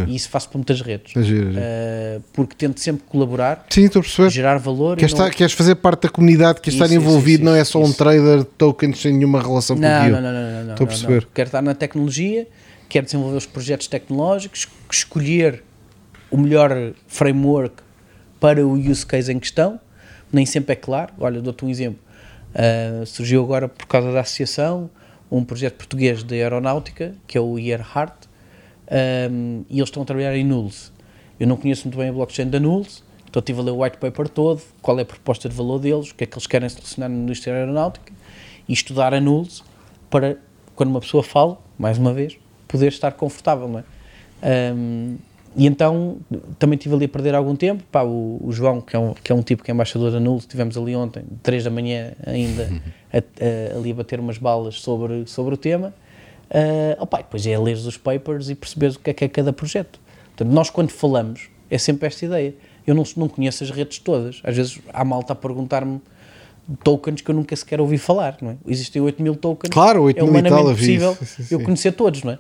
E 0.07 0.17
isso 0.17 0.29
faço 0.29 0.49
para 0.49 0.59
muitas 0.59 0.81
redes. 0.81 1.15
É 1.17 1.23
giro, 1.23 1.51
é 1.51 1.53
giro. 1.53 1.61
Uh, 1.61 2.23
porque 2.33 2.55
tento 2.57 2.81
sempre 2.81 3.05
colaborar, 3.07 3.67
sim, 3.69 3.85
estou 3.85 4.01
a 4.01 4.03
perceber. 4.03 4.31
gerar 4.31 4.59
valor. 4.59 4.97
Queres, 4.97 5.13
não... 5.13 5.27
estar, 5.27 5.37
queres 5.37 5.53
fazer 5.53 5.75
parte 5.77 6.03
da 6.03 6.09
comunidade, 6.09 6.61
queres 6.61 6.75
isso, 6.75 6.85
estar 6.85 6.95
envolvido, 6.95 7.43
isso, 7.43 7.45
não 7.45 7.55
é 7.55 7.65
só 7.65 7.81
isso. 7.81 7.91
um 7.91 7.93
trader 7.93 8.39
de 8.39 8.45
tokens 8.45 9.01
sem 9.01 9.13
nenhuma 9.13 9.41
relação 9.41 9.77
não, 9.77 9.89
com 9.89 10.07
o 10.07 10.11
não, 10.11 10.21
não, 10.21 10.33
não, 10.33 10.65
não, 10.65 10.71
Estou 10.73 10.85
a 10.85 10.89
perceber. 10.89 11.23
Não. 11.23 11.29
Quero 11.35 11.49
estar 11.49 11.63
na 11.63 11.75
tecnologia, 11.75 12.47
quero 12.89 13.05
desenvolver 13.05 13.37
os 13.37 13.47
projetos 13.47 13.87
tecnológicos, 13.87 14.67
escolher 14.91 15.63
o 16.31 16.37
melhor 16.37 16.93
framework 17.07 17.83
para 18.41 18.67
o 18.67 18.73
use 18.73 19.05
case 19.05 19.33
em 19.33 19.39
questão. 19.39 19.79
Nem 20.33 20.45
sempre 20.45 20.73
é 20.73 20.77
claro. 20.77 21.13
Olha, 21.19 21.41
dou-te 21.41 21.65
um 21.65 21.69
exemplo. 21.69 22.01
Uh, 22.51 23.07
surgiu 23.07 23.43
agora 23.43 23.69
por 23.69 23.87
causa 23.87 24.13
da 24.13 24.21
associação 24.21 24.91
um 25.31 25.45
projeto 25.45 25.77
português 25.77 26.23
de 26.23 26.35
aeronáutica, 26.35 27.15
que 27.27 27.37
é 27.37 27.41
o 27.41 27.59
Earhart, 27.59 28.27
um, 29.31 29.65
e 29.69 29.79
eles 29.79 29.89
estão 29.89 30.03
a 30.03 30.07
trabalhar 30.07 30.35
em 30.37 30.45
Nulls. 30.45 30.93
Eu 31.39 31.47
não 31.47 31.57
conheço 31.57 31.87
muito 31.87 31.99
bem 31.99 32.09
a 32.09 32.13
blockchain 32.13 32.49
da 32.49 32.59
Nulls, 32.59 33.05
então 33.29 33.41
estive 33.41 33.61
a 33.61 33.63
ler 33.63 33.71
o 33.73 33.83
white 33.83 33.99
paper 33.99 34.29
todo, 34.29 34.63
qual 34.81 34.99
é 34.99 35.03
a 35.03 35.05
proposta 35.05 35.49
de 35.49 35.55
valor 35.55 35.79
deles, 35.79 36.11
o 36.11 36.15
que 36.15 36.25
é 36.25 36.27
que 36.27 36.35
eles 36.35 36.47
querem 36.47 36.69
selecionar 36.69 37.11
na 37.11 37.17
indústria 37.17 37.55
aeronáutica 37.55 38.13
e 38.67 38.73
estudar 38.73 39.13
a 39.13 39.21
Nulls 39.21 39.63
para, 40.09 40.39
quando 40.75 40.91
uma 40.91 41.01
pessoa 41.01 41.23
fala, 41.23 41.59
mais 41.79 41.99
uma 41.99 42.13
vez, 42.13 42.39
poder 42.67 42.89
estar 42.89 43.13
confortável, 43.13 43.69
não 43.69 43.81
é? 43.81 44.73
Um, 44.75 45.19
e 45.57 45.67
então 45.67 46.19
também 46.59 46.77
estive 46.77 46.95
ali 46.95 47.05
a 47.07 47.09
perder 47.09 47.35
algum 47.35 47.57
tempo. 47.57 47.83
Pá, 47.91 48.03
o, 48.03 48.41
o, 48.43 48.53
João, 48.53 48.81
que 48.81 48.95
é, 48.95 48.99
um, 48.99 49.15
que 49.15 49.33
é 49.33 49.35
um 49.35 49.43
tipo 49.43 49.63
que 49.63 49.71
é 49.71 49.75
embaixador 49.75 50.11
da 50.11 50.21
NUL, 50.21 50.39
estivemos 50.39 50.77
ali 50.77 50.95
ontem, 50.95 51.25
3 51.43 51.65
da 51.65 51.71
manhã 51.71 52.13
ainda, 52.27 52.71
a, 53.13 53.19
a, 53.19 53.79
ali 53.79 53.91
a 53.91 53.95
bater 53.95 54.21
umas 54.21 54.39
balas 54.39 54.81
sobre, 54.81 55.27
sobre 55.27 55.55
o 55.55 55.57
tema. 55.57 55.95
Uh, 56.51 57.03
opa, 57.03 57.19
depois 57.19 57.47
é 57.47 57.59
ler 57.59 57.77
os 57.77 57.97
papers 57.97 58.49
e 58.49 58.55
perceber 58.55 58.89
o 58.89 58.99
que 58.99 59.11
é 59.11 59.15
que 59.15 59.25
é 59.25 59.29
cada 59.29 59.53
projeto. 59.53 60.01
Portanto, 60.29 60.53
nós 60.53 60.71
quando 60.71 60.91
falamos, 60.91 61.51
é 61.71 61.77
sempre 61.77 62.07
esta 62.07 62.25
ideia. 62.25 62.55
Eu 62.87 62.95
não, 62.95 63.05
não 63.17 63.29
conheço 63.29 63.63
as 63.65 63.71
redes 63.71 63.99
todas. 63.99 64.41
Às 64.43 64.57
vezes 64.57 64.79
há 64.93 65.05
malta 65.05 65.35
a 65.35 65.37
perguntar-me 65.37 66.01
tokens 66.83 67.21
que 67.21 67.31
eu 67.31 67.35
nunca 67.35 67.57
sequer 67.57 67.81
ouvi 67.81 67.97
falar, 67.97 68.37
não 68.43 68.51
é? 68.51 68.57
Existem 68.67 69.01
8 69.01 69.23
mil 69.23 69.35
tokens. 69.35 69.71
Claro, 69.71 70.03
8 70.03 70.19
é 70.19 70.23
mil 70.23 70.37
e 70.37 70.43
tal, 70.43 70.65
possível 70.65 71.17
sim, 71.25 71.43
sim, 71.43 71.55
eu 71.55 71.61
conhecer 71.61 71.93
todos, 71.93 72.23
não 72.23 72.33
é? 72.33 72.39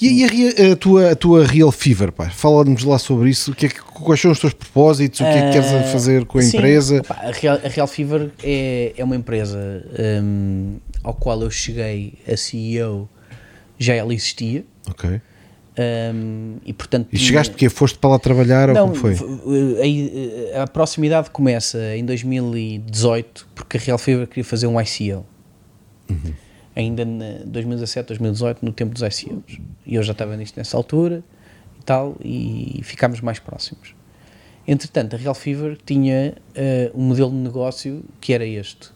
E, 0.00 0.24
e 0.24 0.68
a, 0.68 0.72
a, 0.72 0.76
tua, 0.76 1.10
a 1.10 1.16
tua 1.16 1.44
Real 1.44 1.70
Fever, 1.70 2.12
pá, 2.12 2.30
fala-nos 2.30 2.84
lá 2.84 2.98
sobre 2.98 3.30
isso, 3.30 3.52
o 3.52 3.54
que 3.54 3.66
é, 3.66 3.68
quais 3.68 4.20
são 4.20 4.30
os 4.30 4.38
teus 4.38 4.54
propósitos, 4.54 5.20
o 5.20 5.24
que 5.24 5.28
é 5.28 5.46
que 5.46 5.52
queres 5.52 5.72
ah, 5.72 5.82
fazer 5.84 6.24
com 6.24 6.38
a 6.38 6.42
sim, 6.42 6.56
empresa? 6.56 7.00
Opa, 7.00 7.14
a, 7.14 7.30
Real, 7.30 7.60
a 7.62 7.68
Real 7.68 7.86
Fever 7.86 8.30
é, 8.42 8.94
é 8.96 9.04
uma 9.04 9.16
empresa 9.16 9.84
um, 10.22 10.76
ao 11.02 11.14
qual 11.14 11.40
eu 11.42 11.50
cheguei 11.50 12.14
a 12.26 12.36
CEO, 12.36 13.08
já 13.78 13.94
ela 13.94 14.14
existia. 14.14 14.64
Ok. 14.88 15.20
Um, 15.78 16.56
e 16.64 16.72
portanto 16.72 17.08
e 17.12 17.18
chegaste 17.18 17.50
porque 17.50 17.68
foste 17.68 17.98
para 17.98 18.08
lá 18.08 18.18
trabalhar 18.18 18.68
não, 18.68 18.88
ou 18.88 18.94
como 18.94 18.94
foi? 18.94 19.14
A, 20.54 20.62
a, 20.62 20.66
proximidade 20.66 21.28
começa 21.28 21.94
em 21.94 22.02
2018 22.02 23.46
porque 23.54 23.76
a 23.76 23.80
Real 23.80 23.98
Fever 23.98 24.26
queria 24.26 24.42
fazer 24.42 24.66
um 24.68 24.80
ICO 24.80 25.26
uhum. 26.08 26.32
ainda 26.74 27.02
em 27.02 27.18
2017, 27.44 28.08
2018 28.08 28.64
no 28.64 28.72
tempo 28.72 28.94
dos 28.94 29.02
ICOs 29.02 29.58
e 29.84 29.96
eu 29.96 30.02
já 30.02 30.12
estava 30.12 30.34
nisto 30.34 30.56
nessa 30.56 30.78
altura 30.78 31.22
e 31.78 31.84
tal 31.84 32.16
e 32.24 32.80
ficámos 32.82 33.20
mais 33.20 33.38
próximos 33.38 33.94
entretanto 34.66 35.14
a 35.14 35.18
Real 35.18 35.34
Fever 35.34 35.76
tinha 35.84 36.36
uh, 36.56 36.98
um 36.98 37.02
modelo 37.08 37.30
de 37.30 37.36
negócio 37.36 38.02
que 38.18 38.32
era 38.32 38.46
este 38.46 38.88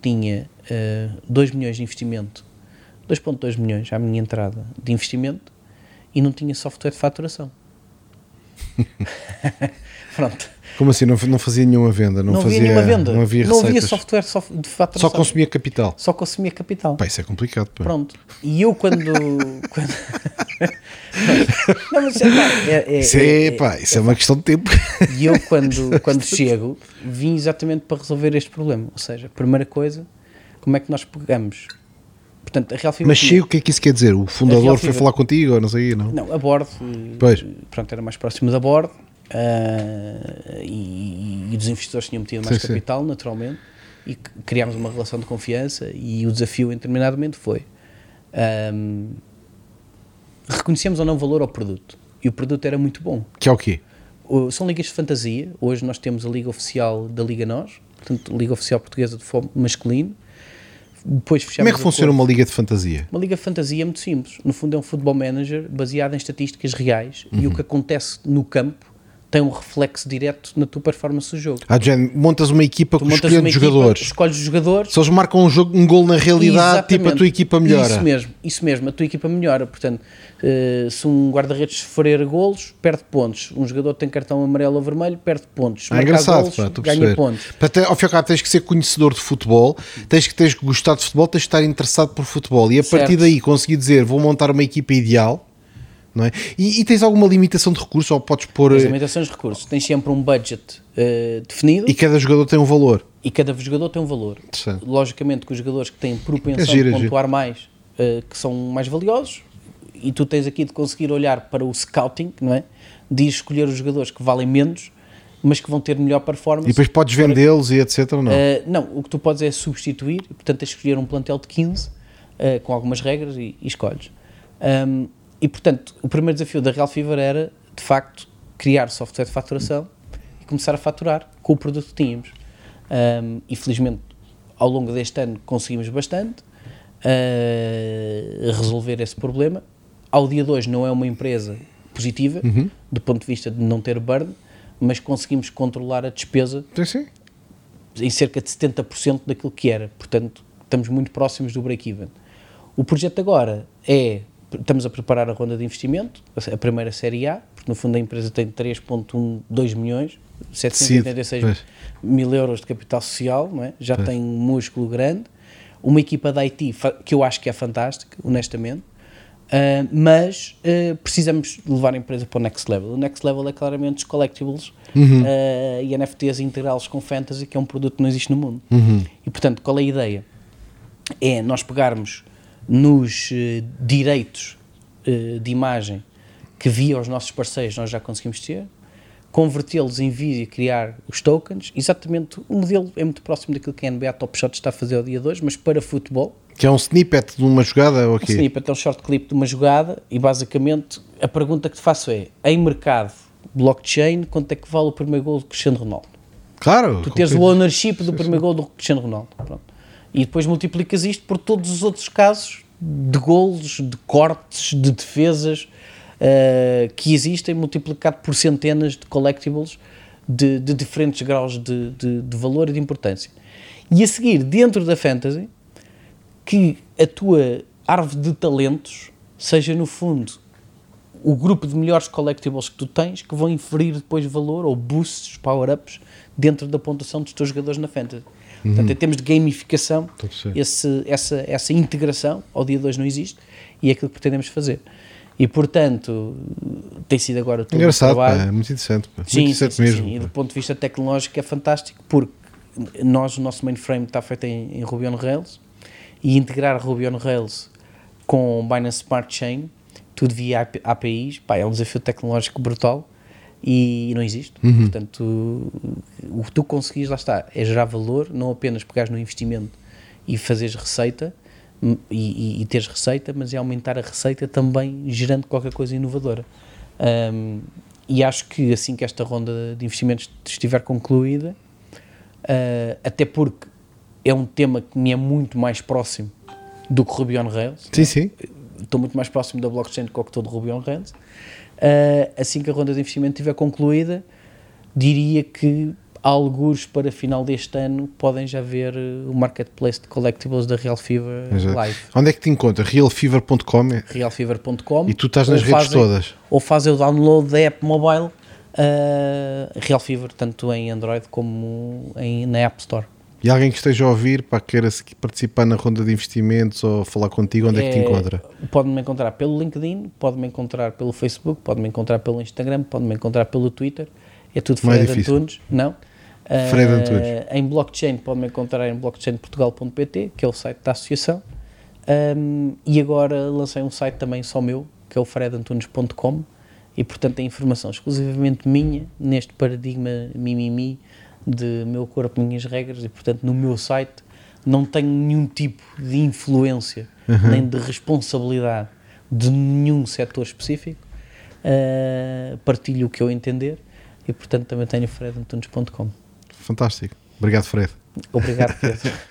tinha 0.00 0.48
uh, 0.70 1.22
2 1.28 1.50
milhões 1.50 1.76
de 1.76 1.82
investimento 1.82 2.42
2.2 3.06 3.58
milhões 3.58 3.92
à 3.92 3.98
minha 3.98 4.18
entrada 4.18 4.64
de 4.82 4.92
investimento 4.92 5.52
e 6.14 6.20
não 6.20 6.32
tinha 6.32 6.54
software 6.54 6.90
de 6.90 6.96
faturação. 6.96 7.50
Pronto. 10.14 10.50
Como 10.78 10.90
assim? 10.90 11.04
Não, 11.04 11.16
não 11.28 11.38
fazia 11.38 11.64
nenhuma 11.64 11.90
venda? 11.90 12.22
Não, 12.22 12.34
não 12.34 12.42
fazia 12.42 12.60
nenhuma 12.60 12.82
venda. 12.82 13.12
Não 13.12 13.22
havia, 13.22 13.46
não 13.46 13.60
havia 13.60 13.82
software 13.82 14.22
de 14.22 14.68
faturação. 14.68 15.10
Só 15.10 15.10
consumia 15.10 15.46
capital. 15.46 15.94
Só 15.96 16.12
consumia 16.12 16.50
capital. 16.50 16.96
Pá, 16.96 17.06
isso 17.06 17.20
é 17.20 17.24
complicado. 17.24 17.68
Pá. 17.68 17.84
Pronto. 17.84 18.14
E 18.42 18.62
eu 18.62 18.74
quando. 18.74 19.12
quando... 19.70 19.88
não, 21.92 22.02
mas 22.02 22.20
é, 22.20 22.26
é, 22.26 22.84
é, 22.86 23.00
isso 23.00 23.16
é, 23.16 23.46
é, 23.46 23.50
pá, 23.52 23.78
isso 23.78 23.98
é, 23.98 24.00
uma 24.00 24.14
questão 24.14 24.36
de 24.36 24.42
tempo. 24.42 24.70
E 25.18 25.26
eu 25.26 25.38
quando, 25.40 26.00
quando 26.00 26.22
chego 26.22 26.78
vim 27.04 27.34
exatamente 27.34 27.84
para 27.86 27.98
resolver 27.98 28.34
este 28.34 28.50
problema. 28.50 28.88
Ou 28.92 28.98
seja, 28.98 29.28
primeira 29.28 29.66
coisa, 29.66 30.06
como 30.60 30.76
é 30.76 30.80
que 30.80 30.90
nós 30.90 31.04
pegamos 31.04 31.68
Portanto, 32.42 32.74
a 32.74 32.76
Real 32.76 32.94
Mas 33.06 33.18
sei 33.20 33.40
o 33.40 33.46
que 33.46 33.56
é 33.56 33.60
que 33.60 33.70
isso 33.70 33.80
quer 33.80 33.92
dizer? 33.92 34.14
O 34.14 34.26
fundador 34.26 34.76
foi 34.76 34.92
falar 34.92 35.12
contigo 35.12 35.54
ou 35.54 35.60
não 35.60 35.68
sei, 35.68 35.94
não? 35.94 36.12
Não, 36.12 36.32
a 36.32 36.38
bordo. 36.38 36.68
Pois. 37.18 37.44
Pronto, 37.70 37.92
era 37.92 38.02
mais 38.02 38.16
próximo 38.16 38.50
da 38.50 38.60
bordo 38.60 38.92
uh, 39.32 40.62
e, 40.62 41.48
e, 41.52 41.56
os 41.56 41.68
investidores 41.68 42.08
tinham 42.08 42.20
metido 42.20 42.44
mais 42.44 42.60
sim, 42.60 42.68
capital, 42.68 43.00
sim. 43.00 43.06
naturalmente, 43.06 43.58
e 44.06 44.14
criámos 44.44 44.74
uma 44.74 44.90
relação 44.90 45.18
de 45.18 45.24
confiança 45.24 45.90
e 45.94 46.26
o 46.26 46.32
desafio 46.32 46.72
em 46.72 46.74
determinado 46.74 47.16
momento 47.16 47.36
foi 47.36 47.64
um, 48.74 49.10
reconhecemos 50.48 50.98
ou 50.98 51.06
não 51.06 51.18
valor 51.18 51.42
ao 51.42 51.48
produto. 51.48 51.98
E 52.22 52.28
o 52.28 52.32
produto 52.32 52.64
era 52.64 52.78
muito 52.78 53.02
bom. 53.02 53.24
Que 53.38 53.48
é 53.48 53.52
o 53.52 53.56
quê? 53.56 53.80
São 54.50 54.66
ligas 54.66 54.86
de 54.86 54.92
fantasia. 54.92 55.52
Hoje 55.60 55.84
nós 55.84 55.98
temos 55.98 56.24
a 56.24 56.28
liga 56.28 56.48
oficial 56.48 57.08
da 57.08 57.22
Liga 57.22 57.44
Nós, 57.44 57.80
portanto, 57.96 58.36
Liga 58.36 58.52
Oficial 58.52 58.80
Portuguesa 58.80 59.18
de 59.18 59.24
Futebol 59.24 59.50
Masculino, 59.54 60.16
depois 61.04 61.44
Como 61.44 61.68
é 61.68 61.72
que 61.72 61.80
funciona 61.80 62.12
uma 62.12 62.24
liga 62.24 62.44
de 62.44 62.50
fantasia? 62.50 63.06
Uma 63.10 63.20
liga 63.20 63.36
de 63.36 63.42
fantasia 63.42 63.82
é 63.82 63.84
muito 63.84 64.00
simples. 64.00 64.38
No 64.44 64.52
fundo 64.52 64.76
é 64.76 64.78
um 64.78 64.82
futebol 64.82 65.14
manager 65.14 65.68
baseado 65.68 66.14
em 66.14 66.16
estatísticas 66.16 66.72
reais 66.74 67.26
uhum. 67.32 67.40
e 67.40 67.46
o 67.46 67.48
uhum. 67.48 67.54
que 67.54 67.60
acontece 67.60 68.18
no 68.24 68.44
campo 68.44 68.92
tem 69.32 69.40
um 69.40 69.48
reflexo 69.48 70.06
direto 70.06 70.52
na 70.56 70.66
tua 70.66 70.82
performance 70.82 71.30
do 71.30 71.40
jogo. 71.40 71.60
Ah, 71.66 71.78
Jen, 71.80 72.10
montas 72.14 72.50
uma 72.50 72.62
equipa 72.62 72.98
tu 72.98 73.06
com 73.06 73.10
escolhendo 73.10 73.48
jogadores. 73.48 74.02
Escolhes 74.02 74.36
os 74.36 74.42
jogadores. 74.42 74.92
Se 74.92 74.98
eles 74.98 75.08
marcam 75.08 75.40
um, 75.46 75.48
jogo, 75.48 75.76
um 75.76 75.86
gol 75.86 76.06
na 76.06 76.18
realidade, 76.18 76.58
Exatamente. 76.58 76.98
tipo 76.98 77.08
a 77.08 77.12
tua 77.16 77.26
equipa 77.26 77.58
melhora. 77.58 77.86
Isso 77.86 78.02
mesmo, 78.02 78.34
isso 78.44 78.64
mesmo, 78.64 78.88
a 78.90 78.92
tua 78.92 79.06
equipa 79.06 79.30
melhora. 79.30 79.66
Portanto, 79.66 80.02
uh, 80.42 80.90
se 80.90 81.06
um 81.06 81.30
guarda-redes 81.30 81.78
sofrer 81.78 82.24
golos, 82.26 82.74
perde 82.82 83.02
pontos. 83.10 83.52
Um 83.56 83.66
jogador 83.66 83.94
tem 83.94 84.08
cartão 84.08 84.42
amarelo 84.42 84.76
ou 84.76 84.82
vermelho, 84.82 85.18
perde 85.18 85.44
pontos. 85.54 85.88
Ah, 85.90 86.02
engraçado, 86.02 86.50
golos, 86.50 86.56
pá, 86.56 86.82
ganha 86.82 87.14
pontos. 87.14 87.46
Para 87.58 87.68
ter, 87.68 87.84
ao 87.84 87.94
fim 87.94 88.04
e 88.04 88.06
ao 88.06 88.10
cabo, 88.10 88.26
tens 88.26 88.42
que 88.42 88.48
ser 88.48 88.60
conhecedor 88.60 89.14
de 89.14 89.20
futebol, 89.20 89.76
tens 90.08 90.26
que, 90.26 90.34
tens 90.34 90.54
que 90.54 90.64
gostar 90.64 90.96
de 90.96 91.04
futebol, 91.04 91.26
tens 91.26 91.42
que 91.42 91.48
estar 91.48 91.62
interessado 91.62 92.10
por 92.14 92.24
futebol. 92.24 92.70
E 92.72 92.78
a 92.78 92.82
certo. 92.82 93.00
partir 93.00 93.16
daí 93.16 93.40
conseguir 93.40 93.76
dizer, 93.76 94.04
vou 94.04 94.18
montar 94.18 94.50
uma 94.50 94.62
equipa 94.62 94.92
ideal 94.94 95.46
não 96.14 96.26
é? 96.26 96.30
E, 96.58 96.80
e, 96.80 96.84
tens 96.84 97.02
alguma 97.02 97.26
limitação 97.26 97.72
de 97.72 97.80
recursos 97.80 98.10
ou 98.10 98.20
podes 98.20 98.46
pôr. 98.46 98.74
As 98.74 98.82
eh, 98.82 98.86
limitações 98.86 99.26
de 99.26 99.32
recursos. 99.32 99.64
Tens 99.64 99.84
sempre 99.84 100.10
um 100.10 100.22
budget 100.22 100.60
uh, 100.92 101.40
definido. 101.46 101.90
E 101.90 101.94
cada 101.94 102.18
jogador 102.18 102.44
tem 102.46 102.58
um 102.58 102.64
valor. 102.64 103.04
E 103.24 103.30
cada 103.30 103.54
jogador 103.54 103.88
tem 103.88 104.02
um 104.02 104.06
valor. 104.06 104.38
Logicamente 104.82 105.46
que 105.46 105.52
os 105.52 105.58
jogadores 105.58 105.90
que 105.90 105.96
têm 105.96 106.16
propensão 106.16 106.62
é 106.62 106.66
giro, 106.66 106.94
a 106.94 107.00
pontuar 107.00 107.28
mais, 107.28 107.68
uh, 107.94 108.22
que 108.28 108.36
são 108.36 108.52
mais 108.52 108.88
valiosos, 108.88 109.42
e 110.02 110.12
tu 110.12 110.26
tens 110.26 110.46
aqui 110.46 110.64
de 110.64 110.72
conseguir 110.72 111.12
olhar 111.12 111.48
para 111.50 111.64
o 111.64 111.72
scouting, 111.72 112.32
não 112.40 112.54
é? 112.54 112.64
De 113.10 113.26
escolher 113.26 113.68
os 113.68 113.76
jogadores 113.76 114.10
que 114.10 114.22
valem 114.22 114.46
menos, 114.46 114.90
mas 115.42 115.60
que 115.60 115.70
vão 115.70 115.80
ter 115.80 115.98
melhor 115.98 116.20
performance. 116.20 116.68
E 116.68 116.72
depois 116.72 116.88
podes 116.88 117.14
vendê-los 117.14 117.70
e 117.70 117.80
etc. 117.80 118.12
Não? 118.12 118.30
Uh, 118.30 118.62
não, 118.66 118.88
o 118.94 119.02
que 119.02 119.10
tu 119.10 119.18
podes 119.18 119.42
é 119.42 119.50
substituir, 119.50 120.22
portanto, 120.22 120.58
tens 120.58 120.68
de 120.68 120.76
escolher 120.76 120.98
um 120.98 121.04
plantel 121.04 121.38
de 121.38 121.48
15 121.48 122.02
com 122.64 122.72
algumas 122.72 123.00
regras 123.00 123.36
e, 123.36 123.56
e 123.62 123.68
escolhes. 123.68 124.10
Um, 124.60 125.08
e 125.40 125.48
portanto, 125.48 125.94
o 126.00 126.08
primeiro 126.08 126.38
desafio 126.38 126.62
da 126.62 126.70
Real 126.70 126.86
Fever 126.86 127.18
era, 127.18 127.52
de 127.74 127.82
facto, 127.82 128.28
criar 128.56 128.88
software 128.88 129.24
de 129.24 129.30
faturação 129.32 129.88
e 130.40 130.44
começar 130.44 130.72
a 130.72 130.78
faturar 130.78 131.28
com 131.42 131.54
o 131.54 131.56
produto 131.56 131.88
que 131.88 131.94
tínhamos. 131.94 132.32
Um, 132.88 133.40
e 133.48 133.56
felizmente, 133.56 134.00
ao 134.56 134.68
longo 134.68 134.92
deste 134.92 135.20
ano, 135.20 135.40
conseguimos 135.44 135.88
bastante 135.88 136.42
uh, 137.04 138.52
resolver 138.52 139.00
esse 139.00 139.16
problema. 139.16 139.64
Ao 140.12 140.28
dia 140.28 140.44
de 140.44 140.50
hoje, 140.50 140.68
não 140.68 140.86
é 140.86 140.90
uma 140.90 141.06
empresa 141.06 141.56
positiva, 141.94 142.40
uhum. 142.44 142.70
do 142.90 143.00
ponto 143.00 143.22
de 143.22 143.26
vista 143.26 143.50
de 143.50 143.60
não 143.60 143.80
ter 143.80 143.98
burn, 143.98 144.34
mas 144.78 145.00
conseguimos 145.00 145.48
controlar 145.48 146.04
a 146.04 146.10
despesa 146.10 146.64
sim, 146.74 146.84
sim. 146.84 147.06
em 147.98 148.10
cerca 148.10 148.40
de 148.40 148.48
70% 148.48 149.22
daquilo 149.26 149.50
que 149.50 149.70
era. 149.70 149.90
Portanto, 149.98 150.44
estamos 150.62 150.88
muito 150.88 151.10
próximos 151.10 151.52
do 151.52 151.62
break-even. 151.62 152.08
O 152.76 152.84
projeto 152.84 153.18
agora 153.20 153.66
é 153.88 154.20
estamos 154.50 154.84
a 154.84 154.90
preparar 154.90 155.30
a 155.30 155.32
ronda 155.32 155.56
de 155.56 155.64
investimento, 155.64 156.22
a 156.36 156.56
primeira 156.56 156.92
série 156.92 157.26
A, 157.26 157.40
porque 157.54 157.70
no 157.70 157.74
fundo 157.74 157.96
a 157.96 157.98
empresa 157.98 158.30
tem 158.30 158.46
3.12 158.46 159.76
milhões, 159.76 160.18
786 160.52 161.44
Sim, 161.44 161.64
mil 162.02 162.34
euros 162.34 162.60
de 162.60 162.66
capital 162.66 163.00
social, 163.00 163.50
é? 163.62 163.72
já 163.80 163.96
pois. 163.96 164.08
tem 164.08 164.20
um 164.20 164.36
músculo 164.38 164.88
grande, 164.88 165.24
uma 165.82 166.00
equipa 166.00 166.32
da 166.32 166.42
IT 166.42 166.74
que 167.04 167.14
eu 167.14 167.24
acho 167.24 167.40
que 167.40 167.48
é 167.48 167.52
fantástica, 167.52 168.16
honestamente, 168.22 168.82
uh, 169.52 169.88
mas 169.92 170.56
uh, 170.64 170.96
precisamos 170.96 171.60
levar 171.66 171.94
a 171.94 171.96
empresa 171.96 172.26
para 172.26 172.38
o 172.38 172.42
next 172.42 172.70
level. 172.70 172.90
O 172.90 172.96
next 172.96 173.24
level 173.24 173.48
é 173.48 173.52
claramente 173.52 173.98
os 173.98 174.04
collectibles 174.04 174.72
uhum. 174.94 175.22
uh, 175.22 175.82
e 175.82 175.96
NFTs 175.96 176.40
integrá-los 176.40 176.88
com 176.88 177.00
fantasy, 177.00 177.46
que 177.46 177.56
é 177.56 177.60
um 177.60 177.66
produto 177.66 177.96
que 177.96 178.02
não 178.02 178.08
existe 178.08 178.30
no 178.30 178.36
mundo. 178.36 178.62
Uhum. 178.70 179.04
E 179.26 179.30
portanto, 179.30 179.62
qual 179.62 179.78
é 179.78 179.82
a 179.82 179.84
ideia? 179.84 180.24
É 181.20 181.42
nós 181.42 181.62
pegarmos 181.62 182.24
nos 182.68 183.32
direitos 183.80 184.56
de 185.04 185.50
imagem 185.50 186.02
que 186.62 186.68
via 186.68 186.96
os 186.96 187.08
nossos 187.08 187.32
parceiros 187.32 187.76
nós 187.76 187.90
já 187.90 187.98
conseguimos 187.98 188.38
ter, 188.38 188.64
convertê-los 189.32 189.98
em 189.98 190.10
vídeo 190.10 190.42
e 190.42 190.46
criar 190.46 190.96
os 191.08 191.20
tokens. 191.20 191.72
Exatamente, 191.74 192.40
o 192.48 192.60
modelo 192.60 192.92
é 192.94 193.02
muito 193.02 193.22
próximo 193.22 193.54
daquilo 193.54 193.72
que 193.72 193.84
a 193.84 193.90
NBA 193.90 194.12
Top 194.12 194.38
Shot 194.38 194.54
está 194.54 194.68
a 194.68 194.72
fazer 194.72 194.96
ao 194.96 195.02
dia 195.02 195.18
2, 195.18 195.40
mas 195.40 195.56
para 195.56 195.80
futebol. 195.80 196.36
Que 196.62 196.66
é 196.68 196.70
um 196.70 196.76
snippet 196.76 197.36
de 197.36 197.44
uma 197.44 197.64
jogada 197.64 198.08
ou 198.08 198.20
quê? 198.20 198.34
Um 198.34 198.36
snippet 198.36 198.68
é 198.68 198.70
um 198.70 198.76
short 198.76 199.02
clip 199.02 199.26
de 199.26 199.34
uma 199.34 199.44
jogada 199.44 200.00
e 200.08 200.16
basicamente 200.16 201.00
a 201.20 201.26
pergunta 201.26 201.68
que 201.68 201.74
te 201.74 201.82
faço 201.82 202.08
é, 202.08 202.28
em 202.44 202.56
mercado 202.56 203.12
blockchain, 203.52 204.22
quanto 204.22 204.52
é 204.52 204.54
que 204.54 204.70
vale 204.70 204.86
o 204.86 204.92
primeiro 204.92 205.24
gol 205.24 205.40
do 205.40 205.46
Cristiano 205.46 205.76
Ronaldo? 205.76 206.06
Claro. 206.60 207.02
Tu 207.02 207.10
tens 207.10 207.32
o 207.32 207.40
ownership 207.40 207.94
do 207.94 208.12
primeiro 208.12 208.40
gol 208.40 208.54
do 208.54 208.66
Cristiano 208.66 209.00
Ronaldo. 209.00 209.30
Pronto. 209.36 209.60
E 210.14 210.20
depois 210.20 210.46
multiplicas 210.46 211.04
isto 211.04 211.24
por 211.24 211.36
todos 211.36 211.68
os 211.68 211.82
outros 211.82 212.08
casos 212.08 212.62
de 212.80 213.18
golos, 213.18 213.80
de 213.80 213.96
cortes, 214.06 214.80
de 214.80 214.92
defesas 214.92 215.64
uh, 216.20 216.94
que 216.94 217.12
existem 217.12 217.56
multiplicado 217.56 218.18
por 218.22 218.36
centenas 218.36 218.92
de 218.92 219.04
collectibles 219.06 219.80
de, 220.28 220.60
de 220.60 220.74
diferentes 220.74 221.22
graus 221.22 221.58
de, 221.58 221.90
de, 221.90 222.22
de, 222.22 222.36
valor 222.36 222.68
e 222.68 222.72
de 222.72 222.78
importância. 222.78 223.32
E 223.90 224.04
a 224.04 224.06
seguir, 224.06 224.44
dentro 224.44 224.84
da 224.84 224.94
fantasy, 224.94 225.48
que 226.44 226.78
a 226.98 227.06
tua 227.06 227.62
árvore 227.86 228.20
de 228.20 228.32
talentos 228.34 229.10
seja 229.38 229.74
no 229.74 229.86
fundo 229.86 230.40
o 231.22 231.36
grupo 231.36 231.66
de 231.66 231.76
melhores 231.76 232.08
collectibles 232.08 232.68
que 232.68 232.76
tu 232.76 232.86
tens 232.86 233.22
que 233.22 233.34
vão 233.34 233.48
inferir 233.48 233.94
depois 233.94 234.24
valor 234.26 234.64
ou 234.64 234.74
boosts, 234.74 235.36
power-ups 235.36 236.00
dentro 236.36 236.66
da 236.66 236.78
pontuação 236.78 237.22
dos 237.22 237.32
teus 237.32 237.48
jogadores 237.50 237.78
na 237.78 237.86
fantasy. 237.86 238.24
Uhum. 238.64 238.74
Portanto, 238.74 238.90
em 238.90 238.94
termos 238.94 239.16
de 239.16 239.22
gamificação, 239.22 240.08
esse, 240.54 241.02
essa, 241.06 241.44
essa 241.46 241.72
integração 241.72 242.42
ao 242.52 242.64
dia 242.64 242.78
2 242.78 242.96
não 242.96 243.04
existe 243.04 243.38
e 243.82 243.88
é 243.88 243.92
aquilo 243.92 244.08
que 244.08 244.14
pretendemos 244.14 244.48
fazer. 244.48 244.80
E 245.38 245.48
portanto, 245.48 246.36
tem 247.08 247.18
sido 247.18 247.38
agora 247.38 247.64
todo 247.64 247.78
Engraçado, 247.78 248.16
pá, 248.16 248.32
é 248.32 248.50
muito 248.50 248.66
interessante. 248.66 249.08
Pá. 249.08 249.24
Sim, 249.24 249.42
muito 249.42 249.56
interessante 249.56 249.74
sim, 249.74 249.82
mesmo. 249.82 250.06
Sim. 250.06 250.16
E 250.16 250.18
do 250.18 250.28
ponto 250.28 250.48
de 250.48 250.54
vista 250.54 250.74
tecnológico 250.74 251.38
é 251.38 251.42
fantástico 251.42 252.00
porque 252.08 252.32
nós, 253.02 253.38
o 253.38 253.40
nosso 253.40 253.64
mainframe 253.64 254.06
está 254.06 254.20
feito 254.22 254.44
em, 254.44 254.78
em 254.78 254.82
Ruby 254.82 255.06
on 255.06 255.14
Rails 255.14 255.60
e 256.22 256.36
integrar 256.36 256.80
Ruby 256.80 257.06
on 257.08 257.16
Rails 257.16 257.70
com 258.26 258.66
Binance 258.68 259.02
Smart 259.02 259.34
Chain, 259.34 259.70
tudo 260.14 260.34
via 260.34 260.68
APIs, 260.84 261.38
pá, 261.40 261.56
é 261.56 261.66
um 261.66 261.70
desafio 261.70 262.00
tecnológico 262.00 262.60
brutal 262.60 263.08
e 263.62 264.12
não 264.14 264.22
existe. 264.22 264.54
Uhum. 264.62 264.82
Portanto, 264.82 265.72
o 266.30 266.42
que 266.44 266.52
tu 266.52 266.64
conseguis, 266.64 267.08
lá 267.08 267.16
está, 267.16 267.46
é 267.54 267.64
gerar 267.64 267.84
valor, 267.84 268.28
não 268.32 268.50
apenas 268.50 268.84
pegares 268.84 269.10
no 269.10 269.18
investimento 269.18 269.78
e 270.26 270.36
fazeres 270.38 270.74
receita 270.74 271.34
e, 271.82 271.98
e, 272.10 272.62
e 272.62 272.66
teres 272.66 272.86
receita, 272.86 273.32
mas 273.34 273.52
é 273.52 273.56
aumentar 273.56 273.98
a 273.98 274.02
receita 274.02 274.46
também 274.46 275.04
gerando 275.08 275.46
qualquer 275.46 275.72
coisa 275.72 275.96
inovadora. 275.96 276.44
Um, 277.32 277.60
e 278.08 278.22
acho 278.22 278.46
que 278.46 278.72
assim 278.72 278.94
que 278.94 279.04
esta 279.04 279.24
ronda 279.24 279.74
de 279.76 279.84
investimentos 279.84 280.30
estiver 280.44 280.80
concluída, 280.80 281.56
uh, 282.44 282.98
até 283.02 283.24
porque 283.24 283.66
é 284.24 284.32
um 284.32 284.44
tema 284.44 284.80
que 284.80 284.98
me 284.98 285.12
é 285.12 285.16
muito 285.16 285.58
mais 285.58 285.80
próximo 285.80 286.30
do 286.88 287.04
que 287.04 287.12
Ruby 287.12 287.38
on 287.38 287.48
Rails. 287.48 287.88
Sim, 287.92 288.04
sim. 288.04 288.30
Estou 288.80 289.00
muito 289.00 289.16
mais 289.16 289.28
próximo 289.28 289.60
da 289.60 289.68
blockchain 289.68 290.04
do 290.04 290.12
que 290.12 290.20
estou 290.20 290.42
de 290.42 290.48
Ruby 290.48 290.70
on 290.70 290.80
Rails. 290.80 291.10
Uh, 291.10 292.30
assim 292.36 292.62
que 292.62 292.70
a 292.70 292.72
ronda 292.72 292.92
de 292.94 293.00
investimento 293.00 293.34
estiver 293.34 293.54
concluída, 293.54 294.24
diria 294.94 295.42
que 295.42 295.94
alguns 296.22 296.86
para 296.86 297.10
final 297.10 297.44
deste 297.44 297.76
ano 297.76 298.06
podem 298.06 298.46
já 298.46 298.60
ver 298.60 298.94
o 298.96 299.34
marketplace 299.34 300.00
de 300.00 300.06
collectibles 300.06 300.66
da 300.66 300.76
Real 300.76 300.96
Fever 300.96 301.52
Exato. 301.52 301.74
Live. 301.74 301.98
Onde 302.14 302.30
é 302.30 302.32
que 302.32 302.40
te 302.40 302.50
encontra? 302.50 302.84
realfever.com? 302.84 303.88
realfever.com 304.06 305.08
E 305.08 305.14
tu 305.14 305.26
estás 305.26 305.48
nas 305.48 305.62
redes 305.62 305.86
fazem, 305.86 306.00
todas? 306.00 306.34
Ou 306.48 306.60
fazem 306.60 306.92
o 306.92 306.96
download 306.96 307.50
da 307.50 307.58
app 307.58 307.84
mobile 307.84 308.26
uh, 308.26 309.72
Real 309.80 309.98
Fever, 309.98 310.32
tanto 310.32 310.72
em 310.72 310.90
Android 310.90 311.26
como 311.28 312.12
em, 312.16 312.46
na 312.46 312.58
App 312.58 312.80
Store. 312.80 313.06
E 313.42 313.50
alguém 313.50 313.70
que 313.70 313.76
esteja 313.76 314.04
a 314.04 314.08
ouvir 314.08 314.42
para 314.42 314.60
queira 314.60 314.88
participar 315.20 315.66
na 315.66 315.74
ronda 315.74 316.04
de 316.04 316.12
investimentos 316.12 316.84
ou 316.84 317.04
falar 317.04 317.28
contigo, 317.28 317.68
onde 317.68 317.80
é, 317.80 317.86
é 317.86 317.88
que 317.88 317.94
te 317.94 317.98
encontra? 317.98 318.40
Pode-me 318.70 319.00
encontrar 319.00 319.32
pelo 319.32 319.58
LinkedIn, 319.58 320.12
pode-me 320.16 320.46
encontrar 320.46 320.92
pelo 320.92 321.12
Facebook, 321.12 321.60
pode-me 321.62 321.88
encontrar 321.88 322.20
pelo 322.20 322.40
Instagram, 322.40 322.84
pode-me 322.84 323.14
encontrar 323.16 323.46
pelo 323.46 323.68
Twitter. 323.68 324.06
É 324.54 324.60
tudo 324.60 324.80
Fred 324.80 325.10
é 325.10 325.12
Antunes, 325.12 325.60
não? 325.68 325.96
Fred 326.70 326.92
uh, 326.92 326.96
Antunes. 326.96 327.46
Em 327.50 327.66
blockchain, 327.66 328.16
pode-me 328.18 328.46
encontrar 328.46 328.88
em 328.88 328.94
blockchainportugal.pt, 328.94 330.32
que 330.36 330.44
é 330.44 330.48
o 330.48 330.52
site 330.52 330.78
da 330.84 330.92
associação. 330.92 331.42
Um, 332.36 332.74
e 332.86 333.00
agora 333.00 333.50
lancei 333.50 333.82
um 333.82 333.90
site 333.90 334.16
também 334.16 334.42
só 334.42 334.60
meu, 334.60 334.86
que 335.08 335.18
é 335.18 335.20
o 335.20 335.24
fredantunes.com. 335.24 336.42
E 336.96 337.02
portanto 337.02 337.36
tem 337.36 337.46
informação 337.46 337.90
exclusivamente 337.90 338.68
minha, 338.68 339.06
neste 339.18 339.52
paradigma 339.54 340.10
mimimi 340.34 341.00
de 341.46 341.84
meu 341.86 342.06
corpo, 342.06 342.40
minhas 342.40 342.64
regras. 342.64 343.04
E 343.04 343.08
portanto 343.08 343.42
no 343.42 343.54
meu 343.54 343.76
site 343.76 344.22
não 344.64 344.84
tenho 344.84 345.08
nenhum 345.08 345.46
tipo 345.46 345.82
de 345.98 346.18
influência, 346.18 347.08
uhum. 347.28 347.50
nem 347.50 347.66
de 347.66 347.78
responsabilidade 347.78 348.88
de 349.30 349.50
nenhum 349.50 350.06
setor 350.06 350.42
específico. 350.42 351.00
Uh, 351.64 352.58
partilho 352.58 353.06
o 353.06 353.10
que 353.10 353.22
eu 353.22 353.30
entender 353.30 353.78
e 354.26 354.32
portanto 354.32 354.66
também 354.66 354.86
tenho 354.86 355.06
fredantunes.com. 355.06 356.10
Fantástico. 356.50 357.14
Obrigado, 357.38 357.64
Fred. 357.64 357.90
Obrigado, 358.32 358.78
Pedro. 358.80 359.12